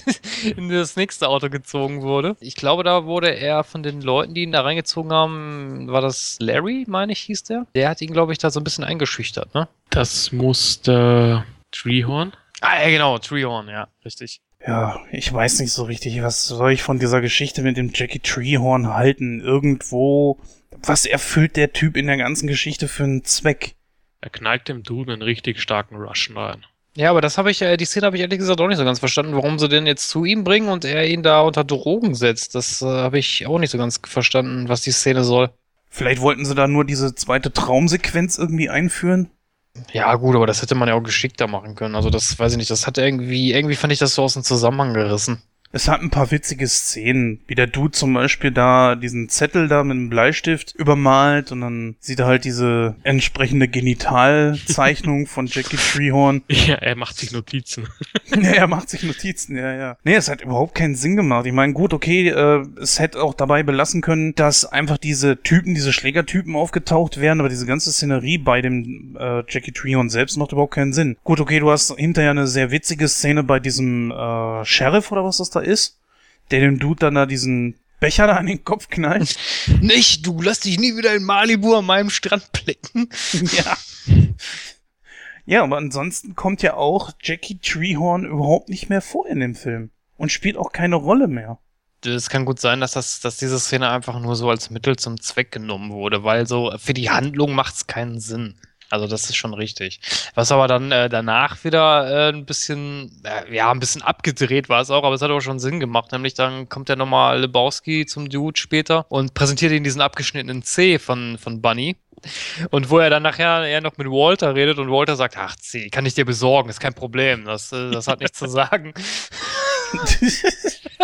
in 0.55 0.69
das 0.69 0.95
nächste 0.97 1.29
Auto 1.29 1.49
gezogen 1.49 2.03
wurde. 2.03 2.35
Ich 2.41 2.55
glaube, 2.55 2.83
da 2.83 3.05
wurde 3.05 3.29
er 3.35 3.63
von 3.63 3.81
den 3.81 4.01
Leuten, 4.03 4.35
die 4.35 4.43
ihn 4.43 4.51
da 4.51 4.61
reingezogen 4.61 5.11
haben, 5.11 5.87
war 5.87 6.01
das 6.01 6.37
Larry, 6.39 6.85
meine 6.87 7.13
ich, 7.13 7.21
hieß 7.21 7.45
der? 7.45 7.65
Der 7.73 7.89
hat 7.89 8.01
ihn, 8.01 8.13
glaube 8.13 8.33
ich, 8.33 8.37
da 8.37 8.51
so 8.51 8.59
ein 8.59 8.63
bisschen 8.63 8.83
eingeschüchtert, 8.83 9.55
ne? 9.55 9.67
Das 9.89 10.31
muss 10.31 10.79
der 10.83 11.43
Treehorn. 11.71 12.33
Ah, 12.61 12.83
ja, 12.83 12.89
genau, 12.91 13.17
Treehorn, 13.17 13.67
ja, 13.67 13.87
richtig. 14.05 14.41
Ja, 14.65 14.99
ich 15.11 15.31
weiß 15.31 15.59
nicht 15.59 15.71
so 15.71 15.83
richtig, 15.83 16.21
was 16.21 16.45
soll 16.45 16.71
ich 16.71 16.83
von 16.83 16.99
dieser 16.99 17.21
Geschichte 17.21 17.61
mit 17.61 17.77
dem 17.77 17.91
Jackie 17.93 18.19
Treehorn 18.19 18.93
halten? 18.93 19.39
Irgendwo, 19.39 20.37
was 20.83 21.05
erfüllt 21.05 21.55
der 21.55 21.73
Typ 21.73 21.95
in 21.95 22.07
der 22.07 22.17
ganzen 22.17 22.47
Geschichte 22.47 22.87
für 22.87 23.03
einen 23.03 23.23
Zweck? 23.23 23.75
Er 24.21 24.29
knallt 24.29 24.67
dem 24.67 24.83
Dude 24.83 25.13
einen 25.13 25.21
richtig 25.21 25.61
starken 25.61 25.95
Russian 25.95 26.37
rein. 26.37 26.65
Ja, 26.95 27.11
aber 27.11 27.21
das 27.21 27.37
habe 27.37 27.51
ich, 27.51 27.61
äh, 27.61 27.77
die 27.77 27.85
Szene 27.85 28.07
habe 28.07 28.17
ich 28.17 28.21
ehrlich 28.21 28.39
gesagt 28.39 28.59
auch 28.59 28.67
nicht 28.67 28.77
so 28.77 28.83
ganz 28.83 28.99
verstanden, 28.99 29.33
warum 29.33 29.59
sie 29.59 29.69
den 29.69 29.85
jetzt 29.85 30.09
zu 30.09 30.25
ihm 30.25 30.43
bringen 30.43 30.67
und 30.67 30.83
er 30.83 31.07
ihn 31.07 31.23
da 31.23 31.41
unter 31.41 31.63
Drogen 31.63 32.13
setzt. 32.13 32.55
Das 32.55 32.81
äh, 32.81 32.85
habe 32.85 33.19
ich 33.19 33.47
auch 33.47 33.59
nicht 33.59 33.69
so 33.69 33.77
ganz 33.77 34.01
verstanden, 34.03 34.67
was 34.67 34.81
die 34.81 34.91
Szene 34.91 35.23
soll. 35.23 35.49
Vielleicht 35.89 36.21
wollten 36.21 36.45
sie 36.45 36.55
da 36.55 36.67
nur 36.67 36.83
diese 36.83 37.15
zweite 37.15 37.53
Traumsequenz 37.53 38.37
irgendwie 38.37 38.69
einführen? 38.69 39.31
Ja, 39.93 40.15
gut, 40.15 40.35
aber 40.35 40.47
das 40.47 40.61
hätte 40.61 40.75
man 40.75 40.87
ja 40.87 40.95
auch 40.95 41.03
geschickter 41.03 41.47
machen 41.47 41.75
können. 41.75 41.95
Also, 41.95 42.09
das 42.09 42.37
weiß 42.37 42.53
ich 42.53 42.57
nicht, 42.57 42.69
das 42.71 42.87
hat 42.87 42.97
irgendwie, 42.97 43.53
irgendwie 43.53 43.75
fand 43.75 43.93
ich 43.93 43.99
das 43.99 44.15
so 44.15 44.23
aus 44.23 44.33
dem 44.33 44.43
Zusammenhang 44.43 44.93
gerissen. 44.93 45.41
Es 45.71 45.87
hat 45.87 46.01
ein 46.01 46.09
paar 46.09 46.31
witzige 46.31 46.67
Szenen, 46.67 47.41
wie 47.47 47.53
der 47.53 47.67
Dude 47.67 47.91
zum 47.91 48.13
Beispiel 48.13 48.51
da 48.51 48.95
diesen 48.95 49.29
Zettel 49.29 49.67
da 49.67 49.83
mit 49.83 49.97
einem 49.97 50.09
Bleistift 50.09 50.73
übermalt 50.75 51.51
und 51.51 51.61
dann 51.61 51.95
sieht 51.99 52.19
er 52.19 52.25
halt 52.25 52.43
diese 52.43 52.95
entsprechende 53.03 53.67
Genitalzeichnung 53.67 55.27
von 55.27 55.45
Jackie 55.47 55.77
Treehorn. 55.77 56.43
Ja, 56.69 56.75
er 56.75 56.95
macht 56.95 57.17
sich 57.17 57.31
Notizen. 57.31 57.87
ja, 58.35 58.51
er 58.51 58.67
macht 58.67 58.89
sich 58.89 59.01
Notizen, 59.03 59.55
ja, 59.55 59.73
ja. 59.73 59.97
Nee, 60.03 60.15
es 60.15 60.29
hat 60.29 60.41
überhaupt 60.41 60.75
keinen 60.75 60.93
Sinn 60.93 61.15
gemacht. 61.15 61.45
Ich 61.45 61.53
meine, 61.53 61.73
gut, 61.73 61.93
okay, 61.93 62.27
äh, 62.29 62.63
es 62.79 62.99
hätte 62.99 63.23
auch 63.23 63.33
dabei 63.33 63.63
belassen 63.63 64.01
können, 64.01 64.35
dass 64.35 64.65
einfach 64.65 64.97
diese 64.97 65.41
Typen, 65.41 65.73
diese 65.73 65.93
Schlägertypen 65.93 66.55
aufgetaucht 66.55 67.19
wären, 67.19 67.39
aber 67.39 67.49
diese 67.49 67.65
ganze 67.65 67.91
Szenerie 67.91 68.37
bei 68.37 68.61
dem 68.61 69.17
äh, 69.19 69.43
Jackie 69.47 69.71
Treehorn 69.71 70.09
selbst 70.09 70.37
macht 70.37 70.51
überhaupt 70.51 70.73
keinen 70.73 70.93
Sinn. 70.93 71.17
Gut, 71.23 71.39
okay, 71.39 71.59
du 71.59 71.71
hast 71.71 71.95
hinterher 71.95 72.31
eine 72.31 72.47
sehr 72.47 72.71
witzige 72.71 73.07
Szene 73.07 73.43
bei 73.43 73.59
diesem 73.59 74.11
äh, 74.11 74.65
Sheriff 74.65 75.11
oder 75.11 75.23
was 75.23 75.37
das 75.37 75.49
da 75.49 75.58
ist, 75.63 75.99
der 76.51 76.61
dem 76.61 76.79
Dude 76.79 76.99
dann 76.99 77.15
da 77.15 77.25
diesen 77.25 77.75
Becher 77.99 78.27
da 78.27 78.35
an 78.35 78.45
den 78.45 78.63
Kopf 78.63 78.89
knallt. 78.89 79.37
Nicht, 79.81 80.25
du 80.25 80.41
lass 80.41 80.61
dich 80.61 80.79
nie 80.79 80.95
wieder 80.95 81.13
in 81.13 81.23
Malibu 81.23 81.75
an 81.75 81.85
meinem 81.85 82.09
Strand 82.09 82.51
blicken. 82.51 83.09
ja. 83.51 83.77
Ja, 85.45 85.63
aber 85.63 85.77
ansonsten 85.77 86.35
kommt 86.35 86.61
ja 86.61 86.75
auch 86.75 87.11
Jackie 87.21 87.57
Treehorn 87.57 88.23
überhaupt 88.23 88.69
nicht 88.69 88.89
mehr 88.89 89.01
vor 89.01 89.27
in 89.27 89.39
dem 89.39 89.55
Film. 89.55 89.89
Und 90.15 90.31
spielt 90.31 90.57
auch 90.57 90.71
keine 90.71 90.95
Rolle 90.95 91.27
mehr. 91.27 91.57
Es 92.05 92.29
kann 92.29 92.45
gut 92.45 92.59
sein, 92.59 92.79
dass, 92.79 92.91
das, 92.91 93.19
dass 93.19 93.37
diese 93.37 93.59
Szene 93.59 93.89
einfach 93.89 94.19
nur 94.19 94.35
so 94.35 94.49
als 94.49 94.69
Mittel 94.69 94.95
zum 94.95 95.19
Zweck 95.19 95.51
genommen 95.51 95.91
wurde, 95.91 96.23
weil 96.23 96.45
so 96.45 96.71
für 96.77 96.93
die 96.93 97.09
Handlung 97.09 97.53
macht 97.53 97.73
es 97.75 97.87
keinen 97.87 98.19
Sinn. 98.19 98.59
Also 98.89 99.07
das 99.07 99.29
ist 99.29 99.35
schon 99.35 99.53
richtig. 99.53 99.99
Was 100.33 100.51
aber 100.51 100.67
dann 100.67 100.91
äh, 100.91 101.09
danach 101.09 101.63
wieder 101.63 102.29
äh, 102.29 102.33
ein 102.33 102.45
bisschen, 102.45 103.21
äh, 103.23 103.53
ja, 103.53 103.71
ein 103.71 103.79
bisschen 103.79 104.01
abgedreht 104.01 104.69
war 104.69 104.81
es 104.81 104.89
auch, 104.89 105.03
aber 105.03 105.15
es 105.15 105.21
hat 105.21 105.31
auch 105.31 105.41
schon 105.41 105.59
Sinn 105.59 105.79
gemacht. 105.79 106.11
Nämlich 106.11 106.33
dann 106.33 106.69
kommt 106.69 106.89
ja 106.89 106.95
nochmal 106.95 107.41
Lebowski 107.41 108.05
zum 108.05 108.29
Dude 108.29 108.59
später 108.59 109.05
und 109.09 109.33
präsentiert 109.33 109.71
ihn 109.71 109.83
diesen 109.83 110.01
abgeschnittenen 110.01 110.63
C 110.63 110.99
von, 110.99 111.37
von 111.37 111.61
Bunny. 111.61 111.97
Und 112.71 112.89
wo 112.89 112.99
er 112.99 113.09
dann 113.09 113.23
nachher 113.23 113.65
eher 113.65 113.81
noch 113.81 113.97
mit 113.97 114.07
Walter 114.07 114.55
redet 114.55 114.77
und 114.77 114.91
Walter 114.91 115.15
sagt, 115.15 115.37
ach 115.37 115.55
C, 115.55 115.89
kann 115.89 116.05
ich 116.05 116.15
dir 116.15 116.25
besorgen, 116.25 116.69
ist 116.69 116.79
kein 116.79 116.93
Problem, 116.93 117.45
das, 117.45 117.71
äh, 117.71 117.91
das 117.91 118.07
hat 118.07 118.19
nichts 118.19 118.39
zu 118.39 118.47
sagen. 118.47 118.93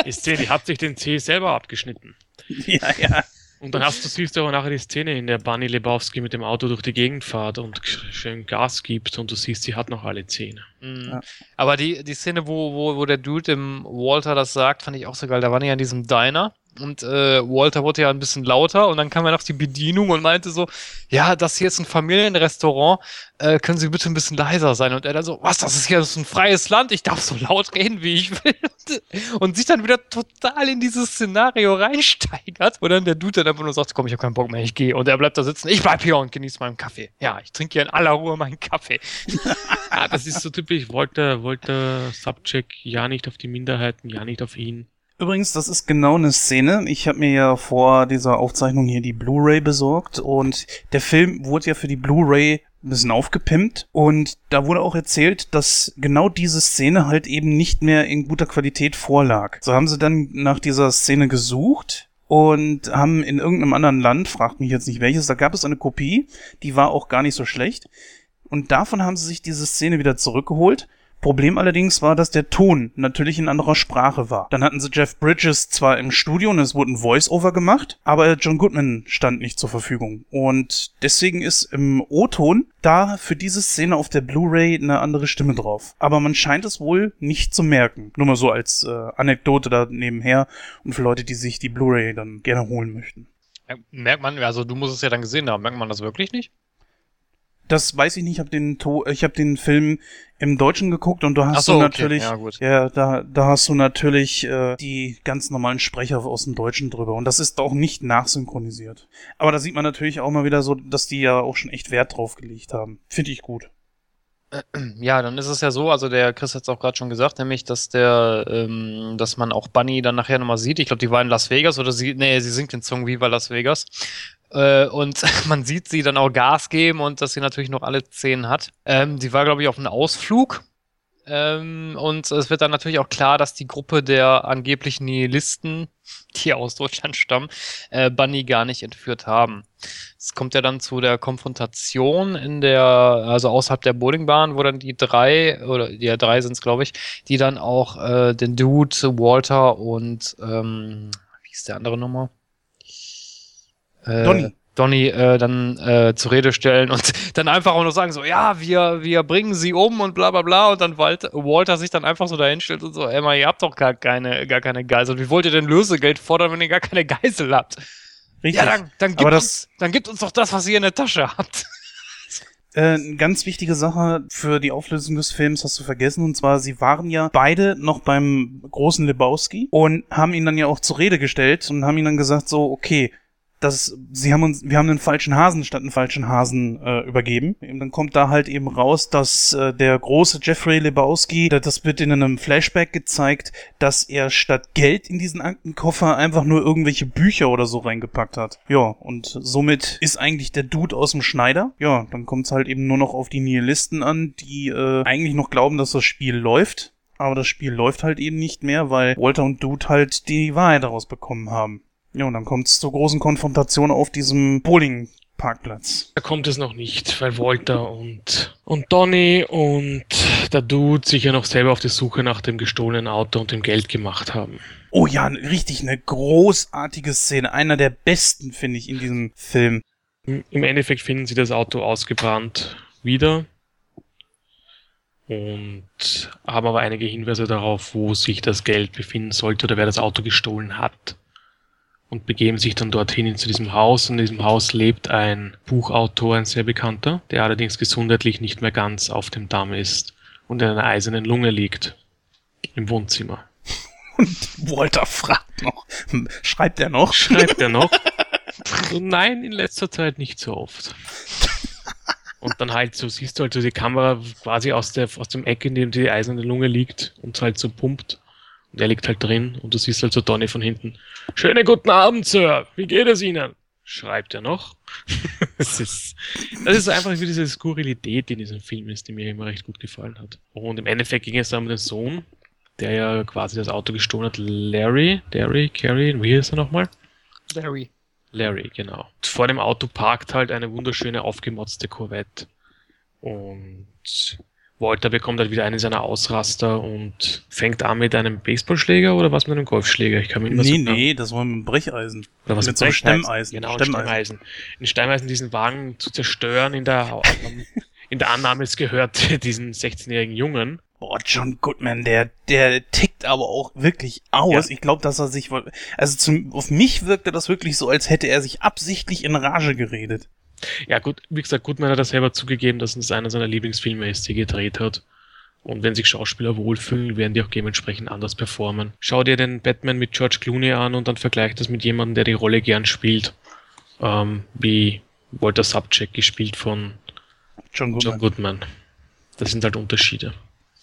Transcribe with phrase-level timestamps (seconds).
[0.06, 2.16] Ist die hat sich den C selber abgeschnitten.
[2.48, 3.24] ja, ja.
[3.66, 6.34] Und dann hast du, siehst du aber nachher die Szene, in der Bunny Lebowski mit
[6.34, 9.90] dem Auto durch die Gegend fährt und schön Gas gibt und du siehst, sie hat
[9.90, 10.62] noch alle Zähne.
[10.82, 11.10] Mhm.
[11.10, 11.22] Ja.
[11.58, 15.08] Aber die, die Szene, wo, wo, wo der Dude dem Walter das sagt, fand ich
[15.08, 15.42] auch so geil.
[15.42, 18.88] Da waren die ja in diesem Diner und äh, Walter wurde ja ein bisschen lauter
[18.88, 20.68] und dann kam ja noch die Bedienung und meinte so,
[21.10, 23.00] ja, das hier ist ein Familienrestaurant,
[23.38, 24.94] äh, können Sie bitte ein bisschen leiser sein?
[24.94, 27.36] Und er dann so, was, das ist hier ist ein freies Land, ich darf so
[27.36, 28.56] laut reden, wie ich will.
[29.40, 32.82] Und sich dann wieder total in dieses Szenario reinsteigert.
[32.82, 34.76] Und dann der Dude dann einfach nur sagt, komm, ich habe keinen Bock mehr, ich
[34.76, 34.96] gehe.
[34.96, 37.10] Und er bleibt da sitzen, ich bleib hier und genieße meinen Kaffee.
[37.20, 39.00] Ja, ich trinke hier in aller Ruhe meinen Kaffee.
[39.92, 44.42] Ah, das ist so typisch, wollte, wollte Subject ja nicht auf die Minderheiten, ja nicht
[44.42, 44.88] auf ihn.
[45.18, 46.84] Übrigens, das ist genau eine Szene.
[46.88, 51.68] Ich habe mir ja vor dieser Aufzeichnung hier die Blu-ray besorgt und der Film wurde
[51.68, 56.60] ja für die Blu-ray ein bisschen aufgepimpt und da wurde auch erzählt, dass genau diese
[56.60, 59.58] Szene halt eben nicht mehr in guter Qualität vorlag.
[59.62, 64.60] So haben sie dann nach dieser Szene gesucht und haben in irgendeinem anderen Land, fragt
[64.60, 66.28] mich jetzt nicht welches, da gab es eine Kopie,
[66.62, 67.90] die war auch gar nicht so schlecht.
[68.50, 70.88] Und davon haben sie sich diese Szene wieder zurückgeholt.
[71.22, 74.48] Problem allerdings war, dass der Ton natürlich in anderer Sprache war.
[74.52, 78.32] Dann hatten sie Jeff Bridges zwar im Studio und es wurde ein Voice-Over gemacht, aber
[78.34, 80.26] John Goodman stand nicht zur Verfügung.
[80.30, 85.56] Und deswegen ist im O-Ton da für diese Szene auf der Blu-ray eine andere Stimme
[85.56, 85.96] drauf.
[85.98, 88.12] Aber man scheint es wohl nicht zu merken.
[88.18, 90.48] Nur mal so als äh, Anekdote da nebenher
[90.84, 93.28] und für Leute, die sich die Blu-ray dann gerne holen möchten.
[93.90, 96.52] Merkt man, also du musst es ja dann gesehen haben, merkt man das wirklich nicht?
[97.68, 100.00] Das weiß ich nicht, ich habe den, To- ich hab den Film
[100.38, 102.60] im Deutschen geguckt und du hast so, du okay, natürlich, ja, gut.
[102.60, 107.14] ja, da, da hast du natürlich äh, die ganz normalen Sprecher aus dem Deutschen drüber
[107.14, 109.08] und das ist auch nicht nachsynchronisiert.
[109.38, 111.90] Aber da sieht man natürlich auch mal wieder so, dass die ja auch schon echt
[111.90, 113.00] Wert drauf gelegt haben.
[113.08, 113.70] Finde ich gut.
[115.02, 117.40] Ja, dann ist es ja so, also der Chris hat es auch gerade schon gesagt,
[117.40, 120.80] nämlich, dass der, ähm, dass man auch Bunny dann nachher nochmal sieht.
[120.80, 123.28] Ich glaube, die war in Las Vegas oder sie, nee, sie singt den Song Viva
[123.28, 123.86] Las Vegas.
[124.56, 128.04] Äh, und man sieht sie dann auch Gas geben und dass sie natürlich noch alle
[128.04, 128.72] Zehen hat.
[128.86, 130.64] Ähm, sie war, glaube ich, auf einem Ausflug.
[131.28, 135.88] Ähm, und es wird dann natürlich auch klar, dass die Gruppe der angeblichen Nihilisten,
[136.36, 137.50] die aus Deutschland stammen,
[137.90, 139.64] äh, Bunny gar nicht entführt haben.
[140.18, 144.80] Es kommt ja dann zu der Konfrontation in der, also außerhalb der Bowlingbahn, wo dann
[144.80, 146.94] die drei, oder ja, drei sind es, glaube ich,
[147.28, 151.12] die dann auch äh, den Dude, Walter und ähm,
[151.44, 152.30] wie ist der andere Nummer?
[154.06, 154.56] Äh, Donny.
[154.76, 158.60] Donny äh, dann äh, zur Rede stellen und dann einfach auch noch sagen so, ja,
[158.60, 162.06] wir, wir bringen sie um und bla bla bla und dann Walter, Walter sich dann
[162.06, 164.84] einfach so dahin stellt und so, ey, mal, ihr habt doch gar keine, gar keine
[164.84, 165.18] Geisel.
[165.18, 167.78] Wie wollt ihr denn Lösegeld fordern, wenn ihr gar keine Geisel habt?
[168.44, 168.62] Richtig.
[168.62, 171.36] Ja, dann, dann, gibt uns, dann gibt uns doch das, was ihr in der Tasche
[171.38, 171.66] habt.
[172.78, 176.26] Äh, eine ganz wichtige Sache für die Auflösung des Films hast du vergessen.
[176.26, 180.68] Und zwar, sie waren ja beide noch beim großen Lebowski und haben ihn dann ja
[180.68, 183.14] auch zur Rede gestellt und haben ihm dann gesagt, so, okay,
[183.66, 187.56] das, sie haben uns, wir haben einen falschen Hasen statt einen falschen Hasen äh, übergeben.
[187.62, 191.84] Und dann kommt da halt eben raus, dass äh, der große Jeffrey Lebowski, da- das
[191.84, 197.06] wird in einem Flashback gezeigt, dass er statt Geld in diesen Aktenkoffer einfach nur irgendwelche
[197.06, 198.60] Bücher oder so reingepackt hat.
[198.68, 201.74] Ja, und somit ist eigentlich der Dude aus dem Schneider.
[201.80, 205.34] Ja, dann kommt es halt eben nur noch auf die Nihilisten an, die äh, eigentlich
[205.34, 206.94] noch glauben, dass das Spiel läuft.
[207.18, 210.84] Aber das Spiel läuft halt eben nicht mehr, weil Walter und Dude halt die Wahrheit
[210.84, 211.82] daraus bekommen haben.
[212.16, 216.14] Ja, und dann kommt es zur großen Konfrontation auf diesem Bowling-Parkplatz.
[216.16, 220.06] Da kommt es noch nicht, weil Walter und, und Donny und
[220.54, 223.62] der Dude sich ja noch selber auf die Suche nach dem gestohlenen Auto und dem
[223.62, 224.60] Geld gemacht haben.
[224.92, 227.52] Oh ja, richtig, eine großartige Szene.
[227.54, 229.82] Einer der besten, finde ich, in diesem Film.
[230.26, 233.46] Im Endeffekt finden sie das Auto ausgebrannt wieder
[235.28, 235.84] und
[236.48, 240.24] haben aber einige Hinweise darauf, wo sich das Geld befinden sollte oder wer das Auto
[240.24, 241.18] gestohlen hat.
[242.16, 244.10] Und begeben sich dann dorthin zu diesem Haus.
[244.10, 248.72] Und in diesem Haus lebt ein Buchautor, ein sehr bekannter, der allerdings gesundheitlich nicht mehr
[248.72, 250.14] ganz auf dem Damm ist
[250.48, 251.98] und in einer eisernen Lunge liegt.
[252.74, 253.44] Im Wohnzimmer.
[254.18, 255.86] Und Walter fragt noch,
[256.42, 257.14] schreibt er noch?
[257.14, 257.92] Schreibt er noch?
[258.90, 260.96] So, nein, in letzter Zeit nicht so oft.
[262.40, 265.44] Und dann halt so siehst du halt so die Kamera quasi aus, der, aus dem
[265.44, 268.22] Eck, in dem die eiserne Lunge liegt und halt so pumpt.
[268.76, 270.98] Und er liegt halt drin und du siehst halt so Donny von hinten.
[271.34, 272.68] Schönen guten Abend, Sir.
[272.76, 273.56] Wie geht es Ihnen?
[273.86, 274.76] schreibt er noch.
[275.58, 276.18] das, ist,
[276.66, 279.64] das ist einfach wie diese Skurrilität, die in diesem Film ist, die mir immer recht
[279.64, 280.40] gut gefallen hat.
[280.52, 282.26] Und im Endeffekt ging es dann um den Sohn,
[282.80, 284.38] der ja quasi das Auto gestohlen hat.
[284.38, 286.90] Larry, Larry, Carrie, wie ist er nochmal?
[287.54, 287.90] Larry.
[288.32, 289.08] Larry, genau.
[289.24, 292.48] Vor dem Auto parkt halt eine wunderschöne aufgemotzte Corvette.
[293.22, 293.88] Und
[294.78, 299.48] Walter bekommt halt wieder einen seiner Ausraster und fängt an mit einem Baseballschläger oder was
[299.48, 300.20] mit einem Golfschläger?
[300.20, 302.28] Ich kann mir nicht Nee, so nee, das war mit einem Brecheisen.
[302.46, 303.56] Oder was mit so einem Stemmeisen.
[303.56, 304.06] Genau, Stemmeisen.
[304.06, 304.40] Stemmeisen.
[304.80, 307.22] In Stemmeisen diesen Wagen zu zerstören in der,
[308.10, 310.82] in der Annahme, es gehört diesen 16-jährigen Jungen.
[311.00, 314.70] Boah, John Goodman, der, der tickt aber auch wirklich aus.
[314.70, 314.74] Ja.
[314.74, 315.52] Ich glaube, dass er sich,
[315.98, 319.76] also zum, auf mich wirkte das wirklich so, als hätte er sich absichtlich in Rage
[319.76, 320.30] geredet.
[320.88, 324.28] Ja, gut, wie gesagt, Goodman hat das selber zugegeben, dass es einer seiner Lieblingsfilme ist,
[324.28, 325.04] die er gedreht hat.
[325.64, 328.94] Und wenn sich Schauspieler wohlfühlen, werden die auch dementsprechend anders performen.
[329.00, 332.24] Schau dir den Batman mit George Clooney an und dann vergleich das mit jemandem, der
[332.24, 333.34] die Rolle gern spielt.
[334.00, 335.02] Ähm, wie
[335.32, 336.94] Walter Subject gespielt von
[337.74, 338.12] John Goodman.
[338.12, 338.60] John Goodman.
[339.38, 340.34] Das sind halt Unterschiede.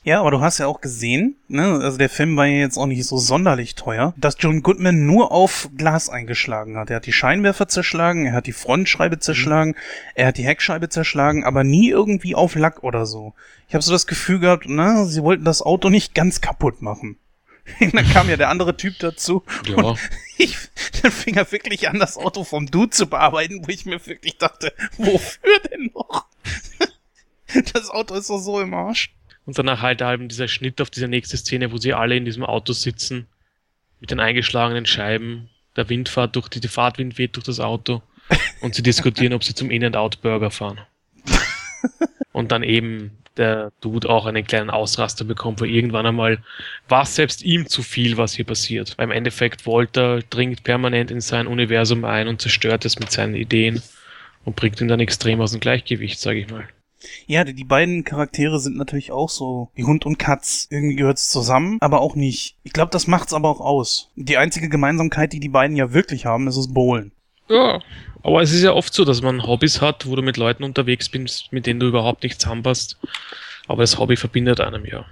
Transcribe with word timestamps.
Ja, 0.04 0.18
aber 0.18 0.32
du 0.32 0.40
hast 0.40 0.58
ja 0.58 0.66
auch 0.66 0.80
gesehen, 0.80 1.36
ne, 1.46 1.78
also 1.80 1.96
der 1.96 2.08
Film 2.08 2.36
war 2.36 2.46
ja 2.46 2.58
jetzt 2.58 2.76
auch 2.76 2.86
nicht 2.86 3.06
so 3.06 3.18
sonderlich 3.18 3.76
teuer, 3.76 4.14
dass 4.16 4.36
John 4.38 4.62
Goodman 4.62 5.06
nur 5.06 5.30
auf 5.30 5.68
Glas 5.76 6.08
eingeschlagen 6.08 6.76
hat. 6.76 6.90
Er 6.90 6.96
hat 6.96 7.06
die 7.06 7.12
Scheinwerfer 7.12 7.68
zerschlagen, 7.68 8.26
er 8.26 8.32
hat 8.32 8.46
die 8.46 8.52
Frontscheibe 8.52 9.20
zerschlagen, 9.20 9.70
mhm. 9.70 10.12
er 10.16 10.26
hat 10.26 10.38
die 10.38 10.44
Heckscheibe 10.44 10.88
zerschlagen, 10.88 11.44
aber 11.44 11.62
nie 11.62 11.88
irgendwie 11.88 12.34
auf 12.34 12.56
Lack 12.56 12.82
oder 12.82 13.06
so. 13.06 13.34
Ich 13.68 13.74
habe 13.74 13.82
so 13.82 13.92
das 13.92 14.08
Gefühl 14.08 14.40
gehabt, 14.40 14.64
na, 14.66 15.04
sie 15.04 15.22
wollten 15.22 15.44
das 15.44 15.62
Auto 15.62 15.88
nicht 15.88 16.14
ganz 16.14 16.40
kaputt 16.40 16.82
machen. 16.82 17.16
dann 17.92 18.08
kam 18.12 18.28
ja 18.28 18.36
der 18.36 18.48
andere 18.48 18.76
Typ 18.76 18.98
dazu. 18.98 19.44
Ja. 19.66 19.76
Und 19.76 19.98
ich, 20.36 20.56
dann 21.00 21.12
fing 21.12 21.36
er 21.36 21.50
wirklich 21.52 21.88
an, 21.88 22.00
das 22.00 22.16
Auto 22.16 22.42
vom 22.42 22.66
Dude 22.66 22.90
zu 22.90 23.06
bearbeiten, 23.06 23.64
wo 23.64 23.70
ich 23.70 23.86
mir 23.86 24.04
wirklich 24.04 24.36
dachte, 24.38 24.72
wofür 24.96 25.60
denn 25.70 25.90
noch? 25.94 26.26
das 27.72 27.88
Auto 27.90 28.14
ist 28.14 28.30
doch 28.30 28.40
so 28.40 28.60
im 28.60 28.74
Arsch. 28.74 29.14
Und 29.44 29.58
danach 29.58 29.82
halt 29.82 30.02
halt 30.02 30.30
dieser 30.30 30.48
Schnitt 30.48 30.80
auf 30.80 30.90
diese 30.90 31.08
nächste 31.08 31.36
Szene, 31.36 31.72
wo 31.72 31.76
sie 31.76 31.94
alle 31.94 32.16
in 32.16 32.24
diesem 32.24 32.44
Auto 32.44 32.72
sitzen, 32.72 33.26
mit 34.00 34.10
den 34.10 34.20
eingeschlagenen 34.20 34.86
Scheiben, 34.86 35.48
der 35.76 35.88
Wind 35.88 36.08
fährt 36.08 36.36
durch 36.36 36.48
die, 36.48 36.60
die 36.60 36.68
Fahrtwind 36.68 37.18
weht 37.18 37.36
durch 37.36 37.44
das 37.44 37.60
Auto 37.60 38.02
und 38.60 38.74
sie 38.74 38.82
diskutieren, 38.82 39.32
ob 39.32 39.44
sie 39.44 39.54
zum 39.54 39.70
In-and-Out-Burger 39.70 40.50
fahren. 40.50 40.80
Und 42.32 42.50
dann 42.50 42.62
eben 42.62 43.10
der 43.36 43.72
Dude 43.80 44.08
auch 44.08 44.26
einen 44.26 44.46
kleinen 44.46 44.70
Ausraster 44.70 45.24
bekommt, 45.24 45.60
wo 45.60 45.64
irgendwann 45.64 46.06
einmal 46.06 46.38
war 46.88 47.06
selbst 47.06 47.42
ihm 47.42 47.66
zu 47.66 47.82
viel, 47.82 48.16
was 48.16 48.34
hier 48.34 48.44
passiert. 48.44 48.96
Weil 48.96 49.04
im 49.04 49.10
Endeffekt 49.10 49.66
Walter 49.66 50.20
dringt 50.20 50.64
permanent 50.64 51.10
in 51.10 51.20
sein 51.20 51.46
Universum 51.46 52.04
ein 52.04 52.28
und 52.28 52.40
zerstört 52.42 52.84
es 52.84 52.98
mit 52.98 53.10
seinen 53.10 53.34
Ideen 53.34 53.82
und 54.44 54.56
bringt 54.56 54.80
ihn 54.80 54.88
dann 54.88 55.00
extrem 55.00 55.40
aus 55.40 55.52
dem 55.52 55.60
Gleichgewicht, 55.60 56.20
sage 56.20 56.40
ich 56.40 56.50
mal. 56.50 56.68
Ja, 57.26 57.44
die 57.44 57.64
beiden 57.64 58.04
Charaktere 58.04 58.58
sind 58.60 58.76
natürlich 58.76 59.12
auch 59.12 59.28
so 59.28 59.70
wie 59.74 59.84
Hund 59.84 60.06
und 60.06 60.18
Katz. 60.18 60.68
Irgendwie 60.70 60.96
gehört's 60.96 61.30
zusammen, 61.30 61.78
aber 61.80 62.00
auch 62.00 62.14
nicht. 62.14 62.56
Ich 62.62 62.72
glaube, 62.72 62.90
das 62.90 63.06
macht's 63.06 63.32
aber 63.32 63.48
auch 63.48 63.60
aus. 63.60 64.10
Die 64.16 64.36
einzige 64.36 64.68
Gemeinsamkeit, 64.68 65.32
die 65.32 65.40
die 65.40 65.48
beiden 65.48 65.76
ja 65.76 65.92
wirklich 65.92 66.26
haben, 66.26 66.48
ist 66.48 66.58
das 66.58 66.72
Bowlen. 66.72 67.12
Ja, 67.48 67.80
aber 68.22 68.42
es 68.42 68.52
ist 68.52 68.62
ja 68.62 68.72
oft 68.72 68.94
so, 68.94 69.04
dass 69.04 69.20
man 69.20 69.46
Hobbys 69.46 69.80
hat, 69.80 70.06
wo 70.06 70.14
du 70.16 70.22
mit 70.22 70.36
Leuten 70.36 70.64
unterwegs 70.64 71.08
bist, 71.08 71.52
mit 71.52 71.66
denen 71.66 71.80
du 71.80 71.88
überhaupt 71.88 72.22
nicht 72.22 72.40
zusammenpasst. 72.40 72.98
Aber 73.66 73.82
das 73.82 73.98
Hobby 73.98 74.16
verbindet 74.16 74.60
einem 74.60 74.84
ja. 74.86 75.04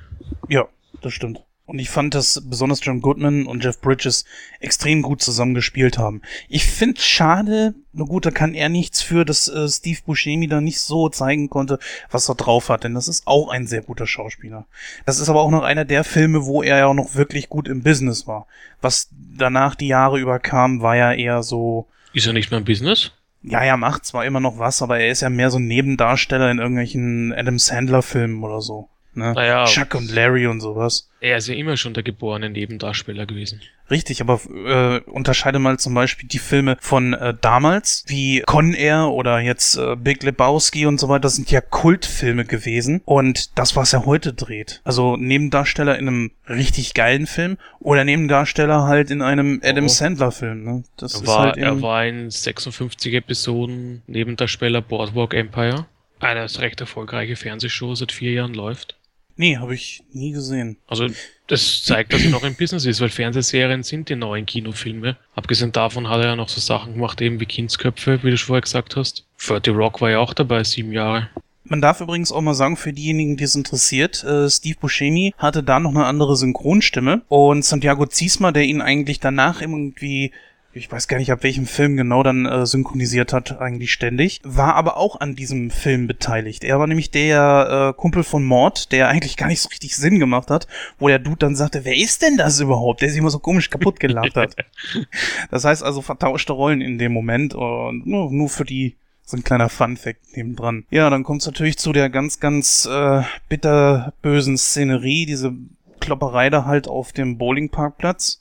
Ja, 0.48 0.68
das 1.00 1.12
stimmt. 1.12 1.40
Und 1.70 1.78
ich 1.78 1.88
fand, 1.88 2.16
dass 2.16 2.42
besonders 2.44 2.84
John 2.84 3.00
Goodman 3.00 3.46
und 3.46 3.62
Jeff 3.62 3.80
Bridges 3.80 4.24
extrem 4.58 5.02
gut 5.02 5.22
zusammengespielt 5.22 5.98
haben. 5.98 6.20
Ich 6.48 6.66
finde 6.66 7.00
schade, 7.00 7.74
nur 7.92 8.08
gut, 8.08 8.26
da 8.26 8.32
kann 8.32 8.54
er 8.54 8.68
nichts 8.68 9.02
für, 9.02 9.24
dass 9.24 9.46
äh, 9.46 9.68
Steve 9.68 10.00
Buscemi 10.04 10.48
da 10.48 10.60
nicht 10.60 10.80
so 10.80 11.08
zeigen 11.08 11.48
konnte, 11.48 11.78
was 12.10 12.28
er 12.28 12.34
drauf 12.34 12.70
hat, 12.70 12.82
denn 12.82 12.94
das 12.94 13.06
ist 13.06 13.28
auch 13.28 13.50
ein 13.50 13.68
sehr 13.68 13.82
guter 13.82 14.08
Schauspieler. 14.08 14.66
Das 15.06 15.20
ist 15.20 15.28
aber 15.28 15.42
auch 15.42 15.52
noch 15.52 15.62
einer 15.62 15.84
der 15.84 16.02
Filme, 16.02 16.44
wo 16.44 16.60
er 16.64 16.78
ja 16.78 16.86
auch 16.86 16.94
noch 16.94 17.14
wirklich 17.14 17.48
gut 17.48 17.68
im 17.68 17.84
Business 17.84 18.26
war. 18.26 18.48
Was 18.80 19.08
danach 19.12 19.76
die 19.76 19.86
Jahre 19.86 20.18
über 20.18 20.40
kam, 20.40 20.82
war 20.82 20.96
ja 20.96 21.12
eher 21.12 21.44
so. 21.44 21.86
Ist 22.12 22.26
er 22.26 22.32
nicht 22.32 22.50
mehr 22.50 22.58
im 22.58 22.64
Business? 22.64 23.12
Ja, 23.44 23.60
er 23.60 23.76
macht 23.76 24.04
zwar 24.06 24.24
immer 24.24 24.40
noch 24.40 24.58
was, 24.58 24.82
aber 24.82 24.98
er 24.98 25.10
ist 25.10 25.20
ja 25.20 25.30
mehr 25.30 25.52
so 25.52 25.58
ein 25.58 25.68
Nebendarsteller 25.68 26.50
in 26.50 26.58
irgendwelchen 26.58 27.32
Adam 27.32 27.60
Sandler-Filmen 27.60 28.42
oder 28.42 28.60
so. 28.60 28.88
Ne? 29.14 29.34
Naja, 29.34 29.66
Chuck 29.66 29.94
und 29.94 30.10
Larry 30.10 30.48
und 30.48 30.60
sowas. 30.60 31.09
Er 31.20 31.36
ist 31.36 31.48
ja 31.48 31.54
immer 31.54 31.76
schon 31.76 31.92
der 31.92 32.02
geborene 32.02 32.48
Nebendarsteller 32.48 33.26
gewesen. 33.26 33.60
Richtig, 33.90 34.22
aber 34.22 34.40
äh, 34.48 35.00
unterscheide 35.10 35.58
mal 35.58 35.78
zum 35.78 35.92
Beispiel 35.92 36.28
die 36.28 36.38
Filme 36.38 36.78
von 36.80 37.12
äh, 37.12 37.34
damals, 37.38 38.04
wie 38.06 38.40
Con 38.46 38.72
Air 38.72 39.08
oder 39.08 39.40
jetzt 39.40 39.76
äh, 39.76 39.96
Big 39.96 40.22
Lebowski 40.22 40.86
und 40.86 40.98
so 40.98 41.08
weiter, 41.08 41.20
das 41.20 41.36
sind 41.36 41.50
ja 41.50 41.60
Kultfilme 41.60 42.46
gewesen 42.46 43.02
und 43.04 43.58
das, 43.58 43.76
was 43.76 43.92
er 43.92 44.06
heute 44.06 44.32
dreht. 44.32 44.80
Also 44.84 45.16
Nebendarsteller 45.16 45.98
in 45.98 46.08
einem 46.08 46.30
richtig 46.48 46.94
geilen 46.94 47.26
Film 47.26 47.58
oder 47.80 48.04
Nebendarsteller 48.04 48.84
halt 48.84 49.10
in 49.10 49.20
einem 49.20 49.60
Adam 49.62 49.84
oh. 49.84 49.88
Sandler 49.88 50.32
Film. 50.32 50.64
Ne? 50.64 50.84
Das 50.96 51.20
er, 51.20 51.26
war, 51.26 51.38
halt 51.40 51.56
er 51.58 51.82
war 51.82 52.06
in 52.06 52.30
56 52.30 53.12
Episoden 53.12 54.02
Nebendarsteller 54.06 54.80
Boardwalk 54.80 55.34
Empire. 55.34 55.86
Eine 56.20 56.46
recht 56.58 56.80
erfolgreiche 56.80 57.36
Fernsehshow 57.36 57.94
seit 57.94 58.12
vier 58.12 58.32
Jahren 58.32 58.54
läuft. 58.54 58.99
Nee, 59.40 59.56
habe 59.56 59.74
ich 59.74 60.02
nie 60.12 60.32
gesehen. 60.32 60.76
Also 60.86 61.06
das 61.46 61.82
zeigt, 61.82 62.12
dass 62.12 62.22
er 62.22 62.28
noch 62.28 62.42
im 62.42 62.56
Business 62.56 62.84
ist, 62.84 63.00
weil 63.00 63.08
Fernsehserien 63.08 63.82
sind 63.82 64.10
die 64.10 64.14
neuen 64.14 64.44
Kinofilme. 64.44 65.16
Abgesehen 65.34 65.72
davon 65.72 66.10
hat 66.10 66.20
er 66.20 66.26
ja 66.26 66.36
noch 66.36 66.50
so 66.50 66.60
Sachen 66.60 66.92
gemacht, 66.92 67.22
eben 67.22 67.40
wie 67.40 67.46
Kindsköpfe, 67.46 68.22
wie 68.22 68.32
du 68.32 68.36
schon 68.36 68.48
vorher 68.48 68.60
gesagt 68.60 68.96
hast. 68.96 69.24
30 69.46 69.74
Rock 69.74 70.02
war 70.02 70.10
ja 70.10 70.18
auch 70.18 70.34
dabei, 70.34 70.62
sieben 70.62 70.92
Jahre. 70.92 71.30
Man 71.64 71.80
darf 71.80 72.02
übrigens 72.02 72.32
auch 72.32 72.42
mal 72.42 72.52
sagen, 72.52 72.76
für 72.76 72.92
diejenigen, 72.92 73.38
die 73.38 73.44
es 73.44 73.54
interessiert, 73.54 74.22
äh, 74.24 74.50
Steve 74.50 74.76
Buscemi 74.78 75.32
hatte 75.38 75.62
da 75.62 75.80
noch 75.80 75.94
eine 75.94 76.04
andere 76.04 76.36
Synchronstimme 76.36 77.22
und 77.28 77.64
Santiago 77.64 78.04
Ziesma, 78.04 78.52
der 78.52 78.64
ihn 78.64 78.82
eigentlich 78.82 79.20
danach 79.20 79.62
irgendwie 79.62 80.32
ich 80.72 80.90
weiß 80.90 81.08
gar 81.08 81.18
nicht, 81.18 81.32
ab 81.32 81.42
welchem 81.42 81.66
Film 81.66 81.96
genau 81.96 82.22
dann 82.22 82.46
äh, 82.46 82.64
synchronisiert 82.64 83.32
hat, 83.32 83.60
eigentlich 83.60 83.92
ständig, 83.92 84.40
war 84.44 84.76
aber 84.76 84.96
auch 84.96 85.20
an 85.20 85.34
diesem 85.34 85.70
Film 85.70 86.06
beteiligt. 86.06 86.62
Er 86.62 86.78
war 86.78 86.86
nämlich 86.86 87.10
der 87.10 87.92
äh, 87.96 88.00
Kumpel 88.00 88.22
von 88.22 88.44
Mord, 88.44 88.92
der 88.92 89.08
eigentlich 89.08 89.36
gar 89.36 89.48
nicht 89.48 89.60
so 89.60 89.68
richtig 89.68 89.96
Sinn 89.96 90.20
gemacht 90.20 90.48
hat, 90.48 90.68
wo 90.98 91.08
der 91.08 91.18
Dude 91.18 91.38
dann 91.38 91.56
sagte, 91.56 91.84
wer 91.84 91.96
ist 91.96 92.22
denn 92.22 92.36
das 92.36 92.60
überhaupt? 92.60 93.02
Der 93.02 93.08
sich 93.08 93.18
immer 93.18 93.30
so 93.30 93.40
komisch 93.40 93.68
kaputt 93.68 93.98
gelacht 93.98 94.36
hat. 94.36 94.54
das 95.50 95.64
heißt 95.64 95.82
also 95.82 96.02
vertauschte 96.02 96.52
Rollen 96.52 96.80
in 96.80 96.98
dem 96.98 97.12
Moment 97.12 97.54
und 97.54 98.06
nur, 98.06 98.30
nur 98.30 98.48
für 98.48 98.64
die 98.64 98.94
so 99.24 99.36
ein 99.36 99.44
kleiner 99.44 99.68
Fun-Fact 99.68 100.36
nebendran. 100.36 100.84
Ja, 100.90 101.10
dann 101.10 101.24
kommt 101.24 101.40
es 101.40 101.46
natürlich 101.46 101.78
zu 101.78 101.92
der 101.92 102.10
ganz, 102.10 102.38
ganz 102.40 102.86
äh, 102.86 103.22
bitterbösen 103.48 104.56
Szenerie, 104.56 105.26
diese 105.26 105.52
Klopperei 106.00 106.50
da 106.50 106.64
halt 106.64 106.88
auf 106.88 107.12
dem 107.12 107.38
Bowlingparkplatz 107.38 108.40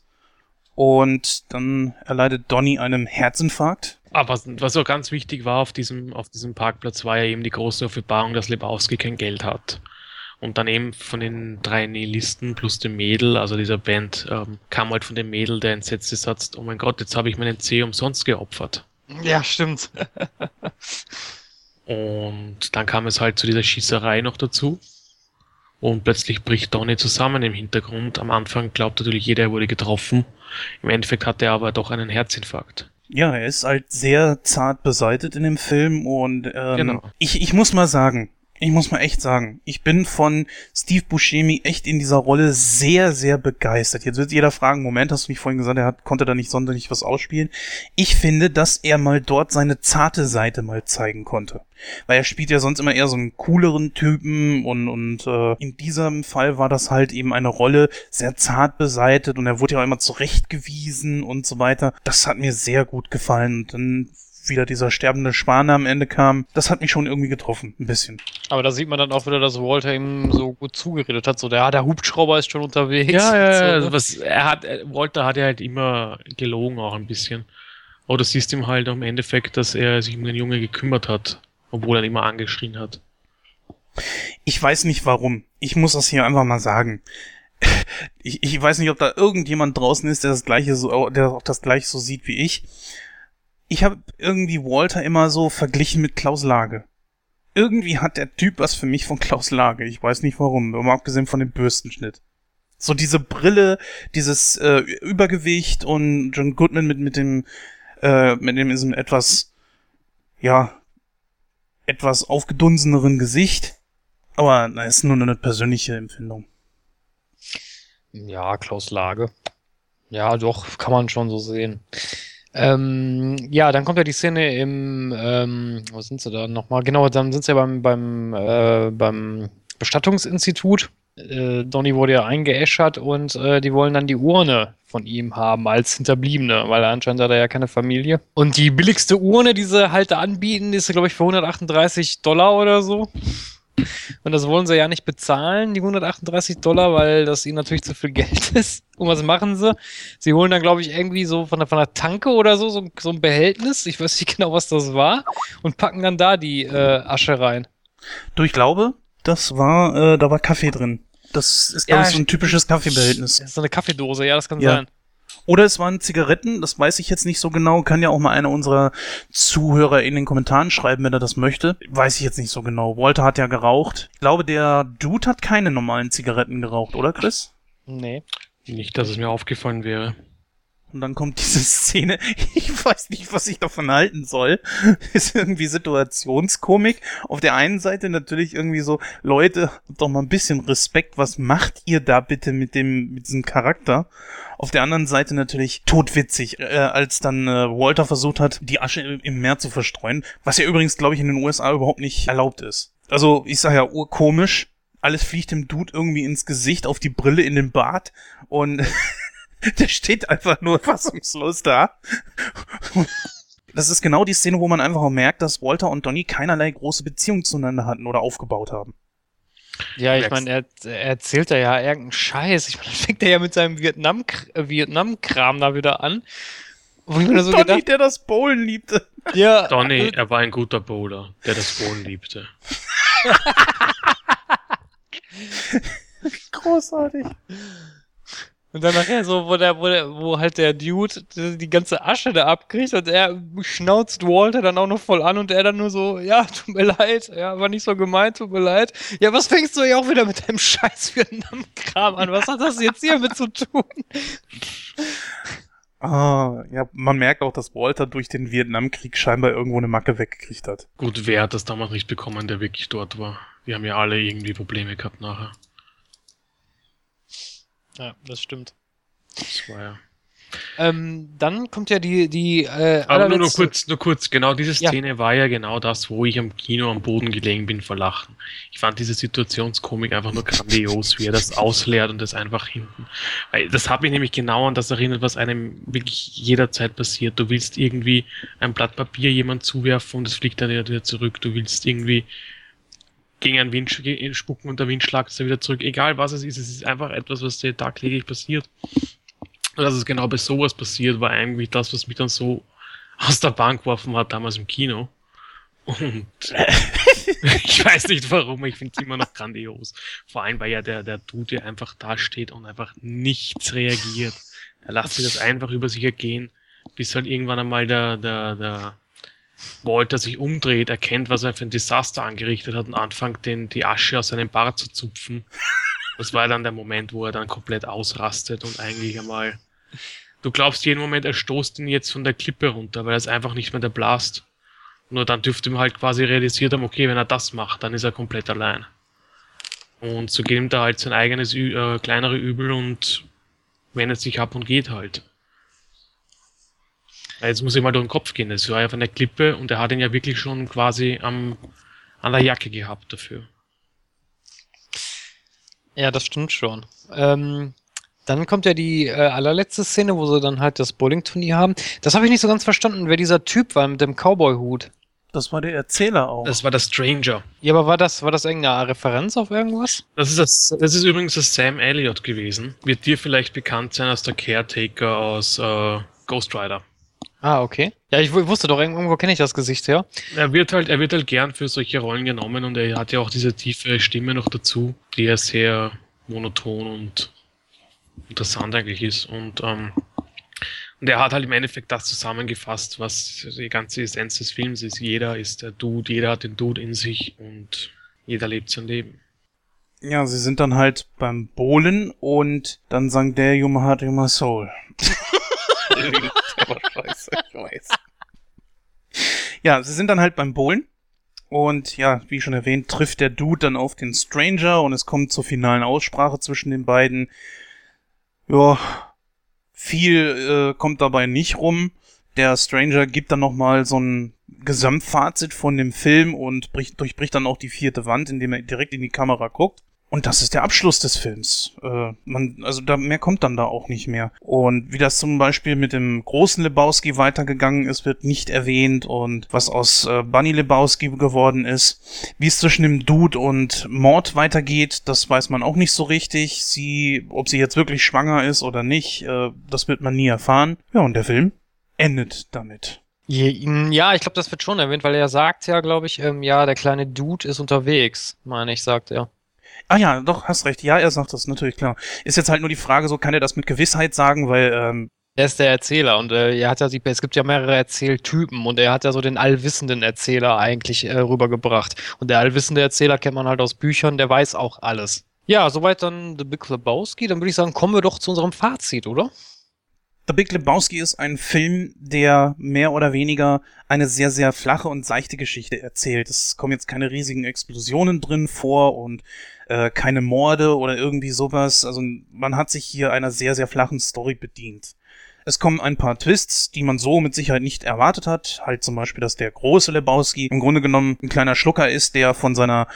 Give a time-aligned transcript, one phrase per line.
[0.79, 3.97] und dann erleidet Donny einen Herzinfarkt.
[4.11, 7.49] Aber was auch ganz wichtig war auf diesem, auf diesem Parkplatz, war ja eben die
[7.49, 9.81] große Offenbarung, dass Lebowski kein Geld hat.
[10.39, 14.91] Und dann eben von den drei Nihilisten plus dem Mädel, also dieser Band, ähm, kam
[14.91, 17.83] halt von dem Mädel der entsetzte Satz, oh mein Gott, jetzt habe ich meinen C
[17.83, 18.85] umsonst geopfert.
[19.21, 19.89] Ja, stimmt.
[21.87, 24.79] und dann kam es halt zu dieser Schießerei noch dazu.
[25.81, 28.17] Und plötzlich bricht Donny zusammen im Hintergrund.
[28.17, 30.23] Am Anfang glaubt natürlich jeder, er wurde getroffen.
[30.81, 32.89] Im Endeffekt hat er aber doch einen Herzinfarkt.
[33.07, 37.01] Ja, er ist halt sehr zart beseitet in dem Film und ähm, genau.
[37.17, 38.29] ich, ich muss mal sagen,
[38.59, 40.45] ich muss mal echt sagen, ich bin von
[40.75, 44.05] Steve Buscemi echt in dieser Rolle sehr, sehr begeistert.
[44.05, 46.51] Jetzt wird jeder fragen, Moment, hast du nicht vorhin gesagt, er hat, konnte da nicht
[46.51, 47.49] sonderlich was ausspielen.
[47.95, 51.61] Ich finde, dass er mal dort seine zarte Seite mal zeigen konnte.
[52.07, 55.77] Weil er spielt ja sonst immer eher so einen cooleren Typen und, und äh, in
[55.77, 59.79] diesem Fall war das halt eben eine Rolle sehr zart beseitet und er wurde ja
[59.79, 61.93] auch immer zurechtgewiesen und so weiter.
[62.03, 63.61] Das hat mir sehr gut gefallen.
[63.61, 64.09] Und dann
[64.47, 68.21] wieder dieser sterbende Schwan am Ende kam, das hat mich schon irgendwie getroffen, ein bisschen.
[68.49, 71.49] Aber da sieht man dann auch wieder, dass Walter ihm so gut zugeredet hat, so
[71.49, 73.11] der, der Hubschrauber ist schon unterwegs.
[73.11, 73.79] Ja, ja, so, ja.
[73.79, 73.91] ne?
[73.91, 77.45] Was, er hat, Walter hat ja halt immer gelogen auch ein bisschen.
[78.07, 81.41] Aber du siehst ihm halt im Endeffekt, dass er sich um den Junge gekümmert hat,
[81.71, 83.01] obwohl er ihn immer angeschrien hat.
[84.45, 85.43] Ich weiß nicht warum.
[85.59, 87.01] Ich muss das hier einfach mal sagen.
[88.21, 91.41] Ich, ich weiß nicht, ob da irgendjemand draußen ist, der das gleiche so, der auch
[91.41, 92.63] das gleiche so sieht wie ich
[93.69, 96.83] ich habe irgendwie Walter immer so verglichen mit Klaus Lage.
[97.53, 99.85] Irgendwie hat der Typ was für mich von Klaus Lage.
[99.85, 102.21] Ich weiß nicht warum, aber abgesehen von dem Bürstenschnitt.
[102.77, 103.77] So diese Brille,
[104.15, 107.45] dieses äh, Übergewicht und John Goodman mit mit dem
[108.01, 109.53] äh, mit dem diesem etwas
[110.39, 110.73] ja
[111.85, 113.75] etwas aufgedunseneren Gesicht.
[114.35, 116.45] Aber na, ist nur eine persönliche Empfindung.
[118.13, 119.31] Ja, Klaus Lage.
[120.09, 121.81] Ja, doch, kann man schon so sehen.
[122.53, 126.83] Ähm, ja, dann kommt ja die Szene im, ähm, wo sind sie da nochmal?
[126.83, 130.89] Genau, dann sind sie ja beim, beim, äh, beim Bestattungsinstitut.
[131.15, 135.67] Äh, Donny wurde ja eingeäschert und äh, die wollen dann die Urne von ihm haben
[135.67, 138.19] als Hinterbliebene, weil anscheinend hat er ja keine Familie.
[138.33, 142.55] Und die billigste Urne, die sie halt da anbieten, ist, glaube ich, für 138 Dollar
[142.55, 143.07] oder so.
[144.23, 147.93] Und das wollen sie ja nicht bezahlen, die 138 Dollar, weil das ihnen natürlich zu
[147.93, 148.83] viel Geld ist.
[148.97, 149.73] Und was machen sie?
[150.19, 152.87] Sie holen dann, glaube ich, irgendwie so von der, von der Tanke oder so, so,
[152.99, 155.23] so ein Behältnis, ich weiß nicht genau, was das war,
[155.61, 157.67] und packen dann da die äh, Asche rein.
[158.35, 158.93] Du, ich glaube,
[159.23, 161.01] das war, äh, da war Kaffee drin.
[161.31, 163.37] Das ist, glaube Ja, ich, so ein typisches Kaffeebehältnis.
[163.37, 164.75] Das ist so eine Kaffeedose, ja, das kann Ja.
[164.77, 164.87] sein.
[165.45, 167.81] Oder es waren Zigaretten, das weiß ich jetzt nicht so genau.
[167.81, 168.91] Kann ja auch mal einer unserer
[169.31, 171.77] Zuhörer in den Kommentaren schreiben, wenn er das möchte.
[171.89, 172.97] Weiß ich jetzt nicht so genau.
[172.97, 174.09] Walter hat ja geraucht.
[174.13, 177.53] Ich glaube, der Dude hat keine normalen Zigaretten geraucht, oder Chris?
[177.85, 178.23] Nee.
[178.67, 180.15] Nicht, dass es mir aufgefallen wäre.
[180.91, 182.17] Und dann kommt diese Szene.
[182.55, 184.59] Ich weiß nicht, was ich davon halten soll.
[185.13, 187.01] Ist irgendwie Situationskomik.
[187.27, 191.17] Auf der einen Seite natürlich irgendwie so, Leute, doch mal ein bisschen Respekt.
[191.17, 194.09] Was macht ihr da bitte mit dem, mit diesem Charakter?
[194.57, 199.01] Auf der anderen Seite natürlich todwitzig, äh, als dann äh, Walter versucht hat, die Asche
[199.01, 200.25] im- im Meer zu verstreuen.
[200.43, 202.93] Was ja übrigens, glaube ich, in den USA überhaupt nicht erlaubt ist.
[203.09, 204.67] Also, ich sag ja, urkomisch.
[205.01, 208.11] Alles fliegt dem Dude irgendwie ins Gesicht, auf die Brille, in den Bart.
[208.49, 208.81] Und
[209.79, 211.97] der steht einfach nur fassungslos da.
[213.73, 216.71] Das ist genau die Szene, wo man einfach auch merkt, dass Walter und Donny keinerlei
[216.71, 218.93] große Beziehung zueinander hatten oder aufgebaut haben.
[219.95, 222.67] Ja, ich meine, er, er erzählt da ja irgendeinen Scheiß.
[222.67, 226.23] Ich meine, dann fängt er ja mit seinem Vietnam- äh, Vietnam-Kram da wieder an.
[227.05, 229.07] Wo ich mir so Donny, gedacht, der das Bowlen liebte.
[229.33, 232.47] ja, Donny, er war ein guter Bowler, der das Bowlen liebte.
[236.51, 237.25] Großartig.
[238.71, 242.33] Und dann nachher so, wo, der, wo, der, wo halt der Dude die ganze Asche
[242.33, 245.89] da abkriegt und er schnauzt Walter dann auch noch voll an und er dann nur
[245.89, 248.93] so, ja, tut mir leid, ja, war nicht so gemeint, tut mir leid.
[249.19, 252.31] Ja, was fängst du ja auch wieder mit deinem scheiß Vietnam-Kram an?
[252.31, 253.83] Was hat das jetzt hiermit zu tun?
[255.99, 260.67] Ah, ja, man merkt auch, dass Walter durch den Vietnamkrieg scheinbar irgendwo eine Macke weggekriegt
[260.67, 260.87] hat.
[260.97, 263.39] Gut, wer hat das damals nicht bekommen, der wirklich dort war?
[263.65, 265.51] Wir haben ja alle irgendwie Probleme gehabt nachher.
[267.99, 268.73] Ja, das stimmt.
[269.37, 269.99] Das war ja.
[270.79, 274.55] Ähm, dann kommt ja die, die äh, Aber nur, nur allerletzte- kurz, nur kurz, genau
[274.55, 274.89] diese Ja.
[274.89, 278.35] Szene war ja genau das, wo ich am Kino am Boden gelegen bin vor Lachen.
[278.71, 283.05] Ich fand diese Situationskomik einfach nur grandios, wie er das ausleert und das einfach hinten.
[283.51, 287.39] Weil das hat mich nämlich genau an das erinnert, was einem wirklich jederzeit passiert.
[287.39, 288.25] Du willst irgendwie
[288.59, 291.39] ein Blatt Papier jemand zuwerfen und es fliegt dann wieder zurück.
[291.41, 292.25] Du willst irgendwie
[293.39, 293.89] gegen einen Wind
[294.35, 295.81] spucken und der Wind schlagt es dann wieder zurück.
[295.81, 298.69] Egal was es ist, es ist einfach etwas, was dir tagtäglich passiert.
[299.75, 302.63] Und dass es genau bei sowas passiert, war eigentlich das, was mich dann so
[303.17, 305.09] aus der Bank geworfen hat, damals im Kino.
[305.85, 306.27] Und
[307.63, 309.93] ich weiß nicht warum, ich finde es immer noch grandios.
[310.27, 314.33] Vor allem, weil ja der, der Dude einfach da steht und einfach nichts reagiert.
[314.81, 316.51] Er lässt sich das einfach über sich ergehen,
[316.95, 318.97] bis halt irgendwann einmal der, der, der
[319.83, 323.85] Walter sich umdreht, erkennt, was er für ein Desaster angerichtet hat und anfängt, den, die
[323.85, 325.45] Asche aus seinem Bart zu zupfen.
[326.17, 329.59] Das war dann der Moment, wo er dann komplett ausrastet und eigentlich einmal.
[330.41, 333.27] Du glaubst jeden Moment, er stoßt ihn jetzt von der Klippe runter, weil er ist
[333.27, 334.45] einfach nicht mehr der Blast.
[335.09, 338.03] Nur dann dürfte man halt quasi realisiert haben, okay, wenn er das macht, dann ist
[338.03, 338.85] er komplett allein.
[340.01, 343.25] Und so geht ihm da halt sein eigenes äh, kleinere Übel und
[343.93, 345.23] wendet sich ab und geht halt.
[347.41, 348.49] Jetzt muss ich mal durch den Kopf gehen.
[348.49, 351.57] Das war einfach eine Klippe und er hat ihn ja wirklich schon quasi am,
[352.21, 353.43] an der Jacke gehabt dafür.
[355.95, 356.85] Ja, das stimmt schon.
[357.13, 357.73] Ähm,
[358.25, 361.75] dann kommt ja die äh, allerletzte Szene, wo sie dann halt das Bowling-Turnier haben.
[362.01, 364.91] Das habe ich nicht so ganz verstanden, wer dieser Typ war mit dem Cowboy-Hut.
[365.31, 366.43] Das war der Erzähler auch.
[366.45, 367.43] Das war der Stranger.
[367.61, 370.03] Ja, aber war das, war das irgendeine Referenz auf irgendwas?
[370.15, 372.75] Das ist, das, das ist übrigens das Sam Elliott gewesen.
[372.83, 376.81] Wird dir vielleicht bekannt sein als der Caretaker aus äh, Ghost Rider.
[377.41, 377.93] Ah, okay.
[378.11, 380.05] Ja, ich wusste doch, irgendwo kenne ich das Gesicht, ja.
[380.35, 383.19] Er wird halt, er wird halt gern für solche Rollen genommen und er hat ja
[383.19, 385.91] auch diese tiefe Stimme noch dazu, die ja sehr
[386.27, 387.31] monoton und
[388.27, 389.25] interessant eigentlich ist.
[389.25, 389.93] Und, ähm,
[390.99, 394.99] und er hat halt im Endeffekt das zusammengefasst, was die ganze Essenz des Films ist.
[394.99, 397.91] Jeder ist der Dude, jeder hat den Dude in sich und
[398.25, 399.21] jeder lebt sein Leben.
[400.01, 404.11] Ja, sie sind dann halt beim Bowlen und dann sang der You My Heart, You
[404.11, 404.69] My Soul.
[407.09, 407.87] scheiße, ich weiß.
[409.63, 410.87] Ja, sie sind dann halt beim Bowlen.
[411.49, 415.31] Und ja, wie schon erwähnt, trifft der Dude dann auf den Stranger und es kommt
[415.31, 417.29] zur finalen Aussprache zwischen den beiden.
[418.47, 418.77] Ja,
[419.73, 421.91] viel äh, kommt dabei nicht rum.
[422.37, 427.47] Der Stranger gibt dann nochmal so ein Gesamtfazit von dem Film und bricht, durchbricht dann
[427.47, 429.81] auch die vierte Wand, indem er direkt in die Kamera guckt.
[430.09, 431.73] Und das ist der Abschluss des Films.
[431.83, 434.31] Äh, man, also da mehr kommt dann da auch nicht mehr.
[434.39, 439.05] Und wie das zum Beispiel mit dem großen Lebowski weitergegangen ist, wird nicht erwähnt.
[439.05, 444.35] Und was aus äh, Bunny Lebowski geworden ist, wie es zwischen dem Dude und Mord
[444.35, 446.65] weitergeht, das weiß man auch nicht so richtig.
[446.65, 450.77] Sie, ob sie jetzt wirklich schwanger ist oder nicht, äh, das wird man nie erfahren.
[450.91, 451.51] Ja, und der Film
[451.97, 453.01] endet damit.
[453.27, 456.65] Ja, ich glaube, das wird schon erwähnt, weil er sagt ja, glaube ich, ähm, ja,
[456.65, 459.29] der kleine Dude ist unterwegs, meine ich, sagt er.
[459.87, 460.83] Ah ja, doch, hast recht.
[460.83, 461.95] Ja, er sagt das, natürlich, klar.
[462.25, 465.09] Ist jetzt halt nur die Frage, so kann er das mit Gewissheit sagen, weil, ähm,
[465.35, 468.77] er ist der Erzähler und äh, er hat ja, es gibt ja mehrere Erzähltypen und
[468.77, 471.95] er hat ja so den allwissenden Erzähler eigentlich äh, rübergebracht.
[472.19, 475.23] Und der allwissende Erzähler kennt man halt aus Büchern, der weiß auch alles.
[475.45, 477.27] Ja, soweit dann The Big Lebowski.
[477.27, 479.31] Dann würde ich sagen, kommen wir doch zu unserem Fazit, oder?
[480.29, 485.03] The Big Lebowski ist ein Film, der mehr oder weniger eine sehr, sehr flache und
[485.03, 486.29] seichte Geschichte erzählt.
[486.29, 489.23] Es kommen jetzt keine riesigen Explosionen drin vor und
[489.69, 491.83] äh, keine Morde oder irgendwie sowas.
[491.83, 494.93] Also man hat sich hier einer sehr, sehr flachen Story bedient.
[495.45, 498.61] Es kommen ein paar Twists, die man so mit Sicherheit nicht erwartet hat.
[498.67, 502.35] Halt zum Beispiel, dass der große Lebowski im Grunde genommen ein kleiner Schlucker ist, der
[502.35, 502.87] von seiner,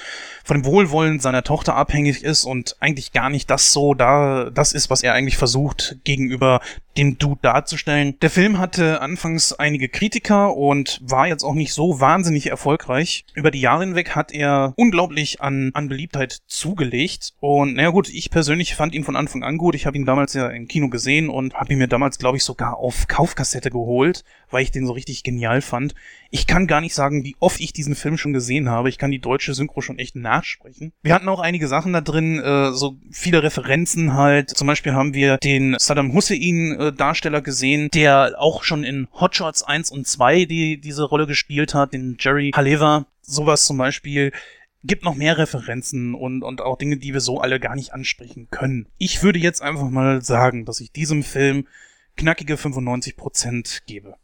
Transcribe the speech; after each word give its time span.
von 0.44 0.58
dem 0.58 0.66
Wohlwollen 0.66 1.20
seiner 1.20 1.42
Tochter 1.44 1.76
abhängig 1.76 2.24
ist 2.24 2.44
und 2.44 2.76
eigentlich 2.80 3.12
gar 3.12 3.32
nicht 3.32 3.50
das 3.50 3.74
so 3.74 3.96
da, 3.96 4.52
das 4.52 4.74
ist, 4.74 4.92
was 4.92 5.02
er 5.02 5.14
eigentlich 5.14 5.38
versucht, 5.38 5.98
gegenüber 6.04 6.60
den 6.98 7.18
Dude 7.18 7.40
darzustellen. 7.42 8.20
Der 8.22 8.30
Film 8.30 8.60
hatte 8.60 9.02
anfangs 9.02 9.54
einige 9.54 9.90
Kritiker 9.90 10.56
und 10.56 11.00
war 11.04 11.28
jetzt 11.28 11.44
auch 11.44 11.54
nicht 11.54 11.74
so 11.74 12.00
wahnsinnig 12.00 12.48
erfolgreich. 12.48 13.26
Über 13.34 13.52
die 13.52 13.62
Jahre 13.62 13.84
hinweg 13.84 14.16
hat 14.16 14.32
er 14.32 14.74
unglaublich 14.76 15.42
an, 15.42 15.72
an 15.74 15.90
Beliebtheit 15.90 16.40
zugelegt. 16.48 17.34
Und 17.40 17.76
naja 17.76 17.90
gut, 17.90 18.10
ich 18.10 18.30
persönlich 18.30 18.76
fand 18.76 18.94
ihn 18.94 19.04
von 19.04 19.16
Anfang 19.16 19.44
an 19.44 19.58
gut. 19.58 19.76
Ich 19.76 19.86
habe 19.86 19.98
ihn 19.98 20.06
damals 20.06 20.34
ja 20.34 20.50
im 20.50 20.68
Kino 20.68 20.90
gesehen 20.90 21.30
und 21.30 21.56
habe 21.56 21.74
ihn 21.74 21.80
mir 21.80 21.88
damals, 21.88 22.20
glaube 22.20 22.38
ich, 22.38 22.44
sogar 22.44 22.78
auf 22.78 23.08
Kaufkassette 23.08 23.70
geholt, 23.70 24.24
weil 24.50 24.64
ich 24.64 24.72
den 24.72 24.86
so 24.86 24.94
richtig 24.94 25.24
genial 25.24 25.62
fand. 25.62 25.96
Ich 26.36 26.48
kann 26.48 26.66
gar 26.66 26.82
nicht 26.82 26.96
sagen, 26.96 27.24
wie 27.24 27.36
oft 27.40 27.60
ich 27.60 27.74
diesen 27.74 27.94
Film 27.94 28.18
schon 28.18 28.34
gesehen 28.34 28.68
habe. 28.68 28.90
Ich 28.90 28.98
kann 28.98 29.12
die 29.12 29.20
deutsche 29.20 29.54
Synchro 29.54 29.82
schon 29.82 30.00
echt 30.00 30.16
nachsprechen. 30.16 30.92
Wir 31.04 31.14
hatten 31.14 31.30
auch 31.30 31.40
einige 31.40 31.68
Sachen 31.68 31.94
da 31.94 32.02
drin, 32.02 32.40
äh, 32.40 32.72
so 32.72 32.98
viele 33.12 33.44
Referenzen 33.44 34.16
halt. 34.16 34.50
Zum 34.50 34.66
Beispiel 34.66 34.94
haben 34.94 35.14
wir 35.14 35.38
den 35.38 35.76
Saddam 35.78 36.12
Hussein 36.12 36.76
äh, 36.80 36.92
Darsteller 36.92 37.42
gesehen, 37.42 37.90
der 37.94 38.34
auch 38.40 38.64
schon 38.64 38.84
in 38.84 39.08
Hotshots 39.14 39.62
1 39.62 39.92
und 39.92 40.08
2 40.08 40.46
die, 40.46 40.82
diese 40.82 41.04
Rolle 41.04 41.28
gespielt 41.28 41.76
hat, 41.76 41.94
den 41.94 42.18
Jerry 42.20 42.50
Haleva. 42.56 43.06
Sowas 43.22 43.66
zum 43.66 43.78
Beispiel 43.78 44.32
gibt 44.84 45.04
noch 45.04 45.14
mehr 45.14 45.38
Referenzen 45.38 46.16
und, 46.16 46.42
und 46.42 46.62
auch 46.62 46.80
Dinge, 46.80 46.98
die 46.98 47.14
wir 47.14 47.22
so 47.22 47.42
alle 47.42 47.60
gar 47.60 47.76
nicht 47.76 47.94
ansprechen 47.94 48.48
können. 48.50 48.88
Ich 48.98 49.22
würde 49.22 49.38
jetzt 49.38 49.62
einfach 49.62 49.88
mal 49.88 50.24
sagen, 50.24 50.66
dass 50.66 50.80
ich 50.80 50.92
diesem 50.92 51.22
Film 51.22 51.68
knackige 52.18 52.56
95% 52.56 53.84
gebe. 53.86 54.16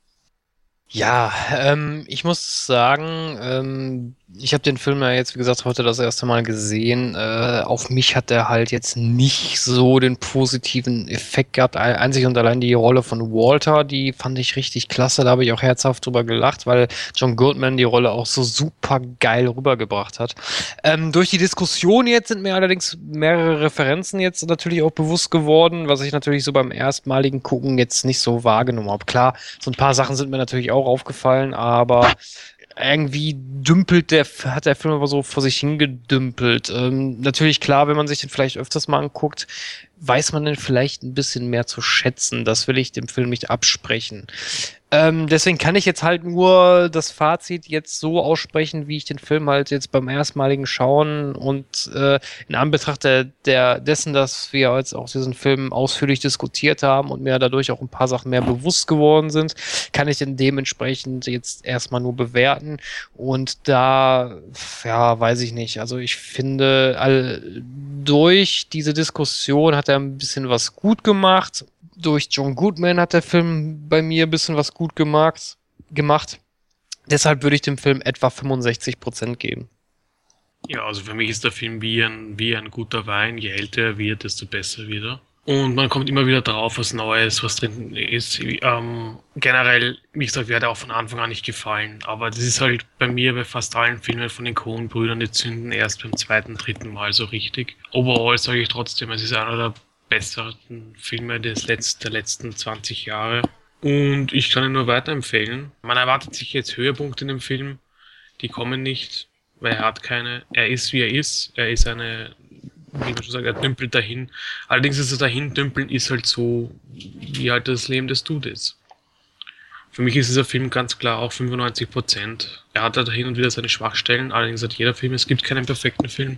Ja, 0.91 1.32
ähm, 1.52 2.03
ich 2.07 2.24
muss 2.24 2.66
sagen, 2.66 3.38
ähm, 3.41 4.16
ich 4.38 4.53
habe 4.53 4.61
den 4.61 4.77
Film 4.77 5.01
ja 5.01 5.11
jetzt, 5.11 5.34
wie 5.34 5.39
gesagt, 5.39 5.65
heute 5.65 5.81
das 5.81 5.97
erste 5.97 6.26
Mal 6.26 6.43
gesehen. 6.43 7.15
Äh, 7.15 7.61
auf 7.65 7.89
mich 7.89 8.15
hat 8.15 8.30
er 8.30 8.47
halt 8.47 8.72
jetzt 8.72 8.95
nicht 8.95 9.60
so 9.60 9.99
den 9.99 10.18
positiven 10.18 11.07
Effekt 11.07 11.53
gehabt. 11.53 11.76
Einzig 11.76 12.26
und 12.26 12.38
allein 12.38 12.61
die 12.61 12.73
Rolle 12.73 13.01
von 13.01 13.31
Walter, 13.31 13.84
die 13.84 14.14
fand 14.14 14.38
ich 14.38 14.56
richtig 14.56 14.88
klasse. 14.88 15.23
Da 15.23 15.31
habe 15.31 15.43
ich 15.43 15.51
auch 15.51 15.61
herzhaft 15.61 16.06
drüber 16.06 16.23
gelacht, 16.23 16.68
weil 16.68 16.88
John 17.15 17.35
Goodman 17.35 17.77
die 17.77 17.84
Rolle 17.84 18.11
auch 18.11 18.27
so 18.27 18.43
super 18.43 19.01
geil 19.19 19.47
rübergebracht 19.47 20.19
hat. 20.19 20.35
Ähm, 20.84 21.11
durch 21.11 21.31
die 21.31 21.38
Diskussion 21.38 22.06
jetzt 22.06 22.27
sind 22.27 22.43
mir 22.43 22.53
allerdings 22.53 22.97
mehrere 23.01 23.61
Referenzen 23.61 24.19
jetzt 24.19 24.47
natürlich 24.47 24.84
auch 24.84 24.91
bewusst 24.91 25.31
geworden, 25.31 25.88
was 25.88 26.01
ich 26.01 26.11
natürlich 26.11 26.43
so 26.43 26.53
beim 26.53 26.72
erstmaligen 26.72 27.41
Gucken 27.41 27.77
jetzt 27.77 28.06
nicht 28.06 28.19
so 28.19 28.43
wahrgenommen 28.43 28.91
habe. 28.91 29.06
Klar, 29.06 29.34
so 29.60 29.72
ein 29.72 29.76
paar 29.76 29.95
Sachen 29.95 30.15
sind 30.15 30.30
mir 30.30 30.38
natürlich 30.38 30.72
auch 30.72 30.85
aufgefallen, 30.85 31.53
aber 31.53 32.11
irgendwie 32.80 33.35
dümpelt 33.38 34.11
der, 34.11 34.26
hat 34.45 34.65
der 34.65 34.76
Film 34.76 34.93
aber 34.93 35.07
so 35.07 35.22
vor 35.22 35.43
sich 35.43 35.57
hingedümpelt. 35.57 36.69
Ähm, 36.69 37.19
natürlich 37.19 37.60
klar, 37.60 37.88
wenn 37.88 37.97
man 37.97 38.07
sich 38.07 38.19
den 38.19 38.30
vielleicht 38.30 38.57
öfters 38.57 38.88
mal 38.88 38.99
anguckt, 38.99 39.47
weiß 40.01 40.31
man 40.34 40.45
den 40.45 40.55
vielleicht 40.55 41.03
ein 41.03 41.13
bisschen 41.13 41.47
mehr 41.47 41.67
zu 41.67 41.81
schätzen. 41.81 42.45
Das 42.45 42.67
will 42.67 42.77
ich 42.77 42.91
dem 42.91 43.07
Film 43.07 43.30
nicht 43.30 43.49
absprechen. 43.49 44.27
Ähm, 44.91 45.27
deswegen 45.27 45.59
kann 45.59 45.76
ich 45.76 45.85
jetzt 45.85 46.01
halt 46.01 46.23
nur 46.23 46.89
das 46.89 47.11
Fazit 47.11 47.67
jetzt 47.67 47.99
so 47.99 48.23
aussprechen, 48.23 48.88
wie 48.88 48.97
ich 48.97 49.05
den 49.05 49.19
Film 49.19 49.47
halt 49.47 49.69
jetzt 49.69 49.91
beim 49.91 50.09
erstmaligen 50.09 50.65
Schauen 50.65 51.35
und 51.35 51.91
äh, 51.93 52.19
in 52.47 52.55
Anbetracht 52.55 53.03
der, 53.03 53.26
der, 53.45 53.80
dessen, 53.80 54.13
dass 54.13 54.51
wir 54.51 54.76
jetzt 54.76 54.95
auch 54.95 55.07
diesen 55.07 55.35
Film 55.35 55.71
ausführlich 55.73 56.21
diskutiert 56.21 56.81
haben 56.81 57.11
und 57.11 57.21
mir 57.21 57.38
dadurch 57.38 57.69
auch 57.69 57.81
ein 57.81 57.88
paar 57.88 58.07
Sachen 58.07 58.31
mehr 58.31 58.41
bewusst 58.41 58.88
geworden 58.88 59.30
sind, 59.30 59.53
kann 59.93 60.07
ich 60.07 60.17
den 60.17 60.38
dementsprechend 60.38 61.27
jetzt 61.27 61.65
erstmal 61.65 62.01
nur 62.01 62.15
bewerten. 62.15 62.77
Und 63.15 63.67
da, 63.67 64.39
ja, 64.84 65.19
weiß 65.19 65.41
ich 65.41 65.53
nicht. 65.53 65.80
Also 65.80 65.99
ich 65.99 66.15
finde, 66.15 66.95
all, 66.97 67.61
durch 68.03 68.69
diese 68.73 68.95
Diskussion 68.95 69.76
hat 69.76 69.88
er 69.90 69.98
ein 69.98 70.18
bisschen 70.18 70.48
was 70.49 70.76
gut 70.76 71.03
gemacht 71.03 71.66
durch 71.99 72.28
John 72.32 72.56
Goodman 72.56 72.99
hat 72.99 73.14
der 73.14 73.22
Film 73.22 73.88
bei 73.88 74.02
mir 74.02 74.26
ein 74.26 74.30
bisschen 74.30 74.56
was 74.56 74.74
gut 74.74 74.95
gemacht. 74.95 75.57
gemacht. 75.91 76.40
Deshalb 77.07 77.44
würde 77.44 77.56
ich 77.56 77.61
dem 77.61 77.78
Film 77.78 78.02
etwa 78.02 78.28
65% 78.28 79.36
geben. 79.36 79.70
Ja, 80.68 80.86
also 80.86 81.02
für 81.02 81.14
mich 81.14 81.30
ist 81.30 81.44
der 81.44 81.52
Film 81.52 81.82
wie 81.82 82.03
ein, 82.03 82.38
wie 82.38 82.56
ein 82.56 82.70
guter 82.70 83.07
Wein. 83.07 83.38
Je 83.38 83.49
älter 83.49 83.82
er 83.82 83.98
wird, 83.98 84.24
desto 84.24 84.45
besser 84.45 84.88
wieder. 84.88 85.22
Und 85.49 85.73
man 85.73 85.89
kommt 85.89 86.07
immer 86.11 86.27
wieder 86.27 86.43
drauf, 86.43 86.77
was 86.77 86.93
Neues, 86.93 87.43
was 87.43 87.55
drin 87.55 87.95
ist. 87.95 88.39
Ähm, 88.39 89.17
generell, 89.35 89.97
wie 90.13 90.27
gesagt, 90.27 90.47
mir 90.47 90.57
hat 90.57 90.61
er 90.61 90.69
auch 90.69 90.77
von 90.77 90.91
Anfang 90.91 91.19
an 91.21 91.30
nicht 91.30 91.43
gefallen. 91.43 91.97
Aber 92.03 92.30
das 92.30 92.38
ist 92.38 92.61
halt 92.61 92.85
bei 92.99 93.07
mir 93.07 93.34
bei 93.34 93.43
fast 93.43 93.76
allen 93.76 93.99
Filmen 93.99 94.30
von 94.30 94.45
den 94.45 94.53
Coen-Brüdern, 94.53 95.19
die 95.19 95.31
zünden 95.31 95.71
erst 95.71 96.03
beim 96.03 96.15
zweiten, 96.15 96.53
dritten 96.53 96.93
Mal 96.93 97.13
so 97.13 97.26
richtig. 97.26 97.77
Overall 97.93 98.38
sage 98.38 98.61
ich 98.61 98.67
trotzdem, 98.67 99.09
es 99.09 99.23
ist 99.23 99.34
einer 99.34 99.57
der 99.57 99.73
besseren 100.07 100.93
Filme 100.99 101.39
des 101.39 101.65
Letz 101.65 101.97
der 101.97 102.11
letzten 102.11 102.55
20 102.55 103.07
Jahre. 103.07 103.41
Und 103.81 104.31
ich 104.31 104.51
kann 104.51 104.65
ihn 104.65 104.73
nur 104.73 104.85
weiterempfehlen. 104.85 105.71
Man 105.81 105.97
erwartet 105.97 106.35
sich 106.35 106.53
jetzt 106.53 106.77
Höhepunkte 106.77 107.23
in 107.23 107.30
dem 107.30 107.39
Film. 107.39 107.80
Die 108.41 108.49
kommen 108.49 108.84
nicht, 108.84 109.30
weil 109.59 109.73
er 109.73 109.85
hat 109.85 110.03
keine. 110.03 110.43
Er 110.53 110.67
ist, 110.67 110.93
wie 110.93 111.01
er 111.01 111.11
ist. 111.11 111.53
Er 111.55 111.71
ist 111.71 111.88
eine 111.88 112.35
wie 112.94 113.14
man 113.14 113.24
schon 113.24 113.32
sagt, 113.32 113.45
er 113.45 113.53
dümpelt 113.53 113.94
dahin. 113.95 114.30
Allerdings 114.68 114.98
ist 114.98 115.11
das 115.11 115.20
dahin 115.20 115.53
dümpeln 115.53 115.90
ist 115.90 116.10
halt 116.10 116.26
so, 116.26 116.72
wie 116.91 117.52
halt 117.52 117.68
das 117.68 117.88
Leben 117.88 118.07
des 118.07 118.24
Dudes. 118.24 118.78
Für 119.91 120.02
mich 120.03 120.16
ist 120.16 120.30
dieser 120.30 120.45
Film 120.45 120.70
ganz 120.70 120.98
klar 120.98 121.20
auch 121.20 121.32
95 121.32 121.90
Prozent. 121.90 122.64
Er 122.74 122.84
hat 122.84 122.98
halt 122.98 123.10
hin 123.10 123.28
und 123.28 123.38
wieder 123.38 123.49
seine 123.49 123.70
Schwachstellen, 123.70 124.32
allerdings 124.32 124.64
hat 124.64 124.74
jeder 124.74 124.94
Film, 124.94 125.14
es 125.14 125.28
gibt 125.28 125.44
keinen 125.44 125.66
perfekten 125.66 126.10
Film. 126.10 126.38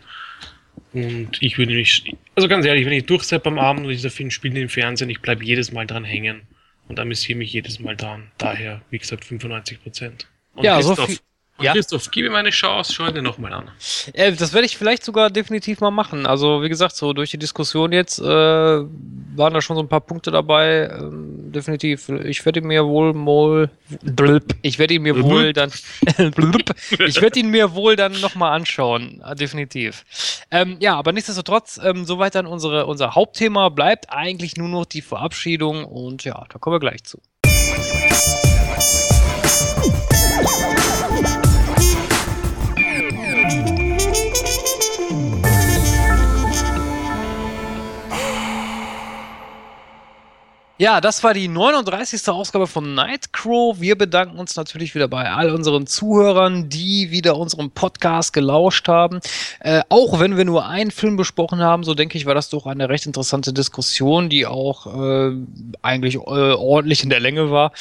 Und 0.94 1.32
ich 1.41 1.57
würde 1.57 1.73
nicht, 1.73 2.06
also 2.36 2.48
ganz 2.48 2.65
ehrlich, 2.65 2.86
wenn 2.86 2.94
ich 2.94 3.06
durchseppe 3.06 3.49
am 3.49 3.60
Abend 3.60 3.86
und 3.86 3.91
dieser 3.91 4.10
Film 4.10 4.32
spielt 4.32 4.56
im 4.56 4.69
Fernsehen, 4.69 5.10
ich 5.10 5.22
bleibe 5.22 5.44
jedes 5.44 5.72
Mal 5.72 5.86
dran 5.86 6.06
hängen 6.06 6.41
und 6.88 6.99
amüsiere 6.99 7.38
mich 7.38 7.53
jedes 7.53 7.80
Mal 7.80 7.95
dran. 7.95 8.32
Daher, 8.38 8.82
wie 8.90 8.98
gesagt, 8.98 9.26
95 9.26 9.84
Prozent. 9.84 10.28
Ja, 10.61 10.82
so 10.82 10.95
viel, 10.95 11.15
und 11.15 11.22
ja. 11.63 11.73
Christoph, 11.73 12.09
gib 12.11 12.25
mir 12.25 12.31
meine 12.31 12.49
Chance, 12.49 12.93
schau 12.93 13.09
dir 13.11 13.21
nochmal 13.21 13.53
an. 13.53 13.71
Äh, 14.13 14.33
das 14.33 14.53
werde 14.53 14.65
ich 14.65 14.77
vielleicht 14.77 15.03
sogar 15.03 15.29
definitiv 15.29 15.81
mal 15.81 15.91
machen. 15.91 16.25
Also, 16.25 16.61
wie 16.61 16.69
gesagt, 16.69 16.95
so 16.95 17.13
durch 17.13 17.31
die 17.31 17.38
Diskussion 17.38 17.91
jetzt 17.91 18.19
äh, 18.19 18.23
waren 18.25 19.53
da 19.53 19.61
schon 19.61 19.75
so 19.75 19.81
ein 19.81 19.88
paar 19.89 20.01
Punkte 20.01 20.31
dabei. 20.31 20.89
Ähm, 20.91 21.51
definitiv. 21.51 22.09
Ich 22.09 22.45
werde 22.45 22.59
ihn 22.59 22.67
mir 22.67 22.85
wohl 22.85 23.13
mal. 23.13 23.69
Ich 24.61 24.79
werde 24.79 24.93
ihn 24.93 25.01
mir 25.01 25.21
wohl 25.21 25.53
dann. 25.53 25.71
ich 26.17 27.21
werde 27.21 27.39
ihn 27.39 27.49
mir 27.49 27.73
wohl 27.73 27.95
dann 27.95 28.19
nochmal 28.21 28.53
anschauen. 28.53 29.19
Ah, 29.21 29.35
definitiv. 29.35 30.05
Ähm, 30.49 30.77
ja, 30.79 30.95
aber 30.95 31.11
nichtsdestotrotz, 31.11 31.79
ähm, 31.83 32.05
soweit 32.05 32.35
dann 32.35 32.45
unsere, 32.45 32.85
unser 32.85 33.15
Hauptthema 33.15 33.69
bleibt 33.69 34.09
eigentlich 34.09 34.55
nur 34.55 34.69
noch 34.69 34.85
die 34.85 35.01
Verabschiedung 35.01 35.83
und 35.85 36.23
ja, 36.23 36.45
da 36.49 36.59
kommen 36.59 36.75
wir 36.75 36.79
gleich 36.79 37.03
zu. 37.03 37.19
Ja, 50.81 50.99
das 50.99 51.23
war 51.23 51.35
die 51.35 51.47
39. 51.47 52.27
Ausgabe 52.29 52.65
von 52.65 52.95
Nightcrow. 52.95 53.79
Wir 53.79 53.95
bedanken 53.95 54.39
uns 54.39 54.55
natürlich 54.55 54.95
wieder 54.95 55.07
bei 55.07 55.29
all 55.29 55.51
unseren 55.51 55.85
Zuhörern, 55.85 56.69
die 56.69 57.11
wieder 57.11 57.37
unserem 57.37 57.69
Podcast 57.69 58.33
gelauscht 58.33 58.87
haben. 58.87 59.19
Äh, 59.59 59.83
auch 59.89 60.19
wenn 60.19 60.37
wir 60.37 60.43
nur 60.43 60.65
einen 60.65 60.89
Film 60.89 61.17
besprochen 61.17 61.59
haben, 61.61 61.83
so 61.83 61.93
denke 61.93 62.17
ich, 62.17 62.25
war 62.25 62.33
das 62.33 62.49
doch 62.49 62.65
eine 62.65 62.89
recht 62.89 63.05
interessante 63.05 63.53
Diskussion, 63.53 64.27
die 64.27 64.47
auch 64.47 64.87
äh, 64.87 65.35
eigentlich 65.83 66.15
äh, 66.15 66.19
ordentlich 66.19 67.03
in 67.03 67.11
der 67.11 67.19
Länge 67.19 67.51
war. 67.51 67.73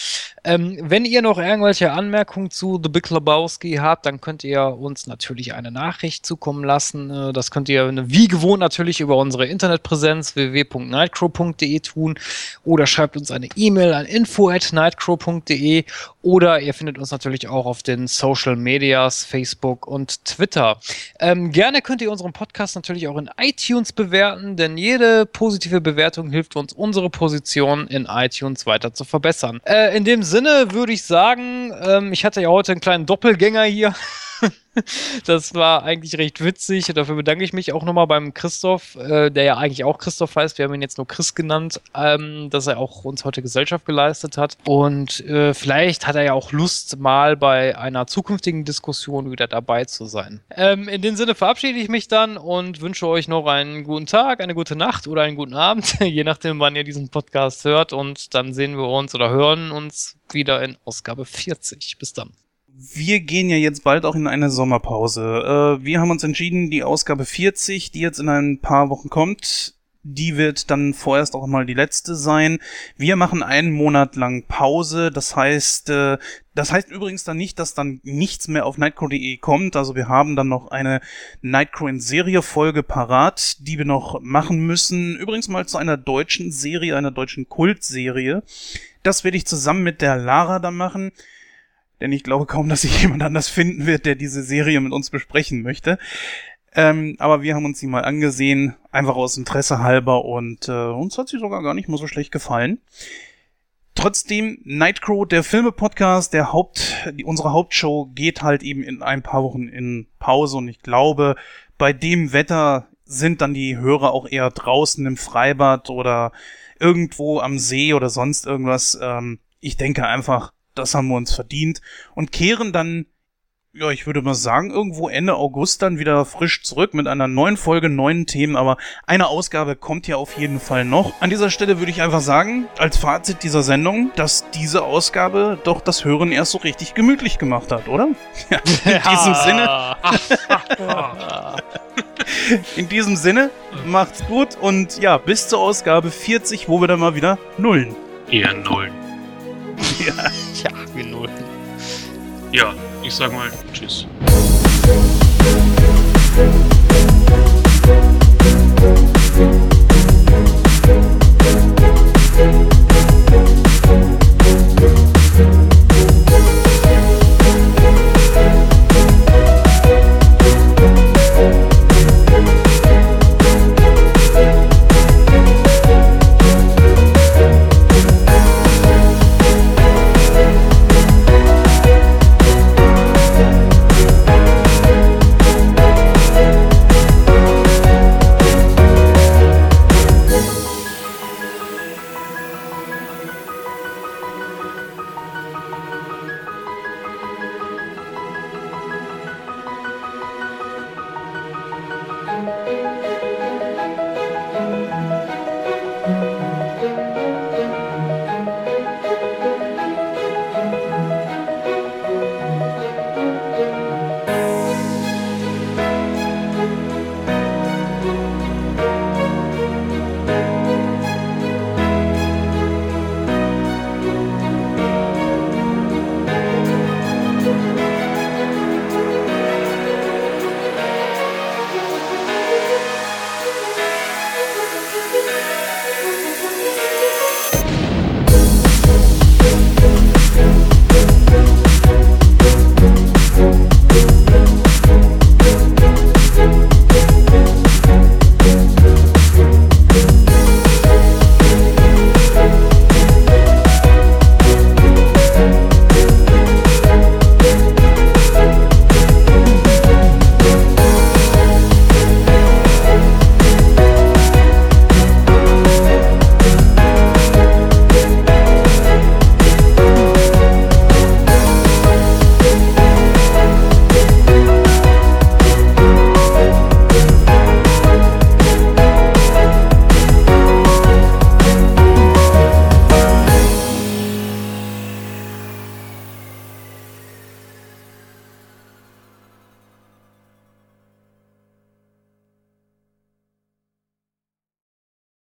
Ähm, 0.45 0.77
wenn 0.83 1.07
ihr 1.07 1.23
noch 1.23 1.39
irgendwelche 1.39 1.93
Anmerkungen 1.93 2.51
zu 2.51 2.79
The 2.83 2.91
Big 2.91 3.09
Lebowski 3.09 3.77
habt, 3.77 4.05
dann 4.05 4.21
könnt 4.21 4.45
ihr 4.45 4.63
uns 4.63 5.07
natürlich 5.07 5.55
eine 5.55 5.71
Nachricht 5.71 6.27
zukommen 6.27 6.65
lassen. 6.65 7.09
Äh, 7.09 7.33
das 7.33 7.51
könnt 7.51 7.71
ihr 7.71 7.91
wie 8.11 8.29
gewohnt 8.29 8.61
natürlich 8.61 9.01
über 9.01 9.17
unsere 9.17 9.47
Internetpräsenz 9.47 10.37
www.nightcrow.de 10.37 11.81
tun 11.81 12.19
oder 12.63 12.87
schreibt 12.91 13.17
uns 13.17 13.31
eine 13.31 13.49
E-Mail 13.57 13.93
an 13.93 14.07
info@nightcrow.de 14.07 15.85
oder 16.23 16.61
ihr 16.61 16.75
findet 16.75 16.99
uns 16.99 17.11
natürlich 17.11 17.49
auch 17.49 17.67
auf 17.67 17.83
den 17.83 18.07
Social 18.07 18.57
Medias, 18.57 19.25
Facebook 19.25 19.87
und 19.87 20.25
Twitter. 20.25 20.79
Ähm, 21.19 21.51
gerne 21.53 21.81
könnt 21.81 22.03
ihr 22.03 22.11
unseren 22.11 22.33
Podcast 22.33 22.75
natürlich 22.75 23.09
auch 23.09 23.17
in 23.17 23.31
iTunes 23.41 23.93
bewerten, 23.93 24.57
denn 24.57 24.77
jede 24.77 25.25
positive 25.27 25.81
Bewertung 25.81 26.31
hilft 26.31 26.57
uns, 26.57 26.73
unsere 26.73 27.09
Position 27.09 27.87
in 27.87 28.07
iTunes 28.07 28.67
weiter 28.67 28.93
zu 28.93 29.05
verbessern. 29.05 29.61
Äh, 29.65 29.97
in 29.97 30.05
dem 30.05 30.23
Sinne 30.23 30.73
würde 30.73 30.93
ich 30.93 31.05
sagen, 31.05 31.73
ähm, 31.83 32.13
ich 32.13 32.25
hatte 32.25 32.43
ja 32.43 32.49
heute 32.49 32.73
einen 32.73 32.81
kleinen 32.81 33.07
Doppelgänger 33.07 33.65
hier. 33.65 33.95
das 35.27 35.55
war 35.55 35.83
eigentlich 35.83 36.17
recht 36.19 36.43
witzig. 36.43 36.87
Dafür 36.87 37.17
bedanke 37.17 37.45
ich 37.45 37.53
mich 37.53 37.73
auch 37.73 37.83
nochmal 37.83 38.07
beim 38.07 38.35
Christoph, 38.35 38.97
äh, 38.97 39.31
der 39.31 39.45
ja 39.45 39.57
eigentlich 39.57 39.85
auch 39.85 39.99
Christoph 39.99 40.37
heißt. 40.37 40.59
Wir 40.59 40.65
haben 40.65 40.75
ihn 40.75 40.83
jetzt 40.83 40.99
nur 40.99 41.07
Chris 41.07 41.35
genannt, 41.35 41.81
ähm, 41.95 42.51
dass 42.51 42.67
er 42.67 42.79
auch 42.79 43.05
uns 43.05 43.25
heute 43.25 43.43
Gesellschaft 43.43 43.85
geleistet 43.85 44.37
hat. 44.37 44.57
Und 44.67 45.21
äh, 45.27 45.55
vielleicht 45.55 46.07
hat 46.07 46.17
er 46.17 46.23
ja 46.23 46.33
auch 46.33 46.53
Lust, 46.53 46.99
mal 46.99 47.37
bei 47.37 47.77
einer 47.77 48.07
zukünftigen 48.07 48.65
Diskussion 48.65 49.31
wieder 49.31 49.49
dabei 49.49 49.85
zu 49.85 50.07
sein. 50.07 50.41
Ähm, 50.55 50.89
in 50.89 51.03
dem 51.03 51.17
Sinne 51.17 51.35
verabschiede 51.35 51.79
ich 51.79 51.89
mich 51.89 52.09
dann 52.09 52.37
und 52.37 52.81
wünsche 52.81 53.07
euch 53.07 53.29
noch 53.29 53.47
einen 53.47 53.85
guten 53.85 54.07
Tag, 54.07 54.41
eine 54.41 54.55
gute 54.55 54.77
Nacht 54.77 55.09
oder 55.09 55.23
einen 55.23 55.37
guten 55.37 55.55
Abend, 55.55 55.99
je 56.01 56.25
nachdem, 56.25 56.61
wann 56.61 56.77
ihr 56.77 56.85
diesen 56.85 57.09
Podcast 57.09 57.65
hört. 57.65 57.93
Und 57.93 58.35
dann 58.35 58.55
sehen 58.55 58.77
wir 58.77 58.89
uns 58.89 59.15
oder 59.15 59.31
hören 59.31 59.71
uns 59.73 60.17
wieder 60.31 60.63
in 60.63 60.77
Ausgabe 60.85 61.25
40. 61.25 61.97
Bis 61.99 62.13
dann 62.13 62.31
wir 62.77 63.21
gehen 63.21 63.51
ja 63.51 63.57
jetzt 63.57 63.85
bald 63.85 64.05
auch 64.05 64.15
in 64.15 64.27
eine 64.27 64.51
Sommerpause. 64.51 65.79
Äh, 65.81 65.85
wir 65.85 66.01
haben 66.01 66.11
uns 66.11 66.25
entschieden, 66.25 66.71
die 66.71 66.83
Ausgabe 66.83 67.25
40, 67.25 67.91
die 67.91 68.01
jetzt 68.01 68.19
in 68.19 68.29
ein 68.29 68.61
paar 68.61 68.91
Wochen 68.91 69.11
kommt, 69.11 69.75
die 70.03 70.39
wird 70.39 70.71
dann 70.71 70.95
vorerst 70.95 71.35
auch 71.35 71.47
mal 71.47 71.67
die 71.67 71.75
letzte 71.75 72.15
sein. 72.15 72.59
Wir 72.97 73.17
machen 73.17 73.43
einen 73.43 73.71
Monat 73.71 74.17
lang 74.17 74.47
Pause. 74.47 75.11
Das 75.11 75.37
heißt, 75.37 75.91
äh, 75.91 76.19
das 76.55 76.73
heißt 76.73 76.91
übrigens 76.91 77.25
dann 77.25 77.37
nicht, 77.37 77.59
dass 77.59 77.75
dann 77.75 78.01
nichts 78.03 78.49
mehr 78.49 78.65
auf 78.65 78.79
nightcrow.de 78.79 79.37
kommt. 79.39 79.77
Also 79.77 79.95
wir 79.95 80.09
haben 80.09 80.37
dann 80.37 80.49
noch 80.49 80.69
eine 80.69 81.01
Nightcrow 81.43 81.89
in 81.89 82.01
Serie 82.01 82.41
Folge 82.41 82.83
parat, 82.83 83.57
die 83.61 83.77
wir 83.77 83.85
noch 83.85 84.21
machen 84.23 84.61
müssen. 84.67 85.17
Übrigens 85.17 85.49
mal 85.49 85.67
zu 85.67 85.77
einer 85.77 85.99
deutschen 85.99 86.51
Serie, 86.51 86.97
einer 86.97 87.11
deutschen 87.11 87.49
Kultserie. 87.49 88.43
Das 89.03 89.23
werde 89.23 89.37
ich 89.37 89.47
zusammen 89.47 89.83
mit 89.83 90.01
der 90.01 90.17
Lara 90.17 90.61
dann 90.61 90.77
machen 90.77 91.13
denn 92.01 92.13
ich 92.13 92.23
glaube 92.23 92.47
kaum, 92.47 92.69
dass 92.69 92.83
sich 92.83 93.03
jemand 93.03 93.23
anders 93.23 93.49
finden 93.49 93.87
wird, 93.87 94.07
der 94.07 94.15
diese 94.15 94.43
Serie 94.43 94.81
mit 94.81 94.93
uns 94.93 95.11
besprechen 95.11 95.63
möchte. 95.63 95.99
Ähm, 96.73 97.17
aber 97.19 97.43
wir 97.43 97.55
haben 97.55 97.65
uns 97.65 97.81
sie 97.81 97.89
mal 97.89 98.05
angesehen, 98.05 98.77
einfach 98.93 99.17
aus 99.17 99.37
Interesse 99.37 99.81
halber 99.81 100.25
und 100.25 100.69
äh, 100.69 100.73
uns 100.73 101.19
hat 101.19 101.29
sie 101.29 101.39
sogar 101.39 101.63
gar 101.63 101.75
nicht 101.75 101.89
mal 101.89 101.99
so 101.99 102.07
schlecht 102.07 102.31
gefallen. 102.31 102.79
Trotzdem, 103.97 104.61
Nightcrow, 104.65 105.27
der 105.27 105.43
Filme-Podcast, 105.43 106.33
der 106.33 106.53
Haupt, 106.53 107.11
die, 107.13 107.25
unsere 107.25 107.53
Hauptshow 107.53 108.07
geht 108.15 108.43
halt 108.43 108.63
eben 108.63 108.85
in 108.85 109.03
ein 109.03 109.23
paar 109.23 109.43
Wochen 109.43 109.67
in 109.67 110.07
Pause 110.21 110.59
und 110.59 110.69
ich 110.69 110.81
glaube, 110.81 111.35
bei 111.77 111.93
dem 111.93 112.33
Wetter 112.33 112.87
sind 113.05 113.41
dann 113.41 113.53
die 113.53 113.77
Hörer 113.77 114.13
auch 114.13 114.29
eher 114.29 114.49
draußen 114.51 115.05
im 115.05 115.17
Freibad 115.17 115.91
oder 115.91 116.31
irgendwo 116.79 117.41
am 117.41 117.59
See 117.59 117.93
oder 117.95 118.09
sonst 118.09 118.47
irgendwas. 118.47 118.97
Ähm, 119.03 119.41
ich 119.59 119.77
denke 119.77 120.07
einfach, 120.07 120.53
das 120.81 120.95
haben 120.95 121.09
wir 121.09 121.17
uns 121.17 121.35
verdient 121.35 121.81
und 122.15 122.33
kehren 122.33 122.73
dann, 122.73 123.07
ja, 123.73 123.91
ich 123.91 124.07
würde 124.07 124.21
mal 124.23 124.35
sagen, 124.35 124.71
irgendwo 124.71 125.09
Ende 125.09 125.37
August 125.37 125.83
dann 125.83 125.99
wieder 125.99 126.25
frisch 126.25 126.65
zurück 126.65 126.93
mit 126.93 127.07
einer 127.07 127.29
neuen 127.29 127.57
Folge, 127.57 127.89
neuen 127.89 128.27
Themen, 128.27 128.57
aber 128.57 128.77
eine 129.07 129.29
Ausgabe 129.29 129.77
kommt 129.77 130.09
ja 130.09 130.17
auf 130.17 130.37
jeden 130.37 130.59
Fall 130.59 130.85
noch. 130.85 131.21
An 131.21 131.31
dieser 131.31 131.51
Stelle 131.51 131.79
würde 131.79 131.93
ich 131.93 132.03
einfach 132.03 132.21
sagen, 132.21 132.67
als 132.79 132.97
Fazit 132.97 133.45
dieser 133.45 133.63
Sendung, 133.63 134.11
dass 134.17 134.51
diese 134.51 134.83
Ausgabe 134.83 135.59
doch 135.63 135.81
das 135.81 136.05
Hören 136.05 136.33
erst 136.33 136.51
so 136.51 136.59
richtig 136.59 136.95
gemütlich 136.95 137.39
gemacht 137.39 137.71
hat, 137.71 137.87
oder? 137.87 138.09
Ja, 138.51 138.59
in 138.59 139.03
diesem 139.13 139.35
Sinne. 139.35 139.97
in 142.77 142.89
diesem 142.89 143.17
Sinne, 143.17 143.51
macht's 143.87 144.25
gut 144.27 144.57
und 144.61 144.99
ja, 144.99 145.19
bis 145.19 145.47
zur 145.47 145.61
Ausgabe 145.61 146.11
40, 146.11 146.69
wo 146.69 146.81
wir 146.81 146.89
dann 146.89 146.99
mal 147.01 147.15
wieder 147.15 147.39
nullen. 147.57 147.95
Eher 148.31 148.55
nullen. 148.55 149.10
ja. 150.07 150.15
ja, 150.63 150.71
wir 150.95 151.05
null. 151.05 151.29
Ja, 152.53 152.75
ich 153.03 153.15
sag 153.15 153.33
mal 153.33 153.51
Tschüss. 153.73 154.07
Thank 158.61 159.65
you. 159.65 159.70